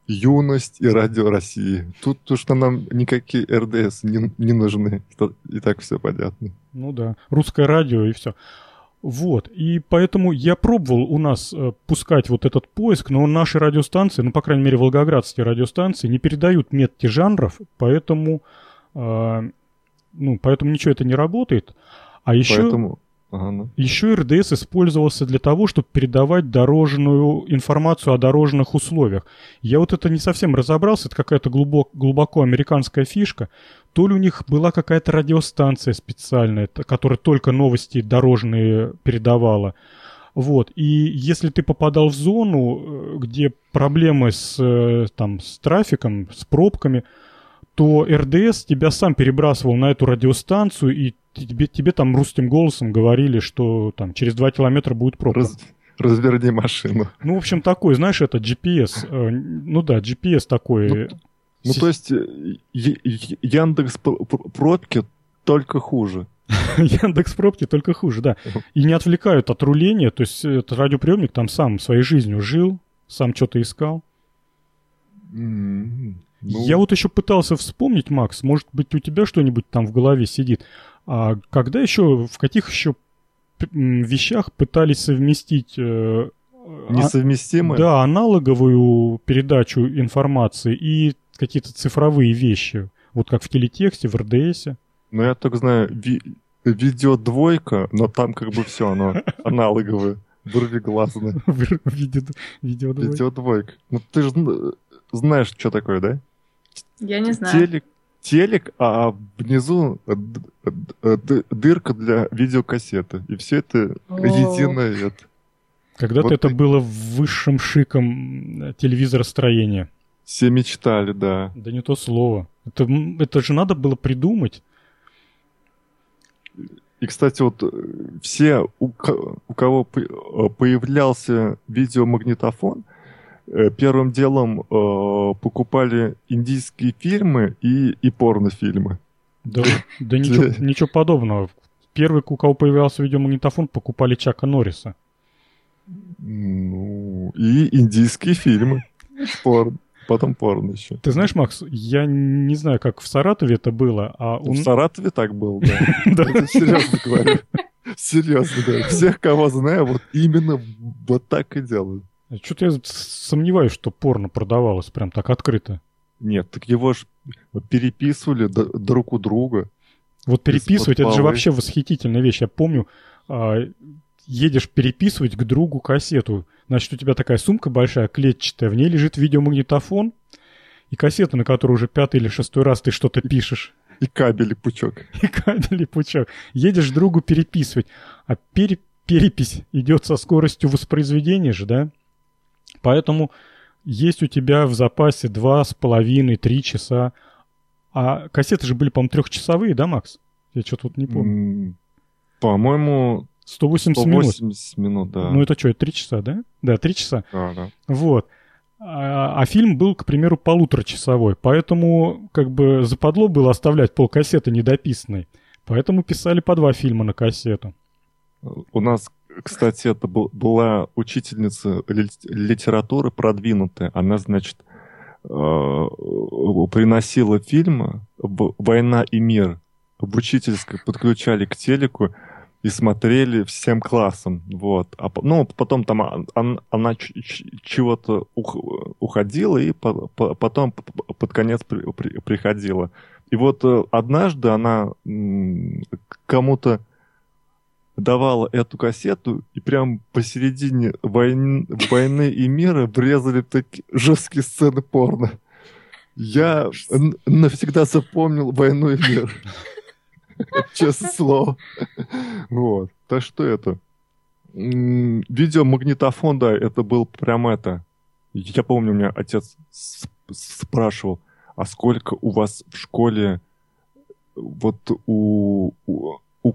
«Юность» 0.07 0.81
и 0.81 0.89
«Радио 0.89 1.31
России». 1.31 1.93
Тут 2.03 2.21
то, 2.25 2.37
что 2.37 2.55
нам 2.55 2.87
никакие 2.91 3.45
РДС 3.45 4.03
не, 4.03 4.31
не 4.39 4.53
нужны. 4.53 5.03
И 5.49 5.61
так 5.61 5.81
все 5.81 5.99
понятно. 5.99 6.51
Ну 6.73 6.93
да, 6.93 7.17
русское 7.31 7.67
радио 7.67 8.05
и 8.05 8.13
все. 8.13 8.35
Вот, 9.05 9.49
и 9.49 9.81
поэтому 9.81 10.33
я 10.33 10.57
пробовал 10.57 11.03
у 11.03 11.19
нас 11.19 11.53
э, 11.53 11.73
пускать 11.87 12.31
вот 12.31 12.47
этот 12.47 12.69
поиск, 12.69 13.11
но 13.11 13.27
наши 13.27 13.59
радиостанции, 13.59 14.23
ну, 14.23 14.33
по 14.33 14.41
крайней 14.41 14.65
мере, 14.65 14.79
волгоградские 14.79 15.45
радиостанции, 15.45 16.09
не 16.09 16.19
передают 16.19 16.73
метки 16.73 17.07
жанров, 17.07 17.61
поэтому, 17.77 18.41
э, 18.95 19.51
ну, 20.15 20.39
поэтому 20.41 20.71
ничего 20.71 20.93
это 20.93 21.05
не 21.05 21.15
работает. 21.15 21.75
А 22.25 22.35
еще... 22.35 22.63
Поэтому... 22.63 22.99
Ага, 23.35 23.51
ну. 23.51 23.69
Еще 23.77 24.15
РДС 24.15 24.53
использовался 24.53 25.27
для 25.27 25.41
того, 25.41 25.67
чтобы 25.67 25.89
передавать 25.91 26.53
дорожную 26.53 27.45
информацию 27.53 28.15
о 28.15 28.19
дорожных 28.19 28.75
условиях. 28.77 29.27
Я 29.61 29.81
вот 29.81 29.93
это 29.93 30.09
не 30.09 30.19
совсем 30.19 30.55
разобрался, 30.55 31.09
это 31.09 31.17
какая-то 31.17 31.51
глубок, 31.51 31.91
глубоко 31.95 32.43
американская 32.43 33.05
фишка. 33.05 33.49
То 33.93 34.07
ли 34.07 34.15
у 34.15 34.19
них 34.19 34.45
была 34.47 34.71
какая-то 34.71 35.11
радиостанция 35.11 35.95
специальная, 35.95 36.69
которая 36.69 37.17
только 37.17 37.51
новости 37.51 38.03
дорожные 38.03 38.93
передавала. 39.03 39.75
Вот. 40.37 40.71
И 40.77 40.85
если 40.85 41.49
ты 41.49 41.65
попадал 41.65 42.11
в 42.11 42.15
зону, 42.15 42.79
э, 42.79 43.17
где 43.19 43.53
проблемы 43.73 44.31
с, 44.31 44.57
э, 44.61 45.07
там, 45.17 45.41
с 45.41 45.59
трафиком, 45.59 46.29
с 46.33 46.45
пробками, 46.45 47.03
то 47.75 48.05
РДС 48.09 48.65
тебя 48.65 48.91
сам 48.91 49.15
перебрасывал 49.15 49.75
на 49.77 49.91
эту 49.91 50.07
радиостанцию, 50.07 50.97
и 50.97 51.15
тебе, 51.33 51.67
тебе 51.67 51.93
там 51.93 52.15
русским 52.17 52.49
голосом 52.49 52.93
говорили, 52.93 53.41
что 53.41 53.93
там 53.97 54.15
через 54.15 54.35
2 54.35 54.51
километра 54.53 54.95
будет 54.95 55.19
пробка. 55.19 55.41
Раз- 55.41 55.59
разверни 55.99 56.51
машину. 56.51 57.09
Ну, 57.23 57.35
в 57.35 57.39
общем, 57.39 57.63
такой, 57.63 57.95
знаешь, 57.95 58.21
это 58.21 58.39
GPS. 58.39 59.07
э, 59.09 59.31
ну 59.31 59.83
да, 59.83 59.99
GPS 59.99 60.47
такой. 60.49 61.09
Ну, 61.65 61.73
Си- 61.73 61.81
то 61.81 61.87
есть 61.89 62.13
э, 62.13 62.27
Яндекс 62.73 63.99
пр- 63.99 64.25
пр- 64.25 64.51
пробки 64.53 65.03
только 65.45 65.81
хуже. 65.81 66.27
Яндекс 66.77 67.35
пробки 67.35 67.67
только 67.67 67.93
хуже, 67.95 68.21
да. 68.21 68.37
И 68.75 68.85
не 68.85 68.93
отвлекают 68.93 69.51
от 69.51 69.63
руления, 69.63 70.11
то 70.11 70.23
есть 70.23 70.45
этот 70.45 70.73
радиоприемник 70.73 71.33
там 71.33 71.49
сам 71.49 71.79
своей 71.79 72.03
жизнью 72.03 72.41
жил, 72.41 72.79
сам 73.09 73.35
что-то 73.35 73.61
искал. 73.61 74.03
Ну, 76.45 76.67
Я 76.67 76.77
вот 76.77 76.93
еще 76.93 77.09
пытался 77.09 77.57
вспомнить, 77.57 78.11
Макс, 78.11 78.43
может 78.43 78.67
быть, 78.73 78.95
у 78.95 78.99
тебя 78.99 79.25
что-нибудь 79.27 79.65
там 79.71 79.87
в 79.87 79.93
голове 79.93 80.27
сидит. 80.27 80.65
А 81.07 81.37
когда 81.51 81.81
еще, 81.81 82.27
в 82.31 82.39
каких 82.39 82.69
еще 82.71 82.95
вещах 83.73 84.53
пытались 84.53 84.99
совместить 85.01 85.75
э, 85.79 86.29
а- 86.67 86.93
Несовместимые? 86.93 87.79
да, 87.79 88.03
аналоговую 88.03 89.19
передачу 89.25 89.87
информации 89.87 90.75
и 90.75 91.15
какие-то 91.37 91.73
цифровые 91.73 92.33
вещи, 92.33 92.89
вот 93.13 93.29
как 93.31 93.43
в 93.43 93.49
телетексте, 93.49 94.09
в 94.09 94.15
РДСе. 94.15 94.77
Ну, 95.11 95.23
я 95.23 95.35
только 95.35 95.57
знаю, 95.59 95.89
ви- 95.91 96.23
видео 96.65 97.17
двойка, 97.17 97.89
но 97.93 98.09
там 98.09 98.35
как 98.35 98.51
бы 98.51 98.65
все, 98.65 98.91
оно 98.91 99.15
аналоговое, 99.45 100.17
виде 101.87 102.21
видео 102.63 102.93
Видео 102.93 103.31
двойка. 103.31 103.73
Ну, 103.91 104.01
ты 104.13 104.23
же 104.23 104.31
знаешь, 105.13 105.53
что 105.57 105.71
такое, 105.71 106.01
да? 106.01 106.19
Я 107.01 107.21
не 107.21 107.33
знаю. 107.33 107.67
Телек, 107.67 107.85
телек, 108.21 108.75
а 108.79 109.15
внизу 109.39 109.99
д- 110.07 110.41
д- 111.03 111.45
дырка 111.51 111.93
для 111.95 112.29
видеокассеты. 112.31 113.23
И 113.29 113.37
все 113.37 113.57
это 113.59 113.97
О. 114.09 114.19
единое 114.25 115.07
это. 115.09 115.25
Когда-то 115.97 116.23
Вот 116.29 116.33
это 116.33 116.49
ты- 116.49 116.55
было 116.55 116.79
высшим 116.81 117.59
шиком 117.59 118.63
э, 118.63 118.75
телевизоростроения. 118.77 119.91
Все 120.25 120.51
мечтали, 120.51 121.13
да. 121.13 121.53
Да 121.55 121.71
не 121.71 121.83
то 121.83 121.95
слово. 121.97 122.49
Это, 122.67 122.87
это 123.21 123.41
же 123.43 123.53
надо 123.53 123.75
было 123.75 123.95
придумать. 123.95 124.63
И, 127.01 127.07
кстати, 127.07 127.43
вот 127.43 127.63
э, 127.63 127.69
все, 128.23 128.67
у, 128.79 128.87
у 129.49 129.55
кого 129.55 129.87
э, 129.97 130.01
появлялся 130.57 131.59
видеомагнитофон, 131.69 132.85
первым 133.77 134.13
делом 134.13 134.61
э, 134.61 135.35
покупали 135.41 136.15
индийские 136.29 136.95
фильмы 136.99 137.57
и, 137.61 137.97
и 138.01 138.11
порнофильмы. 138.11 138.99
Да, 139.45 139.63
да 140.01 140.19
ничего, 140.19 140.45
ничего 140.59 140.89
подобного. 140.93 141.51
Первый, 141.93 142.23
у 142.27 142.37
кого 142.37 142.55
появлялся 142.55 143.03
видеомагнитофон, 143.03 143.69
покупали 143.69 144.15
Чака 144.15 144.47
Норриса. 144.47 144.95
Ну, 146.19 147.31
и 147.37 147.77
индийские 147.77 148.35
фильмы. 148.35 148.85
Порно. 149.43 149.77
Потом 150.07 150.35
порно 150.35 150.73
еще. 150.73 150.97
Ты 150.97 151.13
знаешь, 151.13 151.35
Макс, 151.35 151.63
я 151.67 152.05
не 152.07 152.55
знаю, 152.57 152.79
как 152.79 153.01
в 153.01 153.09
Саратове 153.09 153.55
это 153.55 153.71
было, 153.73 154.15
а 154.19 154.37
у... 154.39 154.53
В 154.53 154.63
Саратове 154.63 155.11
так 155.11 155.35
было, 155.35 155.61
да. 155.61 156.47
Серьезно 156.47 156.99
говорю. 157.05 157.39
Серьезно, 157.97 158.63
да. 158.67 158.89
Всех, 158.89 159.21
кого 159.21 159.49
знаю, 159.49 159.87
вот 159.87 160.03
именно 160.13 160.61
вот 161.07 161.27
так 161.29 161.57
и 161.57 161.63
делают. 161.63 162.05
Что-то 162.43 162.67
я 162.67 162.73
сомневаюсь, 162.85 163.73
что 163.73 163.91
порно 163.91 164.29
продавалось 164.29 164.91
прям 164.91 165.11
так 165.11 165.31
открыто. 165.31 165.81
Нет, 166.21 166.51
так 166.51 166.65
его 166.69 166.95
ж 166.95 167.07
переписывали 167.69 168.47
друг 168.47 169.13
у 169.13 169.19
друга. 169.19 169.69
Вот 170.27 170.43
переписывать, 170.43 171.01
это 171.01 171.13
же 171.13 171.23
вообще 171.23 171.51
восхитительная 171.51 172.23
вещь. 172.23 172.41
Я 172.41 172.49
помню, 172.49 172.89
а, 173.29 173.59
едешь 174.27 174.69
переписывать 174.69 175.37
к 175.37 175.45
другу 175.45 175.81
кассету. 175.81 176.47
Значит, 176.69 176.95
у 176.95 176.97
тебя 176.97 177.15
такая 177.15 177.37
сумка 177.37 177.69
большая, 177.69 178.09
клетчатая, 178.09 178.71
в 178.71 178.75
ней 178.75 178.89
лежит 178.89 179.19
видеомагнитофон 179.19 180.13
и 180.91 180.97
кассета, 180.97 181.37
на 181.37 181.45
которой 181.45 181.73
уже 181.73 181.89
пятый 181.89 182.21
или 182.21 182.29
шестой 182.29 182.63
раз 182.63 182.81
ты 182.81 182.91
что-то 182.91 183.21
пишешь. 183.21 183.75
И 184.01 184.07
кабели 184.07 184.55
пучок. 184.55 184.95
И 185.23 185.27
кабель 185.27 185.83
и 185.83 185.87
пучок. 185.87 186.29
Едешь 186.53 186.91
другу 186.91 187.21
переписывать. 187.21 187.87
А 188.27 188.37
пере- 188.53 188.79
перепись 189.07 189.63
идет 189.73 190.05
со 190.05 190.17
скоростью 190.17 190.69
воспроизведения 190.69 191.53
же, 191.53 191.65
да? 191.65 191.91
Поэтому 192.85 193.31
есть 193.85 194.23
у 194.23 194.27
тебя 194.27 194.67
в 194.67 194.75
запасе 194.75 195.29
два 195.29 195.65
с 195.65 195.75
половиной, 195.75 196.37
три 196.37 196.63
часа. 196.63 197.13
А 197.93 198.29
кассеты 198.29 198.67
же 198.67 198.75
были, 198.75 198.91
по-моему, 198.91 199.09
трехчасовые, 199.09 199.75
да, 199.75 199.87
Макс? 199.87 200.19
Я 200.53 200.63
что-то 200.63 200.89
вот 200.89 200.97
не 200.97 201.07
помню. 201.07 201.75
По-моему, 202.41 203.27
180 203.47 204.07
минут. 204.07 204.25
180 204.27 204.79
минут, 204.79 205.11
да. 205.11 205.31
Ну 205.31 205.41
это 205.43 205.59
что, 205.59 205.71
это 205.71 205.79
три 205.81 205.93
часа, 205.93 206.21
да? 206.23 206.43
Да, 206.63 206.77
три 206.77 206.95
часа. 206.95 207.25
Да, 207.33 207.55
да. 207.55 207.71
Вот. 207.89 208.29
А, 208.79 209.41
а 209.41 209.47
фильм 209.47 209.79
был, 209.79 209.95
к 209.95 210.05
примеру, 210.05 210.37
полуторачасовой. 210.37 211.37
Поэтому 211.37 212.29
как 212.33 212.51
бы 212.51 212.85
западло 212.85 213.29
было 213.29 213.51
оставлять 213.51 213.95
полкассеты 213.95 214.51
недописанной. 214.51 215.27
Поэтому 215.65 216.03
писали 216.03 216.41
по 216.41 216.55
два 216.55 216.75
фильма 216.75 217.05
на 217.05 217.15
кассету. 217.15 217.73
У 218.73 218.81
нас, 218.81 219.11
кстати, 219.43 219.89
это 219.89 220.07
был- 220.07 220.31
была 220.33 220.89
учительница 220.95 221.83
ли- 221.89 222.09
литературы 222.25 223.11
продвинутая. 223.11 223.91
Она, 223.95 224.19
значит, 224.19 224.57
э, 225.25 225.29
приносила 226.73 227.39
фильмы 227.39 228.01
в 228.19 228.55
«Война 228.59 229.05
и 229.11 229.21
мир» 229.21 229.61
в 229.99 230.17
учительской, 230.17 230.79
подключали 230.85 231.47
к 231.47 231.57
телеку 231.57 232.15
и 232.63 232.69
смотрели 232.69 233.43
всем 233.45 233.81
классом. 233.81 234.43
Вот. 234.53 234.89
А, 234.99 235.11
ну, 235.23 235.47
потом 235.57 235.85
там 235.85 236.03
а- 236.03 236.25
она 236.71 236.95
ч- 236.95 237.15
чего-то 237.63 238.27
ух- 238.35 238.95
уходила 239.01 239.59
и 239.59 239.73
по- 239.73 240.09
по- 240.09 240.35
потом 240.35 240.73
под 240.73 241.33
конец 241.33 241.63
при- 241.67 241.91
при- 241.93 242.21
приходила. 242.21 242.91
И 243.31 243.37
вот 243.37 243.65
э, 243.65 243.85
однажды 243.91 244.49
она 244.49 244.93
кому-то 246.27 246.81
давала 247.97 248.49
эту 248.53 248.77
кассету, 248.77 249.43
и 249.55 249.61
прям 249.61 250.01
посередине 250.13 250.95
войн- 251.03 251.67
войны 251.91 252.31
и 252.31 252.49
мира 252.49 252.87
врезали 252.87 253.43
такие 253.43 253.85
жесткие 253.93 254.43
сцены 254.43 254.83
порно. 254.83 255.33
Я 256.17 256.71
навсегда 257.27 257.85
запомнил 257.85 258.53
войну 258.53 258.91
и 258.91 258.97
мир. 258.97 259.33
Честное 260.75 261.11
слово. 261.11 261.57
Вот. 262.51 262.91
Так 263.09 263.23
что 263.23 263.45
это. 263.45 263.79
Видеомагнитофон, 264.53 266.39
да, 266.39 266.53
это 266.53 266.83
был 266.83 267.07
прям 267.07 267.49
это. 267.49 267.85
Я 268.33 268.63
помню, 268.63 268.93
у 268.93 268.95
меня 268.95 269.13
отец 269.15 269.57
спрашивал, 270.31 271.21
а 271.57 271.65
сколько 271.65 272.17
у 272.21 272.31
вас 272.31 272.65
в 272.69 272.77
школе 272.77 273.41
вот 274.35 274.91
у, 275.07 275.73
у, 275.87 276.19
у, 276.45 276.53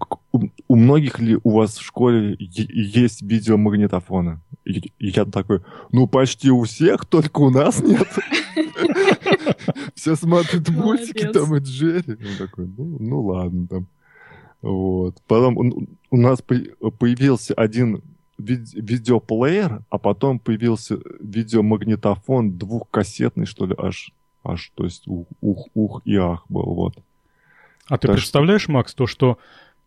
у 0.68 0.76
многих 0.76 1.20
ли 1.20 1.38
у 1.44 1.52
вас 1.52 1.78
в 1.78 1.84
школе 1.84 2.38
есть 2.40 3.22
видеомагнитофоны? 3.22 4.40
И 4.64 4.94
я 5.00 5.26
такой, 5.26 5.62
ну 5.92 6.08
почти 6.08 6.52
у 6.52 6.64
всех, 6.64 7.06
только 7.06 7.40
у 7.40 7.50
нас 7.50 7.82
нет. 7.82 8.08
Все 9.96 10.16
смотрят 10.16 10.70
мультики 10.70 11.28
там 11.28 11.56
и 11.56 11.60
Джерри. 11.60 12.14
Он 12.14 12.38
такой, 12.38 12.68
ну, 12.78 12.98
ну 13.00 13.22
ладно 13.22 13.68
там. 13.68 13.88
Вот. 14.62 15.16
Потом 15.28 15.58
у 16.12 16.18
нас 16.18 16.42
появился 16.42 17.54
один 17.56 18.04
видеоплеер, 18.38 19.82
а 19.90 19.98
потом 19.98 20.40
появился 20.40 21.00
видеомагнитофон 21.20 22.58
двухкассетный, 22.58 23.46
что 23.46 23.66
ли, 23.66 23.76
аж, 23.78 24.12
аж, 24.44 24.72
то 24.76 24.86
есть 24.86 25.08
ух, 25.08 25.28
ух, 25.42 25.68
ух 25.74 26.02
и 26.06 26.16
ах 26.16 26.46
был, 26.48 26.64
вот. 26.64 26.96
А 27.90 27.98
ты 27.98 28.08
так 28.08 28.18
представляешь, 28.18 28.64
что... 28.64 28.72
Макс, 28.72 28.94
то, 28.94 29.08
что 29.08 29.40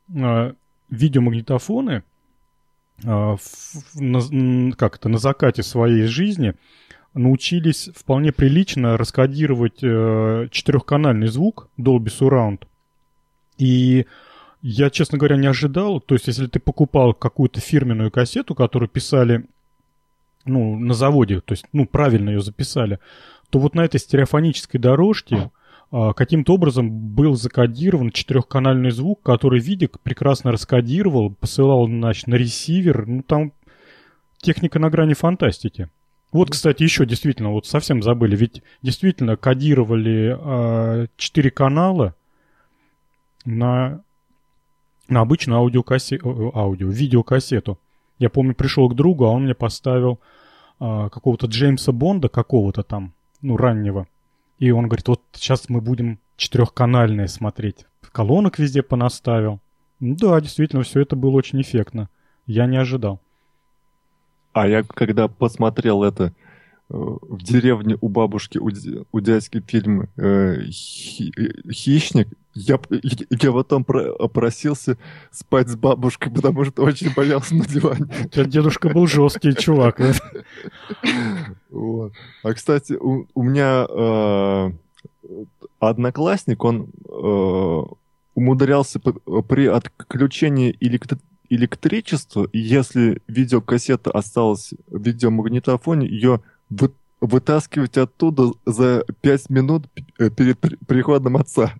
видеомагнитофоны 0.09 2.03
э, 3.03 3.07
в, 3.07 4.01
на, 4.01 4.73
как 4.73 4.97
это, 4.97 5.09
на 5.09 5.19
закате 5.19 5.63
своей 5.63 6.05
жизни 6.05 6.55
научились 7.15 7.91
вполне 7.95 8.33
прилично 8.33 8.97
раскодировать 8.97 9.83
э, 9.83 10.49
четырехканальный 10.51 11.29
звук 11.29 11.69
Dolby 11.79 12.07
Surround. 12.07 12.67
И 13.59 14.07
я, 14.63 14.91
честно 14.91 15.19
говоря, 15.19 15.37
не 15.37 15.47
ожидал. 15.47 16.01
То 16.01 16.15
есть, 16.15 16.27
если 16.27 16.47
ты 16.47 16.61
покупал 16.61 17.15
какую-то 17.15 17.61
фирменную 17.61 18.11
кассету, 18.11 18.55
которую 18.55 18.89
писали 18.89 19.45
ну, 20.45 20.79
на 20.79 20.95
заводе, 20.95 21.41
то 21.41 21.53
есть, 21.53 21.67
ну, 21.73 21.87
правильно 21.87 22.31
ее 22.31 22.41
записали, 22.41 22.99
то 23.51 23.59
вот 23.59 23.75
на 23.75 23.83
этой 23.83 24.01
стереофонической 24.01 24.81
дорожке 24.81 25.37
а, 25.37 25.51
каким-то 25.93 26.55
образом 26.55 26.91
был 26.91 27.35
закодирован 27.35 28.11
четырехканальный 28.13 28.91
звук, 28.91 29.21
который 29.23 29.61
Видик 29.61 30.01
прекрасно 30.01 30.51
раскодировал, 30.51 31.31
посылал, 31.31 31.87
значит, 31.87 32.29
на 32.29 32.37
ресивер. 32.37 33.07
Ну, 33.07 33.23
там 33.23 33.53
техника 34.39 34.79
на 34.79 34.89
грани 34.89 35.13
фантастики. 35.13 35.89
Вот, 36.33 36.51
кстати, 36.51 36.83
еще 36.83 37.05
действительно, 37.05 37.51
вот 37.51 37.67
совсем 37.67 38.03
забыли, 38.03 38.37
ведь 38.37 38.63
действительно 38.81 39.37
кодировали 39.37 40.35
а, 40.39 41.07
четыре 41.19 41.51
э, 41.51 41.53
канала 41.53 42.15
на, 43.45 44.03
на 45.09 45.21
обычную 45.21 45.59
аудиокассету, 45.59 46.53
аудио, 46.55 46.89
видеокассету. 46.89 47.79
Я 48.19 48.31
помню, 48.31 48.55
пришел 48.55 48.89
к 48.89 48.95
другу, 48.95 49.27
а 49.27 49.31
он 49.31 49.45
мне 49.45 49.55
поставил 49.55 50.21
э, 50.81 51.09
какого-то 51.13 51.49
Джеймса 51.49 51.93
Бонда, 51.93 52.31
какого-то 52.31 52.83
там, 52.83 53.13
ну, 53.43 53.59
раннего. 53.59 54.07
И 54.63 54.71
он 54.71 54.87
говорит, 54.87 55.09
вот 55.09 55.21
сейчас 55.33 55.69
мы 55.69 55.81
будем 55.81 56.21
четырехканальные 56.37 57.27
смотреть. 57.27 57.85
Колонок 58.13 58.61
везде 58.61 58.85
понаставил. 58.85 59.59
Да, 59.99 60.41
действительно, 60.41 60.85
все 60.85 61.01
это 61.01 61.17
было 61.17 61.33
очень 61.33 61.61
эффектно. 61.61 62.09
Я 62.47 62.67
не 62.67 62.77
ожидал. 62.77 63.21
А 64.53 64.69
я 64.69 64.85
когда 64.85 65.27
посмотрел 65.27 66.05
это 66.05 66.27
э, 66.27 66.31
в 66.91 67.43
деревне 67.43 67.99
у 68.01 68.09
бабушки, 68.09 68.59
у, 68.59 69.21
дядьки 69.21 69.61
фильм 69.67 70.09
э, 70.17 70.67
«Хищник», 70.71 72.29
я, 72.55 72.79
я 73.31 73.53
потом 73.53 73.85
про, 73.85 74.29
просился 74.29 74.99
спать 75.31 75.69
с 75.69 75.77
бабушкой, 75.77 76.33
потому 76.33 76.65
что 76.65 76.83
очень 76.83 77.13
боялся 77.15 77.55
на 77.55 77.65
диване. 77.65 78.07
Дедушка 78.35 78.89
был 78.89 79.07
жесткий 79.07 79.55
чувак. 79.55 80.01
Вот. 81.71 82.13
А, 82.43 82.53
кстати, 82.53 82.93
у, 82.93 83.27
у 83.35 83.43
меня 83.43 83.87
э, 83.89 84.73
одноклассник, 85.81 86.63
он 86.65 86.91
э, 87.09 87.83
умудрялся 88.35 89.01
при 89.01 89.67
отключении 89.67 90.77
электричества, 91.49 92.49
если 92.53 93.21
видеокассета 93.27 94.11
осталась 94.11 94.73
в 94.87 95.03
видеомагнитофоне, 95.03 96.07
ее 96.07 96.43
вы, 96.71 96.93
вытаскивать 97.21 97.99
оттуда 97.99 98.53
за 98.67 99.05
5 99.21 99.51
минут 99.51 99.87
э, 100.19 100.31
перед 100.31 100.59
приходом 100.87 101.37
отца. 101.37 101.75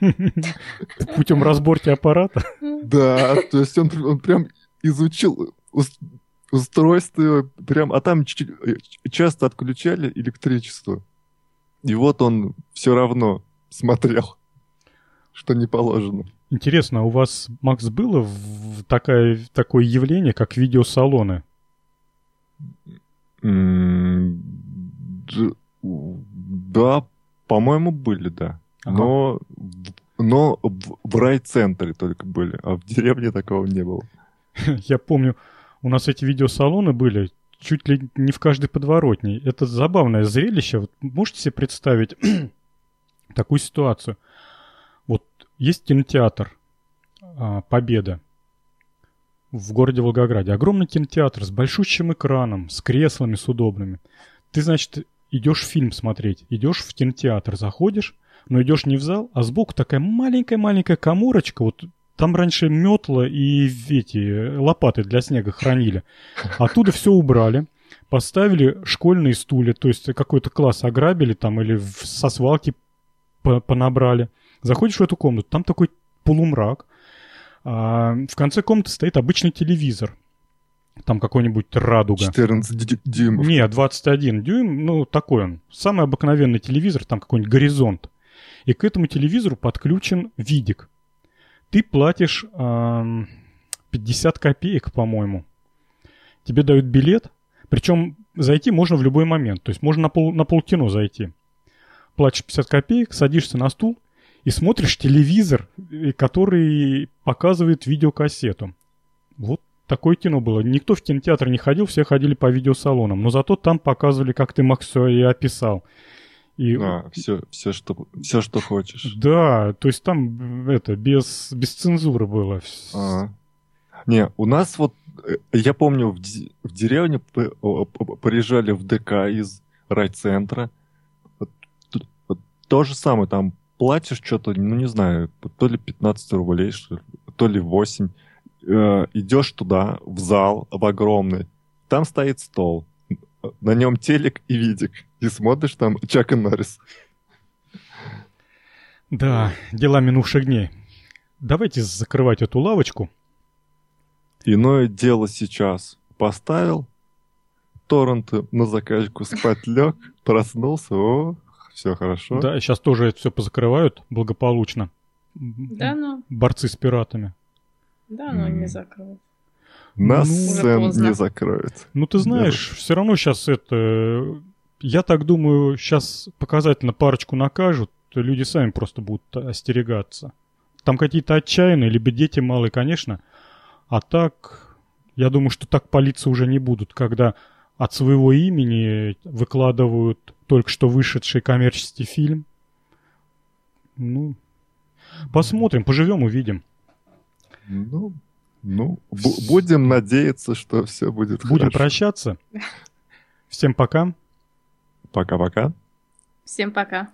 Путем 1.16 1.42
разборки 1.42 1.88
аппарата? 1.88 2.42
Да, 2.60 3.36
то 3.50 3.60
есть 3.60 3.76
он, 3.78 3.90
он 4.04 4.18
прям 4.18 4.48
изучил 4.82 5.54
устройство, 6.50 7.50
прям, 7.66 7.92
а 7.92 8.00
там 8.00 8.24
часто 9.10 9.46
отключали 9.46 10.12
электричество. 10.14 11.02
И 11.82 11.94
вот 11.94 12.22
он 12.22 12.54
все 12.72 12.94
равно 12.94 13.42
смотрел, 13.70 14.36
что 15.32 15.54
не 15.54 15.66
положено. 15.66 16.24
Интересно, 16.50 17.00
а 17.00 17.02
у 17.02 17.08
вас, 17.08 17.48
Макс, 17.60 17.88
было 17.88 18.20
в 18.20 18.84
такое, 18.84 19.40
такое 19.52 19.84
явление, 19.84 20.32
как 20.32 20.56
видеосалоны? 20.56 21.42
Да, 25.82 27.06
по-моему, 27.48 27.90
были, 27.90 28.28
да. 28.28 28.60
Ага. 28.84 28.96
Но, 28.96 29.38
но 30.18 30.58
в, 30.62 30.98
в 31.02 31.16
райцентре 31.16 31.92
только 31.92 32.26
были, 32.26 32.58
а 32.62 32.76
в 32.76 32.84
деревне 32.84 33.30
такого 33.30 33.66
не 33.66 33.82
было. 33.82 34.02
Я 34.86 34.98
помню, 34.98 35.36
у 35.82 35.88
нас 35.88 36.08
эти 36.08 36.24
видеосалоны 36.24 36.92
были 36.92 37.30
чуть 37.58 37.88
ли 37.88 38.08
не 38.14 38.32
в 38.32 38.38
каждой 38.38 38.68
подворотне. 38.68 39.38
Это 39.38 39.66
забавное 39.66 40.24
зрелище. 40.24 40.78
Вот 40.80 40.90
можете 41.00 41.40
себе 41.40 41.52
представить 41.52 42.14
такую 43.34 43.58
ситуацию? 43.58 44.16
Вот 45.06 45.22
есть 45.58 45.84
кинотеатр 45.84 46.56
а, 47.22 47.62
Победа 47.62 48.20
в 49.50 49.72
городе 49.72 50.02
Волгограде. 50.02 50.52
Огромный 50.52 50.86
кинотеатр 50.86 51.44
с 51.44 51.50
большущим 51.50 52.12
экраном, 52.12 52.68
с 52.68 52.82
креслами, 52.82 53.36
с 53.36 53.48
удобными. 53.48 53.98
Ты, 54.50 54.62
значит, 54.62 55.06
идешь 55.30 55.64
фильм 55.64 55.92
смотреть, 55.92 56.44
идешь 56.50 56.78
в 56.78 56.92
кинотеатр, 56.94 57.56
заходишь, 57.56 58.14
но 58.48 58.62
идешь 58.62 58.86
не 58.86 58.96
в 58.96 59.02
зал, 59.02 59.30
а 59.32 59.42
сбоку 59.42 59.74
такая 59.74 60.00
маленькая-маленькая 60.00 60.96
коморочка, 60.96 61.62
вот 61.62 61.84
там 62.16 62.36
раньше 62.36 62.68
метла 62.68 63.26
и 63.26 63.66
эти 63.88 64.56
лопаты 64.56 65.02
для 65.02 65.20
снега 65.20 65.50
хранили. 65.50 66.02
Оттуда 66.58 66.92
все 66.92 67.10
убрали, 67.10 67.66
поставили 68.08 68.78
школьные 68.84 69.34
стулья, 69.34 69.72
то 69.72 69.88
есть 69.88 70.12
какой-то 70.14 70.50
класс 70.50 70.84
ограбили 70.84 71.34
там 71.34 71.60
или 71.60 71.78
со 71.78 72.28
свалки 72.28 72.74
понабрали. 73.42 74.28
Заходишь 74.62 74.96
в 74.96 75.02
эту 75.02 75.16
комнату, 75.16 75.48
там 75.50 75.64
такой 75.64 75.90
полумрак. 76.22 76.86
А 77.64 78.14
в 78.30 78.36
конце 78.36 78.62
комнаты 78.62 78.90
стоит 78.90 79.16
обычный 79.16 79.50
телевизор. 79.50 80.16
Там 81.04 81.18
какой-нибудь 81.18 81.66
радуга. 81.72 82.20
14 82.24 83.00
дюймов. 83.04 83.46
Не, 83.46 83.66
21 83.66 84.42
дюйм, 84.42 84.84
ну 84.84 85.04
такой 85.04 85.44
он. 85.44 85.60
Самый 85.70 86.04
обыкновенный 86.04 86.60
телевизор, 86.60 87.04
там 87.04 87.20
какой-нибудь 87.20 87.50
горизонт. 87.50 88.08
И 88.64 88.72
к 88.72 88.84
этому 88.84 89.06
телевизору 89.06 89.56
подключен 89.56 90.32
видик. 90.36 90.88
Ты 91.70 91.82
платишь 91.82 92.44
э, 92.52 93.24
50 93.90 94.38
копеек, 94.38 94.92
по-моему. 94.92 95.44
Тебе 96.44 96.62
дают 96.62 96.86
билет, 96.86 97.30
причем 97.68 98.16
зайти 98.34 98.70
можно 98.70 98.96
в 98.96 99.02
любой 99.02 99.24
момент. 99.24 99.62
То 99.62 99.70
есть 99.70 99.82
можно 99.82 100.04
на, 100.04 100.08
пол, 100.08 100.32
на 100.32 100.44
полкино 100.44 100.88
зайти. 100.88 101.30
Платишь 102.16 102.44
50 102.44 102.66
копеек, 102.66 103.12
садишься 103.12 103.58
на 103.58 103.68
стул 103.68 103.98
и 104.44 104.50
смотришь 104.50 104.98
телевизор, 104.98 105.68
который 106.16 107.08
показывает 107.24 107.86
видеокассету. 107.86 108.74
Вот 109.36 109.60
такое 109.86 110.16
кино 110.16 110.40
было. 110.40 110.60
Никто 110.60 110.94
в 110.94 111.02
кинотеатр 111.02 111.48
не 111.48 111.58
ходил, 111.58 111.86
все 111.86 112.04
ходили 112.04 112.34
по 112.34 112.50
видеосалонам. 112.50 113.22
Но 113.22 113.30
зато 113.30 113.56
там 113.56 113.78
показывали, 113.78 114.32
как 114.32 114.52
ты, 114.52 114.62
Макс, 114.62 114.86
все 114.86 115.08
и 115.08 115.22
описал. 115.22 115.82
И... 116.56 116.76
Да, 116.76 117.06
все, 117.12 117.40
все, 117.50 117.72
что, 117.72 118.06
все, 118.20 118.40
что 118.40 118.60
хочешь. 118.60 119.14
Да, 119.16 119.72
то 119.74 119.88
есть 119.88 120.02
там 120.02 120.68
это 120.70 120.94
без, 120.94 121.52
без 121.52 121.74
цензуры 121.74 122.26
было. 122.26 122.60
А. 122.94 123.28
Не, 124.06 124.30
у 124.36 124.46
нас 124.46 124.78
вот, 124.78 124.94
э, 125.26 125.38
я 125.52 125.74
помню, 125.74 126.10
в, 126.10 126.18
в 126.18 126.72
деревне 126.72 127.18
приезжали 127.18 128.70
в 128.70 128.84
ДК 128.84 129.28
из 129.30 129.62
райцентра. 129.88 130.70
То 132.68 132.84
же 132.84 132.94
самое, 132.94 133.28
там 133.28 133.52
платишь 133.76 134.20
что-то, 134.22 134.52
ну 134.54 134.76
не 134.76 134.86
знаю, 134.88 135.30
то 135.58 135.66
ли 135.66 135.76
15 135.76 136.32
рублей, 136.34 136.72
то 137.36 137.48
ли 137.48 137.58
8. 137.58 138.08
Э, 138.66 139.06
идешь 139.12 139.52
туда, 139.52 139.98
в 140.06 140.20
зал, 140.20 140.68
в 140.70 140.84
огромный. 140.84 141.46
Там 141.88 142.04
стоит 142.04 142.38
стол 142.40 142.84
на 143.60 143.74
нем 143.74 143.96
телек 143.96 144.40
и 144.48 144.56
видик. 144.56 144.92
И 145.24 145.28
смотришь 145.30 145.74
там 145.74 145.96
Чака 146.06 146.36
Норрис. 146.36 146.78
Да, 149.10 149.52
дела 149.72 150.00
минувших 150.00 150.44
дней. 150.44 150.70
Давайте 151.40 151.82
закрывать 151.82 152.42
эту 152.42 152.58
лавочку. 152.58 153.08
Иное 154.44 154.86
дело 154.86 155.26
сейчас. 155.26 155.98
Поставил 156.18 156.86
торренты 157.86 158.46
на 158.52 158.66
заказчику 158.66 159.24
спать 159.24 159.66
лег, 159.66 159.96
проснулся, 160.24 160.94
о, 160.94 161.36
все 161.72 161.94
хорошо. 161.94 162.40
Да, 162.40 162.60
сейчас 162.60 162.80
тоже 162.80 163.06
это 163.06 163.18
все 163.18 163.30
позакрывают 163.30 164.02
благополучно. 164.10 164.90
Да, 165.34 165.94
ну, 165.94 166.22
борцы 166.28 166.68
с 166.68 166.76
пиратами. 166.76 167.32
да, 168.08 168.32
но 168.32 168.48
не 168.48 168.66
закроют. 168.66 169.20
Нас 169.96 170.28
Ну, 170.28 170.34
Сэм 170.34 170.82
не 171.02 171.14
закроет. 171.14 171.88
Ну, 171.94 172.06
ты 172.06 172.18
знаешь, 172.18 172.70
все 172.76 172.94
равно 172.94 173.16
сейчас 173.16 173.48
это... 173.48 174.42
Я 174.86 175.02
так 175.02 175.24
думаю, 175.24 175.78
сейчас 175.78 176.28
показательно 176.38 176.92
парочку 176.92 177.36
накажут, 177.36 177.90
то 178.10 178.20
люди 178.20 178.42
сами 178.42 178.70
просто 178.70 179.00
будут 179.00 179.34
остерегаться. 179.34 180.32
Там 180.82 180.98
какие-то 180.98 181.36
отчаянные, 181.36 181.88
либо 181.88 182.10
дети 182.10 182.40
малые, 182.40 182.70
конечно. 182.70 183.20
А 183.88 184.02
так, 184.02 184.76
я 185.16 185.30
думаю, 185.30 185.48
что 185.48 185.66
так 185.66 185.88
палиться 185.88 186.28
уже 186.28 186.46
не 186.46 186.58
будут, 186.58 186.92
когда 186.92 187.34
от 187.78 187.94
своего 187.94 188.34
имени 188.34 189.16
выкладывают 189.24 190.18
только 190.48 190.68
что 190.68 190.86
вышедший 190.90 191.40
коммерческий 191.40 192.04
фильм. 192.04 192.44
Ну, 193.96 194.34
посмотрим, 195.32 195.84
поживем, 195.84 196.24
увидим. 196.24 196.62
Ну, 197.68 198.12
ну 198.62 198.98
бу- 199.10 199.48
будем 199.48 199.88
надеяться, 199.88 200.54
что 200.54 200.84
все 200.84 201.10
будет 201.10 201.40
Будем 201.40 201.70
хорошо. 201.70 201.78
прощаться. 201.78 202.36
Всем 203.48 203.72
пока. 203.72 204.12
Пока-пока. 205.14 205.72
Всем 206.44 206.72
пока. 206.72 207.08